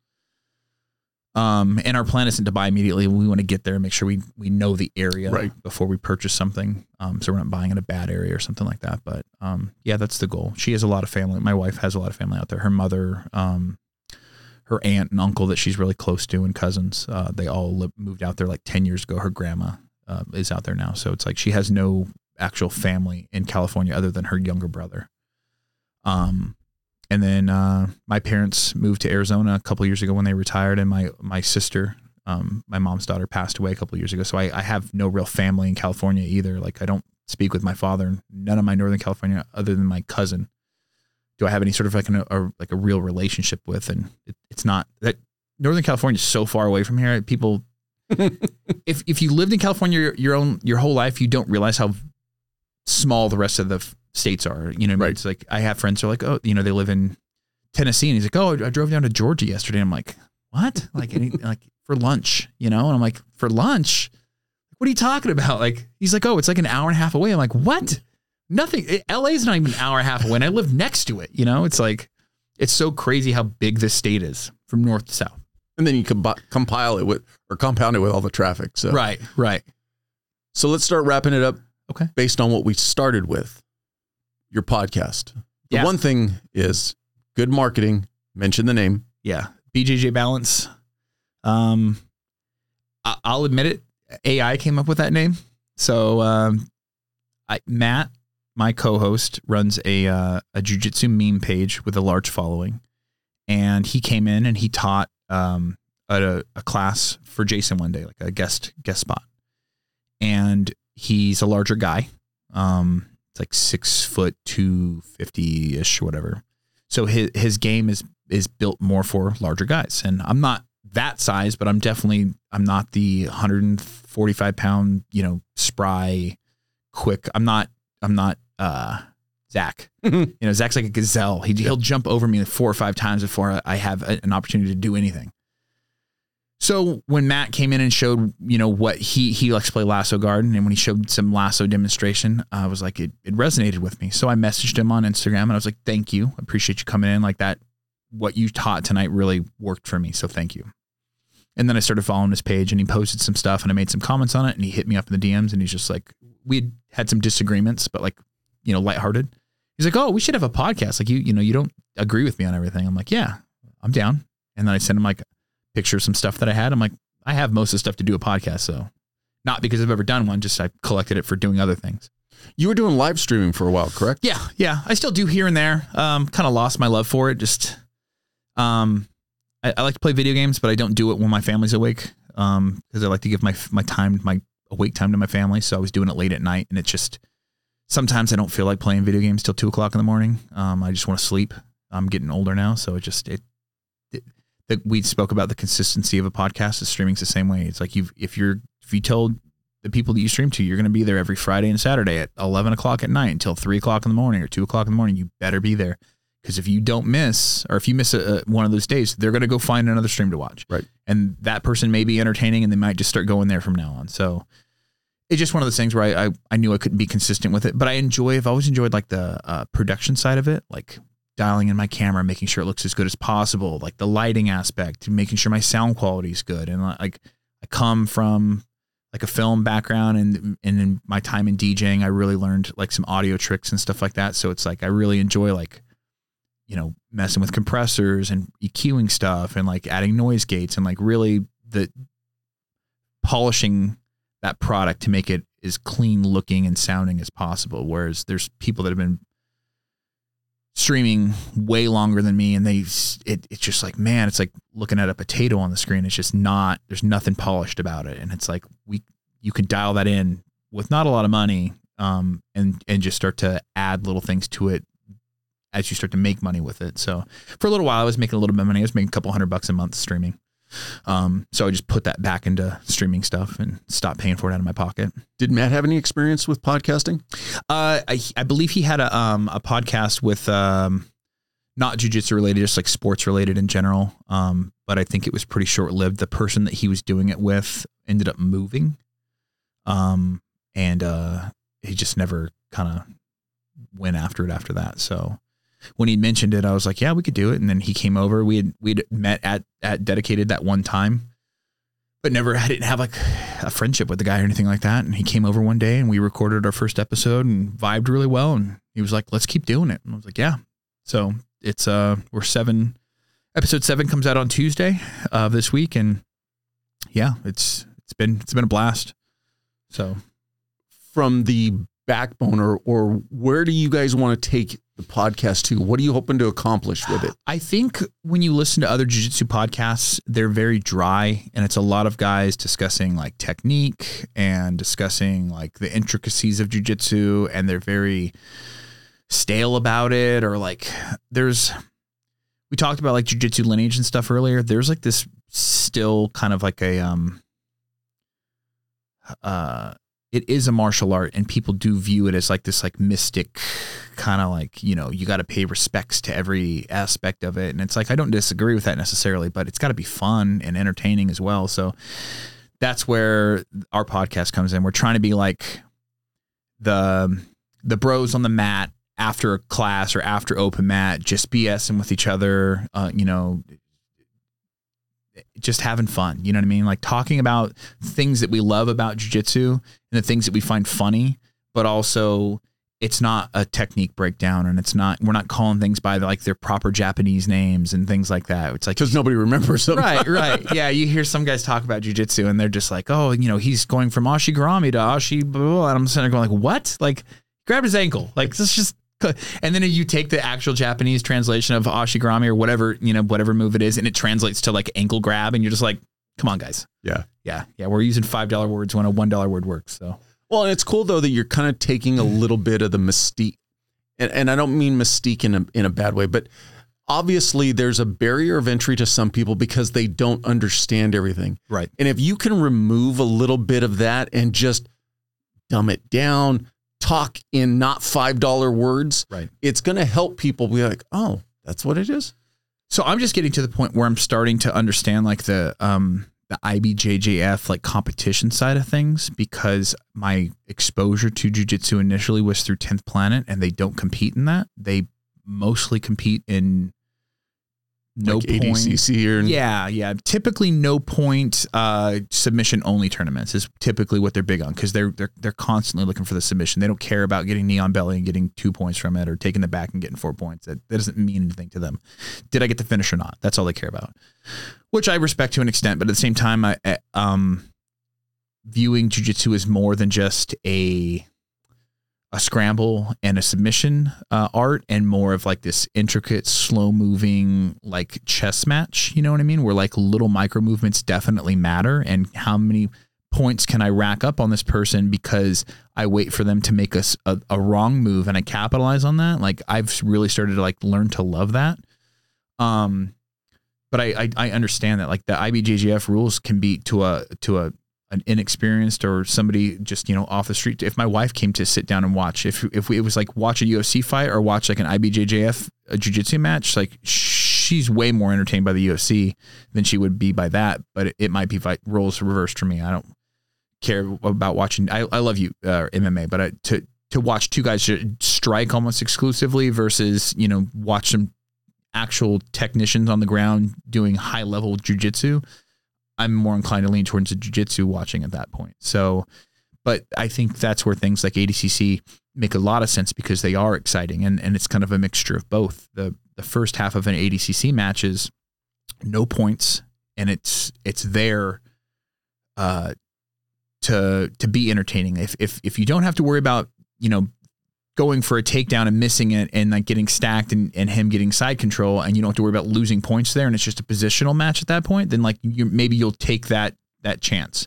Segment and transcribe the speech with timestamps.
[1.38, 3.06] Um, and our plan isn't to buy immediately.
[3.06, 5.52] We want to get there and make sure we we know the area Right.
[5.62, 6.86] before we purchase something.
[7.00, 9.00] Um, so we're not buying in a bad area or something like that.
[9.04, 10.52] But um, yeah, that's the goal.
[10.56, 11.40] She has a lot of family.
[11.40, 12.60] My wife has a lot of family out there.
[12.60, 13.78] Her mother, um,
[14.64, 17.06] her aunt and uncle that she's really close to, and cousins.
[17.08, 19.18] Uh, they all moved out there like ten years ago.
[19.18, 19.72] Her grandma
[20.06, 22.08] uh, is out there now, so it's like she has no
[22.38, 25.08] actual family in California other than her younger brother.
[26.04, 26.54] Um,
[27.10, 30.78] and then uh, my parents moved to Arizona a couple years ago when they retired,
[30.78, 34.22] and my my sister, um, my mom's daughter, passed away a couple years ago.
[34.22, 36.60] So I, I have no real family in California either.
[36.60, 38.18] Like I don't speak with my father.
[38.30, 40.48] None of my Northern California other than my cousin.
[41.38, 43.88] Do I have any sort of like an, a like a real relationship with?
[43.88, 45.16] And it, it's not that
[45.58, 47.22] Northern California is so far away from here.
[47.22, 47.64] People,
[48.10, 51.78] if if you lived in California your, your own your whole life, you don't realize
[51.78, 51.94] how
[52.86, 54.54] small the rest of the states are.
[54.56, 54.98] You know, what I mean?
[54.98, 55.10] Right.
[55.10, 57.16] it's like I have friends who are like, oh, you know, they live in
[57.72, 59.80] Tennessee, and he's like, oh, I drove down to Georgia yesterday.
[59.80, 60.16] I'm like,
[60.50, 60.88] what?
[60.94, 62.86] Like, any, like for lunch, you know?
[62.86, 64.10] And I'm like, for lunch?
[64.78, 65.58] What are you talking about?
[65.58, 67.32] Like, he's like, oh, it's like an hour and a half away.
[67.32, 68.00] I'm like, what?
[68.48, 68.84] Nothing.
[68.88, 70.36] It, LA's not even an hour and a half away.
[70.36, 71.30] And I live next to it.
[71.32, 72.08] You know, it's like,
[72.58, 75.40] it's so crazy how big this state is from north to south.
[75.76, 78.76] And then you combi- compile it with or compound it with all the traffic.
[78.76, 79.62] So Right, right.
[80.54, 81.56] So let's start wrapping it up.
[81.90, 82.06] Okay.
[82.16, 83.62] Based on what we started with,
[84.50, 85.32] your podcast.
[85.70, 85.84] The Yeah.
[85.84, 86.96] one thing is
[87.36, 88.06] good marketing.
[88.34, 89.04] Mention the name.
[89.22, 89.48] Yeah.
[89.74, 90.68] BJJ Balance.
[91.44, 91.98] Um,
[93.04, 93.82] I, I'll admit it.
[94.24, 95.36] AI came up with that name.
[95.76, 96.68] So, um,
[97.48, 98.10] I, Matt,
[98.56, 102.80] my co-host, runs a uh, a jujitsu meme page with a large following,
[103.46, 105.76] and he came in and he taught um,
[106.08, 109.22] a, a class for Jason one day, like a guest guest spot,
[110.20, 112.08] and he's a larger guy.
[112.52, 113.07] Um,
[113.38, 116.42] it's like six foot two fifty ish, whatever.
[116.88, 121.20] So his his game is is built more for larger guys, and I'm not that
[121.20, 126.36] size, but I'm definitely I'm not the 145 pound you know spry,
[126.92, 127.28] quick.
[127.34, 127.68] I'm not
[128.02, 129.00] I'm not uh
[129.52, 129.90] Zach.
[130.02, 131.40] you know Zach's like a gazelle.
[131.42, 134.70] He he'll jump over me four or five times before I have a- an opportunity
[134.70, 135.30] to do anything.
[136.60, 139.84] So when Matt came in and showed, you know, what he he likes to play
[139.84, 143.78] lasso guard, and when he showed some lasso demonstration, I was like, it, it resonated
[143.78, 144.10] with me.
[144.10, 146.84] So I messaged him on Instagram, and I was like, thank you, I appreciate you
[146.84, 147.22] coming in.
[147.22, 147.58] Like that,
[148.10, 150.10] what you taught tonight really worked for me.
[150.10, 150.64] So thank you.
[151.56, 153.90] And then I started following his page, and he posted some stuff, and I made
[153.90, 155.90] some comments on it, and he hit me up in the DMs, and he's just
[155.90, 156.12] like,
[156.44, 158.18] we had had some disagreements, but like,
[158.64, 159.28] you know, lighthearted.
[159.76, 161.00] He's like, "Oh, we should have a podcast.
[161.00, 163.36] Like you, you know, you don't agree with me on everything." I'm like, "Yeah,
[163.80, 164.24] I'm down."
[164.56, 165.22] And then I sent him like
[165.78, 166.72] picture of some stuff that I had.
[166.72, 166.92] I'm like,
[167.24, 168.88] "I have most of the stuff to do a podcast, so
[169.44, 172.10] not because I've ever done one, just I collected it for doing other things."
[172.56, 174.20] You were doing live streaming for a while, correct?
[174.24, 175.88] Yeah, yeah, I still do here and there.
[175.94, 177.38] Um, kind of lost my love for it.
[177.38, 177.76] Just,
[178.56, 179.08] um,
[179.62, 181.72] I, I like to play video games, but I don't do it when my family's
[181.72, 182.12] awake.
[182.36, 184.40] Um, because I like to give my my time, my
[184.70, 185.60] awake time to my family.
[185.60, 187.18] So I was doing it late at night, and it's just
[187.88, 190.38] sometimes I don't feel like playing video games till two o'clock in the morning.
[190.54, 191.54] Um, I just want to sleep.
[191.90, 193.42] I'm getting older now, so it just it, it
[194.68, 196.78] that we spoke about the consistency of a podcast.
[196.78, 197.62] The streaming's the same way.
[197.62, 199.36] It's like you if you're if you told
[199.82, 202.18] the people that you stream to, you're going to be there every Friday and Saturday
[202.18, 204.92] at 11 o'clock at night until three o'clock in the morning or two o'clock in
[204.92, 205.16] the morning.
[205.16, 205.98] You better be there
[206.42, 209.14] because if you don't miss or if you miss a, a, one of those days,
[209.16, 210.66] they're going to go find another stream to watch.
[210.68, 210.84] Right.
[211.06, 213.92] And that person may be entertaining and they might just start going there from now
[213.92, 214.08] on.
[214.08, 214.44] So
[215.30, 217.52] it's just one of those things where I, I, I knew I couldn't be consistent
[217.54, 220.64] with it, but I enjoy, I've always enjoyed like the uh, production side of it,
[220.70, 220.98] like
[221.38, 224.50] dialing in my camera, making sure it looks as good as possible, like the lighting
[224.50, 226.68] aspect, making sure my sound quality is good.
[226.68, 227.20] And like
[227.62, 228.64] I come from
[229.12, 232.92] like a film background and and in my time in DJing, I really learned like
[232.92, 234.34] some audio tricks and stuff like that.
[234.34, 235.80] So it's like I really enjoy like
[236.66, 240.98] you know messing with compressors and EQing stuff and like adding noise gates and like
[241.00, 241.90] really the
[243.24, 243.96] polishing
[244.42, 247.86] that product to make it as clean looking and sounding as possible.
[247.86, 249.20] Whereas there's people that have been
[250.78, 252.84] streaming way longer than me and they
[253.26, 256.06] it, it's just like man it's like looking at a potato on the screen.
[256.06, 258.16] It's just not there's nothing polished about it.
[258.18, 259.02] And it's like we
[259.40, 263.16] you can dial that in with not a lot of money um and and just
[263.16, 264.84] start to add little things to it
[265.72, 266.96] as you start to make money with it.
[266.96, 267.24] So
[267.58, 268.80] for a little while i was making a little bit of money.
[268.80, 270.38] I was making a couple hundred bucks a month streaming
[271.06, 274.54] um, so I just put that back into streaming stuff and stopped paying for it
[274.54, 275.12] out of my pocket.
[275.38, 277.22] Did Matt have any experience with podcasting?
[277.68, 281.06] Uh, I, I believe he had a um a podcast with um
[281.76, 284.12] not jujitsu related, just like sports related in general.
[284.28, 286.18] Um, but I think it was pretty short lived.
[286.18, 288.96] The person that he was doing it with ended up moving.
[289.86, 290.42] Um,
[290.74, 291.50] and uh,
[291.82, 293.04] he just never kind of
[293.96, 294.98] went after it after that.
[294.98, 295.38] So
[295.96, 297.60] when he mentioned it, I was like, yeah, we could do it.
[297.60, 298.44] And then he came over.
[298.44, 301.28] We had we'd met at at dedicated that one time,
[302.22, 303.16] but never I didn't have like
[303.62, 305.04] a friendship with the guy or anything like that.
[305.04, 308.26] And he came over one day and we recorded our first episode and vibed really
[308.26, 308.54] well.
[308.54, 310.00] And he was like, let's keep doing it.
[310.04, 310.56] And I was like, yeah.
[311.04, 312.96] So it's uh we're seven
[313.56, 315.00] episode seven comes out on Tuesday
[315.32, 316.22] of this week and
[317.12, 319.14] yeah, it's it's been it's been a blast.
[319.90, 320.16] So
[321.12, 321.72] from the
[322.06, 325.80] backbone or or where do you guys want to take the podcast to?
[325.80, 327.34] What are you hoping to accomplish with it?
[327.46, 331.80] I think when you listen to other jiu-jitsu podcasts, they're very dry and it's a
[331.80, 337.78] lot of guys discussing like technique and discussing like the intricacies of jiu-jitsu and they're
[337.78, 338.32] very
[339.30, 340.90] stale about it or like
[341.30, 341.72] there's
[342.70, 344.62] we talked about like jiu-jitsu lineage and stuff earlier.
[344.62, 347.40] There's like this still kind of like a um
[349.42, 349.94] uh
[350.32, 353.58] it is a martial art and people do view it as like this like mystic
[354.18, 357.70] kind of like you know you got to pay respects to every aspect of it
[357.70, 360.60] and it's like i don't disagree with that necessarily but it's got to be fun
[360.62, 361.94] and entertaining as well so
[362.80, 365.80] that's where our podcast comes in we're trying to be like
[366.80, 367.42] the
[367.82, 372.26] the bros on the mat after class or after open mat just bsing with each
[372.26, 373.62] other uh, you know
[375.58, 376.44] just having fun.
[376.44, 376.84] You know what I mean?
[376.84, 380.86] Like talking about things that we love about jujitsu and the things that we find
[380.86, 381.38] funny,
[381.74, 382.60] but also
[383.00, 386.54] it's not a technique breakdown and it's not we're not calling things by like their
[386.54, 388.74] proper Japanese names and things like that.
[388.74, 389.98] It's like because nobody remembers them.
[389.98, 390.64] Right, right.
[390.74, 393.56] Yeah, you hear some guys talk about jujitsu and they're just like, oh, you know,
[393.56, 395.88] he's going from ashigarami to ashi blah, blah, blah.
[395.88, 396.96] and I'm sitting there going like, what?
[397.00, 397.22] Like
[397.66, 398.32] grab his ankle.
[398.34, 402.96] Like this just and then you take the actual Japanese translation of ashigarami or whatever,
[403.00, 405.70] you know, whatever move it is, and it translates to like ankle grab, and you're
[405.70, 405.98] just like,
[406.38, 406.86] come on, guys.
[407.02, 407.24] Yeah.
[407.44, 407.64] Yeah.
[407.76, 407.86] Yeah.
[407.88, 409.98] We're using $5 words when a $1 word works.
[409.98, 410.18] So,
[410.50, 413.56] well, it's cool though that you're kind of taking a little bit of the mystique,
[414.18, 416.48] and, and I don't mean mystique in a, in a bad way, but
[417.08, 421.58] obviously there's a barrier of entry to some people because they don't understand everything.
[421.68, 421.90] Right.
[421.98, 424.88] And if you can remove a little bit of that and just
[425.70, 426.70] dumb it down,
[427.00, 429.48] talk in not $5 words, right.
[429.62, 432.34] it's going to help people be like, oh, that's what it is.
[432.90, 436.26] So I'm just getting to the point where I'm starting to understand like the um
[436.48, 442.76] the IBJJF like competition side of things because my exposure to jujitsu initially was through
[442.76, 444.68] 10th Planet and they don't compete in that.
[444.76, 445.08] They
[445.44, 446.92] mostly compete in
[448.18, 448.62] no like point.
[448.62, 450.14] ADCC or Yeah, yeah.
[450.24, 455.12] Typically, no point uh, submission only tournaments is typically what they're big on because they're
[455.12, 456.80] they're they're constantly looking for the submission.
[456.80, 459.36] They don't care about getting knee on belly and getting two points from it or
[459.36, 460.66] taking the back and getting four points.
[460.66, 462.00] That, that doesn't mean anything to them.
[462.50, 463.38] Did I get the finish or not?
[463.40, 464.12] That's all they care about,
[464.90, 465.98] which I respect to an extent.
[465.98, 467.70] But at the same time, I I, um
[468.64, 471.24] viewing jujitsu as more than just a
[472.30, 477.78] a scramble and a submission uh, art and more of like this intricate slow moving
[477.82, 479.62] like chess match you know what i mean?
[479.62, 482.88] Where like little micro movements definitely matter and how many
[483.32, 485.64] points can i rack up on this person because
[485.96, 489.16] i wait for them to make us a, a, wrong move and i capitalize on
[489.16, 489.40] that?
[489.40, 491.78] Like i've really started to like learn to love that.
[492.58, 493.14] Um
[493.90, 497.58] but i i, I understand that like the ibjjf rules can be to a to
[497.58, 497.72] a
[498.10, 500.82] an inexperienced or somebody just you know off the street.
[500.82, 503.36] If my wife came to sit down and watch, if if we, it was like
[503.36, 508.12] watch a UFC fight or watch like an IBJJF a jiu-jitsu match, like she's way
[508.12, 509.34] more entertained by the UFC
[509.72, 510.80] than she would be by that.
[510.94, 512.80] But it, it might be like roles reversed for me.
[512.80, 513.06] I don't
[513.82, 514.90] care about watching.
[514.90, 517.90] I, I love you uh, MMA, but I, to to watch two guys
[518.20, 521.32] strike almost exclusively versus you know watch some
[521.94, 525.42] actual technicians on the ground doing high level jujitsu
[526.18, 528.74] I'm more inclined to lean towards the jiu-jitsu watching at that point.
[528.80, 529.24] So,
[529.84, 532.00] but I think that's where things like ADCC
[532.34, 534.98] make a lot of sense because they are exciting and, and it's kind of a
[534.98, 535.88] mixture of both.
[535.94, 538.30] The the first half of an ADCC match is
[539.02, 539.82] no points
[540.16, 541.60] and it's it's there
[542.56, 542.94] uh
[543.82, 545.16] to to be entertaining.
[545.16, 546.68] If if if you don't have to worry about,
[546.98, 547.28] you know,
[547.98, 551.32] going for a takedown and missing it and like getting stacked and, and him getting
[551.32, 553.80] side control and you don't have to worry about losing points there and it's just
[553.80, 557.66] a positional match at that point, then like you maybe you'll take that that chance.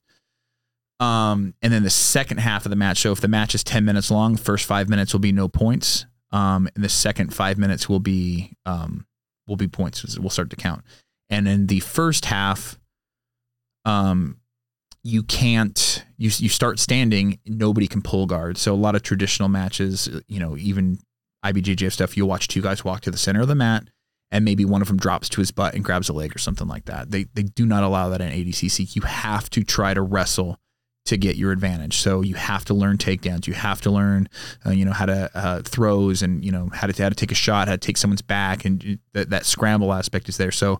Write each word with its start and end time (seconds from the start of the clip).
Um, 1.01 1.53
and 1.61 1.73
then 1.73 1.83
the 1.83 1.89
second 1.89 2.37
half 2.37 2.65
of 2.65 2.69
the 2.69 2.77
match. 2.77 2.99
So 2.99 3.11
if 3.11 3.19
the 3.19 3.27
match 3.27 3.53
is 3.55 3.63
10 3.65 3.83
minutes 3.83 4.09
long, 4.09 4.37
first 4.37 4.65
five 4.65 4.87
minutes 4.87 5.11
will 5.11 5.19
be 5.19 5.33
no 5.33 5.49
points. 5.49 6.05
Um, 6.31 6.69
and 6.75 6.83
the 6.83 6.89
second 6.89 7.33
five 7.33 7.57
minutes 7.57 7.89
will 7.89 7.99
be 7.99 8.53
um, 8.65 9.05
will 9.47 9.57
be 9.57 9.67
points. 9.67 10.17
We'll 10.17 10.29
start 10.29 10.49
to 10.51 10.55
count. 10.55 10.85
And 11.29 11.45
in 11.45 11.67
the 11.67 11.81
first 11.81 12.23
half, 12.23 12.79
um, 13.83 14.37
you 15.03 15.23
can't 15.23 16.05
you 16.21 16.29
you 16.37 16.49
start 16.49 16.79
standing 16.79 17.39
nobody 17.45 17.87
can 17.87 18.01
pull 18.01 18.27
guard. 18.27 18.57
So 18.57 18.73
a 18.73 18.75
lot 18.75 18.95
of 18.95 19.01
traditional 19.01 19.49
matches 19.49 20.07
you 20.27 20.39
know 20.39 20.55
even 20.57 20.99
ibjjf 21.43 21.91
stuff 21.91 22.15
you'll 22.15 22.27
watch 22.27 22.47
two 22.47 22.61
guys 22.61 22.85
walk 22.85 23.01
to 23.01 23.09
the 23.09 23.17
center 23.17 23.41
of 23.41 23.47
the 23.47 23.55
mat 23.55 23.85
and 24.29 24.45
maybe 24.45 24.63
one 24.63 24.83
of 24.83 24.87
them 24.87 24.97
drops 24.97 25.27
to 25.27 25.41
his 25.41 25.49
butt 25.49 25.73
and 25.73 25.83
grabs 25.83 26.07
a 26.07 26.13
leg 26.13 26.35
or 26.35 26.37
something 26.37 26.67
like 26.67 26.85
that. 26.85 27.09
They 27.09 27.23
they 27.33 27.43
do 27.43 27.65
not 27.65 27.83
allow 27.83 28.09
that 28.09 28.21
in 28.21 28.31
adcc 28.31 28.95
you 28.95 29.01
have 29.01 29.49
to 29.51 29.63
try 29.63 29.93
to 29.93 30.01
wrestle 30.01 30.59
to 31.05 31.17
get 31.17 31.35
your 31.35 31.51
advantage. 31.51 31.97
So 31.97 32.21
you 32.21 32.35
have 32.35 32.63
to 32.65 32.75
learn 32.75 32.97
takedowns. 32.99 33.47
You 33.47 33.55
have 33.55 33.81
to 33.81 33.89
learn 33.89 34.29
uh, 34.63 34.69
you 34.69 34.85
know 34.85 34.93
how 34.93 35.07
to 35.07 35.31
uh, 35.33 35.61
throws 35.63 36.21
and 36.21 36.45
you 36.45 36.51
know 36.51 36.69
how 36.71 36.85
to 36.85 37.01
how 37.01 37.09
to 37.09 37.15
take 37.15 37.31
a 37.31 37.35
shot 37.35 37.67
how 37.67 37.73
to 37.73 37.79
take 37.79 37.97
someone's 37.97 38.21
back 38.21 38.63
and 38.63 38.99
that, 39.13 39.31
that 39.31 39.47
scramble 39.47 39.91
aspect 39.91 40.29
is 40.29 40.37
there. 40.37 40.51
So 40.51 40.79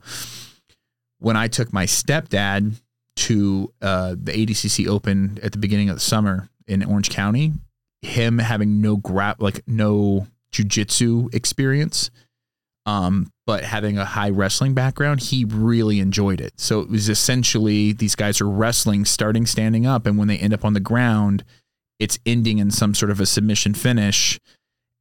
when 1.18 1.38
i 1.38 1.48
took 1.48 1.72
my 1.72 1.86
stepdad 1.86 2.82
to 3.22 3.72
uh, 3.82 4.16
the 4.22 4.32
ADCC 4.32 4.88
Open 4.88 5.40
at 5.44 5.52
the 5.52 5.58
beginning 5.58 5.90
of 5.90 5.96
the 5.96 6.02
summer 6.02 6.50
in 6.68 6.84
Orange 6.84 7.10
County, 7.10 7.54
him 8.02 8.40
having 8.40 8.82
no 8.82 8.98
grab 8.98 9.42
like 9.42 9.62
no 9.68 10.28
jujitsu 10.52 11.34
experience, 11.34 12.10
um, 12.86 13.32
but 13.46 13.64
having 13.64 13.98
a 13.98 14.06
high 14.06 14.30
wrestling 14.30 14.74
background, 14.74 15.22
he 15.22 15.46
really 15.46 16.00
enjoyed 16.00 16.42
it. 16.42 16.54
So 16.60 16.80
it 16.80 16.90
was 16.90 17.10
essentially 17.10 17.94
these 17.94 18.16
guys 18.16 18.42
are 18.42 18.50
wrestling, 18.50 19.06
starting 19.06 19.46
standing 19.46 19.86
up, 19.86 20.08
and 20.08 20.18
when 20.18 20.28
they 20.28 20.38
end 20.38 20.54
up 20.54 20.66
on 20.66 20.74
the 20.74 20.80
ground, 20.80 21.44
it's 22.00 22.18
ending 22.26 22.58
in 22.58 22.72
some 22.72 22.96
sort 22.96 23.12
of 23.12 23.20
a 23.20 23.26
submission 23.26 23.74
finish. 23.76 24.40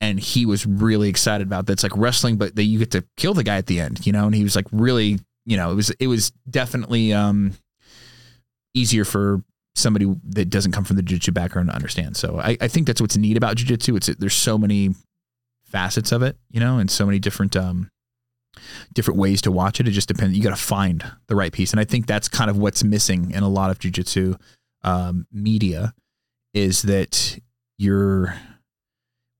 And 0.02 0.20
he 0.20 0.46
was 0.46 0.66
really 0.66 1.08
excited 1.08 1.46
about 1.46 1.66
that. 1.66 1.74
It's 1.74 1.82
like 1.82 1.96
wrestling, 1.96 2.36
but 2.36 2.56
that 2.56 2.64
you 2.64 2.78
get 2.78 2.90
to 2.92 3.04
kill 3.16 3.34
the 3.34 3.44
guy 3.44 3.56
at 3.56 3.66
the 3.66 3.80
end, 3.80 4.06
you 4.06 4.12
know. 4.12 4.26
And 4.26 4.34
he 4.34 4.42
was 4.42 4.56
like 4.56 4.66
really, 4.72 5.18
you 5.46 5.56
know, 5.56 5.70
it 5.70 5.74
was 5.74 5.90
it 5.90 6.06
was 6.06 6.32
definitely 6.48 7.12
um, 7.12 7.52
easier 8.74 9.04
for 9.04 9.42
somebody 9.74 10.12
that 10.24 10.50
doesn't 10.50 10.72
come 10.72 10.84
from 10.84 10.96
the 10.96 11.02
jiu-jitsu 11.02 11.32
background 11.32 11.68
to 11.68 11.74
understand. 11.74 12.16
So 12.16 12.40
I, 12.40 12.56
I 12.60 12.68
think 12.68 12.86
that's 12.86 13.00
what's 13.00 13.16
neat 13.16 13.36
about 13.36 13.56
jiu-jitsu. 13.56 13.96
It's 13.96 14.06
there's 14.06 14.34
so 14.34 14.58
many 14.58 14.94
facets 15.64 16.12
of 16.12 16.22
it, 16.22 16.36
you 16.50 16.60
know, 16.60 16.78
and 16.78 16.90
so 16.90 17.06
many 17.06 17.18
different 17.18 17.56
um 17.56 17.88
different 18.92 19.18
ways 19.18 19.40
to 19.42 19.52
watch 19.52 19.78
it. 19.80 19.86
It 19.86 19.92
just 19.92 20.08
depends. 20.08 20.36
You 20.36 20.42
got 20.42 20.50
to 20.50 20.62
find 20.62 21.04
the 21.28 21.36
right 21.36 21.52
piece, 21.52 21.70
and 21.70 21.80
I 21.80 21.84
think 21.84 22.06
that's 22.06 22.28
kind 22.28 22.50
of 22.50 22.58
what's 22.58 22.82
missing 22.82 23.30
in 23.30 23.42
a 23.42 23.48
lot 23.48 23.70
of 23.70 23.78
jiu-jitsu 23.78 24.34
um, 24.82 25.26
media 25.32 25.94
is 26.52 26.82
that 26.82 27.38
you're 27.78 28.34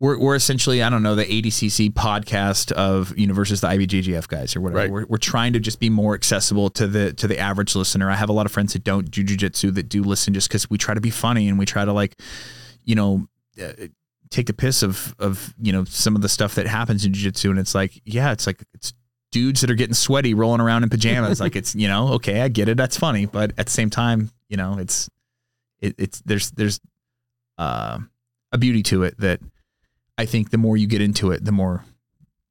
we're, 0.00 0.18
we're 0.18 0.34
essentially, 0.34 0.82
I 0.82 0.88
don't 0.88 1.02
know, 1.02 1.14
the 1.14 1.26
ADCC 1.26 1.92
podcast 1.92 2.72
of 2.72 3.16
you 3.18 3.26
know 3.26 3.34
versus 3.34 3.60
the 3.60 3.68
IBJJF 3.68 4.26
guys 4.28 4.56
or 4.56 4.62
whatever. 4.62 4.78
Right. 4.78 4.90
We're, 4.90 5.06
we're 5.06 5.18
trying 5.18 5.52
to 5.52 5.60
just 5.60 5.78
be 5.78 5.90
more 5.90 6.14
accessible 6.14 6.70
to 6.70 6.86
the 6.86 7.12
to 7.12 7.28
the 7.28 7.38
average 7.38 7.76
listener. 7.76 8.10
I 8.10 8.16
have 8.16 8.30
a 8.30 8.32
lot 8.32 8.46
of 8.46 8.52
friends 8.52 8.72
that 8.72 8.82
don't 8.82 9.10
do 9.10 9.22
jujitsu 9.22 9.74
that 9.74 9.88
do 9.88 10.02
listen 10.02 10.32
just 10.32 10.48
because 10.48 10.70
we 10.70 10.78
try 10.78 10.94
to 10.94 11.00
be 11.00 11.10
funny 11.10 11.48
and 11.48 11.58
we 11.58 11.66
try 11.66 11.84
to 11.84 11.92
like, 11.92 12.18
you 12.84 12.94
know, 12.94 13.28
uh, 13.62 13.72
take 14.30 14.46
the 14.46 14.54
piss 14.54 14.82
of 14.82 15.14
of 15.18 15.54
you 15.60 15.70
know 15.70 15.84
some 15.84 16.16
of 16.16 16.22
the 16.22 16.30
stuff 16.30 16.54
that 16.54 16.66
happens 16.66 17.04
in 17.04 17.12
jujitsu. 17.12 17.50
And 17.50 17.58
it's 17.58 17.74
like, 17.74 18.00
yeah, 18.06 18.32
it's 18.32 18.46
like 18.46 18.64
it's 18.72 18.94
dudes 19.32 19.60
that 19.60 19.70
are 19.70 19.74
getting 19.74 19.94
sweaty 19.94 20.32
rolling 20.32 20.62
around 20.62 20.82
in 20.82 20.88
pajamas. 20.88 21.40
like 21.40 21.56
it's 21.56 21.74
you 21.74 21.88
know, 21.88 22.14
okay, 22.14 22.40
I 22.40 22.48
get 22.48 22.70
it, 22.70 22.78
that's 22.78 22.96
funny, 22.96 23.26
but 23.26 23.52
at 23.58 23.66
the 23.66 23.72
same 23.72 23.90
time, 23.90 24.30
you 24.48 24.56
know, 24.56 24.78
it's 24.78 25.10
it, 25.80 25.94
it's 25.98 26.22
there's 26.22 26.52
there's 26.52 26.80
uh, 27.58 27.98
a 28.50 28.56
beauty 28.56 28.82
to 28.84 29.02
it 29.02 29.18
that 29.18 29.40
I 30.20 30.26
think 30.26 30.50
the 30.50 30.58
more 30.58 30.76
you 30.76 30.86
get 30.86 31.00
into 31.00 31.30
it, 31.30 31.46
the 31.46 31.52
more, 31.52 31.82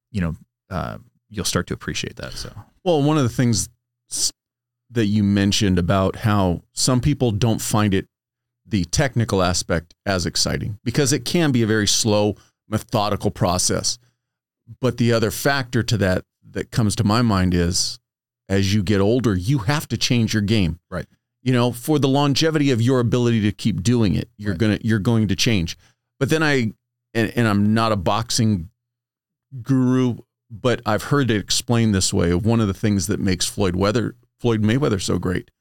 you 0.09 0.21
know, 0.21 0.35
uh, 0.71 0.97
you'll 1.29 1.45
start 1.45 1.67
to 1.67 1.75
appreciate 1.75 2.15
that. 2.15 2.33
So, 2.33 2.51
well, 2.83 3.03
one 3.03 3.15
of 3.15 3.21
the 3.21 3.29
things 3.29 3.69
that 4.89 5.05
you 5.05 5.23
mentioned 5.23 5.77
about 5.77 6.15
how 6.15 6.63
some 6.73 6.99
people 6.99 7.29
don't 7.29 7.61
find 7.61 7.93
it 7.93 8.07
the 8.65 8.85
technical 8.85 9.43
aspect 9.43 9.93
as 10.03 10.25
exciting 10.25 10.79
because 10.83 11.13
it 11.13 11.25
can 11.25 11.51
be 11.51 11.61
a 11.61 11.67
very 11.67 11.87
slow, 11.87 12.35
methodical 12.67 13.29
process. 13.29 13.99
But 14.81 14.97
the 14.97 15.13
other 15.13 15.29
factor 15.29 15.83
to 15.83 15.97
that 15.97 16.25
that 16.49 16.71
comes 16.71 16.95
to 16.95 17.03
my 17.03 17.21
mind 17.21 17.53
is 17.53 17.99
as 18.47 18.73
you 18.73 18.81
get 18.81 18.99
older, 18.99 19.35
you 19.35 19.59
have 19.59 19.87
to 19.89 19.97
change 19.97 20.33
your 20.33 20.41
game. 20.41 20.79
Right. 20.89 21.05
You 21.43 21.53
know, 21.53 21.71
for 21.71 21.99
the 21.99 22.07
longevity 22.07 22.71
of 22.71 22.81
your 22.81 22.99
ability 22.99 23.41
to 23.41 23.51
keep 23.51 23.83
doing 23.83 24.15
it, 24.15 24.27
you're 24.37 24.53
right. 24.53 24.59
gonna 24.59 24.79
you're 24.81 24.97
going 24.97 25.27
to 25.27 25.35
change. 25.35 25.77
But 26.19 26.31
then 26.31 26.41
I 26.41 26.73
and, 27.13 27.31
and 27.35 27.47
I'm 27.47 27.73
not 27.73 27.91
a 27.91 27.95
boxing 27.95 28.69
guru, 29.61 30.17
but 30.49 30.81
I've 30.85 31.03
heard 31.03 31.31
it 31.31 31.37
explained 31.37 31.93
this 31.93 32.13
way. 32.13 32.31
Of 32.31 32.45
one 32.45 32.59
of 32.59 32.67
the 32.67 32.73
things 32.73 33.07
that 33.07 33.19
makes 33.19 33.45
Floyd 33.45 33.75
Weather 33.75 34.15
Floyd 34.39 34.61
Mayweather 34.61 35.01
so 35.01 35.17
great, 35.17 35.51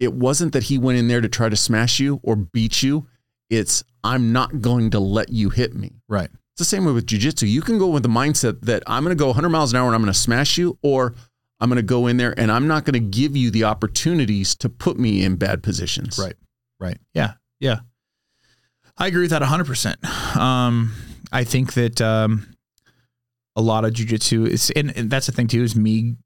it 0.00 0.12
wasn't 0.12 0.52
that 0.52 0.64
he 0.64 0.78
went 0.78 0.98
in 0.98 1.08
there 1.08 1.20
to 1.20 1.28
try 1.28 1.48
to 1.48 1.56
smash 1.56 2.00
you 2.00 2.20
or 2.22 2.36
beat 2.36 2.82
you. 2.82 3.06
It's 3.50 3.84
I'm 4.04 4.32
not 4.32 4.60
going 4.60 4.90
to 4.90 5.00
let 5.00 5.30
you 5.30 5.50
hit 5.50 5.74
me. 5.74 6.00
Right. 6.08 6.28
It's 6.58 6.58
the 6.58 6.64
same 6.64 6.84
way 6.84 6.92
with 6.92 7.06
jiu-jitsu. 7.06 7.46
You 7.46 7.62
can 7.62 7.78
go 7.78 7.86
with 7.86 8.02
the 8.02 8.08
mindset 8.08 8.62
that 8.62 8.82
I'm 8.86 9.04
going 9.04 9.16
to 9.16 9.20
go 9.20 9.28
100 9.28 9.48
miles 9.48 9.72
an 9.72 9.78
hour 9.78 9.86
and 9.86 9.94
I'm 9.94 10.02
going 10.02 10.12
to 10.12 10.18
smash 10.18 10.58
you, 10.58 10.76
or 10.82 11.14
I'm 11.60 11.68
going 11.68 11.76
to 11.76 11.82
go 11.82 12.06
in 12.08 12.16
there 12.16 12.34
and 12.38 12.50
I'm 12.50 12.66
not 12.66 12.84
going 12.84 12.94
to 12.94 13.18
give 13.18 13.36
you 13.36 13.50
the 13.50 13.64
opportunities 13.64 14.54
to 14.56 14.68
put 14.68 14.98
me 14.98 15.22
in 15.22 15.36
bad 15.36 15.62
positions. 15.62 16.18
Right. 16.18 16.34
Right. 16.80 16.98
Yeah. 17.14 17.34
Yeah. 17.60 17.80
I 18.98 19.06
agree 19.06 19.22
with 19.22 19.30
that 19.30 19.42
100%. 19.42 20.36
Um, 20.36 20.94
I 21.30 21.44
think 21.44 21.74
that 21.74 22.00
um, 22.00 22.48
a 23.54 23.62
lot 23.62 23.84
of 23.84 23.92
jujitsu 23.92 24.48
is, 24.48 24.70
and, 24.74 24.96
and 24.96 25.10
that's 25.10 25.26
the 25.26 25.32
thing 25.32 25.46
too, 25.46 25.62
is 25.62 25.76
me 25.76 26.16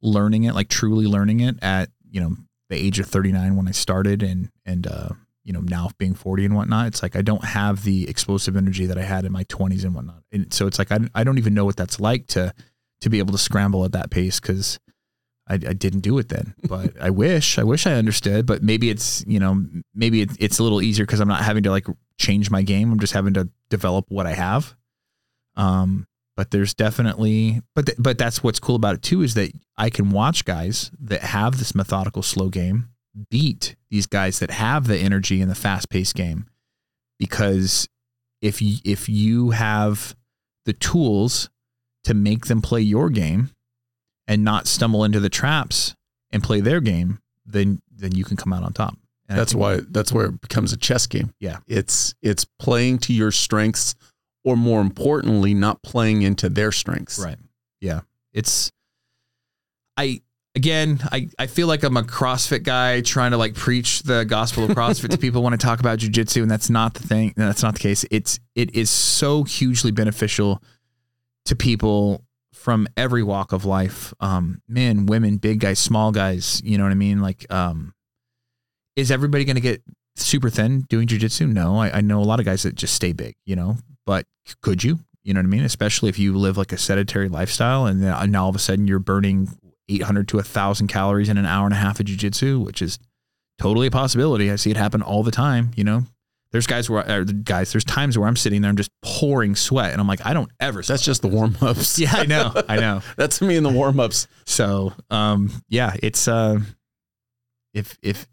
learning 0.00 0.44
it, 0.44 0.54
like 0.54 0.68
truly 0.68 1.06
learning 1.06 1.40
it 1.40 1.56
at, 1.62 1.90
you 2.10 2.20
know, 2.20 2.36
the 2.70 2.76
age 2.76 2.98
of 2.98 3.06
39 3.06 3.56
when 3.56 3.68
I 3.68 3.72
started 3.72 4.22
and, 4.22 4.50
and, 4.64 4.86
uh, 4.86 5.08
you 5.44 5.52
know, 5.52 5.60
now 5.60 5.88
being 5.96 6.14
40 6.14 6.44
and 6.44 6.54
whatnot, 6.54 6.88
it's 6.88 7.02
like 7.02 7.16
I 7.16 7.22
don't 7.22 7.44
have 7.44 7.84
the 7.84 8.08
explosive 8.08 8.56
energy 8.56 8.84
that 8.84 8.98
I 8.98 9.02
had 9.02 9.24
in 9.24 9.32
my 9.32 9.44
20s 9.44 9.82
and 9.84 9.94
whatnot. 9.94 10.22
And 10.30 10.52
so 10.52 10.66
it's 10.66 10.78
like 10.78 10.92
I, 10.92 10.98
I 11.14 11.24
don't 11.24 11.38
even 11.38 11.54
know 11.54 11.64
what 11.64 11.76
that's 11.76 11.98
like 11.98 12.26
to 12.28 12.52
to 13.00 13.08
be 13.08 13.18
able 13.18 13.32
to 13.32 13.38
scramble 13.38 13.84
at 13.84 13.92
that 13.92 14.10
pace 14.10 14.40
because 14.40 14.78
I, 15.48 15.54
I 15.54 15.72
didn't 15.72 16.00
do 16.00 16.18
it 16.18 16.28
then. 16.28 16.54
But 16.68 17.00
I 17.00 17.10
wish 17.10 17.58
I 17.58 17.64
wish 17.64 17.86
I 17.86 17.94
understood. 17.94 18.46
But 18.46 18.62
maybe 18.62 18.90
it's 18.90 19.24
you 19.26 19.40
know 19.40 19.64
maybe 19.94 20.22
it, 20.22 20.30
it's 20.38 20.58
a 20.58 20.62
little 20.62 20.82
easier 20.82 21.06
because 21.06 21.20
I'm 21.20 21.28
not 21.28 21.44
having 21.44 21.62
to 21.64 21.70
like 21.70 21.86
change 22.18 22.50
my 22.50 22.62
game. 22.62 22.92
I'm 22.92 23.00
just 23.00 23.12
having 23.12 23.34
to 23.34 23.48
develop 23.70 24.06
what 24.08 24.26
I 24.26 24.34
have. 24.34 24.74
Um, 25.56 26.06
but 26.36 26.52
there's 26.52 26.74
definitely 26.74 27.62
but 27.74 27.86
th- 27.86 27.98
but 27.98 28.18
that's 28.18 28.42
what's 28.42 28.60
cool 28.60 28.76
about 28.76 28.94
it 28.94 29.02
too 29.02 29.22
is 29.22 29.34
that 29.34 29.50
I 29.76 29.90
can 29.90 30.10
watch 30.10 30.44
guys 30.44 30.90
that 31.00 31.22
have 31.22 31.58
this 31.58 31.74
methodical 31.74 32.22
slow 32.22 32.48
game 32.48 32.90
beat 33.30 33.74
these 33.90 34.06
guys 34.06 34.38
that 34.38 34.50
have 34.50 34.86
the 34.86 34.96
energy 34.96 35.40
and 35.40 35.50
the 35.50 35.56
fast 35.56 35.90
paced 35.90 36.14
game 36.14 36.46
because 37.18 37.88
if 38.40 38.62
you, 38.62 38.76
if 38.84 39.08
you 39.08 39.50
have 39.50 40.14
the 40.64 40.72
tools 40.72 41.50
to 42.04 42.14
make 42.14 42.46
them 42.46 42.62
play 42.62 42.80
your 42.80 43.10
game 43.10 43.50
and 44.28 44.44
not 44.44 44.68
stumble 44.68 45.02
into 45.02 45.18
the 45.18 45.28
traps 45.28 45.96
and 46.30 46.44
play 46.44 46.60
their 46.60 46.80
game 46.80 47.18
then 47.48 47.80
then 47.90 48.14
you 48.14 48.24
can 48.24 48.36
come 48.36 48.52
out 48.52 48.62
on 48.62 48.72
top. 48.72 48.96
And 49.28 49.38
that's 49.38 49.54
why 49.54 49.80
that's 49.88 50.12
where 50.12 50.26
it 50.26 50.40
becomes 50.40 50.72
a 50.72 50.76
chess 50.76 51.06
game. 51.06 51.34
Yeah. 51.40 51.58
It's 51.66 52.14
it's 52.22 52.44
playing 52.44 52.98
to 53.00 53.12
your 53.12 53.32
strengths 53.32 53.94
or 54.44 54.56
more 54.56 54.80
importantly 54.80 55.54
not 55.54 55.82
playing 55.82 56.22
into 56.22 56.48
their 56.48 56.72
strengths. 56.72 57.18
Right. 57.18 57.38
Yeah. 57.80 58.00
It's 58.32 58.70
i 59.96 60.20
again, 60.54 61.00
I, 61.12 61.28
I 61.38 61.46
feel 61.46 61.66
like 61.66 61.82
I'm 61.82 61.96
a 61.96 62.02
CrossFit 62.02 62.62
guy 62.62 63.00
trying 63.00 63.32
to 63.32 63.36
like 63.36 63.54
preach 63.54 64.02
the 64.02 64.24
gospel 64.24 64.64
of 64.64 64.70
CrossFit 64.70 65.10
to 65.10 65.18
people 65.18 65.42
when 65.42 65.52
I 65.52 65.56
talk 65.56 65.80
about 65.80 65.98
jujitsu, 65.98 66.42
and 66.42 66.50
that's 66.50 66.70
not 66.70 66.94
the 66.94 67.06
thing. 67.06 67.34
That's 67.36 67.62
not 67.62 67.74
the 67.74 67.80
case. 67.80 68.04
It's 68.10 68.40
it 68.54 68.74
is 68.74 68.90
so 68.90 69.44
hugely 69.44 69.90
beneficial 69.90 70.62
to 71.44 71.56
people 71.56 72.24
from 72.68 72.86
every 72.98 73.22
walk 73.22 73.52
of 73.52 73.64
life, 73.64 74.12
um, 74.20 74.60
men, 74.68 75.06
women, 75.06 75.38
big 75.38 75.58
guys, 75.58 75.78
small 75.78 76.12
guys. 76.12 76.60
You 76.62 76.76
know 76.76 76.84
what 76.84 76.92
I 76.92 76.96
mean? 76.96 77.22
Like, 77.22 77.50
um, 77.50 77.94
is 78.94 79.10
everybody 79.10 79.46
going 79.46 79.56
to 79.56 79.62
get 79.62 79.82
super 80.16 80.50
thin 80.50 80.82
doing 80.82 81.08
jujitsu? 81.08 81.50
No, 81.50 81.80
I, 81.80 81.96
I 81.96 82.00
know 82.02 82.20
a 82.20 82.28
lot 82.28 82.40
of 82.40 82.44
guys 82.44 82.64
that 82.64 82.74
just 82.74 82.92
stay 82.92 83.14
big. 83.14 83.36
You 83.46 83.56
know, 83.56 83.78
but 84.04 84.26
could 84.60 84.84
you? 84.84 84.98
You 85.22 85.32
know 85.32 85.40
what 85.40 85.46
I 85.46 85.48
mean? 85.48 85.64
Especially 85.64 86.10
if 86.10 86.18
you 86.18 86.36
live 86.36 86.58
like 86.58 86.72
a 86.72 86.76
sedentary 86.76 87.30
lifestyle, 87.30 87.86
and 87.86 88.02
then 88.02 88.30
now 88.30 88.42
all 88.42 88.50
of 88.50 88.56
a 88.56 88.58
sudden 88.58 88.86
you're 88.86 88.98
burning 88.98 89.48
800 89.88 90.28
to 90.28 90.36
1,000 90.36 90.88
calories 90.88 91.30
in 91.30 91.38
an 91.38 91.46
hour 91.46 91.64
and 91.64 91.72
a 91.72 91.78
half 91.78 92.00
of 92.00 92.04
jujitsu, 92.04 92.62
which 92.62 92.82
is 92.82 92.98
totally 93.58 93.86
a 93.86 93.90
possibility. 93.90 94.50
I 94.50 94.56
see 94.56 94.70
it 94.70 94.76
happen 94.76 95.00
all 95.00 95.22
the 95.22 95.30
time. 95.30 95.70
You 95.74 95.84
know, 95.84 96.04
there's 96.52 96.66
guys 96.66 96.88
where, 96.88 97.24
guys, 97.24 97.72
there's 97.72 97.84
times 97.84 98.18
where 98.18 98.26
I'm 98.26 98.36
sitting 98.36 98.62
there 98.62 98.70
I'm 98.70 98.76
just 98.76 98.90
pouring 99.02 99.54
sweat, 99.54 99.92
and 99.92 100.00
I'm 100.00 100.08
like, 100.08 100.24
I 100.24 100.32
don't 100.32 100.50
ever. 100.60 100.82
That's 100.82 101.04
just 101.04 101.22
the 101.22 101.28
warm 101.28 101.56
ups. 101.60 101.98
yeah, 101.98 102.12
I 102.14 102.26
know, 102.26 102.52
I 102.68 102.76
know. 102.76 103.02
That's 103.16 103.40
me 103.40 103.56
in 103.56 103.62
the 103.62 103.68
warm 103.68 104.00
ups. 104.00 104.28
So, 104.46 104.92
um, 105.10 105.50
yeah, 105.68 105.94
it's 106.02 106.26
uh, 106.28 106.60
if 107.74 107.98
if 108.02 108.26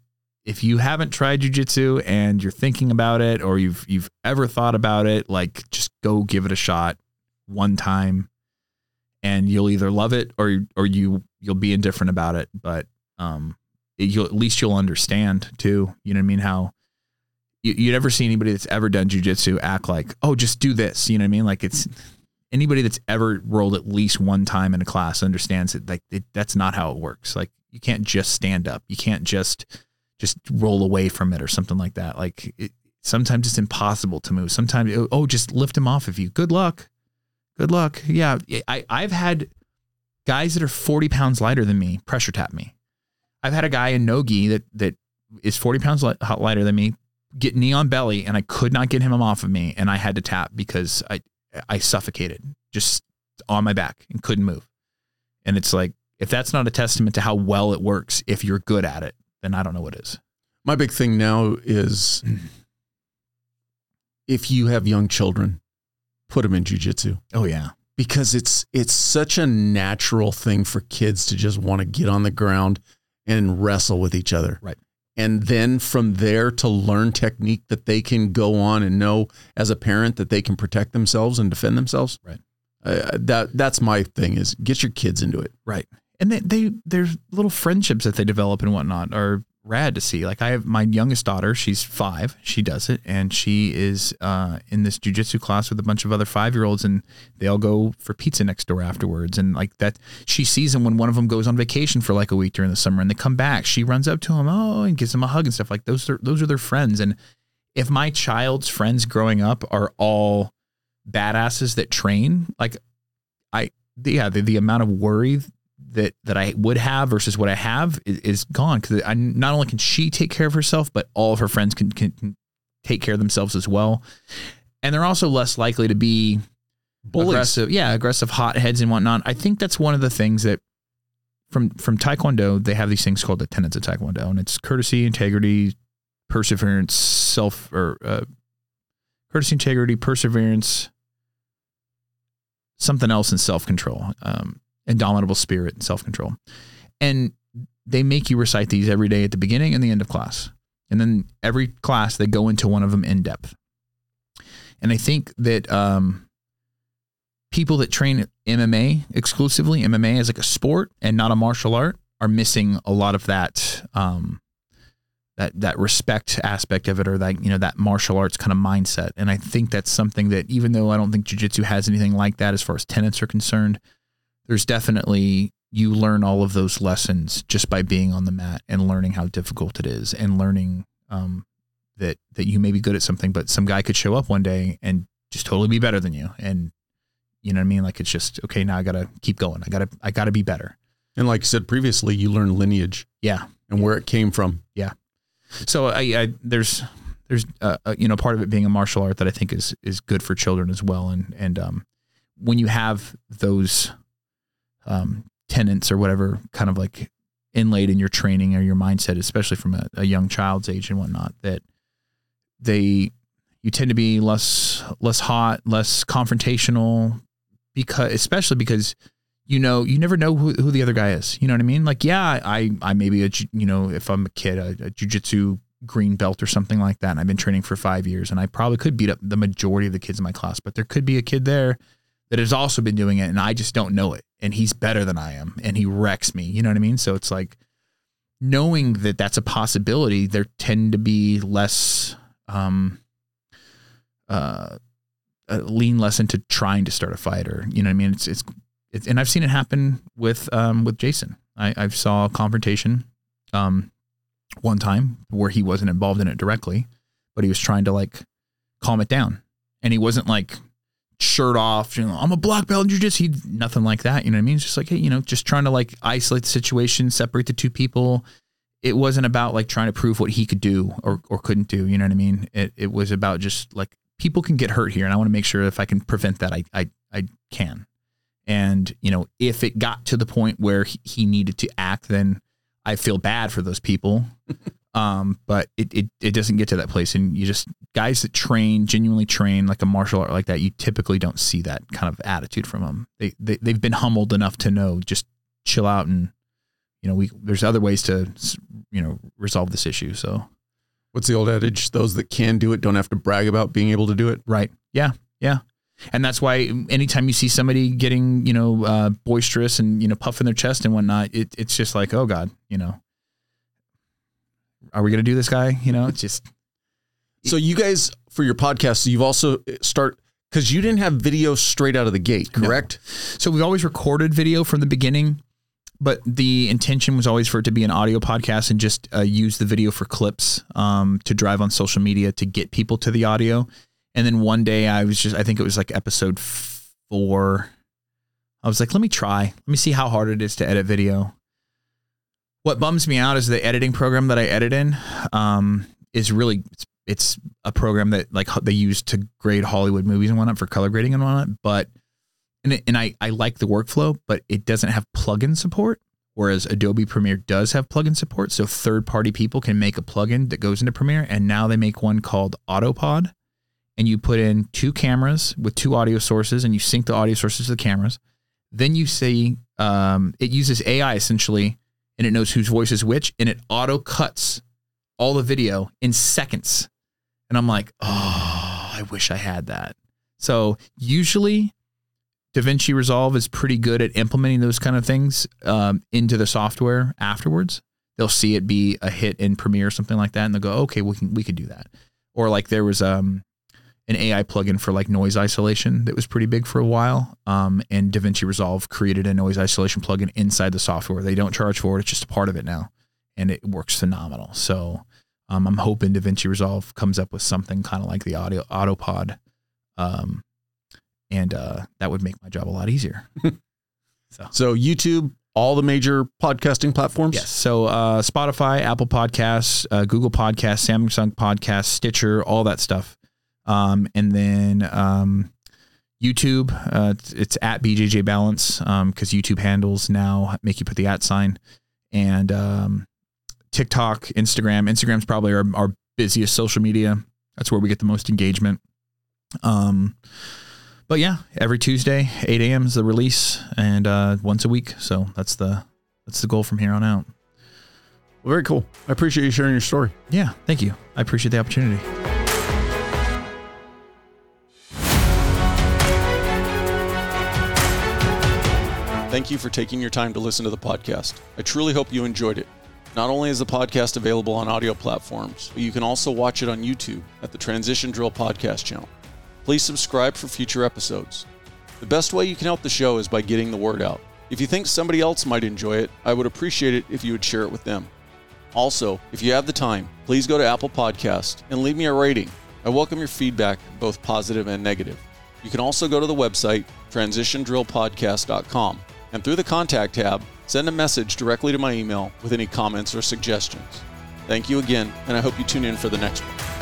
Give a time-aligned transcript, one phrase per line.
[0.44, 4.74] if you haven't tried jujitsu and you're thinking about it, or you've you've ever thought
[4.74, 6.98] about it, like just go give it a shot
[7.46, 8.28] one time
[9.22, 12.86] and you'll either love it or or you you'll be indifferent about it but
[13.18, 13.56] um
[13.98, 16.72] you'll at least you'll understand too you know what i mean how
[17.66, 21.10] you, you never see anybody that's ever done jujitsu act like oh just do this.
[21.10, 21.44] You know what i mean?
[21.44, 21.88] Like it's
[22.52, 26.24] anybody that's ever rolled at least one time in a class understands that like it,
[26.32, 27.34] that's not how it works.
[27.34, 28.84] Like you can't just stand up.
[28.88, 29.66] You can't just
[30.20, 32.16] just roll away from it or something like that.
[32.16, 32.70] Like it,
[33.02, 34.52] sometimes it's impossible to move.
[34.52, 36.30] Sometimes oh, oh just lift him off of you.
[36.30, 36.88] Good luck.
[37.58, 38.02] Good luck.
[38.06, 38.38] Yeah,
[38.68, 39.48] I, I've had
[40.26, 42.74] guys that are 40 pounds lighter than me pressure tap me.
[43.42, 44.94] I've had a guy in Nogi that that
[45.42, 46.94] is 40 pounds lighter than me
[47.38, 49.96] get knee on belly, and I could not get him off of me, and I
[49.96, 51.20] had to tap because I
[51.68, 53.02] I suffocated just
[53.48, 54.68] on my back and couldn't move.
[55.44, 58.58] And it's like if that's not a testament to how well it works, if you're
[58.58, 60.18] good at it, then I don't know what is.
[60.64, 62.22] My big thing now is
[64.28, 65.60] if you have young children
[66.28, 67.20] put them in jujitsu.
[67.34, 71.84] Oh yeah, because it's it's such a natural thing for kids to just want to
[71.84, 72.80] get on the ground
[73.26, 74.58] and wrestle with each other.
[74.62, 74.78] Right.
[75.16, 79.70] And then from there to learn technique that they can go on and know as
[79.70, 82.18] a parent that they can protect themselves and defend themselves.
[82.22, 82.40] Right.
[82.84, 85.52] Uh, that that's my thing is get your kids into it.
[85.64, 85.86] Right.
[86.20, 90.24] And they, they there's little friendships that they develop and whatnot are rad to see.
[90.24, 94.60] Like I have my youngest daughter, she's five, she does it, and she is uh,
[94.68, 97.02] in this jujitsu class with a bunch of other five year olds, and
[97.36, 99.36] they all go for pizza next door afterwards.
[99.38, 102.30] And like that, she sees them when one of them goes on vacation for like
[102.30, 103.66] a week during the summer, and they come back.
[103.66, 105.70] She runs up to them, oh, and gives them a hug and stuff.
[105.70, 107.00] Like those are those are their friends.
[107.00, 107.16] And
[107.74, 110.52] if my child's friends growing up are all
[111.08, 112.76] badasses that train, like
[113.52, 113.70] I
[114.02, 115.40] yeah, the, the amount of worry
[115.92, 119.54] that that I would have versus what I have is, is gone because I not
[119.54, 122.36] only can she take care of herself, but all of her friends can, can, can
[122.84, 124.02] take care of themselves as well,
[124.82, 126.40] and they're also less likely to be
[127.04, 127.28] Bullies.
[127.30, 127.70] aggressive.
[127.70, 129.22] Yeah, aggressive hotheads and whatnot.
[129.24, 130.60] I think that's one of the things that
[131.50, 135.06] from from Taekwondo they have these things called the tenets of Taekwondo, and it's courtesy,
[135.06, 135.74] integrity,
[136.28, 138.24] perseverance, self or uh,
[139.32, 140.90] courtesy, integrity, perseverance,
[142.78, 144.12] something else, and self control.
[144.22, 146.34] Um, indomitable spirit and self control.
[147.00, 147.32] And
[147.86, 150.50] they make you recite these every day at the beginning and the end of class.
[150.90, 153.54] And then every class, they go into one of them in depth.
[154.80, 156.28] And I think that um,
[157.50, 161.96] people that train MMA exclusively, MMA as like a sport and not a martial art,
[162.20, 164.40] are missing a lot of that um,
[165.36, 168.58] that that respect aspect of it, or that you know that martial arts kind of
[168.58, 169.10] mindset.
[169.16, 172.38] And I think that's something that even though I don't think jiu-jitsu has anything like
[172.38, 173.80] that as far as tenets are concerned,
[174.46, 178.86] there's definitely you learn all of those lessons just by being on the mat and
[178.88, 181.44] learning how difficult it is and learning um,
[181.96, 184.42] that that you may be good at something, but some guy could show up one
[184.42, 186.70] day and just totally be better than you, and
[187.42, 187.82] You know what I mean?
[187.82, 188.64] Like it's just okay.
[188.64, 189.62] Now I gotta keep going.
[189.64, 190.78] I gotta I gotta be better.
[191.16, 193.46] And like I said previously, you learn lineage Yeah.
[193.70, 194.62] and where it came from.
[194.74, 194.92] Yeah.
[195.66, 196.82] So I, I there's
[197.28, 199.52] there's uh, uh, you know part of it being a martial art that I think
[199.52, 201.08] is is good for children as well.
[201.08, 201.86] And and um,
[202.38, 203.92] when you have those
[204.86, 207.10] um, tenets or whatever kind of like
[207.54, 210.98] inlaid in your training or your mindset, especially from a, a young child's age and
[210.98, 211.62] whatnot, that
[212.60, 213.10] they
[213.62, 217.20] you tend to be less less hot, less confrontational,
[217.74, 218.94] because especially because
[219.46, 221.40] you know you never know who, who the other guy is.
[221.40, 221.84] You know what I mean?
[221.84, 225.58] Like yeah, I I maybe a you know if I'm a kid a, a jujitsu
[225.84, 228.46] green belt or something like that, and I've been training for five years, and I
[228.46, 231.04] probably could beat up the majority of the kids in my class, but there could
[231.04, 231.78] be a kid there
[232.30, 235.04] that has also been doing it, and I just don't know it, and he's better
[235.04, 236.44] than I am, and he wrecks me.
[236.44, 236.98] You know what I mean?
[236.98, 237.56] So it's like
[238.40, 240.26] knowing that that's a possibility.
[240.26, 242.16] There tend to be less.
[242.48, 243.00] Um,
[244.28, 244.78] uh,
[245.48, 248.12] uh, lean less into trying to start a fight or you know what I mean
[248.12, 248.42] it's it's,
[248.92, 253.04] it's and I've seen it happen with um with Jason I I've saw a confrontation
[253.52, 253.92] um
[254.60, 256.86] one time where he wasn't involved in it directly
[257.34, 258.22] but he was trying to like
[258.82, 259.42] calm it down
[259.82, 260.58] and he wasn't like
[261.18, 264.30] shirt off you know I'm a black belt in jiu-jitsu he nothing like that you
[264.30, 266.42] know what I mean it's just like hey you know just trying to like isolate
[266.42, 268.24] the situation separate the two people
[268.82, 271.86] it wasn't about like trying to prove what he could do or, or couldn't do
[271.86, 274.92] you know what I mean it, it was about just like people can get hurt
[274.92, 277.24] here and I want to make sure if I can prevent that I I I
[277.50, 277.86] can.
[278.46, 282.08] And you know, if it got to the point where he, he needed to act
[282.08, 282.40] then
[282.84, 284.24] I feel bad for those people.
[284.96, 288.32] Um but it, it it doesn't get to that place and you just guys that
[288.32, 292.12] train genuinely train like a martial art like that you typically don't see that kind
[292.12, 293.06] of attitude from them.
[293.18, 295.26] They, they they've been humbled enough to know just
[295.64, 296.32] chill out and
[297.02, 298.32] you know we there's other ways to
[298.90, 300.48] you know resolve this issue so
[301.16, 301.92] What's the old adage?
[301.92, 304.42] Those that can do it don't have to brag about being able to do it.
[304.44, 304.70] Right.
[304.92, 305.12] Yeah.
[305.40, 305.60] Yeah.
[306.12, 310.14] And that's why anytime you see somebody getting, you know, uh, boisterous and, you know,
[310.14, 313.00] puffing their chest and whatnot, it, it's just like, oh God, you know,
[314.96, 315.78] are we going to do this guy?
[315.82, 316.44] You know, it's just,
[317.44, 320.18] So you guys for your podcast, you've also start
[320.50, 322.66] because you didn't have video straight out of the gate, No.
[322.66, 322.98] correct?
[323.04, 325.42] so we've always recorded video from the beginning,
[326.00, 329.20] but the intention was always for it to be an audio podcast and just uh,
[329.20, 333.10] use the video for clips um, to drive on social media to get people to
[333.10, 333.66] the audio.
[334.14, 336.38] And then one day I was just, I think it was like episode
[337.10, 337.70] four.
[338.62, 339.44] I was like, let me try.
[339.44, 341.34] Let me see how hard it is to edit video.
[342.66, 344.96] What bums me out is the editing program that I edit in
[345.32, 350.30] um, is really, it's, it's a program that like they use to grade Hollywood movies
[350.30, 351.46] and whatnot for color grading and whatnot.
[351.62, 351.88] But
[352.64, 356.00] and it, and I, I like the workflow, but it doesn't have plugin support.
[356.34, 360.50] Whereas Adobe Premiere does have plugin support, so third party people can make a plugin
[360.50, 363.30] that goes into Premiere, and now they make one called Autopod,
[363.96, 367.34] and you put in two cameras with two audio sources, and you sync the audio
[367.34, 368.18] sources to the cameras.
[368.72, 371.78] Then you see um, it uses AI essentially,
[372.18, 374.62] and it knows whose voice is which, and it auto cuts
[375.18, 376.88] all the video in seconds.
[377.48, 379.96] And I'm like, oh, I wish I had that.
[380.38, 381.72] So usually
[382.54, 387.14] DaVinci Resolve is pretty good at implementing those kind of things um, into the software
[387.18, 387.82] afterwards.
[388.16, 390.72] They'll see it be a hit in Premiere or something like that, and they'll go,
[390.84, 391.88] "Okay, we can we could do that."
[392.34, 393.42] Or like there was um,
[394.08, 397.82] an AI plugin for like noise isolation that was pretty big for a while, um,
[397.90, 401.22] and DaVinci Resolve created a noise isolation plugin inside the software.
[401.22, 402.90] They don't charge for it; it's just a part of it now,
[403.36, 404.52] and it works phenomenal.
[404.52, 405.02] So
[405.48, 409.38] um, I'm hoping DaVinci Resolve comes up with something kind of like the audio Autopod.
[409.98, 410.42] Um,
[411.30, 413.28] and uh, that would make my job a lot easier.
[414.50, 417.36] So YouTube, all the major podcasting platforms.
[417.36, 417.48] Yes.
[417.48, 423.16] So uh, Spotify, Apple Podcasts, uh, Google Podcasts, Samsung Podcasts, Stitcher, all that stuff.
[423.66, 425.52] Um, and then um,
[426.22, 431.06] YouTube, uh, it's, it's at BJJ Balance because YouTube handles now make you put the
[431.06, 431.58] at sign.
[432.12, 433.06] And um,
[433.72, 434.88] TikTok, Instagram.
[434.88, 437.18] Instagram's probably our, our busiest social media.
[437.56, 438.80] That's where we get the most engagement.
[439.62, 440.16] Um,
[441.08, 442.86] but yeah, every Tuesday, 8 a.m.
[442.86, 444.94] is the release, and uh, once a week.
[444.98, 445.84] So that's the
[446.26, 447.26] that's the goal from here on out.
[448.42, 448.84] Well, very cool.
[449.08, 450.10] I appreciate you sharing your story.
[450.30, 450.94] Yeah, thank you.
[451.14, 452.02] I appreciate the opportunity.
[459.36, 461.42] Thank you for taking your time to listen to the podcast.
[461.58, 462.66] I truly hope you enjoyed it.
[463.14, 466.70] Not only is the podcast available on audio platforms, but you can also watch it
[466.70, 469.10] on YouTube at the Transition Drill Podcast channel.
[469.64, 471.44] Please subscribe for future episodes.
[472.00, 474.22] The best way you can help the show is by getting the word out.
[474.48, 477.44] If you think somebody else might enjoy it, I would appreciate it if you would
[477.44, 478.08] share it with them.
[478.74, 482.12] Also, if you have the time, please go to Apple Podcast and leave me a
[482.14, 482.50] rating.
[482.86, 485.20] I welcome your feedback, both positive and negative.
[485.62, 489.00] You can also go to the website, transitiondrillpodcast.com,
[489.36, 493.14] and through the contact tab, send a message directly to my email with any comments
[493.14, 494.00] or suggestions.
[494.46, 496.75] Thank you again, and I hope you tune in for the next one.